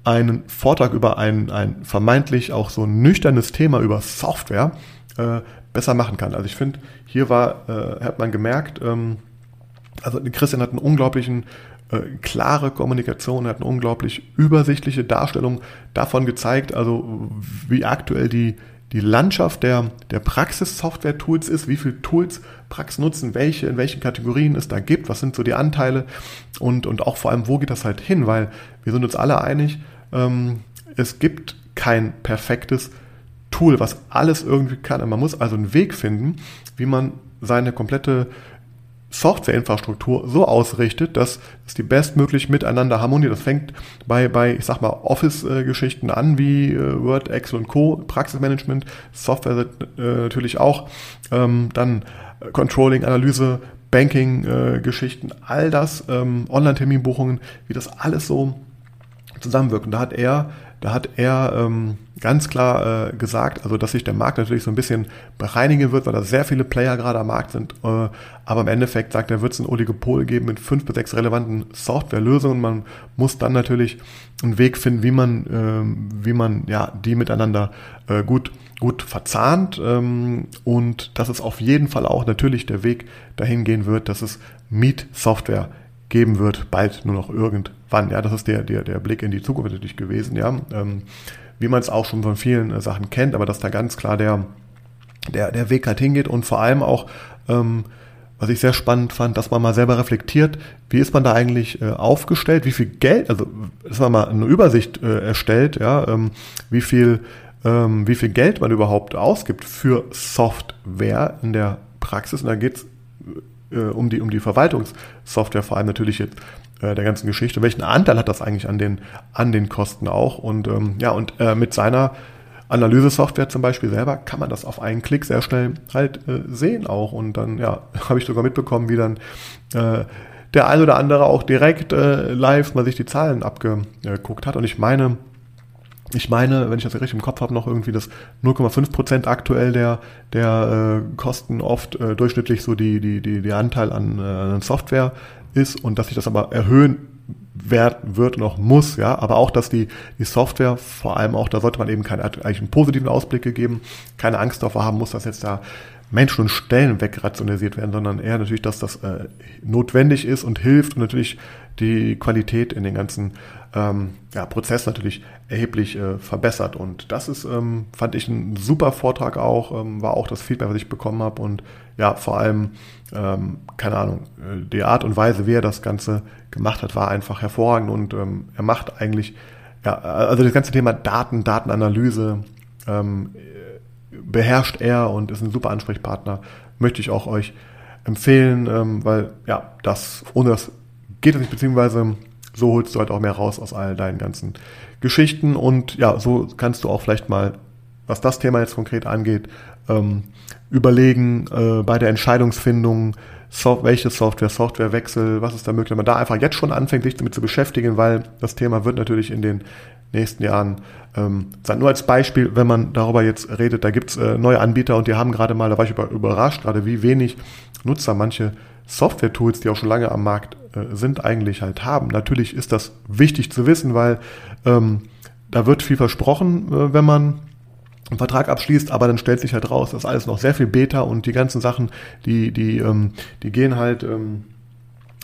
einen 0.04 0.44
Vortrag 0.48 0.94
über 0.94 1.18
ein, 1.18 1.50
ein 1.50 1.84
vermeintlich 1.86 2.54
auch 2.54 2.70
so 2.70 2.86
nüchternes 2.86 3.52
Thema 3.52 3.80
über 3.80 4.00
Software 4.02 4.74
äh, 5.18 5.42
besser 5.74 5.96
machen 5.96 6.18
kann. 6.18 6.36
Also 6.36 6.46
ich 6.46 6.56
finde, 6.56 6.78
hier 7.08 7.30
war, 7.30 7.68
äh, 7.68 8.06
hat 8.06 8.20
man 8.20 8.32
gemerkt, 8.32 8.80
ähm, 8.84 9.18
also 10.04 10.22
Christian 10.32 10.62
hat 10.62 10.70
einen 10.70 10.78
unglaublichen 10.78 11.46
äh, 11.92 12.00
klare 12.22 12.72
Kommunikation, 12.72 13.48
hat 13.48 13.58
eine 13.58 13.66
unglaublich 13.66 14.24
übersichtliche 14.38 15.04
Darstellung 15.04 15.62
davon 15.94 16.26
gezeigt, 16.26 16.74
also 16.74 17.30
wie 17.68 17.86
aktuell 17.86 18.30
die, 18.30 18.56
die 18.92 19.00
Landschaft 19.00 19.64
der, 19.64 19.92
der 20.12 20.20
Praxis-Software-Tools 20.20 21.50
ist, 21.50 21.68
wie 21.68 21.78
viele 21.78 22.02
Tools 22.02 22.42
Praxis 22.70 23.00
nutzen, 23.00 23.36
welche, 23.36 23.68
in 23.68 23.78
welchen 23.78 24.00
Kategorien 24.00 24.56
es 24.56 24.68
da 24.68 24.80
gibt, 24.80 25.10
was 25.10 25.20
sind 25.20 25.36
so 25.36 25.44
die 25.44 25.54
Anteile 25.54 26.06
und, 26.60 26.88
und 26.88 27.02
auch 27.02 27.18
vor 27.18 27.32
allem, 27.32 27.48
wo 27.48 27.58
geht 27.60 27.70
das 27.70 27.86
halt 27.86 28.02
hin, 28.02 28.26
weil 28.28 28.50
wir 28.84 28.94
sind 28.94 29.04
uns 29.04 29.16
alle 29.16 29.42
einig, 29.42 29.80
ähm, 30.12 30.62
es 30.96 31.20
gibt 31.20 31.56
kein 31.76 32.14
perfektes 32.24 32.92
Tool, 33.52 33.80
was 33.80 33.98
alles 34.10 34.44
irgendwie 34.44 34.78
kann. 34.78 35.08
Man 35.08 35.20
muss 35.20 35.40
also 35.40 35.56
einen 35.56 35.74
Weg 35.74 35.94
finden, 35.94 36.38
wie 36.78 36.86
man 36.86 37.14
seine 37.42 37.72
komplette 37.72 38.28
Softwareinfrastruktur 39.20 40.28
so 40.28 40.46
ausrichtet, 40.46 41.16
dass 41.16 41.40
es 41.66 41.74
die 41.74 41.84
bestmöglich 41.84 42.50
miteinander 42.50 43.00
harmoniert. 43.00 43.32
Das 43.32 43.42
fängt 43.42 43.74
bei, 44.06 44.28
bei 44.28 44.56
ich 44.56 44.66
sag 44.66 44.82
mal, 44.82 44.90
Office-Geschichten 44.90 46.10
an, 46.10 46.38
wie 46.38 46.74
äh, 46.74 47.02
Word, 47.02 47.30
Excel 47.30 47.60
und 47.60 47.68
Co., 47.68 48.04
Praxismanagement, 48.08 48.86
Software 49.14 49.68
äh, 49.98 50.02
natürlich 50.02 50.60
auch, 50.60 50.90
ähm, 51.32 51.70
dann 51.74 52.04
Controlling, 52.52 53.06
Analyse, 53.06 53.62
Banking-Geschichten, 53.90 55.30
äh, 55.30 55.36
all 55.46 55.70
das, 55.70 56.04
ähm, 56.10 56.46
Online-Terminbuchungen, 56.50 57.40
wie 57.68 57.74
das 57.74 57.88
alles 57.88 58.28
so 58.28 58.60
zusammenwirkt. 59.40 59.86
Und 59.86 59.92
da 59.92 60.00
hat 60.00 60.12
er 60.12 60.50
da 60.86 60.94
hat 60.94 61.10
er 61.16 61.52
ähm, 61.58 61.98
ganz 62.20 62.48
klar 62.48 63.10
äh, 63.10 63.16
gesagt, 63.16 63.64
also 63.64 63.76
dass 63.76 63.94
sich 63.94 64.04
der 64.04 64.14
Markt 64.14 64.38
natürlich 64.38 64.62
so 64.62 64.70
ein 64.70 64.76
bisschen 64.76 65.08
bereinigen 65.40 65.92
wird, 65.92 66.06
weil 66.06 66.14
da 66.14 66.22
sehr 66.22 66.46
viele 66.46 66.64
Player 66.64 66.96
gerade 66.96 67.18
am 67.18 67.26
Markt 67.26 67.50
sind. 67.50 67.74
Äh, 67.84 68.10
aber 68.46 68.62
im 68.62 68.68
Endeffekt 68.68 69.12
sagt 69.12 69.32
er, 69.32 69.42
wird 69.42 69.54
es 69.54 69.60
ein 69.60 69.66
Oligopol 69.66 70.26
geben 70.26 70.46
mit 70.46 70.60
fünf 70.60 70.86
bis 70.86 70.94
sechs 70.94 71.16
relevanten 71.16 71.66
Softwarelösungen. 71.74 72.62
Man 72.62 72.84
muss 73.18 73.40
dann 73.40 73.52
natürlich 73.52 73.98
einen 74.44 74.60
Weg 74.60 74.78
finden, 74.78 75.02
wie 75.02 75.10
man, 75.10 75.48
äh, 75.48 76.24
wie 76.24 76.34
man 76.34 76.66
ja 76.68 76.92
die 77.04 77.16
miteinander 77.16 77.72
äh, 78.08 78.22
gut 78.22 78.52
gut 78.80 79.02
verzahnt 79.02 79.82
ähm, 79.84 80.48
und 80.66 81.18
dass 81.18 81.30
es 81.30 81.42
auf 81.42 81.62
jeden 81.62 81.88
Fall 81.88 82.06
auch 82.06 82.28
natürlich 82.28 82.68
der 82.68 82.84
Weg 82.84 83.06
dahin 83.38 83.64
gehen 83.64 83.88
wird, 83.88 84.08
dass 84.10 84.22
es 84.22 84.38
Meet 84.70 85.08
Software 85.14 85.70
geben 86.10 86.38
wird, 86.38 86.70
bald 86.70 87.06
nur 87.06 87.16
noch 87.16 87.30
irgendwann. 87.30 87.74
Ja, 88.10 88.22
das 88.22 88.34
ist 88.34 88.48
der, 88.48 88.64
der, 88.64 88.84
der 88.84 89.00
Blick 89.00 89.24
in 89.24 89.32
die 89.32 89.42
Zukunft 89.42 89.72
natürlich 89.72 89.98
gewesen, 89.98 90.36
ja. 90.36 90.60
Ähm, 90.74 91.04
wie 91.60 91.68
man 91.68 91.80
es 91.80 91.90
auch 91.90 92.06
schon 92.06 92.24
von 92.24 92.36
vielen 92.36 92.72
äh, 92.72 92.82
Sachen 92.82 93.10
kennt, 93.10 93.36
aber 93.36 93.46
dass 93.46 93.60
da 93.60 93.70
ganz 93.70 93.98
klar 93.98 94.18
der, 94.18 94.46
der, 95.34 95.52
der 95.52 95.70
Weg 95.70 95.88
halt 95.88 96.00
hingeht 96.00 96.28
und 96.28 96.46
vor 96.46 96.60
allem 96.60 96.84
auch, 96.84 97.08
ähm, 97.48 97.86
was 98.38 98.50
ich 98.50 98.60
sehr 98.60 98.74
spannend 98.74 99.14
fand, 99.14 99.38
dass 99.38 99.52
man 99.52 99.62
mal 99.62 99.74
selber 99.74 99.98
reflektiert, 99.98 100.58
wie 100.90 101.00
ist 101.00 101.14
man 101.14 101.24
da 101.24 101.34
eigentlich 101.34 101.82
äh, 101.82 101.92
aufgestellt, 101.92 102.66
wie 102.66 102.72
viel 102.72 102.88
Geld, 102.88 103.30
also 103.30 103.48
dass 103.88 104.00
man 104.00 104.12
mal 104.12 104.28
eine 104.28 104.46
Übersicht 104.46 105.02
äh, 105.02 105.20
erstellt, 105.20 105.78
ja, 105.80 106.06
ähm, 106.08 106.32
wie 106.70 106.82
viel 106.82 107.22
ähm, 107.66 108.08
wie 108.08 108.16
viel 108.16 108.30
Geld 108.30 108.62
man 108.62 108.72
überhaupt 108.72 109.16
ausgibt 109.16 109.66
für 109.66 110.06
Software 110.12 111.40
in 111.42 111.52
der 111.52 111.80
Praxis. 112.00 112.42
Und 112.42 112.48
da 112.48 112.56
geht's 112.56 112.86
äh, 113.72 113.80
um, 113.80 114.10
die, 114.10 114.22
um 114.22 114.30
die 114.30 114.40
Verwaltungssoftware, 114.40 115.64
vor 115.64 115.78
allem 115.78 115.88
natürlich 115.88 116.20
jetzt 116.20 116.38
der 116.94 117.06
ganzen 117.06 117.26
Geschichte. 117.26 117.62
Welchen 117.62 117.82
Anteil 117.82 118.18
hat 118.18 118.30
das 118.30 118.42
eigentlich 118.42 118.70
an 118.70 118.78
den, 118.78 119.02
an 119.34 119.52
den 119.52 119.70
Kosten 119.70 120.08
auch? 120.08 120.38
Und 120.38 120.68
ähm, 120.68 120.96
ja, 121.00 121.12
und 121.12 121.34
äh, 121.40 121.56
mit 121.56 121.74
seiner 121.74 122.12
Analyse-Software 122.68 123.50
zum 123.50 123.62
Beispiel 123.62 123.90
selber 123.90 124.18
kann 124.18 124.40
man 124.40 124.50
das 124.50 124.66
auf 124.66 124.82
einen 124.82 125.02
Klick 125.02 125.26
sehr 125.26 125.42
schnell 125.42 125.74
halt 125.94 126.28
äh, 126.28 126.42
sehen 126.48 126.86
auch. 126.86 127.12
Und 127.12 127.34
dann, 127.34 127.58
ja, 127.58 127.82
habe 128.10 128.20
ich 128.20 128.26
sogar 128.26 128.44
mitbekommen, 128.44 128.90
wie 128.90 128.98
dann 128.98 129.18
äh, 129.74 130.06
der 130.54 130.68
ein 130.70 130.82
oder 130.82 130.98
andere 130.98 131.26
auch 131.26 131.44
direkt 131.44 131.92
äh, 131.94 132.32
live 132.32 132.76
mal 132.76 132.86
sich 132.86 132.96
die 132.96 133.06
Zahlen 133.06 133.44
abgeguckt 133.44 134.46
hat. 134.46 134.56
Und 134.56 134.64
ich 134.64 134.78
meine, 134.78 135.18
ich 136.16 136.30
meine, 136.30 136.70
wenn 136.70 136.78
ich 136.78 136.84
das 136.84 136.94
richtig 136.94 137.14
im 137.14 137.22
Kopf 137.22 137.42
habe, 137.42 137.54
noch 137.54 137.68
irgendwie 137.68 137.92
das 137.92 138.10
0,5 138.44 138.92
Prozent 138.92 139.28
aktuell 139.28 139.72
der, 139.72 140.00
der 140.34 141.02
äh, 141.04 141.16
Kosten 141.16 141.62
oft 141.62 141.96
äh, 141.96 142.16
durchschnittlich 142.16 142.64
so 142.64 142.76
die, 142.76 143.00
die, 143.00 143.22
die, 143.22 143.42
die 143.42 143.54
Anteil 143.54 143.92
an, 143.92 144.20
äh, 144.20 144.22
an 144.22 144.62
Software 144.62 145.12
ist 145.54 145.84
und 145.84 146.00
dass 146.00 146.08
sich 146.08 146.16
das 146.16 146.28
aber 146.28 146.52
erhöhen 146.52 146.98
wird 147.54 148.38
und 148.38 148.44
auch 148.44 148.58
muss, 148.58 148.98
ja, 148.98 149.18
aber 149.18 149.38
auch, 149.38 149.50
dass 149.50 149.70
die, 149.70 149.88
die 150.20 150.26
Software, 150.26 150.78
vor 150.78 151.18
allem 151.18 151.36
auch, 151.36 151.50
da 151.50 151.62
sollte 151.62 151.80
man 151.80 151.90
eben 151.90 152.04
keinen, 152.04 152.22
eigentlich 152.22 152.60
einen 152.60 152.70
positiven 152.70 153.08
Ausblick 153.08 153.56
geben, 153.56 153.82
keine 154.18 154.40
Angst 154.40 154.62
davor 154.62 154.84
haben 154.84 154.98
muss, 154.98 155.12
dass 155.12 155.26
jetzt 155.26 155.44
da 155.44 155.62
Menschen 156.12 156.42
und 156.42 156.50
Stellen 156.50 157.02
wegrationalisiert 157.02 157.78
werden, 157.78 157.92
sondern 157.92 158.20
eher 158.20 158.38
natürlich, 158.38 158.62
dass 158.62 158.80
das 158.80 158.98
äh, 158.98 159.26
notwendig 159.64 160.26
ist 160.26 160.44
und 160.44 160.60
hilft 160.60 160.96
und 160.96 161.02
natürlich 161.02 161.38
die 161.80 162.16
Qualität 162.16 162.74
in 162.74 162.84
den 162.84 162.94
ganzen 162.94 163.32
ähm, 163.76 164.12
ja, 164.34 164.46
Prozess 164.46 164.86
natürlich 164.86 165.22
erheblich 165.50 165.98
äh, 165.98 166.18
verbessert. 166.18 166.76
Und 166.76 167.12
das 167.12 167.28
ist, 167.28 167.44
ähm, 167.44 167.86
fand 167.96 168.16
ich 168.16 168.28
ein 168.28 168.56
super 168.56 168.92
Vortrag 168.94 169.38
auch, 169.38 169.80
ähm, 169.80 170.02
war 170.02 170.16
auch 170.16 170.28
das 170.28 170.42
Feedback, 170.42 170.70
was 170.70 170.78
ich 170.78 170.90
bekommen 170.90 171.22
habe. 171.22 171.42
Und 171.42 171.62
ja, 171.98 172.16
vor 172.16 172.40
allem, 172.40 172.72
ähm, 173.14 173.58
keine 173.78 173.98
Ahnung, 173.98 174.22
äh, 174.40 174.66
die 174.72 174.84
Art 174.84 175.04
und 175.04 175.18
Weise, 175.18 175.46
wie 175.46 175.54
er 175.54 175.62
das 175.62 175.82
Ganze 175.82 176.22
gemacht 176.52 176.82
hat, 176.82 176.96
war 176.96 177.10
einfach 177.10 177.42
hervorragend. 177.42 177.90
Und 177.90 178.14
ähm, 178.14 178.46
er 178.56 178.64
macht 178.64 179.02
eigentlich, 179.02 179.36
ja, 179.84 179.98
also 179.98 180.44
das 180.44 180.54
ganze 180.54 180.72
Thema 180.72 180.94
Daten, 180.94 181.44
Datenanalyse 181.44 182.44
ähm, 182.88 183.36
beherrscht 184.10 184.80
er 184.80 185.12
und 185.12 185.32
ist 185.32 185.42
ein 185.42 185.52
super 185.52 185.70
Ansprechpartner. 185.70 186.40
Möchte 186.80 187.02
ich 187.02 187.10
auch 187.10 187.28
euch 187.28 187.54
empfehlen, 188.06 189.04
weil 189.04 189.32
ja, 189.48 189.72
das 189.82 190.24
ohne 190.34 190.52
das 190.52 190.72
geht 191.22 191.36
es 191.36 191.42
nicht, 191.42 191.50
beziehungsweise 191.50 192.16
so 192.56 192.72
holst 192.74 192.96
du 192.96 193.00
halt 193.00 193.12
auch 193.12 193.20
mehr 193.20 193.32
raus 193.32 193.60
aus 193.60 193.74
all 193.74 193.96
deinen 193.96 194.18
ganzen 194.18 194.54
Geschichten 195.02 195.56
und 195.56 195.96
ja, 195.96 196.20
so 196.20 196.48
kannst 196.58 196.84
du 196.84 196.90
auch 196.90 197.02
vielleicht 197.02 197.30
mal, 197.30 197.54
was 198.08 198.22
das 198.22 198.40
Thema 198.40 198.60
jetzt 198.60 198.76
konkret 198.76 199.06
angeht, 199.06 199.48
ähm, 199.90 200.24
überlegen 200.70 201.46
äh, 201.52 201.84
bei 201.84 202.00
der 202.00 202.10
Entscheidungsfindung, 202.10 203.16
so 203.50 203.80
welche 203.84 204.10
Software, 204.10 204.50
Softwarewechsel, 204.50 205.42
was 205.42 205.54
ist 205.54 205.68
da 205.68 205.74
möglich, 205.74 205.92
wenn 205.92 205.98
man 205.98 206.06
da 206.06 206.16
einfach 206.16 206.40
jetzt 206.42 206.56
schon 206.56 206.72
anfängt, 206.72 207.04
sich 207.04 207.16
damit 207.16 207.34
zu 207.34 207.42
beschäftigen, 207.42 207.98
weil 207.98 208.24
das 208.40 208.56
Thema 208.56 208.86
wird 208.86 208.98
natürlich 208.98 209.32
in 209.32 209.42
den 209.42 209.62
nächsten 210.12 210.44
Jahren 210.44 210.82
ähm, 211.16 211.48
sein. 211.64 211.80
Nur 211.80 211.90
als 211.90 212.04
Beispiel, 212.04 212.52
wenn 212.56 212.68
man 212.68 212.94
darüber 212.94 213.24
jetzt 213.24 213.50
redet, 213.58 213.84
da 213.84 213.92
gibt's 213.92 214.18
äh, 214.18 214.38
neue 214.38 214.60
Anbieter 214.60 214.96
und 214.98 215.08
die 215.08 215.14
haben 215.14 215.32
gerade 215.32 215.54
mal, 215.54 215.70
da 215.70 215.78
war 215.78 215.86
ich 215.86 215.92
über, 215.92 216.10
überrascht, 216.10 216.64
gerade 216.64 216.86
wie 216.86 217.02
wenig 217.02 217.38
Nutzer 217.84 218.14
manche 218.14 218.54
Software-Tools, 218.88 219.60
die 219.60 219.70
auch 219.70 219.76
schon 219.76 219.90
lange 219.90 220.12
am 220.12 220.24
Markt 220.24 220.58
äh, 220.76 220.96
sind, 220.96 221.24
eigentlich 221.24 221.62
halt 221.62 221.84
haben. 221.86 222.08
Natürlich 222.08 222.56
ist 222.56 222.72
das 222.72 222.92
wichtig 223.08 223.52
zu 223.52 223.66
wissen, 223.66 223.94
weil 223.94 224.20
ähm, 224.66 225.04
da 225.50 225.66
wird 225.66 225.84
viel 225.84 225.98
versprochen, 225.98 226.68
äh, 226.72 226.94
wenn 226.94 227.06
man 227.06 227.40
einen 228.10 228.18
Vertrag 228.18 228.50
abschließt, 228.50 228.92
aber 228.92 229.08
dann 229.08 229.18
stellt 229.18 229.40
sich 229.40 229.54
halt 229.54 229.70
raus, 229.72 229.92
das 229.92 230.04
ist 230.04 230.06
alles 230.06 230.28
noch 230.28 230.38
sehr 230.38 230.54
viel 230.54 230.68
Beta 230.68 231.02
und 231.02 231.26
die 231.26 231.32
ganzen 231.32 231.60
Sachen, 231.60 231.90
die, 232.26 232.52
die, 232.52 232.78
ähm, 232.78 233.14
die 233.42 233.52
gehen 233.52 233.78
halt 233.78 234.04
ähm, 234.04 234.44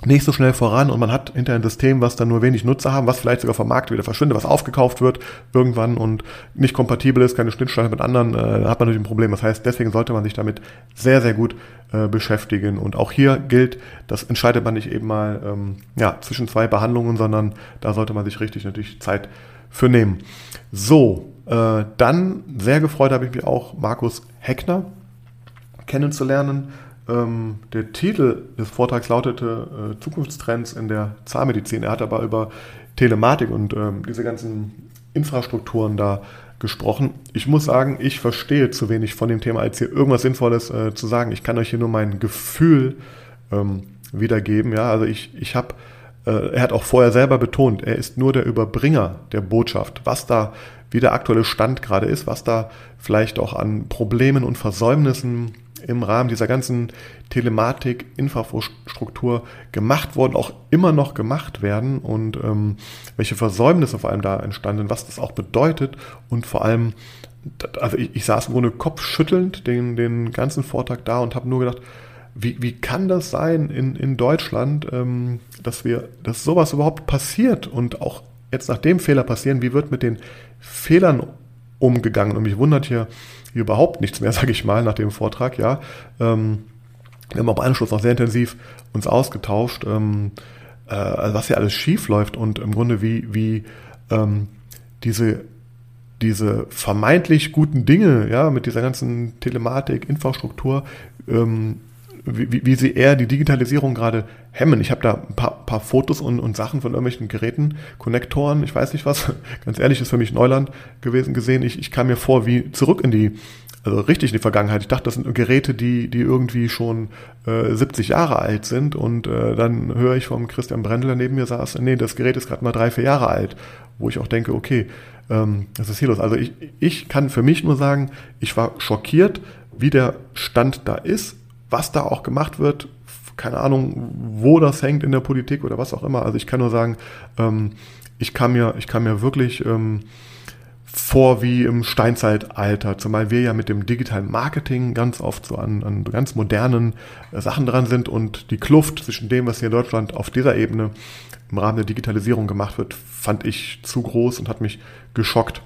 nicht 0.05 0.23
so 0.23 0.31
schnell 0.31 0.53
voran 0.53 0.89
und 0.89 0.99
man 0.99 1.11
hat 1.11 1.33
hinter 1.35 1.53
ein 1.53 1.63
System, 1.63 2.01
was 2.01 2.15
dann 2.15 2.27
nur 2.27 2.41
wenig 2.41 2.63
Nutzer 2.63 2.91
haben, 2.91 3.07
was 3.07 3.19
vielleicht 3.19 3.41
sogar 3.41 3.53
vom 3.53 3.67
Markt 3.67 3.91
wieder 3.91 4.03
verschwindet, 4.03 4.35
was 4.35 4.45
aufgekauft 4.45 5.01
wird 5.01 5.19
irgendwann 5.53 5.97
und 5.97 6.23
nicht 6.55 6.73
kompatibel 6.73 7.23
ist, 7.23 7.37
keine 7.37 7.51
Schnittstelle 7.51 7.89
mit 7.89 8.01
anderen, 8.01 8.33
äh, 8.33 8.37
hat 8.37 8.79
man 8.79 8.87
natürlich 8.87 8.99
ein 8.99 9.03
Problem. 9.03 9.31
Das 9.31 9.43
heißt, 9.43 9.65
deswegen 9.65 9.91
sollte 9.91 10.13
man 10.13 10.23
sich 10.23 10.33
damit 10.33 10.61
sehr, 10.95 11.21
sehr 11.21 11.33
gut 11.33 11.55
äh, 11.91 12.07
beschäftigen. 12.07 12.77
Und 12.77 12.95
auch 12.95 13.11
hier 13.11 13.37
gilt, 13.37 13.77
das 14.07 14.23
entscheidet 14.23 14.63
man 14.63 14.73
nicht 14.73 14.91
eben 14.91 15.07
mal 15.07 15.39
ähm, 15.45 15.75
ja, 15.95 16.17
zwischen 16.21 16.47
zwei 16.47 16.67
Behandlungen, 16.67 17.17
sondern 17.17 17.53
da 17.79 17.93
sollte 17.93 18.13
man 18.13 18.25
sich 18.25 18.39
richtig 18.39 18.65
natürlich 18.65 18.99
Zeit 19.01 19.29
für 19.69 19.87
nehmen. 19.87 20.19
So, 20.71 21.31
äh, 21.45 21.85
dann 21.97 22.43
sehr 22.57 22.79
gefreut 22.79 23.11
habe 23.11 23.25
ich 23.25 23.33
mich 23.35 23.43
auch, 23.43 23.77
Markus 23.77 24.23
Heckner 24.39 24.85
kennenzulernen. 25.85 26.69
Ähm, 27.12 27.55
der 27.74 27.91
Titel 27.91 28.43
des 28.57 28.70
Vortrags 28.70 29.09
lautete 29.09 29.95
äh, 29.95 29.99
Zukunftstrends 29.99 30.74
in 30.74 30.88
der 30.88 31.16
Zahnmedizin. 31.26 31.84
Er 31.84 31.91
hat 31.91 32.01
aber 32.01 32.22
über 32.22 32.49
Telematik 32.95 33.49
und 33.51 33.74
ähm, 33.74 34.03
diese 34.07 34.24
ganzen 34.24 34.89
Infrastrukturen 35.14 35.97
da 35.97 36.22
gesprochen. 36.59 37.16
Ich 37.34 37.47
muss 37.47 37.66
sagen, 37.66 37.97
ich 37.99 38.20
verstehe 38.20 38.70
zu 38.70 38.88
wenig 38.88 39.16
von 39.16 39.28
dem 39.28 39.41
Thema, 39.41 39.62
als 39.62 39.80
hier 39.80 39.91
irgendwas 39.91 40.22
Sinnvolles 40.22 40.70
äh, 40.70 40.93
zu 40.93 41.07
sagen. 41.07 41.32
Ich 41.32 41.43
kann 41.43 41.57
euch 41.57 41.70
hier 41.70 41.80
nur 41.80 41.89
mein 41.89 42.20
Gefühl 42.20 42.97
ähm, 43.51 43.84
wiedergeben. 44.14 44.72
Ja, 44.72 44.91
also 44.91 45.05
ich, 45.05 45.32
ich 45.36 45.55
habe, 45.55 45.70
äh, 46.26 46.53
er 46.53 46.62
hat 46.62 46.72
auch 46.72 46.84
vorher 46.84 47.12
selber 47.12 47.38
betont, 47.39 47.84
er 47.84 47.95
ist 47.95 48.18
nur 48.18 48.32
der 48.32 48.45
Überbringer 48.45 49.16
der 49.32 49.41
Botschaft. 49.41 50.01
Was 50.05 50.28
da 50.28 50.53
wie 50.91 50.99
der 50.99 51.14
aktuelle 51.14 51.45
Stand 51.45 51.82
gerade 51.82 52.05
ist, 52.05 52.28
was 52.28 52.43
da 52.43 52.70
vielleicht 52.97 53.39
auch 53.39 53.53
an 53.53 53.88
Problemen 53.88 54.43
und 54.43 54.57
Versäumnissen 54.57 55.53
im 55.88 56.03
Rahmen 56.03 56.29
dieser 56.29 56.47
ganzen 56.47 56.91
Telematik, 57.29 58.05
Infrastruktur 58.17 59.43
gemacht 59.71 60.15
worden, 60.15 60.36
auch 60.36 60.53
immer 60.69 60.91
noch 60.91 61.13
gemacht 61.13 61.61
werden 61.61 61.99
und 61.99 62.38
ähm, 62.38 62.77
welche 63.17 63.36
Versäumnisse 63.36 63.99
vor 63.99 64.09
allem 64.09 64.21
da 64.21 64.39
entstanden, 64.39 64.89
was 64.89 65.05
das 65.05 65.19
auch 65.19 65.32
bedeutet 65.32 65.97
und 66.29 66.45
vor 66.45 66.63
allem, 66.65 66.93
also 67.79 67.97
ich, 67.97 68.15
ich 68.15 68.25
saß 68.25 68.47
im 68.47 68.53
Grunde 68.53 68.71
kopfschüttelnd 68.71 69.67
den, 69.67 69.95
den 69.95 70.32
ganzen 70.32 70.63
Vortrag 70.63 71.05
da 71.05 71.19
und 71.19 71.36
habe 71.36 71.49
nur 71.49 71.59
gedacht, 71.59 71.82
wie, 72.34 72.61
wie 72.61 72.73
kann 72.73 73.07
das 73.07 73.29
sein 73.29 73.69
in, 73.69 73.95
in 73.95 74.17
Deutschland, 74.17 74.88
ähm, 74.91 75.39
dass 75.61 75.84
wir, 75.84 76.09
dass 76.23 76.43
sowas 76.43 76.73
überhaupt 76.73 77.05
passiert 77.05 77.67
und 77.67 78.01
auch 78.01 78.23
jetzt 78.51 78.69
nach 78.69 78.77
dem 78.77 78.99
Fehler 78.99 79.23
passieren, 79.23 79.61
wie 79.61 79.73
wird 79.73 79.91
mit 79.91 80.03
den 80.03 80.17
Fehlern 80.59 81.23
umgegangen? 81.79 82.38
Und 82.38 82.43
mich 82.43 82.57
wundert 82.57 82.86
hier 82.86 83.07
überhaupt 83.53 84.01
nichts 84.01 84.21
mehr, 84.21 84.31
sage 84.31 84.51
ich 84.51 84.65
mal, 84.65 84.83
nach 84.83 84.93
dem 84.93 85.11
Vortrag, 85.11 85.57
ja. 85.57 85.81
Ähm, 86.19 86.65
wir 87.33 87.39
haben 87.39 87.49
im 87.49 87.59
Anschluss 87.59 87.91
noch 87.91 88.01
sehr 88.01 88.11
intensiv 88.11 88.57
uns 88.93 89.07
ausgetauscht, 89.07 89.85
ähm, 89.85 90.31
äh, 90.87 90.95
also 90.95 91.33
was 91.33 91.47
hier 91.47 91.57
alles 91.57 91.73
schief 91.73 92.07
läuft 92.09 92.35
und 92.35 92.59
im 92.59 92.73
Grunde 92.73 93.01
wie, 93.01 93.33
wie 93.33 93.63
ähm, 94.09 94.49
diese, 95.03 95.45
diese 96.21 96.67
vermeintlich 96.69 97.51
guten 97.51 97.85
Dinge, 97.85 98.29
ja, 98.29 98.49
mit 98.49 98.65
dieser 98.65 98.81
ganzen 98.81 99.39
Telematik, 99.39 100.09
Infrastruktur, 100.09 100.83
ähm, 101.27 101.77
wie, 102.26 102.65
wie 102.65 102.76
sie 102.76 102.93
eher 102.93 103.15
die 103.15 103.28
Digitalisierung 103.28 103.93
gerade 103.93 104.26
hemmen. 104.51 104.82
Ich 104.82 104.91
habe 104.91 105.01
da 105.01 105.13
ein 105.28 105.36
paar, 105.36 105.65
paar 105.65 105.80
Fotos 105.80 106.22
und, 106.22 106.39
und 106.39 106.55
Sachen 106.55 106.82
von 106.82 106.93
irgendwelchen 106.93 107.28
Geräten, 107.28 107.76
Konnektoren, 107.97 108.63
ich 108.63 108.74
weiß 108.74 108.93
nicht 108.93 109.05
was, 109.05 109.32
ganz 109.65 109.80
ehrlich, 109.80 110.01
ist 110.01 110.09
für 110.09 110.17
mich 110.17 110.34
Neuland 110.34 110.72
gewesen 111.01 111.34
gesehen. 111.34 111.63
Ich, 111.63 111.80
ich 111.80 111.91
kam 111.91 112.07
mir 112.07 112.17
vor 112.17 112.45
wie 112.45 112.72
zurück 112.72 113.01
in 113.03 113.11
die, 113.11 113.32
also 113.84 113.99
richtig 114.01 114.32
in 114.32 114.38
die 114.38 114.41
Vergangenheit. 114.41 114.82
Ich 114.82 114.88
dachte, 114.88 115.05
das 115.05 115.15
sind 115.15 115.34
Geräte, 115.34 115.74
die, 115.74 116.09
die 116.09 116.22
irgendwie 116.22 116.69
schon 116.69 117.09
äh, 117.45 117.74
70 117.74 118.09
Jahre 118.09 118.39
alt 118.39 118.65
sind 118.65 118.95
und 118.95 119.28
äh, 119.28 119.55
dann 119.55 119.95
höre 119.95 120.15
ich 120.15 120.28
vom 120.28 120.47
Christian 120.47 120.84
Brendel, 120.84 121.09
der 121.09 121.15
neben 121.15 121.36
mir 121.36 121.45
saß, 121.45 121.80
nee, 121.80 121.95
das 121.95 122.15
Gerät 122.15 122.38
ist 122.38 122.47
gerade 122.47 122.63
mal 122.63 122.72
drei, 122.72 122.91
vier 122.91 123.05
Jahre 123.05 123.28
alt, 123.28 123.55
wo 123.97 124.09
ich 124.09 124.19
auch 124.19 124.28
denke, 124.28 124.53
okay, 124.53 124.88
ähm, 125.30 125.67
was 125.78 125.89
ist 125.89 125.99
hier 125.99 126.09
los? 126.09 126.19
Also 126.19 126.36
ich, 126.36 126.53
ich 126.80 127.07
kann 127.07 127.30
für 127.30 127.41
mich 127.41 127.63
nur 127.63 127.78
sagen, 127.78 128.11
ich 128.39 128.55
war 128.57 128.74
schockiert, 128.78 129.41
wie 129.78 129.89
der 129.89 130.15
Stand 130.34 130.82
da 130.86 130.95
ist 130.95 131.38
was 131.72 131.91
da 131.91 132.03
auch 132.03 132.22
gemacht 132.22 132.59
wird, 132.59 132.88
keine 133.38 133.57
Ahnung, 133.57 134.11
wo 134.13 134.59
das 134.59 134.84
hängt 134.84 135.03
in 135.03 135.11
der 135.11 135.19
Politik 135.19 135.63
oder 135.63 135.78
was 135.78 135.93
auch 135.93 136.03
immer. 136.03 136.24
Also 136.24 136.38
ich 136.38 136.45
kann 136.45 136.59
nur 136.59 136.69
sagen, 136.69 136.97
ähm, 137.38 137.72
ich 138.19 138.34
kann 138.34 138.53
mir, 138.53 138.76
ich 138.78 138.86
kann 138.86 139.03
mir 139.03 139.22
wirklich 139.22 139.65
ähm, 139.65 140.01
vor 140.86 141.41
wie 141.41 141.63
im 141.63 141.84
Steinzeitalter, 141.84 142.97
zumal 142.97 143.32
wir 143.32 143.41
ja 143.41 143.53
mit 143.53 143.69
dem 143.69 143.86
digitalen 143.86 144.30
Marketing 144.30 144.93
ganz 144.93 145.22
oft 145.22 145.45
so 145.45 145.55
an, 145.55 145.84
an 145.84 146.03
ganz 146.03 146.36
modernen 146.36 146.93
äh, 147.32 147.41
Sachen 147.41 147.65
dran 147.65 147.86
sind 147.86 148.09
und 148.09 148.51
die 148.51 148.57
Kluft 148.57 149.03
zwischen 149.03 149.30
dem, 149.30 149.47
was 149.47 149.59
hier 149.59 149.67
in 149.67 149.72
Deutschland 149.72 150.13
auf 150.13 150.30
dieser 150.30 150.55
Ebene 150.55 150.91
im 151.49 151.57
Rahmen 151.57 151.78
der 151.78 151.86
Digitalisierung 151.86 152.47
gemacht 152.47 152.78
wird, 152.78 152.93
fand 152.93 153.45
ich 153.45 153.80
zu 153.84 154.01
groß 154.01 154.39
und 154.39 154.49
hat 154.49 154.61
mich 154.61 154.80
geschockt. 155.13 155.61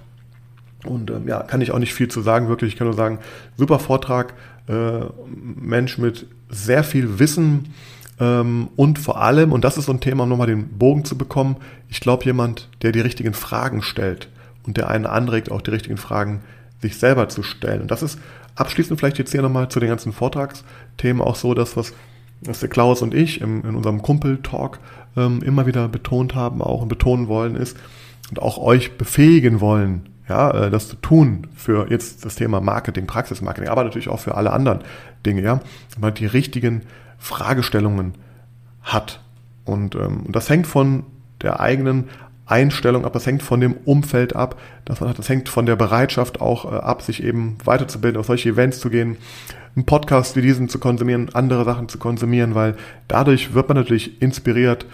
Und 0.86 1.10
ähm, 1.10 1.28
ja, 1.28 1.42
kann 1.42 1.62
ich 1.62 1.72
auch 1.72 1.80
nicht 1.80 1.94
viel 1.94 2.08
zu 2.08 2.22
sagen, 2.22 2.48
wirklich. 2.48 2.74
Ich 2.74 2.78
kann 2.78 2.88
nur 2.88 2.96
sagen, 2.96 3.20
super 3.58 3.80
Vortrag, 3.80 4.34
äh, 4.68 5.06
Mensch 5.56 5.98
mit 5.98 6.28
sehr 6.50 6.84
viel 6.84 7.20
Wissen 7.20 7.74
ähm, 8.20 8.70
und 8.76 9.00
vor 9.00 9.22
allem, 9.22 9.52
und 9.52 9.64
das 9.64 9.78
ist 9.78 9.86
so 9.86 9.92
ein 9.92 10.00
Thema, 10.00 10.24
um 10.24 10.30
nochmal 10.30 10.48
den 10.48 10.70
Bogen 10.78 11.06
zu 11.06 11.18
bekommen, 11.18 11.58
ich 11.90 12.00
glaube 12.00 12.26
jemand, 12.26 12.70
der 12.82 12.92
die 12.92 13.02
richtigen 13.02 13.34
Fragen 13.34 13.82
stellt 13.82 14.30
und 14.66 14.78
der 14.78 14.90
einen 14.90 15.06
anregt, 15.06 15.52
auch 15.52 15.62
die 15.62 15.72
richtigen 15.72 15.98
Fragen 15.98 16.42
sich 16.82 16.98
selber 16.98 17.30
zu 17.30 17.44
stellen. 17.44 17.82
Und 17.82 17.92
das 17.92 18.04
ist 18.04 18.20
abschließend 18.56 19.00
vielleicht 19.00 19.18
jetzt 19.18 19.32
hier 19.32 19.42
nochmal 19.42 19.70
zu 19.70 19.80
den 19.80 19.90
ganzen 19.90 20.14
Vortragsthemen 20.14 21.22
auch 21.22 21.36
so, 21.36 21.54
dass 21.54 21.76
was, 21.76 21.94
was 22.42 22.60
der 22.60 22.70
Klaus 22.70 23.02
und 23.02 23.14
ich 23.14 23.42
im, 23.42 23.64
in 23.66 23.76
unserem 23.76 24.02
Kumpel-Talk 24.02 24.80
ähm, 25.18 25.42
immer 25.42 25.66
wieder 25.66 25.88
betont 25.88 26.36
haben, 26.36 26.62
auch 26.62 26.82
und 26.82 26.88
betonen 26.88 27.28
wollen, 27.28 27.56
ist 27.56 27.78
und 28.30 28.42
auch 28.42 28.58
euch 28.58 28.98
befähigen 28.98 29.60
wollen, 29.60 30.10
ja, 30.28 30.52
äh, 30.52 30.70
das 30.70 30.88
zu 30.88 30.96
tun 30.98 31.48
für 31.56 31.90
jetzt 31.90 32.26
das 32.26 32.36
Thema 32.36 32.62
Marketing, 32.62 33.08
Praxismarketing, 33.08 33.70
aber 33.70 33.84
natürlich 33.84 34.10
auch 34.10 34.20
für 34.20 34.36
alle 34.36 34.52
anderen 34.52 34.80
Dinge, 35.26 35.42
ja, 35.42 35.60
man 36.00 36.14
die 36.14 36.26
richtigen 36.26 36.82
Fragestellungen 37.18 38.14
hat. 38.82 39.22
Und 39.66 39.96
ähm, 39.96 40.26
das 40.30 40.50
hängt 40.50 40.68
von 40.68 41.04
der 41.42 41.60
eigenen 41.60 42.06
Einstellung 42.46 43.06
ab, 43.06 43.14
das 43.14 43.26
hängt 43.26 43.42
von 43.42 43.60
dem 43.60 43.74
Umfeld 43.86 44.36
ab, 44.36 44.60
das, 44.86 45.00
das 45.00 45.30
hängt 45.30 45.50
von 45.50 45.66
der 45.66 45.76
Bereitschaft 45.76 46.42
auch 46.42 46.72
äh, 46.72 46.76
ab, 46.76 47.02
sich 47.02 47.24
eben 47.24 47.58
weiterzubilden, 47.64 48.20
auf 48.20 48.28
solche 48.28 48.50
Events 48.50 48.80
zu 48.80 48.90
gehen, 48.90 49.18
einen 49.76 49.86
Podcast 49.86 50.36
wie 50.36 50.42
diesen 50.42 50.70
zu 50.70 50.80
konsumieren, 50.80 51.30
andere 51.34 51.66
Sachen 51.66 51.90
zu 51.90 51.98
konsumieren, 51.98 52.56
weil 52.56 52.76
dadurch 53.08 53.54
wird 53.54 53.68
man 53.68 53.78
natürlich 53.78 54.22
inspiriert, 54.22 54.86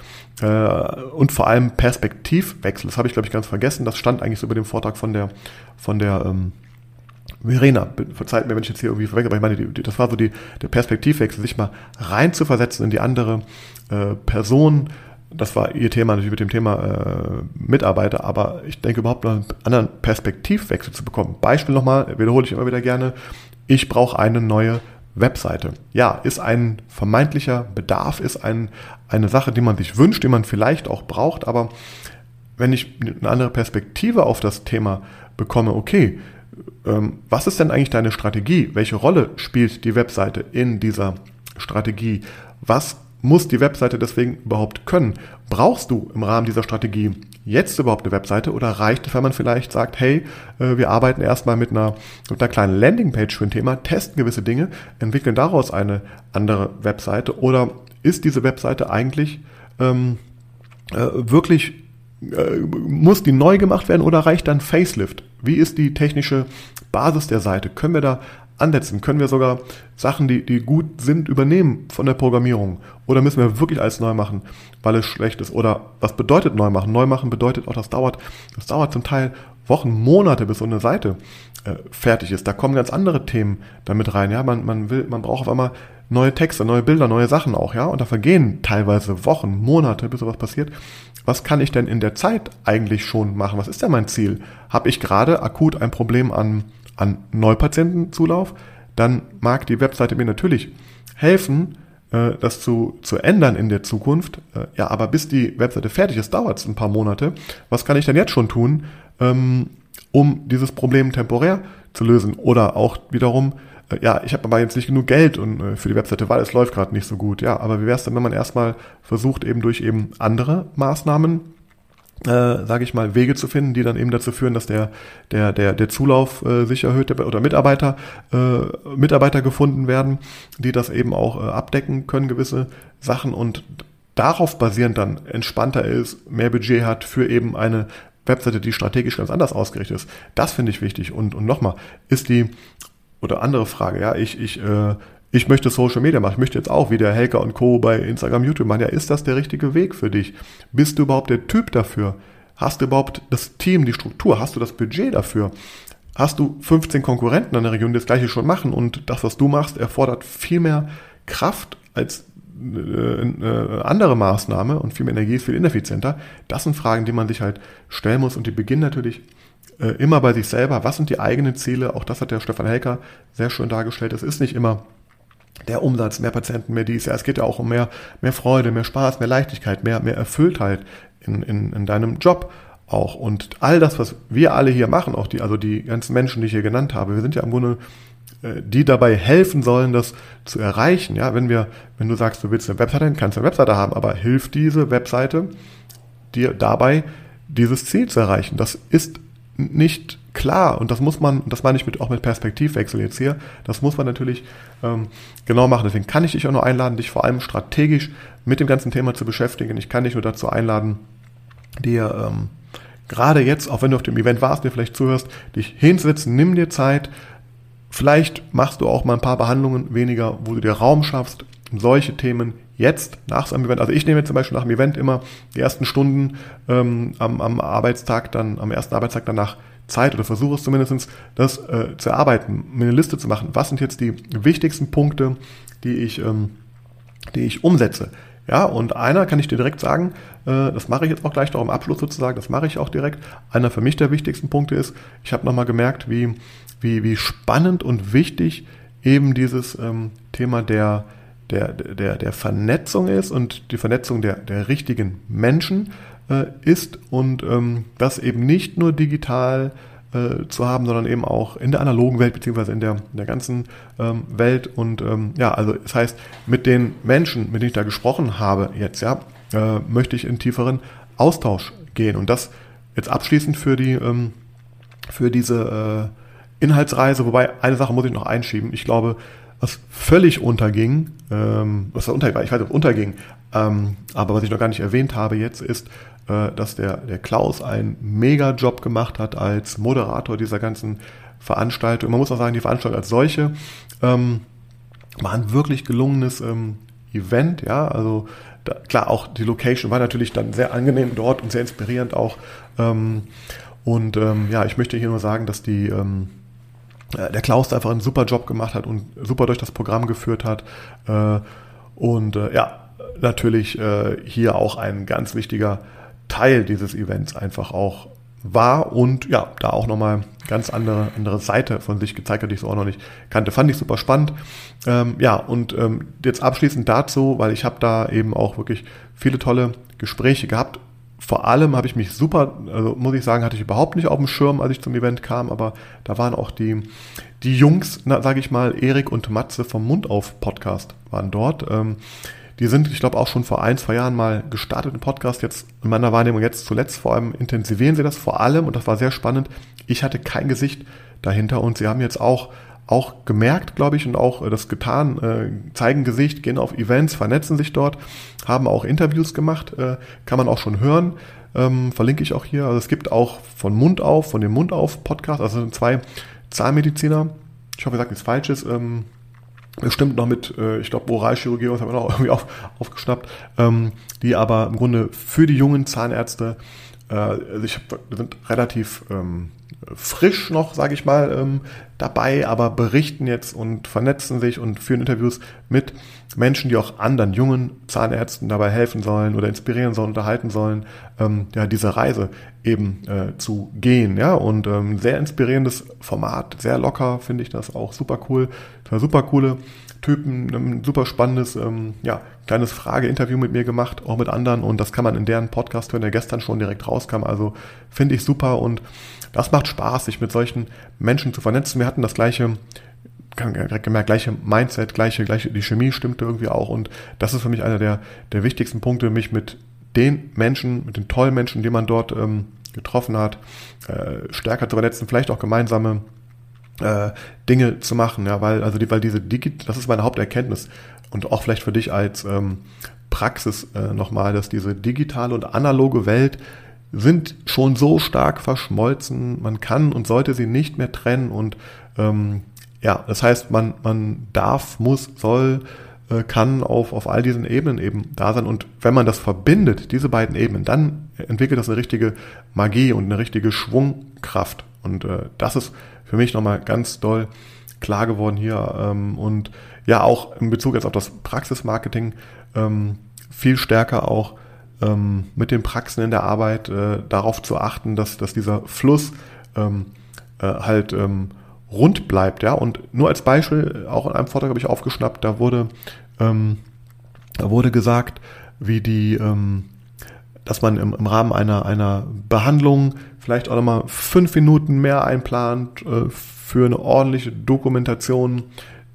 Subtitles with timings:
[1.13, 2.89] und vor allem Perspektivwechsel.
[2.89, 3.86] Das habe ich, glaube ich, ganz vergessen.
[3.86, 5.29] Das stand eigentlich so über dem Vortrag von der,
[5.77, 6.51] von der ähm,
[7.43, 7.88] Verena.
[8.13, 10.15] Verzeiht mir, wenn ich jetzt hier irgendwie verwechsel, aber ich meine, die, das war so
[10.15, 13.41] die, der Perspektivwechsel, sich mal rein zu versetzen in die andere
[13.89, 14.89] äh, Person.
[15.34, 19.32] Das war ihr Thema natürlich mit dem Thema äh, Mitarbeiter, aber ich denke überhaupt noch
[19.32, 21.36] einen anderen Perspektivwechsel zu bekommen.
[21.39, 23.13] Beispiel nochmal, wiederhole ich immer wieder gerne.
[23.67, 24.82] Ich brauche eine neue
[25.16, 25.74] Webseite.
[25.93, 28.70] Ja, ist ein vermeintlicher Bedarf, ist ein,
[29.07, 31.70] eine Sache, die man sich wünscht, die man vielleicht auch braucht, aber
[32.57, 35.01] wenn ich eine andere Perspektive auf das Thema
[35.36, 36.20] bekomme, okay,
[36.86, 38.70] ähm, was ist denn eigentlich deine Strategie?
[38.74, 41.16] Welche Rolle spielt die Webseite in dieser
[41.57, 42.22] Strategie?
[42.62, 45.16] Was muss die Webseite deswegen überhaupt können?
[45.49, 47.12] Brauchst du im Rahmen dieser Strategie
[47.45, 50.23] jetzt überhaupt eine Webseite oder reicht es, wenn man vielleicht sagt, hey,
[50.59, 51.95] äh, wir arbeiten erstmal mit einer,
[52.29, 54.69] mit einer kleinen Landingpage für ein Thema, testen gewisse Dinge,
[54.99, 56.01] entwickeln daraus eine
[56.33, 57.69] andere Webseite oder
[58.03, 59.39] ist diese Webseite eigentlich
[59.79, 60.17] ähm,
[60.91, 61.73] äh, wirklich,
[62.21, 65.23] äh, muss die neu gemacht werden oder reicht dann Facelift?
[65.41, 66.45] Wie ist die technische
[66.91, 67.69] Basis der Seite?
[67.69, 68.19] Können wir da
[68.62, 69.01] ansetzen?
[69.01, 69.59] Können wir sogar
[69.95, 72.80] Sachen, die, die gut sind, übernehmen von der Programmierung?
[73.05, 74.41] Oder müssen wir wirklich alles neu machen,
[74.84, 75.51] weil es schlecht ist?
[75.51, 76.91] Oder was bedeutet neu machen?
[76.91, 78.18] Neu machen bedeutet auch, das dauert,
[78.55, 79.34] das dauert zum Teil
[79.68, 81.18] Wochen, Monate, bis so eine Seite
[81.64, 82.47] äh, fertig ist.
[82.47, 84.32] Da kommen ganz andere Themen damit rein.
[84.32, 85.72] Ja, man, man will, man braucht auf einmal
[86.09, 87.86] neue Texte, neue Bilder, neue Sachen auch, ja.
[87.86, 90.72] Und da vergehen teilweise Wochen, Monate, bis sowas passiert.
[91.26, 93.59] Was kann ich denn in der Zeit eigentlich schon machen?
[93.59, 94.41] Was ist denn mein Ziel?
[94.70, 98.53] Habe ich gerade akut ein Problem an an Neupatientenzulauf,
[98.95, 100.69] dann mag die Webseite mir natürlich
[101.15, 101.77] helfen,
[102.11, 104.39] äh, das zu, zu ändern in der Zukunft.
[104.53, 107.33] Äh, ja, aber bis die Webseite fertig ist, dauert es ein paar Monate.
[107.69, 108.85] Was kann ich denn jetzt schon tun,
[109.19, 109.69] ähm,
[110.11, 111.61] um dieses Problem temporär
[111.93, 112.33] zu lösen?
[112.35, 113.53] Oder auch wiederum,
[113.89, 116.53] äh, ja, ich habe aber jetzt nicht genug Geld und, für die Webseite, weil es
[116.53, 117.41] läuft gerade nicht so gut.
[117.41, 121.41] Ja, aber wie wäre es denn, wenn man erstmal versucht, eben durch eben andere Maßnahmen
[122.26, 124.91] äh, sage ich mal, Wege zu finden, die dann eben dazu führen, dass der,
[125.32, 127.97] der, der, der Zulauf äh, sich erhöht oder Mitarbeiter,
[128.32, 130.19] äh, Mitarbeiter gefunden werden,
[130.59, 132.67] die das eben auch äh, abdecken können, gewisse
[132.99, 133.63] Sachen und
[134.15, 137.88] darauf basierend dann entspannter ist, mehr Budget hat für eben eine
[138.26, 140.09] Webseite, die strategisch ganz anders ausgerichtet ist.
[140.36, 141.11] Das finde ich wichtig.
[141.11, 141.76] Und, und nochmal,
[142.07, 142.51] ist die,
[143.19, 144.95] oder andere Frage, ja, ich, ich äh,
[145.32, 147.79] ich möchte Social Media machen, ich möchte jetzt auch wie der Helker und Co.
[147.79, 148.82] bei Instagram, YouTube machen.
[148.82, 150.34] Ja, ist das der richtige Weg für dich?
[150.71, 152.15] Bist du überhaupt der Typ dafür?
[152.57, 154.39] Hast du überhaupt das Team, die Struktur?
[154.39, 155.51] Hast du das Budget dafür?
[156.15, 159.38] Hast du 15 Konkurrenten in der Region, die das gleiche schon machen und das, was
[159.38, 160.89] du machst, erfordert viel mehr
[161.25, 162.25] Kraft als
[162.61, 166.19] äh, äh, andere Maßnahme und viel mehr Energie ist viel ineffizienter.
[166.49, 169.21] Das sind Fragen, die man sich halt stellen muss und die beginnen natürlich
[169.79, 170.84] äh, immer bei sich selber.
[170.84, 171.95] Was sind die eigenen Ziele?
[171.95, 172.99] Auch das hat der Stefan Helker
[173.32, 174.11] sehr schön dargestellt.
[174.13, 174.84] Es ist nicht immer
[175.68, 177.06] der Umsatz, mehr Patienten, mehr dies.
[177.06, 177.89] Ja, es geht ja auch um mehr,
[178.22, 180.82] mehr Freude, mehr Spaß, mehr Leichtigkeit, mehr, mehr Erfülltheit
[181.20, 182.52] in, in, in deinem Job
[182.88, 183.16] auch.
[183.16, 186.47] Und all das, was wir alle hier machen, auch die, also die ganzen Menschen, die
[186.47, 187.78] ich hier genannt habe, wir sind ja im Grunde
[188.41, 190.14] äh, die dabei helfen sollen, das
[190.45, 191.16] zu erreichen.
[191.16, 193.76] Ja, wenn wir, wenn du sagst, du willst eine Webseite, dann kannst du eine Webseite
[193.76, 195.49] haben, aber hilft diese Webseite
[196.34, 197.04] dir dabei,
[197.47, 198.58] dieses Ziel zu erreichen?
[198.58, 199.20] Das ist
[199.58, 203.36] nicht klar, und das muss man, das meine ich mit, auch mit Perspektivwechsel jetzt hier,
[203.63, 204.43] das muss man natürlich
[204.84, 205.07] ähm,
[205.45, 205.84] genau machen.
[205.86, 208.09] Deswegen kann ich dich auch nur einladen, dich vor allem strategisch
[208.45, 209.77] mit dem ganzen Thema zu beschäftigen.
[209.77, 210.99] Ich kann dich nur dazu einladen,
[211.79, 212.49] dir ähm,
[213.07, 216.55] gerade jetzt, auch wenn du auf dem Event warst, dir vielleicht zuhörst, dich hinsetzen, nimm
[216.55, 217.09] dir Zeit.
[217.89, 222.15] Vielleicht machst du auch mal ein paar Behandlungen weniger, wo du dir Raum schaffst, solche
[222.15, 225.21] Themen jetzt nach so einem Event, also ich nehme zum Beispiel nach dem Event immer
[225.55, 229.57] die ersten Stunden ähm, am, am Arbeitstag, dann am ersten Arbeitstag danach
[229.91, 233.49] Zeit oder versuche es zumindest, das äh, zu erarbeiten, mir eine Liste zu machen.
[233.53, 235.37] Was sind jetzt die wichtigsten Punkte,
[235.83, 236.51] die ich, ähm,
[237.35, 238.09] die ich umsetze?
[238.47, 240.13] Ja, und einer kann ich dir direkt sagen,
[240.45, 242.89] äh, das mache ich jetzt auch gleich noch im Abschluss sozusagen, das mache ich auch
[242.89, 243.19] direkt.
[243.51, 246.35] Einer für mich der wichtigsten Punkte ist, ich habe nochmal gemerkt, wie,
[246.79, 248.65] wie, wie spannend und wichtig
[249.03, 251.05] eben dieses ähm, Thema der,
[251.49, 255.91] der, der, der Vernetzung ist und die Vernetzung der, der richtigen Menschen
[256.32, 259.71] äh, ist und ähm, das eben nicht nur digital
[260.13, 263.25] äh, zu haben, sondern eben auch in der analogen Welt beziehungsweise in der, in der
[263.25, 263.65] ganzen
[263.99, 266.17] ähm, Welt und ähm, ja, also das heißt,
[266.47, 269.19] mit den Menschen, mit denen ich da gesprochen habe jetzt, ja,
[269.53, 270.79] äh, möchte ich in tieferen
[271.17, 272.49] Austausch gehen und das
[272.95, 274.34] jetzt abschließend für die ähm,
[275.09, 276.11] für diese
[276.61, 278.71] äh, Inhaltsreise, wobei eine Sache muss ich noch einschieben.
[278.71, 279.17] Ich glaube,
[279.62, 283.14] was völlig unterging, ähm, was unterging, ich weiß nicht, unterging,
[283.53, 285.88] ähm, aber was ich noch gar nicht erwähnt habe jetzt ist,
[286.28, 290.99] äh, dass der, der Klaus einen Mega-Job gemacht hat als Moderator dieser ganzen
[291.39, 292.12] Veranstaltung.
[292.12, 293.51] Man muss auch sagen, die Veranstaltung als solche
[294.01, 294.41] ähm,
[295.20, 296.78] war ein wirklich gelungenes ähm,
[297.14, 298.28] Event, ja, also
[298.64, 302.38] da, klar, auch die Location war natürlich dann sehr angenehm dort und sehr inspirierend auch.
[302.78, 303.24] Ähm,
[303.84, 306.40] und ähm, ja, ich möchte hier nur sagen, dass die ähm, äh,
[307.18, 310.64] der Klaus einfach einen super Job gemacht hat und super durch das Programm geführt hat.
[311.07, 311.39] Äh,
[311.95, 312.78] und äh, ja,
[313.20, 313.78] natürlich
[314.26, 315.80] hier auch ein ganz wichtiger
[316.28, 318.07] Teil dieses Events einfach auch
[318.43, 322.55] war und ja, da auch nochmal ganz andere, andere Seite von sich gezeigt hat, die
[322.55, 322.99] ich so auch noch nicht
[323.30, 323.51] kannte.
[323.51, 324.34] Fand ich super spannend.
[324.88, 328.84] Ähm, ja, und ähm, jetzt abschließend dazu, weil ich habe da eben auch wirklich
[329.14, 330.80] viele tolle Gespräche gehabt
[331.24, 334.17] vor allem habe ich mich super, also muss ich sagen, hatte ich überhaupt nicht auf
[334.17, 336.82] dem Schirm, als ich zum Event kam, aber da waren auch die,
[337.43, 341.69] die Jungs, sage ich mal, Erik und Matze vom Mund auf Podcast waren dort.
[341.69, 341.97] Ähm,
[342.59, 345.43] die sind, ich glaube, auch schon vor ein, zwei Jahren mal gestartet im Podcast.
[345.43, 348.88] Jetzt in meiner Wahrnehmung jetzt zuletzt vor allem intensivieren sie das vor allem und das
[348.88, 349.47] war sehr spannend.
[349.86, 350.86] Ich hatte kein Gesicht
[351.22, 352.49] dahinter und sie haben jetzt auch
[352.88, 357.15] auch gemerkt, glaube ich, und auch äh, das getan, äh, zeigen Gesicht, gehen auf Events,
[357.15, 357.97] vernetzen sich dort,
[358.45, 361.13] haben auch Interviews gemacht, äh, kann man auch schon hören,
[361.55, 362.65] ähm, verlinke ich auch hier.
[362.65, 366.01] Also es gibt auch von Mund auf, von dem Mund auf Podcast, also zwei
[366.49, 367.30] Zahnmediziner,
[367.77, 369.06] ich hoffe, ich sage nichts Falsches, ähm,
[369.80, 372.45] bestimmt noch mit, äh, ich glaube, Oralchirurgie, was haben wir noch irgendwie auf,
[372.80, 376.57] aufgeschnappt, ähm, die aber im Grunde für die jungen Zahnärzte,
[377.10, 379.51] äh, also ich hab, sind relativ ähm,
[379.95, 381.62] frisch noch, sage ich mal, ähm,
[381.98, 385.40] dabei, aber berichten jetzt und vernetzen sich und führen Interviews
[385.70, 385.94] mit
[386.36, 390.86] Menschen, die auch anderen jungen Zahnärzten dabei helfen sollen oder inspirieren sollen, unterhalten sollen,
[391.20, 392.30] ähm, ja, diese Reise
[392.64, 394.18] eben äh, zu gehen.
[394.18, 398.49] Ja, und ähm, sehr inspirierendes Format, sehr locker, finde ich das auch super cool.
[398.91, 399.58] Super coole
[400.02, 404.82] Typen, ein super spannendes, ähm, ja, kleines Frage-Interview mit mir gemacht, auch mit anderen und
[404.82, 407.24] das kann man in deren Podcast hören, der gestern schon direkt rauskam.
[407.24, 407.53] Also
[407.90, 408.82] finde ich super und
[409.32, 410.68] das macht Spaß, sich mit solchen
[410.99, 411.80] Menschen zu vernetzen.
[411.80, 412.58] Wir hatten das gleiche,
[413.36, 416.90] gemerkt, gleiche Mindset, gleiche, gleiche, die Chemie stimmte irgendwie auch und
[417.20, 418.02] das ist für mich einer der,
[418.32, 419.58] der wichtigsten Punkte, mich mit
[419.95, 423.38] den Menschen, mit den tollen Menschen, die man dort ähm, getroffen hat,
[423.88, 426.02] äh, stärker zu vernetzen, vielleicht auch gemeinsame
[426.80, 427.12] äh,
[427.49, 430.70] Dinge zu machen, ja, weil also die, weil diese Digit, das ist meine Haupterkenntnis
[431.10, 432.60] und auch vielleicht für dich als ähm,
[433.10, 436.38] Praxis äh, nochmal, dass diese digitale und analoge Welt
[436.91, 441.57] sind schon so stark verschmolzen, man kann und sollte sie nicht mehr trennen und
[441.97, 442.41] ähm,
[442.81, 445.61] ja, das heißt, man, man darf, muss, soll,
[446.09, 449.91] äh, kann auf, auf all diesen Ebenen eben da sein und wenn man das verbindet,
[449.91, 452.13] diese beiden Ebenen, dann entwickelt das eine richtige
[452.53, 455.72] Magie und eine richtige Schwungkraft und äh, das ist
[456.03, 457.27] für mich nochmal ganz doll
[457.80, 459.51] klar geworden hier ähm, und
[459.85, 462.13] ja auch in Bezug jetzt auf das Praxismarketing
[462.55, 462.97] ähm,
[463.30, 464.35] viel stärker auch
[464.82, 469.12] ähm, mit den Praxen in der Arbeit äh, darauf zu achten, dass, dass dieser Fluss
[469.56, 469.88] ähm,
[470.40, 471.30] äh, halt ähm,
[471.72, 472.44] rund bleibt.
[472.44, 472.53] Ja?
[472.53, 475.68] Und nur als Beispiel, auch in einem Vortrag habe ich aufgeschnappt, da wurde,
[476.20, 476.58] ähm,
[477.38, 478.22] da wurde gesagt,
[478.60, 479.66] wie die, ähm,
[480.45, 485.84] dass man im, im Rahmen einer, einer Behandlung vielleicht auch nochmal fünf Minuten mehr einplant
[485.84, 488.44] äh, für eine ordentliche Dokumentation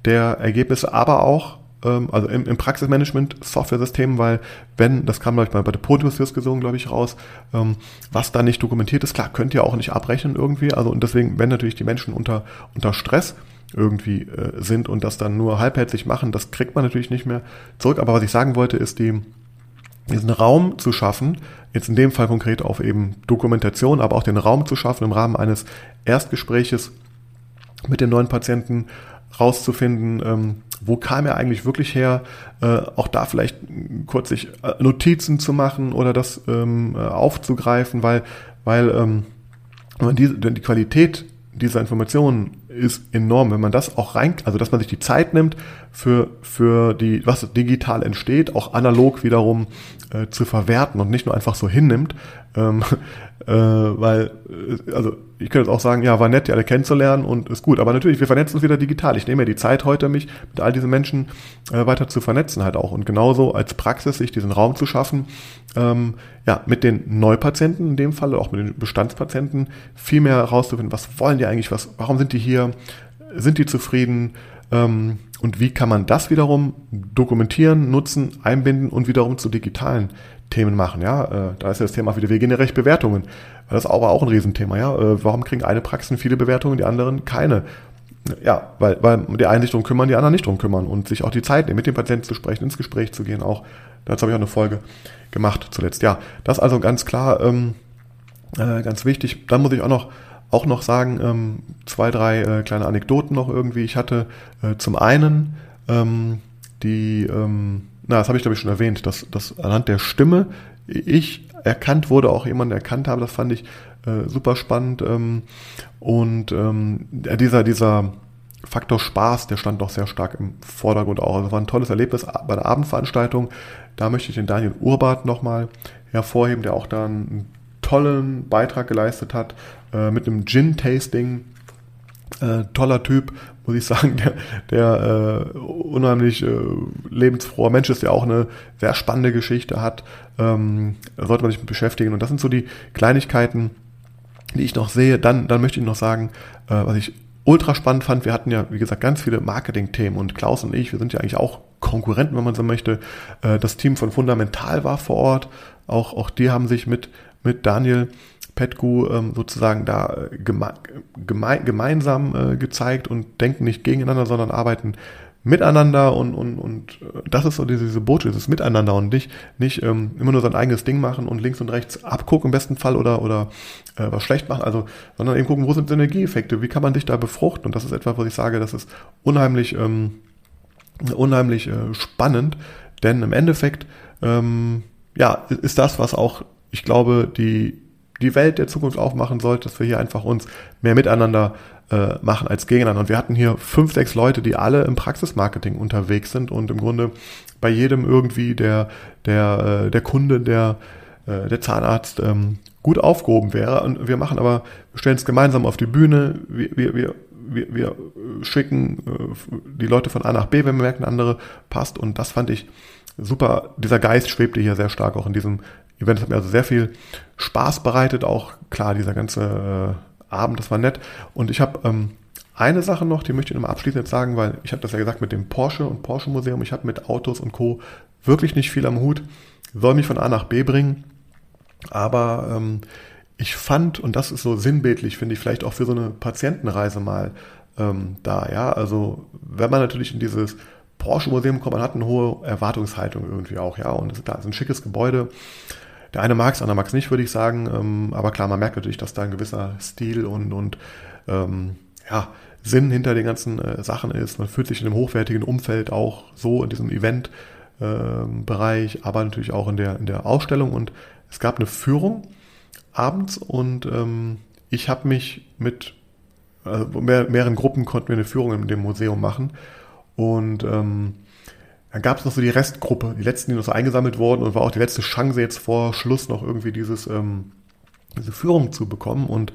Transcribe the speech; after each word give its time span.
der 0.05 0.37
Ergebnisse, 0.39 0.93
aber 0.93 1.23
auch 1.23 1.56
also 1.81 2.27
im, 2.27 2.45
im 2.45 2.57
Praxismanagement 2.57 3.35
Software-System, 3.43 4.17
weil 4.17 4.39
wenn, 4.77 5.05
das 5.05 5.19
kam 5.19 5.35
glaube 5.35 5.49
ich 5.49 5.63
bei 5.63 5.71
der 5.71 5.79
Podiumsdiskussion 5.79 6.59
glaube 6.59 6.75
ich 6.75 6.89
raus, 6.89 7.15
ähm, 7.53 7.75
was 8.11 8.31
da 8.31 8.41
nicht 8.41 8.63
dokumentiert 8.63 9.03
ist, 9.03 9.13
klar, 9.13 9.29
könnt 9.31 9.53
ihr 9.53 9.63
auch 9.63 9.75
nicht 9.75 9.91
abrechnen 9.91 10.35
irgendwie, 10.35 10.73
also 10.73 10.89
und 10.89 11.03
deswegen, 11.03 11.37
wenn 11.37 11.49
natürlich 11.49 11.75
die 11.75 11.83
Menschen 11.83 12.13
unter, 12.13 12.43
unter 12.73 12.93
Stress 12.93 13.35
irgendwie 13.75 14.23
äh, 14.23 14.53
sind 14.57 14.89
und 14.89 15.03
das 15.03 15.17
dann 15.17 15.37
nur 15.37 15.59
halbherzig 15.59 16.05
machen, 16.05 16.31
das 16.31 16.51
kriegt 16.51 16.73
man 16.73 16.83
natürlich 16.83 17.11
nicht 17.11 17.25
mehr 17.25 17.41
zurück, 17.77 17.99
aber 17.99 18.13
was 18.13 18.23
ich 18.23 18.31
sagen 18.31 18.55
wollte, 18.55 18.77
ist 18.77 18.97
die, 18.97 19.21
diesen 20.09 20.29
Raum 20.31 20.79
zu 20.79 20.91
schaffen, 20.91 21.37
jetzt 21.73 21.89
in 21.89 21.95
dem 21.95 22.11
Fall 22.11 22.27
konkret 22.27 22.63
auf 22.63 22.79
eben 22.79 23.15
Dokumentation, 23.27 24.01
aber 24.01 24.15
auch 24.15 24.23
den 24.23 24.37
Raum 24.37 24.65
zu 24.65 24.75
schaffen 24.75 25.03
im 25.03 25.11
Rahmen 25.11 25.35
eines 25.35 25.65
Erstgespräches 26.05 26.91
mit 27.87 28.01
dem 28.01 28.09
neuen 28.09 28.29
Patienten 28.29 28.87
rauszufinden, 29.39 30.21
ähm, 30.25 30.55
wo 30.81 30.97
kam 30.97 31.25
er 31.25 31.35
eigentlich 31.35 31.65
wirklich 31.65 31.95
her, 31.95 32.21
äh, 32.61 32.81
auch 32.95 33.07
da 33.07 33.25
vielleicht 33.25 33.57
kurz 34.05 34.29
sich 34.29 34.47
äh, 34.63 34.73
Notizen 34.79 35.39
zu 35.39 35.53
machen 35.53 35.93
oder 35.93 36.13
das 36.13 36.41
ähm, 36.47 36.95
äh, 36.95 36.99
aufzugreifen, 36.99 38.03
weil, 38.03 38.23
weil 38.63 38.89
ähm, 38.89 39.25
die, 40.15 40.39
die 40.39 40.61
Qualität 40.61 41.25
dieser 41.53 41.81
Informationen 41.81 42.57
ist 42.69 43.01
enorm, 43.11 43.51
wenn 43.51 43.61
man 43.61 43.71
das 43.71 43.97
auch 43.97 44.15
rein, 44.15 44.35
also 44.45 44.57
dass 44.57 44.71
man 44.71 44.79
sich 44.79 44.87
die 44.87 44.99
Zeit 44.99 45.33
nimmt 45.33 45.57
für, 45.97 46.27
für 46.43 46.93
die, 46.93 47.25
was 47.25 47.51
digital 47.53 48.03
entsteht, 48.03 48.55
auch 48.55 48.75
analog 48.75 49.23
wiederum 49.23 49.65
äh, 50.11 50.27
zu 50.29 50.45
verwerten 50.45 51.01
und 51.01 51.09
nicht 51.09 51.25
nur 51.25 51.33
einfach 51.33 51.55
so 51.55 51.67
hinnimmt, 51.67 52.13
ähm, 52.55 52.83
äh, 53.47 53.51
weil, 53.51 54.29
äh, 54.47 54.91
also 54.91 55.17
ich 55.39 55.49
könnte 55.49 55.67
jetzt 55.67 55.75
auch 55.75 55.79
sagen, 55.79 56.03
ja, 56.03 56.19
war 56.19 56.29
nett, 56.29 56.47
die 56.47 56.51
alle 56.51 56.63
kennenzulernen 56.63 57.25
und 57.25 57.49
ist 57.49 57.63
gut. 57.63 57.79
Aber 57.79 57.93
natürlich, 57.93 58.19
wir 58.19 58.27
vernetzen 58.27 58.57
uns 58.57 58.63
wieder 58.63 58.77
digital. 58.77 59.17
Ich 59.17 59.25
nehme 59.25 59.41
mir 59.41 59.45
die 59.47 59.55
Zeit 59.55 59.85
heute, 59.85 60.07
mich 60.07 60.27
mit 60.51 60.61
all 60.61 60.71
diesen 60.71 60.91
Menschen 60.91 61.29
äh, 61.71 61.87
weiter 61.87 62.07
zu 62.07 62.21
vernetzen 62.21 62.63
halt 62.63 62.77
auch. 62.77 62.91
Und 62.91 63.07
genauso 63.07 63.55
als 63.55 63.73
Praxis, 63.73 64.19
sich 64.19 64.31
diesen 64.31 64.51
Raum 64.51 64.75
zu 64.75 64.85
schaffen, 64.85 65.25
ähm, 65.75 66.13
ja, 66.45 66.61
mit 66.67 66.83
den 66.83 67.05
Neupatienten 67.07 67.87
in 67.87 67.95
dem 67.95 68.13
Fall, 68.13 68.35
auch 68.35 68.51
mit 68.51 68.61
den 68.61 68.77
Bestandspatienten, 68.77 69.69
viel 69.95 70.21
mehr 70.21 70.35
herauszufinden, 70.35 70.91
was 70.91 71.19
wollen 71.19 71.39
die 71.39 71.47
eigentlich, 71.47 71.71
was, 71.71 71.89
warum 71.97 72.19
sind 72.19 72.33
die 72.33 72.39
hier, 72.39 72.69
sind 73.35 73.57
die 73.57 73.65
zufrieden, 73.65 74.35
ähm, 74.71 75.19
und 75.39 75.59
wie 75.59 75.71
kann 75.71 75.89
man 75.89 76.05
das 76.05 76.29
wiederum 76.29 76.73
dokumentieren, 76.91 77.91
nutzen, 77.91 78.31
einbinden 78.43 78.89
und 78.89 79.07
wiederum 79.07 79.37
zu 79.37 79.49
digitalen 79.49 80.09
Themen 80.49 80.75
machen, 80.75 81.01
ja. 81.01 81.25
Äh, 81.25 81.53
da 81.59 81.71
ist 81.71 81.79
ja 81.79 81.85
das 81.85 81.91
Thema 81.91 82.15
wieder, 82.15 82.29
wir 82.29 82.39
gehen 82.39 82.51
ja 82.51 82.57
recht 82.57 82.73
Bewertungen. 82.73 83.23
Das 83.69 83.83
ist 83.83 83.89
aber 83.89 84.09
auch 84.09 84.23
ein 84.23 84.29
Riesenthema, 84.29 84.77
ja. 84.77 84.95
Äh, 84.95 85.23
warum 85.23 85.43
kriegen 85.43 85.63
eine 85.63 85.81
Praxen 85.81 86.17
viele 86.17 86.37
Bewertungen, 86.37 86.77
die 86.77 86.85
anderen 86.85 87.25
keine? 87.25 87.63
Ja, 88.43 88.73
weil, 88.79 88.97
weil 89.01 89.25
die 89.37 89.45
einen 89.45 89.61
sich 89.61 89.71
drum 89.71 89.83
kümmern, 89.83 90.07
die 90.07 90.15
anderen 90.15 90.33
nicht 90.33 90.45
drum 90.45 90.57
kümmern 90.57 90.85
und 90.85 91.07
sich 91.07 91.23
auch 91.23 91.31
die 91.31 91.41
Zeit 91.41 91.67
nehmen, 91.67 91.77
mit 91.77 91.87
dem 91.87 91.93
Patienten 91.93 92.25
zu 92.25 92.33
sprechen, 92.33 92.65
ins 92.65 92.77
Gespräch 92.77 93.13
zu 93.13 93.23
gehen 93.23 93.41
auch. 93.41 93.63
Dazu 94.05 94.23
habe 94.23 94.31
ich 94.31 94.35
auch 94.35 94.39
eine 94.39 94.47
Folge 94.47 94.79
gemacht 95.31 95.67
zuletzt. 95.71 96.01
Ja, 96.01 96.19
das 96.43 96.59
also 96.59 96.79
ganz 96.79 97.05
klar, 97.05 97.41
ähm, 97.41 97.75
äh, 98.57 98.81
ganz 98.81 99.05
wichtig. 99.05 99.47
Dann 99.47 99.61
muss 99.61 99.73
ich 99.73 99.81
auch 99.81 99.87
noch 99.87 100.09
auch 100.49 100.65
noch 100.65 100.81
sagen, 100.81 101.19
ähm, 101.21 101.59
zwei, 101.85 102.11
drei 102.11 102.41
äh, 102.41 102.63
kleine 102.63 102.85
Anekdoten 102.85 103.35
noch 103.35 103.49
irgendwie. 103.49 103.83
Ich 103.83 103.95
hatte 103.95 104.27
äh, 104.61 104.75
zum 104.77 104.95
einen 104.95 105.55
ähm, 105.87 106.39
die 106.83 107.25
ähm, 107.25 107.87
na, 108.07 108.17
das 108.17 108.29
habe 108.29 108.37
ich 108.37 108.43
glaube 108.43 108.53
ich 108.53 108.61
schon 108.61 108.71
erwähnt, 108.71 109.05
dass, 109.05 109.27
dass 109.29 109.59
anhand 109.59 109.87
der 109.87 109.99
Stimme 109.99 110.47
ich 110.87 111.45
erkannt 111.63 112.09
wurde, 112.09 112.29
auch 112.29 112.45
jemand 112.45 112.71
erkannt 112.71 113.07
habe, 113.07 113.21
das 113.21 113.31
fand 113.31 113.51
ich 113.51 113.63
äh, 114.05 114.27
super 114.27 114.55
spannend. 114.55 115.01
Ähm, 115.01 115.43
und 115.99 116.51
ähm, 116.53 117.07
dieser, 117.11 117.63
dieser 117.63 118.13
Faktor 118.63 118.99
Spaß, 118.99 119.47
der 119.47 119.57
stand 119.57 119.81
doch 119.81 119.89
sehr 119.89 120.07
stark 120.07 120.37
im 120.39 120.53
Vordergrund 120.61 121.19
auch. 121.19 121.35
Also 121.35 121.51
war 121.51 121.59
ein 121.59 121.67
tolles 121.67 121.89
Erlebnis 121.89 122.25
bei 122.47 122.55
der 122.55 122.65
Abendveranstaltung. 122.65 123.49
Da 123.97 124.09
möchte 124.09 124.29
ich 124.29 124.35
den 124.35 124.45
Daniel 124.45 124.73
Urbart 124.79 125.25
nochmal 125.25 125.67
hervorheben, 126.11 126.63
der 126.63 126.73
auch 126.73 126.87
da 126.87 127.05
einen 127.05 127.51
tollen 127.81 128.47
Beitrag 128.47 128.87
geleistet 128.87 129.33
hat 129.33 129.55
äh, 129.93 130.11
mit 130.11 130.27
einem 130.27 130.45
Gin-Tasting. 130.45 131.45
Äh, 132.41 132.65
toller 132.73 133.03
Typ, 133.03 133.31
muss 133.65 133.75
ich 133.75 133.85
sagen, 133.85 134.17
der, 134.17 134.33
der 134.69 135.53
äh, 135.55 135.57
unheimlich 135.57 136.43
äh, 136.43 136.59
lebensfroher 137.09 137.69
Mensch 137.69 137.89
ist, 137.89 138.03
der 138.03 138.11
auch 138.11 138.23
eine 138.23 138.47
sehr 138.79 138.93
spannende 138.93 139.31
Geschichte 139.31 139.81
hat. 139.81 140.03
Ähm, 140.37 140.97
sollte 141.17 141.43
man 141.43 141.51
sich 141.51 141.59
mit 141.59 141.67
beschäftigen. 141.67 142.13
Und 142.13 142.21
das 142.21 142.29
sind 142.29 142.39
so 142.39 142.49
die 142.49 142.67
Kleinigkeiten, 142.93 143.71
die 144.55 144.63
ich 144.63 144.75
noch 144.75 144.89
sehe. 144.89 145.19
Dann, 145.19 145.47
dann 145.47 145.61
möchte 145.61 145.79
ich 145.79 145.85
noch 145.85 145.95
sagen, 145.95 146.29
äh, 146.67 146.75
was 146.85 146.97
ich 146.97 147.13
ultra 147.47 147.73
spannend 147.73 148.03
fand, 148.03 148.25
wir 148.25 148.33
hatten 148.33 148.51
ja, 148.51 148.67
wie 148.69 148.77
gesagt, 148.77 148.99
ganz 148.99 149.21
viele 149.21 149.39
Marketing-Themen 149.39 150.17
und 150.17 150.35
Klaus 150.35 150.65
und 150.65 150.75
ich, 150.75 150.91
wir 150.91 150.99
sind 150.99 151.13
ja 151.13 151.21
eigentlich 151.21 151.37
auch 151.37 151.61
Konkurrenten, 151.79 152.35
wenn 152.35 152.43
man 152.43 152.55
so 152.55 152.63
möchte. 152.63 152.99
Äh, 153.41 153.57
das 153.57 153.77
Team 153.77 153.95
von 153.95 154.11
Fundamental 154.11 154.83
war 154.83 154.97
vor 154.97 155.15
Ort. 155.15 155.49
Auch, 155.87 156.13
auch 156.13 156.29
die 156.29 156.49
haben 156.51 156.67
sich 156.67 156.87
mit, 156.87 157.09
mit 157.43 157.65
Daniel 157.65 158.09
Petku 158.57 159.07
ähm, 159.07 159.31
sozusagen 159.33 159.85
da 159.85 160.27
geme 160.43 160.73
geme 161.25 161.61
gemeinsam 161.63 162.35
äh, 162.35 162.57
gezeigt 162.57 163.07
und 163.07 163.39
denken 163.39 163.63
nicht 163.63 163.85
gegeneinander, 163.85 164.25
sondern 164.25 164.51
arbeiten 164.51 164.95
miteinander 165.47 166.13
und, 166.13 166.33
und, 166.35 166.59
und 166.59 167.01
äh, 167.01 167.21
das 167.29 167.45
ist 167.45 167.55
so 167.55 167.63
diese, 167.63 167.85
diese 167.85 168.01
Botschaft, 168.01 168.35
dieses 168.35 168.49
Miteinander 168.49 168.93
und 168.95 169.13
nicht, 169.13 169.31
nicht 169.57 169.81
ähm, 169.81 170.11
immer 170.19 170.33
nur 170.33 170.41
sein 170.41 170.55
eigenes 170.55 170.83
Ding 170.83 170.99
machen 170.99 171.27
und 171.27 171.39
links 171.41 171.61
und 171.61 171.69
rechts 171.71 172.03
abgucken 172.03 172.49
im 172.49 172.51
besten 172.51 172.75
Fall 172.75 172.95
oder, 172.97 173.21
oder 173.21 173.49
äh, 173.95 174.07
was 174.11 174.23
schlecht 174.23 174.49
machen, 174.49 174.63
also, 174.63 174.85
sondern 175.15 175.37
eben 175.37 175.47
gucken, 175.47 175.65
wo 175.65 175.73
sind 175.73 175.87
Synergieeffekte, 175.87 176.61
wie 176.61 176.67
kann 176.67 176.83
man 176.83 176.93
dich 176.93 177.05
da 177.05 177.15
befruchten? 177.15 177.65
Und 177.65 177.75
das 177.75 177.85
ist 177.85 177.93
etwas, 177.93 178.17
was 178.17 178.27
ich 178.27 178.33
sage, 178.33 178.59
das 178.59 178.73
ist 178.73 178.89
unheimlich, 179.23 179.73
ähm, 179.75 180.15
unheimlich 181.15 181.67
äh, 181.67 181.93
spannend, 181.93 182.57
denn 183.03 183.21
im 183.21 183.31
Endeffekt, 183.31 183.85
ähm, 184.21 184.83
ja, 185.15 185.45
ist 185.61 185.77
das, 185.77 185.97
was 185.97 186.13
auch, 186.13 186.43
ich 186.71 186.83
glaube, 186.83 187.31
die, 187.35 187.79
die 188.21 188.35
Welt 188.35 188.57
der 188.57 188.67
Zukunft 188.67 188.97
aufmachen 188.97 189.39
sollte, 189.39 189.69
dass 189.69 189.79
wir 189.79 189.87
hier 189.87 189.99
einfach 189.99 190.23
uns 190.23 190.47
mehr 190.81 190.95
miteinander 190.95 191.55
äh, 191.89 192.15
machen 192.21 192.47
als 192.47 192.67
gegeneinander. 192.67 193.01
Und 193.01 193.09
wir 193.09 193.17
hatten 193.17 193.35
hier 193.35 193.57
fünf, 193.57 193.93
sechs 193.93 194.15
Leute, 194.15 194.41
die 194.41 194.55
alle 194.55 194.83
im 194.83 194.95
Praxismarketing 194.95 195.75
unterwegs 195.75 196.31
sind 196.31 196.51
und 196.51 196.69
im 196.71 196.77
Grunde 196.77 197.11
bei 197.61 197.69
jedem 197.69 198.05
irgendwie 198.05 198.55
der, 198.55 198.89
der, 199.25 199.85
äh, 199.85 199.91
der 199.91 200.01
Kunde, 200.01 200.39
der, 200.39 200.77
äh, 201.25 201.47
der 201.47 201.61
Zahnarzt 201.61 202.19
ähm, 202.19 202.59
gut 202.83 202.97
aufgehoben 202.97 203.53
wäre. 203.53 203.83
Und 203.83 204.07
wir 204.07 204.17
machen 204.17 204.39
aber, 204.39 204.63
wir 204.91 204.99
stellen 204.99 205.17
es 205.17 205.25
gemeinsam 205.25 205.65
auf 205.65 205.77
die 205.77 205.85
Bühne, 205.85 206.39
wir, 206.47 206.69
wir, 206.75 206.93
wir, 206.93 207.15
wir, 207.49 207.73
wir 207.73 207.95
schicken 208.41 209.03
äh, 209.07 209.55
die 209.79 209.87
Leute 209.87 210.09
von 210.09 210.23
A 210.23 210.33
nach 210.33 210.47
B, 210.47 210.65
wenn 210.65 210.75
wir 210.75 210.83
merken, 210.83 211.03
andere 211.03 211.37
passt. 211.69 211.97
Und 211.97 212.19
das 212.19 212.31
fand 212.31 212.49
ich 212.49 212.67
super. 213.17 213.75
Dieser 213.77 213.99
Geist 213.99 214.29
schwebte 214.29 214.59
hier 214.59 214.75
sehr 214.75 214.89
stark 214.89 215.15
auch 215.15 215.27
in 215.27 215.33
diesem 215.33 215.59
Event. 215.99 216.21
Hat 216.21 216.29
mir 216.29 216.35
also 216.35 216.49
sehr 216.49 216.63
viel 216.63 216.93
Spaß 217.37 217.83
bereitet. 217.83 218.23
Auch 218.23 218.53
klar, 218.69 218.93
dieser 218.93 219.13
ganze 219.13 219.95
äh, 220.29 220.33
Abend, 220.33 220.59
das 220.59 220.71
war 220.71 220.77
nett. 220.77 220.99
Und 221.33 221.49
ich 221.51 221.61
habe 221.61 221.79
ähm, 221.83 222.11
eine 222.57 222.81
Sache 222.81 223.05
noch, 223.05 223.23
die 223.23 223.33
möchte 223.33 223.51
ich 223.51 223.55
nochmal 223.55 223.71
abschließend 223.71 224.03
jetzt 224.03 224.09
sagen, 224.09 224.35
weil 224.35 224.57
ich 224.63 224.71
habe 224.71 224.81
das 224.81 224.91
ja 224.91 224.97
gesagt 224.97 225.21
mit 225.21 225.31
dem 225.31 225.47
Porsche 225.47 225.85
und 225.85 226.01
Porsche 226.01 226.31
Museum, 226.31 226.61
ich 226.63 226.71
habe 226.71 226.87
mit 226.87 227.07
Autos 227.07 227.39
und 227.39 227.51
Co. 227.51 227.79
wirklich 228.23 228.55
nicht 228.55 228.71
viel 228.71 228.87
am 228.87 228.99
Hut, 228.99 229.21
soll 229.75 229.93
mich 229.93 230.07
von 230.07 230.17
A 230.17 230.27
nach 230.27 230.45
B 230.45 230.63
bringen, 230.63 231.03
aber 231.91 232.51
ähm, 232.51 232.81
ich 233.37 233.55
fand, 233.55 233.99
und 233.99 234.15
das 234.15 234.31
ist 234.31 234.41
so 234.41 234.55
sinnbildlich, 234.55 235.17
finde 235.17 235.33
ich, 235.33 235.39
vielleicht 235.39 235.63
auch 235.63 235.73
für 235.73 235.85
so 235.85 235.91
eine 235.91 236.09
Patientenreise 236.09 236.99
mal 236.99 237.31
ähm, 237.77 238.15
da, 238.23 238.49
ja, 238.51 238.71
also 238.71 239.27
wenn 239.33 239.69
man 239.69 239.79
natürlich 239.79 240.11
in 240.11 240.19
dieses 240.19 240.57
Porsche 240.97 241.29
Museum 241.29 241.59
kommt, 241.59 241.75
man 241.75 241.83
hat 241.83 241.93
eine 241.93 242.07
hohe 242.07 242.43
Erwartungshaltung 242.43 243.23
irgendwie 243.29 243.59
auch, 243.59 243.77
ja, 243.77 243.91
und 243.91 244.11
es 244.11 244.17
ist, 244.17 244.27
da 244.27 244.33
ein 244.33 244.53
schickes 244.53 244.81
Gebäude, 244.81 245.29
der 246.17 246.23
eine 246.23 246.33
mag 246.33 246.53
es, 246.53 246.57
der 246.57 246.65
andere 246.65 246.77
mag 246.77 246.87
es 246.87 246.93
nicht, 246.93 247.11
würde 247.11 247.21
ich 247.21 247.29
sagen. 247.29 247.69
Ähm, 247.71 248.11
aber 248.11 248.31
klar, 248.31 248.47
man 248.47 248.57
merkt 248.57 248.75
natürlich, 248.75 248.97
dass 248.97 249.13
da 249.13 249.21
ein 249.21 249.29
gewisser 249.29 249.75
Stil 249.79 250.25
und, 250.25 250.51
und 250.51 250.79
ähm, 251.27 251.75
ja, 252.09 252.29
Sinn 252.63 252.89
hinter 252.89 253.13
den 253.13 253.23
ganzen 253.23 253.59
äh, 253.59 253.83
Sachen 253.83 254.09
ist. 254.09 254.39
Man 254.39 254.47
fühlt 254.47 254.65
sich 254.65 254.81
in 254.81 254.87
einem 254.87 254.95
hochwertigen 254.95 255.43
Umfeld 255.43 255.91
auch 255.91 256.23
so 256.33 256.63
in 256.63 256.71
diesem 256.71 256.89
Event-Bereich, 256.89 258.95
ähm, 258.95 259.01
aber 259.03 259.23
natürlich 259.23 259.53
auch 259.53 259.67
in 259.67 259.77
der, 259.77 259.99
in 259.99 260.07
der 260.07 260.25
Ausstellung. 260.25 260.73
Und 260.73 260.91
es 261.29 261.39
gab 261.39 261.57
eine 261.57 261.67
Führung 261.67 262.23
abends 262.93 263.37
und 263.37 263.85
ähm, 263.85 264.37
ich 264.71 264.89
habe 264.89 265.07
mich 265.07 265.45
mit 265.59 265.93
also 266.63 266.99
mehr, 266.99 267.29
mehreren 267.29 267.53
Gruppen 267.53 267.85
konnten 267.85 268.07
wir 268.07 268.15
eine 268.15 268.25
Führung 268.25 268.53
in 268.53 268.67
dem 268.67 268.81
Museum 268.81 269.21
machen. 269.21 269.51
Und 270.15 270.63
ähm, 270.63 271.13
dann 271.91 272.01
gab 272.01 272.19
es 272.19 272.25
noch 272.25 272.31
so 272.31 272.41
die 272.41 272.49
Restgruppe, 272.49 273.15
die 273.17 273.23
letzten, 273.23 273.51
die 273.51 273.57
noch 273.57 273.63
so 273.63 273.71
eingesammelt 273.71 274.17
wurden 274.17 274.43
und 274.43 274.55
war 274.55 274.61
auch 274.61 274.71
die 274.71 274.79
letzte 274.79 275.01
Chance 275.01 275.39
jetzt 275.39 275.57
vor 275.57 275.93
Schluss 275.93 276.27
noch 276.27 276.43
irgendwie 276.43 276.71
dieses, 276.71 277.07
ähm, 277.07 277.51
diese 278.17 278.31
Führung 278.31 278.71
zu 278.71 278.87
bekommen. 278.87 279.27
Und 279.27 279.53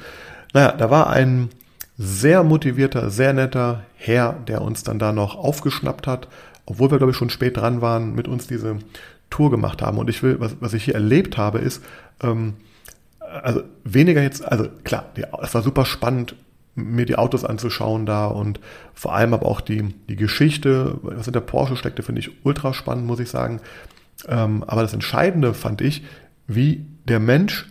naja, 0.55 0.73
da 0.73 0.91
war 0.91 1.11
ein 1.11 1.51
sehr 1.99 2.43
motivierter, 2.43 3.11
sehr 3.11 3.33
netter 3.33 3.85
Herr, 3.97 4.33
der 4.33 4.63
uns 4.63 4.83
dann 4.83 4.99
da 4.99 5.13
noch 5.13 5.37
aufgeschnappt 5.37 6.07
hat, 6.07 6.29
obwohl 6.65 6.91
wir, 6.91 6.99
glaube 6.99 7.11
ich, 7.11 7.17
schon 7.17 7.31
spät 7.31 7.57
dran 7.57 7.81
waren, 7.83 8.15
mit 8.15 8.29
uns 8.29 8.47
diese 8.47 8.79
Tour 9.31 9.51
gemacht 9.51 9.83
haben. 9.83 9.99
Und 9.99 10.09
ich 10.09 10.23
will, 10.23 10.41
was, 10.41 10.57
was 10.61 10.73
ich 10.75 10.85
hier 10.85 10.95
erlebt 10.95 11.37
habe, 11.37 11.59
ist, 11.59 11.83
ähm, 12.23 12.55
also 13.21 13.63
weniger 13.85 14.23
jetzt, 14.23 14.45
also 14.45 14.69
klar, 14.85 15.07
es 15.43 15.55
war 15.55 15.63
super 15.63 15.85
spannend, 15.85 16.35
mir 16.75 17.05
die 17.07 17.17
Autos 17.17 17.45
anzuschauen 17.45 18.07
da 18.07 18.27
und 18.27 18.61
vor 18.95 19.15
allem 19.15 19.35
aber 19.35 19.47
auch 19.47 19.61
die, 19.61 19.95
die 20.09 20.17
Geschichte, 20.17 20.99
was 21.03 21.27
in 21.27 21.33
der 21.33 21.41
Porsche 21.41 21.77
steckte, 21.77 22.03
finde 22.03 22.21
ich 22.21 22.31
ultra 22.45 22.73
spannend, 22.73 23.07
muss 23.07 23.21
ich 23.21 23.29
sagen. 23.29 23.61
Ähm, 24.27 24.65
aber 24.67 24.83
das 24.83 24.95
Entscheidende 24.95 25.55
fand 25.55 25.81
ich, 25.81 26.05
wie 26.47 26.87
der 27.05 27.21
Mensch 27.21 27.67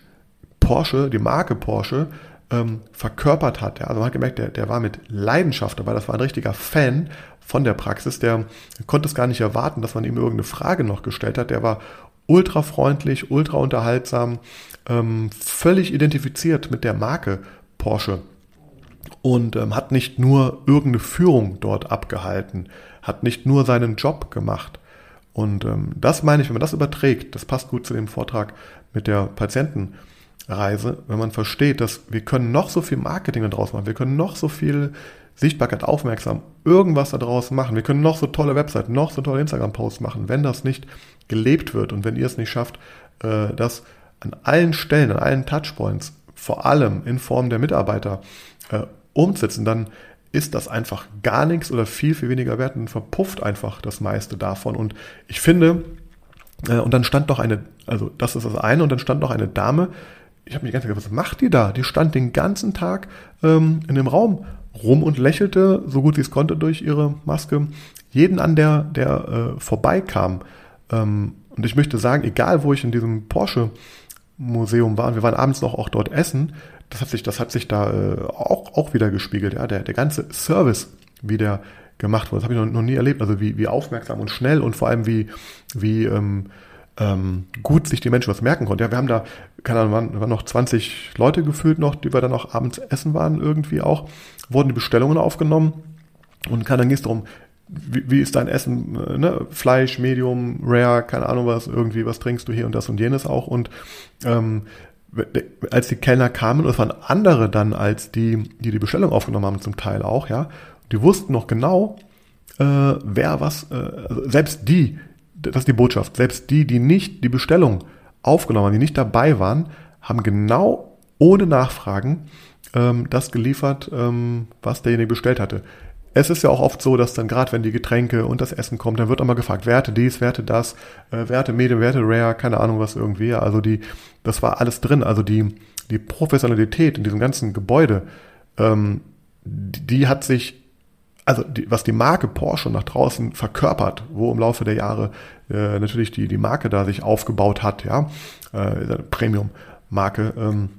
Porsche, 0.60 1.10
die 1.10 1.20
Marke 1.20 1.56
Porsche, 1.56 2.08
ähm, 2.52 2.82
verkörpert 2.92 3.62
hat. 3.62 3.80
Ja. 3.80 3.88
Also 3.88 4.00
man 4.00 4.08
hat 4.08 4.14
gemerkt, 4.14 4.38
der, 4.38 4.50
der 4.50 4.70
war 4.70 4.80
mit 4.80 5.00
Leidenschaft 5.08 5.80
dabei, 5.80 5.94
das 5.94 6.08
war 6.08 6.16
ein 6.16 6.22
richtiger 6.22 6.54
Fan 6.54 7.10
von 7.40 7.64
der 7.64 7.74
Praxis, 7.74 8.20
der 8.20 8.46
konnte 8.88 9.08
es 9.08 9.16
gar 9.16 9.28
nicht 9.28 9.42
erwarten, 9.42 9.82
dass 9.82 9.96
man 9.96 10.04
ihm 10.04 10.16
irgendeine 10.16 10.44
Frage 10.44 10.84
noch 10.84 11.02
gestellt 11.02 11.38
hat. 11.38 11.50
Der 11.50 11.64
war 11.64 11.80
ultra 12.28 12.62
freundlich, 12.62 13.32
ultra 13.32 13.58
unterhaltsam, 13.58 14.40
ähm, 14.88 15.30
völlig 15.38 15.94
identifiziert 15.94 16.72
mit 16.72 16.84
der 16.84 16.94
Marke 16.94 17.40
Porsche 17.78 18.20
und 19.22 19.56
ähm, 19.56 19.76
hat 19.76 19.92
nicht 19.92 20.20
nur 20.20 20.62
irgendeine 20.66 21.00
Führung 21.00 21.60
dort 21.60 21.92
abgehalten, 21.92 22.70
hat 23.02 23.24
nicht 23.24 23.46
nur 23.46 23.66
seinen 23.66 23.96
Job 23.96 24.32
gemacht. 24.32 24.80
Und 25.34 25.66
ähm, 25.66 25.94
das 25.96 26.24
meine 26.24 26.44
ich, 26.44 26.50
wenn 26.50 26.56
man 26.56 26.62
das 26.62 26.74
überträgt, 26.74 27.36
das 27.36 27.46
passt 27.46 27.70
gut 27.70 27.86
zu 27.86 27.94
dem 27.94 28.08
Vortrag 28.08 28.54
mit 28.94 29.08
der 29.08 29.28
Patientenreise, 29.28 31.04
wenn 31.08 31.20
man 31.20 31.32
versteht, 31.32 31.82
dass 31.82 32.02
wir 32.10 32.22
können 32.22 32.52
noch 32.52 32.70
so 32.70 32.82
viel 32.82 32.98
Marketing 32.98 33.50
daraus 33.50 33.74
machen, 33.74 33.86
wir 33.86 33.94
können 33.94 34.18
noch 34.18 34.36
so 34.36 34.50
viel 34.50 34.94
Sichtbarkeit, 35.36 35.84
aufmerksam, 35.84 36.42
irgendwas 36.66 37.12
daraus 37.12 37.52
machen, 37.52 37.76
wir 37.76 37.84
können 37.84 38.02
noch 38.02 38.18
so 38.18 38.28
tolle 38.28 38.56
Webseiten, 38.56 38.94
noch 38.94 39.12
so 39.12 39.22
tolle 39.22 39.42
Instagram-Posts 39.42 40.02
machen, 40.02 40.30
wenn 40.30 40.44
das 40.44 40.64
nicht 40.64 40.86
gelebt 41.30 41.74
wird 41.74 41.94
und 41.94 42.04
wenn 42.04 42.18
ihr 42.18 42.26
es 42.26 42.38
nicht 42.38 42.50
schafft, 42.50 42.78
äh, 43.24 43.54
das 43.56 43.84
an 44.20 44.36
allen 44.44 44.74
Stellen, 44.74 45.12
an 45.12 45.20
allen 45.20 45.46
Touchpoints, 45.46 46.14
vor 46.36 46.66
allem 46.66 47.04
in 47.06 47.20
Form 47.20 47.50
der 47.50 47.60
Mitarbeiter, 47.60 48.22
äh, 48.70 48.84
umsetzen, 49.14 49.66
dann 49.66 49.88
ist 50.32 50.56
das 50.56 50.68
einfach 50.68 51.06
gar 51.24 51.46
nichts 51.46 51.72
oder 51.72 51.86
viel, 51.86 52.16
viel 52.16 52.30
weniger 52.30 52.58
wert 52.58 52.76
und 52.76 52.90
verpufft 52.90 53.44
einfach 53.44 53.82
das 53.82 54.00
meiste 54.00 54.38
davon. 54.38 54.76
Und 54.76 54.96
ich 55.28 55.42
finde, 55.42 55.84
äh, 56.68 56.78
und 56.78 56.94
dann 56.94 57.04
stand 57.04 57.28
noch 57.28 57.40
eine, 57.40 57.66
also 57.86 58.12
das 58.18 58.36
ist 58.36 58.46
das 58.46 58.56
eine, 58.56 58.84
und 58.84 58.92
dann 58.92 59.00
stand 59.00 59.20
noch 59.20 59.32
eine 59.32 59.48
Dame, 59.48 59.90
ich 60.46 60.56
habe 60.56 60.66
mich 60.66 60.74
ganz 60.74 60.86
gefragt, 60.86 61.06
was 61.06 61.12
macht 61.12 61.42
die 61.42 61.50
da? 61.50 61.72
Die 61.72 61.84
stand 61.84 62.16
den 62.16 62.34
ganzen 62.34 62.74
Tag 62.74 63.08
ähm, 63.44 63.82
in 63.88 63.96
dem 63.96 64.08
Raum 64.08 64.46
rum 64.84 65.04
und 65.04 65.18
lächelte, 65.18 65.84
so 65.86 66.02
gut 66.02 66.16
sie 66.16 66.22
es 66.22 66.32
konnte 66.32 66.56
durch 66.56 66.82
ihre 66.82 67.16
Maske, 67.26 67.68
jeden 68.10 68.40
an, 68.40 68.56
der, 68.56 68.84
der 68.84 69.56
äh, 69.56 69.60
vorbeikam. 69.60 70.42
Ähm, 70.92 71.36
und 71.50 71.66
ich 71.66 71.76
möchte 71.76 71.98
sagen, 71.98 72.24
egal 72.24 72.64
wo 72.64 72.74
ich 72.74 72.84
in 72.84 72.92
diesem 72.92 73.28
Porsche 73.28 73.70
Museum 74.38 74.98
war, 74.98 75.10
und 75.10 75.16
wir 75.16 75.24
waren 75.24 75.36
abends 75.36 75.62
noch 75.62 75.74
auch 75.74 75.90
dort 75.90 76.12
essen, 76.12 76.54
das 76.92 77.02
hat 77.02 77.10
sich, 77.10 77.24
das 77.24 77.40
hat 77.40 77.52
sich 77.52 77.68
da 77.68 77.90
äh, 77.92 78.22
auch, 78.22 78.78
auch 78.78 78.94
wieder 78.94 79.10
gespiegelt. 79.10 79.54
Ja, 79.54 79.66
der, 79.66 79.80
der 79.80 79.94
ganze 79.94 80.28
Service, 80.32 80.90
wie 81.22 81.38
der 81.38 81.62
gemacht 81.98 82.32
wurde, 82.32 82.42
das 82.42 82.44
habe 82.44 82.54
ich 82.54 82.60
noch, 82.60 82.72
noch 82.72 82.82
nie 82.82 82.96
erlebt. 82.96 83.22
Also 83.22 83.40
wie, 83.40 83.58
wie 83.58 83.68
aufmerksam 83.68 84.20
und 84.20 84.30
schnell 84.30 84.62
und 84.62 84.76
vor 84.76 84.90
allem 84.90 85.08
wie, 85.08 85.28
wie 85.74 86.06
ähm, 86.06 86.48
ähm, 86.98 87.46
gut 87.64 87.88
sich 87.88 88.02
die 88.02 88.10
Menschen 88.10 88.30
was 88.30 88.42
merken 88.42 88.66
konnten. 88.66 88.84
Ja, 88.84 88.92
wir 88.92 88.98
haben 88.98 89.08
da, 89.08 89.24
keine 89.64 89.80
Ahnung, 89.80 89.94
waren, 89.94 90.20
waren 90.20 90.30
noch 90.30 90.44
20 90.44 91.12
Leute 91.18 91.44
gefühlt 91.44 91.80
noch, 91.80 91.96
die 91.96 92.14
wir 92.14 92.22
dann 92.22 92.34
auch 92.34 92.54
abends 92.54 92.78
essen 92.78 93.14
waren 93.14 93.40
irgendwie 93.40 93.82
auch, 93.82 94.10
wurden 94.50 94.70
die 94.70 94.74
Bestellungen 94.74 95.18
aufgenommen 95.18 95.74
und 96.50 96.70
dann 96.70 96.80
ging 96.82 96.92
es 96.92 97.02
darum, 97.02 97.24
wie, 97.68 98.04
wie 98.12 98.20
ist 98.20 98.36
dein 98.36 98.50
Essen, 98.50 98.96
äh, 98.96 99.18
ne? 99.18 99.48
Fleisch, 99.50 99.98
Medium, 99.98 100.60
Rare, 100.62 101.04
keine 101.04 101.28
Ahnung 101.30 101.46
was, 101.46 101.68
irgendwie, 101.68 102.06
was 102.06 102.20
trinkst 102.20 102.48
du 102.50 102.52
hier 102.52 102.66
und 102.66 102.76
das 102.76 102.90
und 102.90 103.00
jenes 103.00 103.26
auch 103.26 103.48
und 103.48 103.70
ähm, 104.26 104.64
als 105.72 105.88
die 105.90 105.96
Kellner 105.96 106.30
kamen, 106.30 106.62
und 106.62 106.70
es 106.70 106.80
waren 106.80 106.94
andere 107.02 107.50
dann 107.50 107.74
als 107.74 108.12
die, 108.12 108.44
die 108.60 108.72
die 108.72 108.80
Bestellung 108.80 109.12
aufgenommen 109.12 109.46
haben, 109.46 109.62
zum 109.62 109.76
Teil 109.76 110.02
auch, 110.02 110.30
ja, 110.30 110.50
die 110.92 111.02
wussten 111.02 111.34
noch 111.34 111.48
genau, 111.48 111.98
äh, 112.60 112.64
wer 112.64 113.42
was, 113.42 113.68
äh, 113.72 113.76
also 113.76 114.30
selbst 114.30 114.68
die, 114.68 115.00
das 115.36 115.58
ist 115.58 115.68
die 115.68 115.74
Botschaft, 115.74 116.18
selbst 116.18 116.50
die, 116.50 116.66
die 116.66 116.80
nicht 116.80 117.24
die 117.24 117.30
Bestellung 117.30 117.84
aufgenommen 118.22 118.68
haben, 118.68 118.74
die 118.74 118.80
nicht 118.80 118.98
dabei 118.98 119.40
waren, 119.40 119.68
haben 120.02 120.24
genau 120.24 120.98
ohne 121.18 121.46
Nachfragen 121.46 122.28
ähm, 122.74 123.10
das 123.10 123.32
geliefert, 123.32 123.90
ähm, 123.94 124.48
was 124.62 124.82
derjenige 124.82 125.08
bestellt 125.08 125.40
hatte 125.40 125.64
es 126.14 126.30
ist 126.30 126.44
ja 126.44 126.50
auch 126.50 126.60
oft 126.60 126.82
so, 126.82 126.98
dass 126.98 127.14
dann 127.14 127.28
gerade 127.28 127.52
wenn 127.52 127.64
die 127.64 127.72
Getränke 127.72 128.26
und 128.26 128.42
das 128.42 128.52
Essen 128.52 128.78
kommt, 128.78 129.00
dann 129.00 129.10
wird 129.10 129.22
immer 129.22 129.36
gefragt, 129.36 129.66
werte 129.66 129.92
dies, 129.92 130.20
werte 130.20 130.44
das, 130.44 130.76
äh, 131.12 131.30
werte 131.30 131.54
Medium, 131.54 131.80
werte 131.80 132.02
Rare, 132.02 132.36
keine 132.36 132.60
Ahnung 132.60 132.80
was 132.80 132.96
irgendwie. 132.96 133.34
Also 133.34 133.62
die, 133.62 133.80
das 134.24 134.42
war 134.42 134.60
alles 134.60 134.82
drin. 134.82 135.04
Also 135.04 135.24
die, 135.24 135.56
die 135.90 136.00
Professionalität 136.00 136.98
in 136.98 137.04
diesem 137.04 137.20
ganzen 137.20 137.54
Gebäude, 137.54 138.04
ähm, 138.58 139.02
die 139.44 140.08
hat 140.08 140.24
sich 140.24 140.62
also 141.24 141.44
die, 141.44 141.70
was 141.70 141.84
die 141.84 141.92
Marke 141.92 142.28
Porsche 142.28 142.70
nach 142.70 142.84
draußen 142.84 143.34
verkörpert, 143.34 144.04
wo 144.12 144.32
im 144.32 144.40
Laufe 144.40 144.64
der 144.64 144.74
Jahre 144.74 145.12
äh, 145.50 145.80
natürlich 145.80 146.12
die, 146.12 146.28
die 146.28 146.38
Marke 146.38 146.70
da 146.70 146.84
sich 146.84 147.04
aufgebaut 147.04 147.64
hat, 147.64 147.86
ja, 147.86 148.10
äh, 148.54 148.98
Premium-Marke, 149.10 150.34
ähm, 150.36 150.70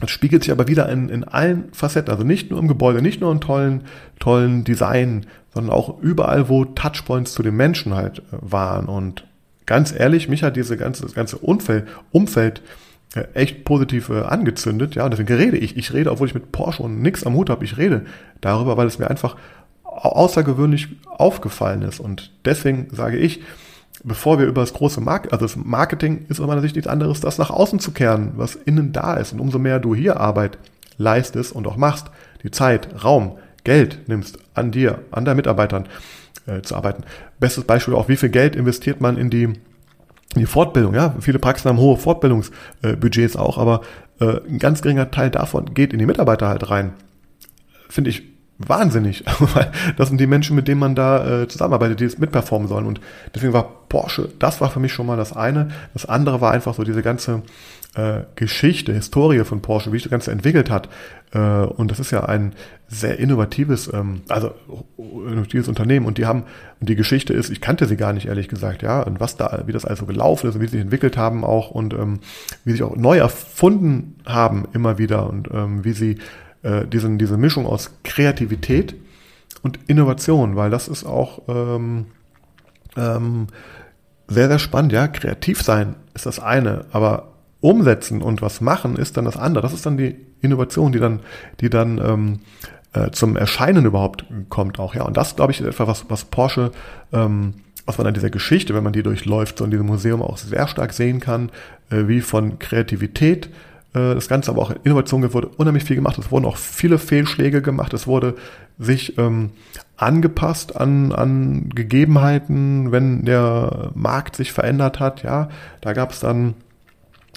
das 0.00 0.10
spiegelt 0.10 0.42
sich 0.42 0.52
aber 0.52 0.66
wieder 0.66 0.88
in, 0.88 1.08
in 1.08 1.24
allen 1.24 1.72
Facetten, 1.72 2.10
also 2.10 2.24
nicht 2.24 2.50
nur 2.50 2.58
im 2.58 2.68
Gebäude, 2.68 3.02
nicht 3.02 3.20
nur 3.20 3.30
in 3.32 3.40
tollen, 3.40 3.82
tollen 4.18 4.64
Design, 4.64 5.26
sondern 5.52 5.74
auch 5.74 6.00
überall, 6.00 6.48
wo 6.48 6.64
Touchpoints 6.64 7.32
zu 7.32 7.42
den 7.42 7.56
Menschen 7.56 7.94
halt 7.94 8.18
äh, 8.18 8.22
waren. 8.40 8.86
Und 8.86 9.26
ganz 9.66 9.92
ehrlich, 9.96 10.28
mich 10.28 10.42
hat 10.42 10.56
diese 10.56 10.76
ganze, 10.76 11.02
das 11.02 11.14
ganze 11.14 11.38
Umfeld, 11.38 11.86
Umfeld 12.12 12.62
äh, 13.14 13.24
echt 13.34 13.64
positiv 13.64 14.08
äh, 14.08 14.22
angezündet. 14.22 14.94
Ja, 14.94 15.04
und 15.04 15.10
deswegen 15.10 15.34
rede 15.34 15.58
ich. 15.58 15.76
Ich 15.76 15.92
rede, 15.92 16.10
obwohl 16.12 16.28
ich 16.28 16.34
mit 16.34 16.52
Porsche 16.52 16.82
und 16.82 17.02
nix 17.02 17.24
am 17.24 17.34
Hut 17.34 17.50
habe, 17.50 17.64
ich 17.64 17.76
rede 17.76 18.06
darüber, 18.40 18.76
weil 18.76 18.86
es 18.86 18.98
mir 18.98 19.10
einfach 19.10 19.36
außergewöhnlich 19.84 20.88
aufgefallen 21.06 21.82
ist. 21.82 22.00
Und 22.00 22.30
deswegen 22.44 22.88
sage 22.92 23.18
ich, 23.18 23.40
bevor 24.04 24.38
wir 24.38 24.46
über 24.46 24.62
das 24.62 24.72
große 24.72 25.00
Marketing, 25.00 25.32
also 25.32 25.44
das 25.46 25.56
Marketing 25.56 26.26
ist 26.28 26.40
aus 26.40 26.46
meiner 26.46 26.60
Sicht 26.60 26.76
nichts 26.76 26.88
anderes, 26.88 27.20
das 27.20 27.38
nach 27.38 27.50
außen 27.50 27.78
zu 27.78 27.92
kehren, 27.92 28.32
was 28.36 28.54
innen 28.54 28.92
da 28.92 29.14
ist. 29.14 29.32
Und 29.32 29.40
umso 29.40 29.58
mehr 29.58 29.78
du 29.78 29.94
hier 29.94 30.18
Arbeit 30.18 30.58
leistest 30.98 31.52
und 31.52 31.66
auch 31.66 31.76
machst, 31.76 32.10
die 32.42 32.50
Zeit, 32.50 33.04
Raum, 33.04 33.38
Geld 33.64 34.08
nimmst 34.08 34.38
an 34.54 34.70
dir, 34.70 35.00
an 35.10 35.24
deinen 35.24 35.36
Mitarbeitern 35.36 35.86
äh, 36.46 36.62
zu 36.62 36.76
arbeiten. 36.76 37.04
Bestes 37.38 37.64
Beispiel 37.64 37.94
auch, 37.94 38.08
wie 38.08 38.16
viel 38.16 38.30
Geld 38.30 38.56
investiert 38.56 39.00
man 39.00 39.18
in 39.18 39.28
die, 39.28 39.44
in 39.44 39.58
die 40.36 40.46
Fortbildung. 40.46 40.94
Ja, 40.94 41.14
viele 41.20 41.38
Praxen 41.38 41.68
haben 41.68 41.78
hohe 41.78 41.96
Fortbildungsbudgets 41.96 43.36
auch, 43.36 43.58
aber 43.58 43.82
äh, 44.20 44.40
ein 44.48 44.58
ganz 44.58 44.80
geringer 44.82 45.10
Teil 45.10 45.30
davon 45.30 45.74
geht 45.74 45.92
in 45.92 45.98
die 45.98 46.06
Mitarbeiter 46.06 46.48
halt 46.48 46.70
rein. 46.70 46.94
Finde 47.88 48.10
ich 48.10 48.29
wahnsinnig, 48.66 49.24
das 49.96 50.08
sind 50.08 50.20
die 50.20 50.26
Menschen, 50.26 50.54
mit 50.54 50.68
denen 50.68 50.80
man 50.80 50.94
da 50.94 51.42
äh, 51.42 51.48
zusammenarbeitet, 51.48 52.00
die 52.00 52.04
es 52.04 52.18
mitperformen 52.18 52.68
sollen. 52.68 52.86
Und 52.86 53.00
deswegen 53.34 53.52
war 53.52 53.64
Porsche, 53.88 54.28
das 54.38 54.60
war 54.60 54.70
für 54.70 54.80
mich 54.80 54.92
schon 54.92 55.06
mal 55.06 55.16
das 55.16 55.34
eine. 55.34 55.68
Das 55.94 56.06
andere 56.06 56.40
war 56.40 56.52
einfach 56.52 56.74
so 56.74 56.84
diese 56.84 57.02
ganze 57.02 57.42
äh, 57.94 58.20
Geschichte, 58.36 58.92
Historie 58.92 59.44
von 59.44 59.62
Porsche, 59.62 59.92
wie 59.92 59.96
sich 59.96 60.04
das 60.04 60.10
Ganze 60.10 60.30
entwickelt 60.30 60.70
hat. 60.70 60.88
Äh, 61.32 61.38
und 61.38 61.90
das 61.90 62.00
ist 62.00 62.10
ja 62.10 62.24
ein 62.24 62.52
sehr 62.86 63.18
innovatives, 63.18 63.90
ähm, 63.92 64.22
also 64.28 64.52
innovatives 64.98 65.66
Unternehmen. 65.66 66.04
Und 66.04 66.18
die 66.18 66.26
haben, 66.26 66.44
und 66.80 66.88
die 66.88 66.96
Geschichte 66.96 67.32
ist, 67.32 67.48
ich 67.48 67.62
kannte 67.62 67.86
sie 67.86 67.96
gar 67.96 68.12
nicht, 68.12 68.26
ehrlich 68.26 68.48
gesagt, 68.48 68.82
ja, 68.82 69.02
und 69.02 69.20
was 69.20 69.36
da, 69.36 69.62
wie 69.66 69.72
das 69.72 69.86
also 69.86 70.04
gelaufen 70.04 70.48
ist 70.48 70.54
und 70.54 70.60
wie 70.60 70.66
sie 70.66 70.72
sich 70.72 70.82
entwickelt 70.82 71.16
haben 71.16 71.44
auch 71.44 71.70
und 71.70 71.94
ähm, 71.94 72.20
wie 72.64 72.72
sie 72.72 72.76
sich 72.76 72.82
auch 72.82 72.94
neu 72.94 73.16
erfunden 73.16 74.16
haben 74.26 74.68
immer 74.74 74.98
wieder 74.98 75.28
und 75.28 75.48
ähm, 75.50 75.84
wie 75.84 75.92
sie 75.92 76.18
äh, 76.62 76.86
diesen, 76.86 77.18
diese 77.18 77.36
Mischung 77.36 77.66
aus 77.66 77.90
Kreativität 78.04 78.94
und 79.62 79.78
Innovation, 79.86 80.56
weil 80.56 80.70
das 80.70 80.88
ist 80.88 81.04
auch 81.04 81.42
ähm, 81.48 82.06
ähm, 82.96 83.48
sehr, 84.28 84.48
sehr 84.48 84.58
spannend. 84.58 84.92
Ja, 84.92 85.08
kreativ 85.08 85.62
sein 85.62 85.96
ist 86.14 86.26
das 86.26 86.38
eine, 86.38 86.86
aber 86.92 87.32
umsetzen 87.60 88.22
und 88.22 88.42
was 88.42 88.60
machen 88.60 88.96
ist 88.96 89.16
dann 89.16 89.24
das 89.24 89.36
andere. 89.36 89.62
Das 89.62 89.72
ist 89.72 89.84
dann 89.84 89.96
die 89.96 90.16
Innovation, 90.40 90.92
die 90.92 90.98
dann, 90.98 91.20
die 91.60 91.68
dann 91.68 91.98
ähm, 91.98 92.40
äh, 92.92 93.10
zum 93.10 93.36
Erscheinen 93.36 93.84
überhaupt 93.84 94.24
kommt 94.48 94.78
auch. 94.78 94.94
Ja, 94.94 95.02
und 95.02 95.16
das 95.16 95.36
glaube 95.36 95.52
ich 95.52 95.60
ist 95.60 95.66
etwas, 95.66 95.88
was, 95.88 96.04
was 96.08 96.24
Porsche 96.24 96.72
ähm, 97.12 97.54
was 97.90 97.98
man 97.98 98.06
an 98.06 98.14
dieser 98.14 98.30
Geschichte, 98.30 98.72
wenn 98.72 98.84
man 98.84 98.92
die 98.92 99.02
durchläuft, 99.02 99.58
so 99.58 99.64
in 99.64 99.72
diesem 99.72 99.86
Museum 99.86 100.22
auch 100.22 100.36
sehr 100.36 100.68
stark 100.68 100.92
sehen 100.92 101.18
kann, 101.18 101.50
äh, 101.90 102.06
wie 102.06 102.20
von 102.20 102.60
Kreativität 102.60 103.50
das 103.92 104.28
Ganze 104.28 104.50
aber 104.50 104.62
auch 104.62 104.70
in 104.70 104.78
Innovation 104.84 105.32
wurde 105.32 105.48
unheimlich 105.48 105.84
viel 105.84 105.96
gemacht. 105.96 106.16
Es 106.18 106.30
wurden 106.30 106.44
auch 106.44 106.56
viele 106.56 106.98
Fehlschläge 106.98 107.60
gemacht. 107.60 107.92
Es 107.92 108.06
wurde 108.06 108.36
sich 108.78 109.18
ähm, 109.18 109.50
angepasst 109.96 110.76
an, 110.76 111.12
an 111.12 111.70
Gegebenheiten, 111.70 112.92
wenn 112.92 113.24
der 113.24 113.90
Markt 113.94 114.36
sich 114.36 114.52
verändert 114.52 115.00
hat. 115.00 115.22
Ja, 115.22 115.48
da 115.80 115.92
gab 115.92 116.12
es 116.12 116.20
dann 116.20 116.54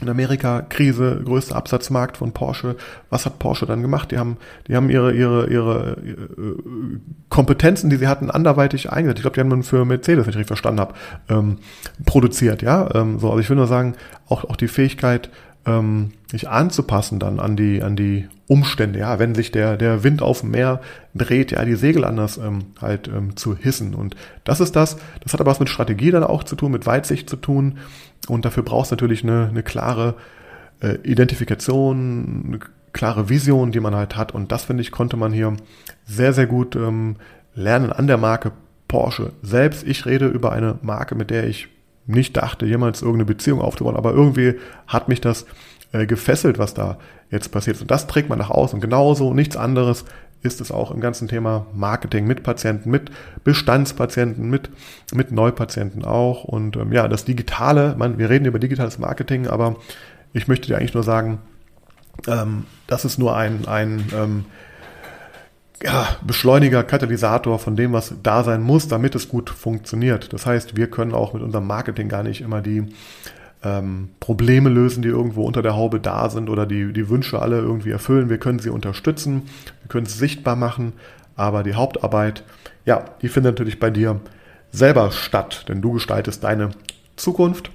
in 0.01 0.09
Amerika 0.09 0.61
Krise, 0.61 1.21
größter 1.23 1.55
Absatzmarkt 1.55 2.17
von 2.17 2.31
Porsche. 2.31 2.75
Was 3.09 3.25
hat 3.25 3.39
Porsche 3.39 3.65
dann 3.65 3.81
gemacht? 3.81 4.11
Die 4.11 4.17
haben, 4.17 4.37
die 4.67 4.75
haben 4.75 4.89
ihre, 4.89 5.13
ihre, 5.13 5.47
ihre, 5.47 5.97
ihre 6.03 6.21
äh, 6.21 6.99
Kompetenzen, 7.29 7.89
die 7.89 7.97
sie 7.97 8.07
hatten, 8.07 8.29
anderweitig 8.29 8.91
eingesetzt. 8.91 9.19
Ich 9.19 9.23
glaube, 9.23 9.35
die 9.35 9.41
haben 9.41 9.49
dann 9.49 9.63
für 9.63 9.85
Mercedes, 9.85 10.25
wenn 10.25 10.31
ich 10.31 10.37
richtig 10.37 10.47
verstanden 10.47 10.81
habe, 10.81 10.93
ähm, 11.29 11.57
produziert. 12.05 12.61
Ja, 12.61 12.89
ähm, 12.93 13.19
so. 13.19 13.29
Also 13.29 13.39
ich 13.39 13.49
will 13.49 13.57
nur 13.57 13.67
sagen, 13.67 13.95
auch, 14.27 14.43
auch 14.45 14.55
die 14.55 14.67
Fähigkeit, 14.67 15.29
ähm, 15.65 16.11
sich 16.29 16.49
anzupassen 16.49 17.19
dann 17.19 17.39
an 17.39 17.55
die, 17.55 17.81
an 17.81 17.95
die 17.95 18.27
Umstände, 18.47 18.99
ja, 18.99 19.19
wenn 19.19 19.35
sich 19.35 19.51
der, 19.51 19.77
der 19.77 20.03
Wind 20.03 20.21
auf 20.21 20.41
dem 20.41 20.51
Meer 20.51 20.81
dreht, 21.15 21.51
ja, 21.51 21.63
die 21.63 21.75
Segel 21.75 22.03
anders 22.03 22.37
ähm, 22.37 22.65
halt 22.81 23.07
ähm, 23.07 23.35
zu 23.37 23.55
hissen. 23.55 23.95
Und 23.95 24.15
das 24.43 24.59
ist 24.59 24.75
das, 24.75 24.97
das 25.21 25.33
hat 25.33 25.41
aber 25.41 25.51
was 25.51 25.59
mit 25.59 25.69
Strategie 25.69 26.11
dann 26.11 26.23
auch 26.23 26.43
zu 26.43 26.55
tun, 26.55 26.71
mit 26.71 26.85
Weitsicht 26.85 27.29
zu 27.29 27.37
tun. 27.37 27.77
Und 28.27 28.45
dafür 28.45 28.63
brauchst 28.63 28.91
du 28.91 28.95
natürlich 28.95 29.23
eine, 29.23 29.47
eine 29.49 29.63
klare 29.63 30.15
äh, 30.81 30.95
Identifikation, 31.03 32.43
eine 32.47 32.59
klare 32.91 33.29
Vision, 33.29 33.71
die 33.71 33.79
man 33.79 33.95
halt 33.95 34.15
hat. 34.15 34.33
Und 34.33 34.51
das, 34.51 34.65
finde 34.65 34.81
ich, 34.81 34.91
konnte 34.91 35.17
man 35.17 35.31
hier 35.31 35.55
sehr, 36.05 36.33
sehr 36.33 36.47
gut 36.47 36.75
ähm, 36.75 37.15
lernen 37.55 37.91
an 37.91 38.07
der 38.07 38.17
Marke 38.17 38.51
Porsche 38.87 39.31
selbst. 39.41 39.87
Ich 39.87 40.05
rede 40.05 40.27
über 40.27 40.51
eine 40.51 40.77
Marke, 40.81 41.15
mit 41.15 41.29
der 41.31 41.47
ich 41.47 41.69
nicht 42.05 42.35
dachte, 42.37 42.65
jemals 42.65 43.01
irgendeine 43.01 43.25
Beziehung 43.25 43.61
aufzubauen, 43.61 43.95
aber 43.95 44.11
irgendwie 44.11 44.55
hat 44.87 45.07
mich 45.07 45.21
das 45.21 45.45
äh, 45.91 46.05
gefesselt, 46.05 46.57
was 46.57 46.73
da 46.73 46.97
jetzt 47.29 47.51
passiert. 47.51 47.79
Und 47.81 47.91
das 47.91 48.07
trägt 48.07 48.29
man 48.29 48.39
nach 48.39 48.49
außen. 48.49 48.77
Und 48.77 48.81
genauso, 48.81 49.33
nichts 49.33 49.55
anderes 49.55 50.05
ist 50.41 50.59
es 50.59 50.71
auch 50.71 50.91
im 50.91 50.99
ganzen 50.99 51.27
Thema 51.27 51.65
Marketing 51.73 52.27
mit 52.27 52.43
Patienten, 52.43 52.91
mit 52.91 53.09
Bestandspatienten, 53.43 54.49
mit, 54.49 54.69
mit 55.13 55.31
Neupatienten 55.31 56.03
auch. 56.03 56.43
Und 56.43 56.75
ähm, 56.75 56.91
ja, 56.91 57.07
das 57.07 57.25
Digitale, 57.25 57.95
man, 57.97 58.17
wir 58.17 58.29
reden 58.29 58.45
über 58.45 58.59
digitales 58.59 58.99
Marketing, 58.99 59.47
aber 59.47 59.77
ich 60.33 60.47
möchte 60.47 60.67
dir 60.67 60.77
eigentlich 60.77 60.93
nur 60.93 61.03
sagen, 61.03 61.39
ähm, 62.27 62.65
das 62.87 63.05
ist 63.05 63.17
nur 63.17 63.35
ein, 63.35 63.67
ein 63.67 64.05
ähm, 64.13 64.45
ja, 65.83 66.07
Beschleuniger, 66.25 66.83
Katalysator 66.83 67.59
von 67.59 67.75
dem, 67.75 67.91
was 67.91 68.15
da 68.23 68.43
sein 68.43 68.61
muss, 68.61 68.87
damit 68.87 69.15
es 69.15 69.27
gut 69.27 69.49
funktioniert. 69.49 70.31
Das 70.31 70.45
heißt, 70.45 70.77
wir 70.77 70.87
können 70.89 71.13
auch 71.13 71.33
mit 71.33 71.43
unserem 71.43 71.67
Marketing 71.67 72.07
gar 72.07 72.23
nicht 72.23 72.39
immer 72.39 72.61
die 72.61 72.85
ähm, 73.63 74.09
Probleme 74.21 74.69
lösen, 74.69 75.01
die 75.01 75.09
irgendwo 75.09 75.43
unter 75.43 75.61
der 75.61 75.75
Haube 75.75 75.99
da 75.99 76.29
sind 76.29 76.49
oder 76.49 76.65
die, 76.65 76.93
die 76.93 77.09
Wünsche 77.09 77.41
alle 77.41 77.57
irgendwie 77.59 77.91
erfüllen. 77.91 78.29
Wir 78.29 78.37
können 78.37 78.59
sie 78.59 78.69
unterstützen, 78.69 79.43
wir 79.81 79.89
können 79.89 80.05
es 80.05 80.17
sichtbar 80.17 80.55
machen, 80.55 80.93
aber 81.35 81.63
die 81.63 81.73
Hauptarbeit, 81.73 82.43
ja, 82.85 83.03
die 83.21 83.27
findet 83.27 83.55
natürlich 83.55 83.79
bei 83.79 83.89
dir 83.89 84.21
selber 84.71 85.11
statt, 85.11 85.65
denn 85.67 85.81
du 85.81 85.91
gestaltest 85.91 86.45
deine 86.45 86.71
Zukunft. 87.17 87.71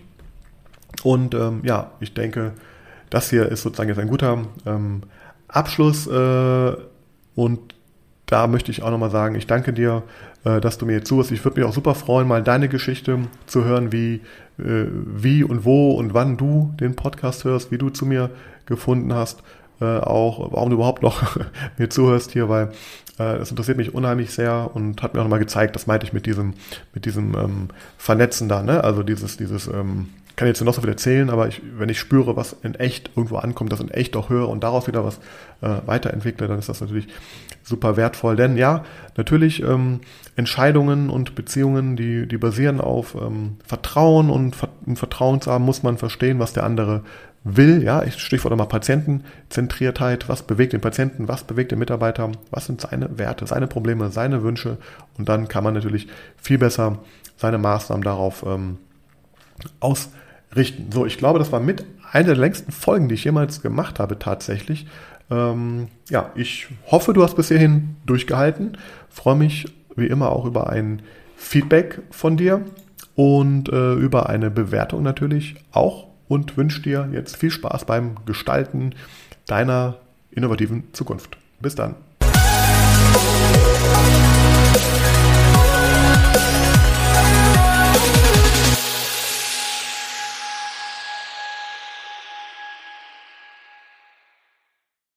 Und 1.03 1.35
ähm, 1.35 1.61
ja, 1.63 1.93
ich 2.01 2.15
denke, 2.15 2.53
das 3.11 3.29
hier 3.29 3.47
ist 3.51 3.63
sozusagen 3.63 3.91
jetzt 3.91 3.99
ein 3.99 4.09
guter 4.09 4.45
ähm, 4.65 5.03
Abschluss 5.47 6.07
äh, 6.07 6.73
und 7.35 7.75
da 8.29 8.47
möchte 8.47 8.71
ich 8.71 8.83
auch 8.83 8.91
nochmal 8.91 9.11
sagen, 9.11 9.35
ich 9.35 9.47
danke 9.47 9.73
dir, 9.73 10.03
äh, 10.45 10.61
dass 10.61 10.79
du 10.79 10.87
mir 10.87 10.93
jetzt 10.93 11.09
zuhörst. 11.09 11.33
Ich 11.33 11.45
würde 11.45 11.59
mich 11.61 11.69
auch 11.69 11.75
super 11.75 11.95
freuen, 11.95 12.29
mal 12.29 12.43
deine 12.43 12.69
Geschichte 12.69 13.19
zu 13.47 13.65
hören, 13.65 13.91
wie, 13.91 14.21
äh, 14.59 14.85
wie 14.93 15.43
und 15.43 15.65
wo 15.65 15.93
und 15.93 16.15
wann 16.15 16.37
du 16.37 16.75
den 16.79 16.95
Podcast 16.95 17.45
hörst, 17.45 17.73
wie 17.73 17.79
du 17.79 17.91
zu 17.91 18.07
mir 18.07 18.31
gefunden 18.67 19.15
hast, 19.15 19.43
äh, 19.81 19.85
auch 19.85 20.53
warum 20.53 20.71
du 20.71 20.77
überhaupt 20.77 21.03
noch 21.03 21.39
mir 21.79 21.89
zuhörst 21.89 22.33
hier, 22.33 22.49
weil 22.49 22.71
das 23.17 23.51
interessiert 23.51 23.77
mich 23.77 23.93
unheimlich 23.93 24.31
sehr 24.31 24.71
und 24.75 25.03
hat 25.03 25.13
mir 25.13 25.19
auch 25.19 25.25
nochmal 25.25 25.41
gezeigt, 25.41 25.75
das 25.75 25.89
meinte 25.89 26.07
ich 26.07 26.13
mit 26.13 26.25
diesem, 26.25 26.55
mit 26.95 27.05
diesem 27.05 27.35
ähm, 27.35 27.69
Vernetzen 27.97 28.49
da, 28.49 28.63
ne? 28.63 28.85
Also 28.85 29.03
dieses, 29.03 29.37
dieses 29.37 29.67
ähm, 29.67 30.11
kann 30.39 30.47
jetzt 30.47 30.63
noch 30.63 30.73
so 30.73 30.81
viel 30.81 30.91
erzählen, 30.91 31.31
aber 31.31 31.49
ich, 31.49 31.61
wenn 31.77 31.89
ich 31.89 31.99
spüre, 31.99 32.37
was 32.37 32.55
in 32.63 32.77
echt 32.77 33.11
irgendwo 33.17 33.39
ankommt, 33.39 33.73
das 33.73 33.81
in 33.81 33.91
echt 33.91 34.15
auch 34.17 34.31
höre 34.31 34.49
und 34.49 34.63
daraus 34.63 34.87
wieder 34.87 35.05
was 35.05 35.19
äh, 35.63 35.85
weiterentwickle, 35.85 36.47
dann 36.47 36.61
ist 36.61 36.69
das 36.69 36.81
natürlich 36.81 37.09
super 37.65 37.97
wertvoll. 37.97 38.37
Denn 38.37 38.57
ja, 38.57 38.85
natürlich 39.17 39.61
ähm, 39.65 39.99
Entscheidungen 40.37 41.11
und 41.11 41.35
Beziehungen, 41.35 41.97
die, 41.97 42.29
die 42.29 42.39
basieren 42.39 42.81
auf 42.81 43.17
ähm, 43.17 43.57
Vertrauen 43.67 44.31
und 44.31 44.55
um 44.87 44.95
Vertrauen 44.95 45.41
zu 45.41 45.51
haben, 45.51 45.65
muss 45.65 45.83
man 45.83 45.99
verstehen, 45.99 46.39
was 46.39 46.53
der 46.53 46.63
andere 46.63 47.03
will. 47.43 47.83
Ja, 47.83 48.05
ich 48.05 48.17
Stichwort 48.21 48.57
mal 48.57 48.67
Patientenzentriertheit. 48.67 50.29
Was 50.29 50.43
bewegt 50.43 50.73
den 50.73 50.81
Patienten? 50.81 51.27
Was 51.27 51.43
bewegt 51.43 51.73
den 51.73 51.81
Mitarbeiter? 51.81 52.31
Was 52.53 52.67
sind 52.67 52.81
seine 52.81 53.19
Werte, 53.19 53.45
seine 53.49 53.67
Probleme, 53.67 54.13
seine 54.13 54.45
Wünsche? 54.45 54.77
Und 55.19 55.29
dann 55.29 55.49
kann 55.49 55.65
man 55.65 55.75
natürlich 55.75 56.07
viel 56.37 56.59
besser 56.59 57.01
seine 57.37 57.59
Maßnahmen 57.59 58.05
darauf 58.05 58.45
ähm, 58.47 58.79
aus 59.81 60.11
richten. 60.55 60.91
So, 60.93 61.07
ich 61.07 61.19
glaube, 61.19 61.39
das 61.39 61.53
war 61.53 61.61
mit 61.61 61.85
einer 62.11 62.27
der 62.27 62.37
längsten 62.37 62.73
Folgen, 62.73 63.09
die 63.09 63.15
ich 63.15 63.25
jemals 63.25 63.63
gemacht 63.63 63.99
habe, 63.99 64.19
tatsächlich. 64.19 64.87
Ähm, 65.31 65.89
ja, 66.09 66.31
ich 66.35 66.69
hoffe, 66.87 67.13
du 67.13 67.23
hast 67.23 67.37
bis 67.37 67.49
hierhin 67.49 67.97
durchgehalten. 68.07 68.79
Freue 69.11 69.37
mich 69.37 69.67
wie 69.97 70.07
immer 70.07 70.31
auch 70.31 70.45
über 70.45 70.71
ein 70.71 71.03
Feedback 71.37 72.01
von 72.11 72.37
dir 72.37 72.63
und 73.15 73.69
äh, 73.69 73.95
über 73.95 74.29
eine 74.29 74.51
Bewertung 74.51 75.03
natürlich 75.03 75.57
auch 75.73 76.07
und 76.29 76.57
wünsche 76.57 76.83
dir 76.83 77.09
jetzt 77.13 77.37
viel 77.37 77.51
Spaß 77.51 77.85
beim 77.85 78.17
Gestalten 78.27 78.95
deiner 79.47 79.97
innovativen 80.31 80.85
Zukunft. 80.93 81.37
Bis 81.61 81.75
dann. 81.75 81.97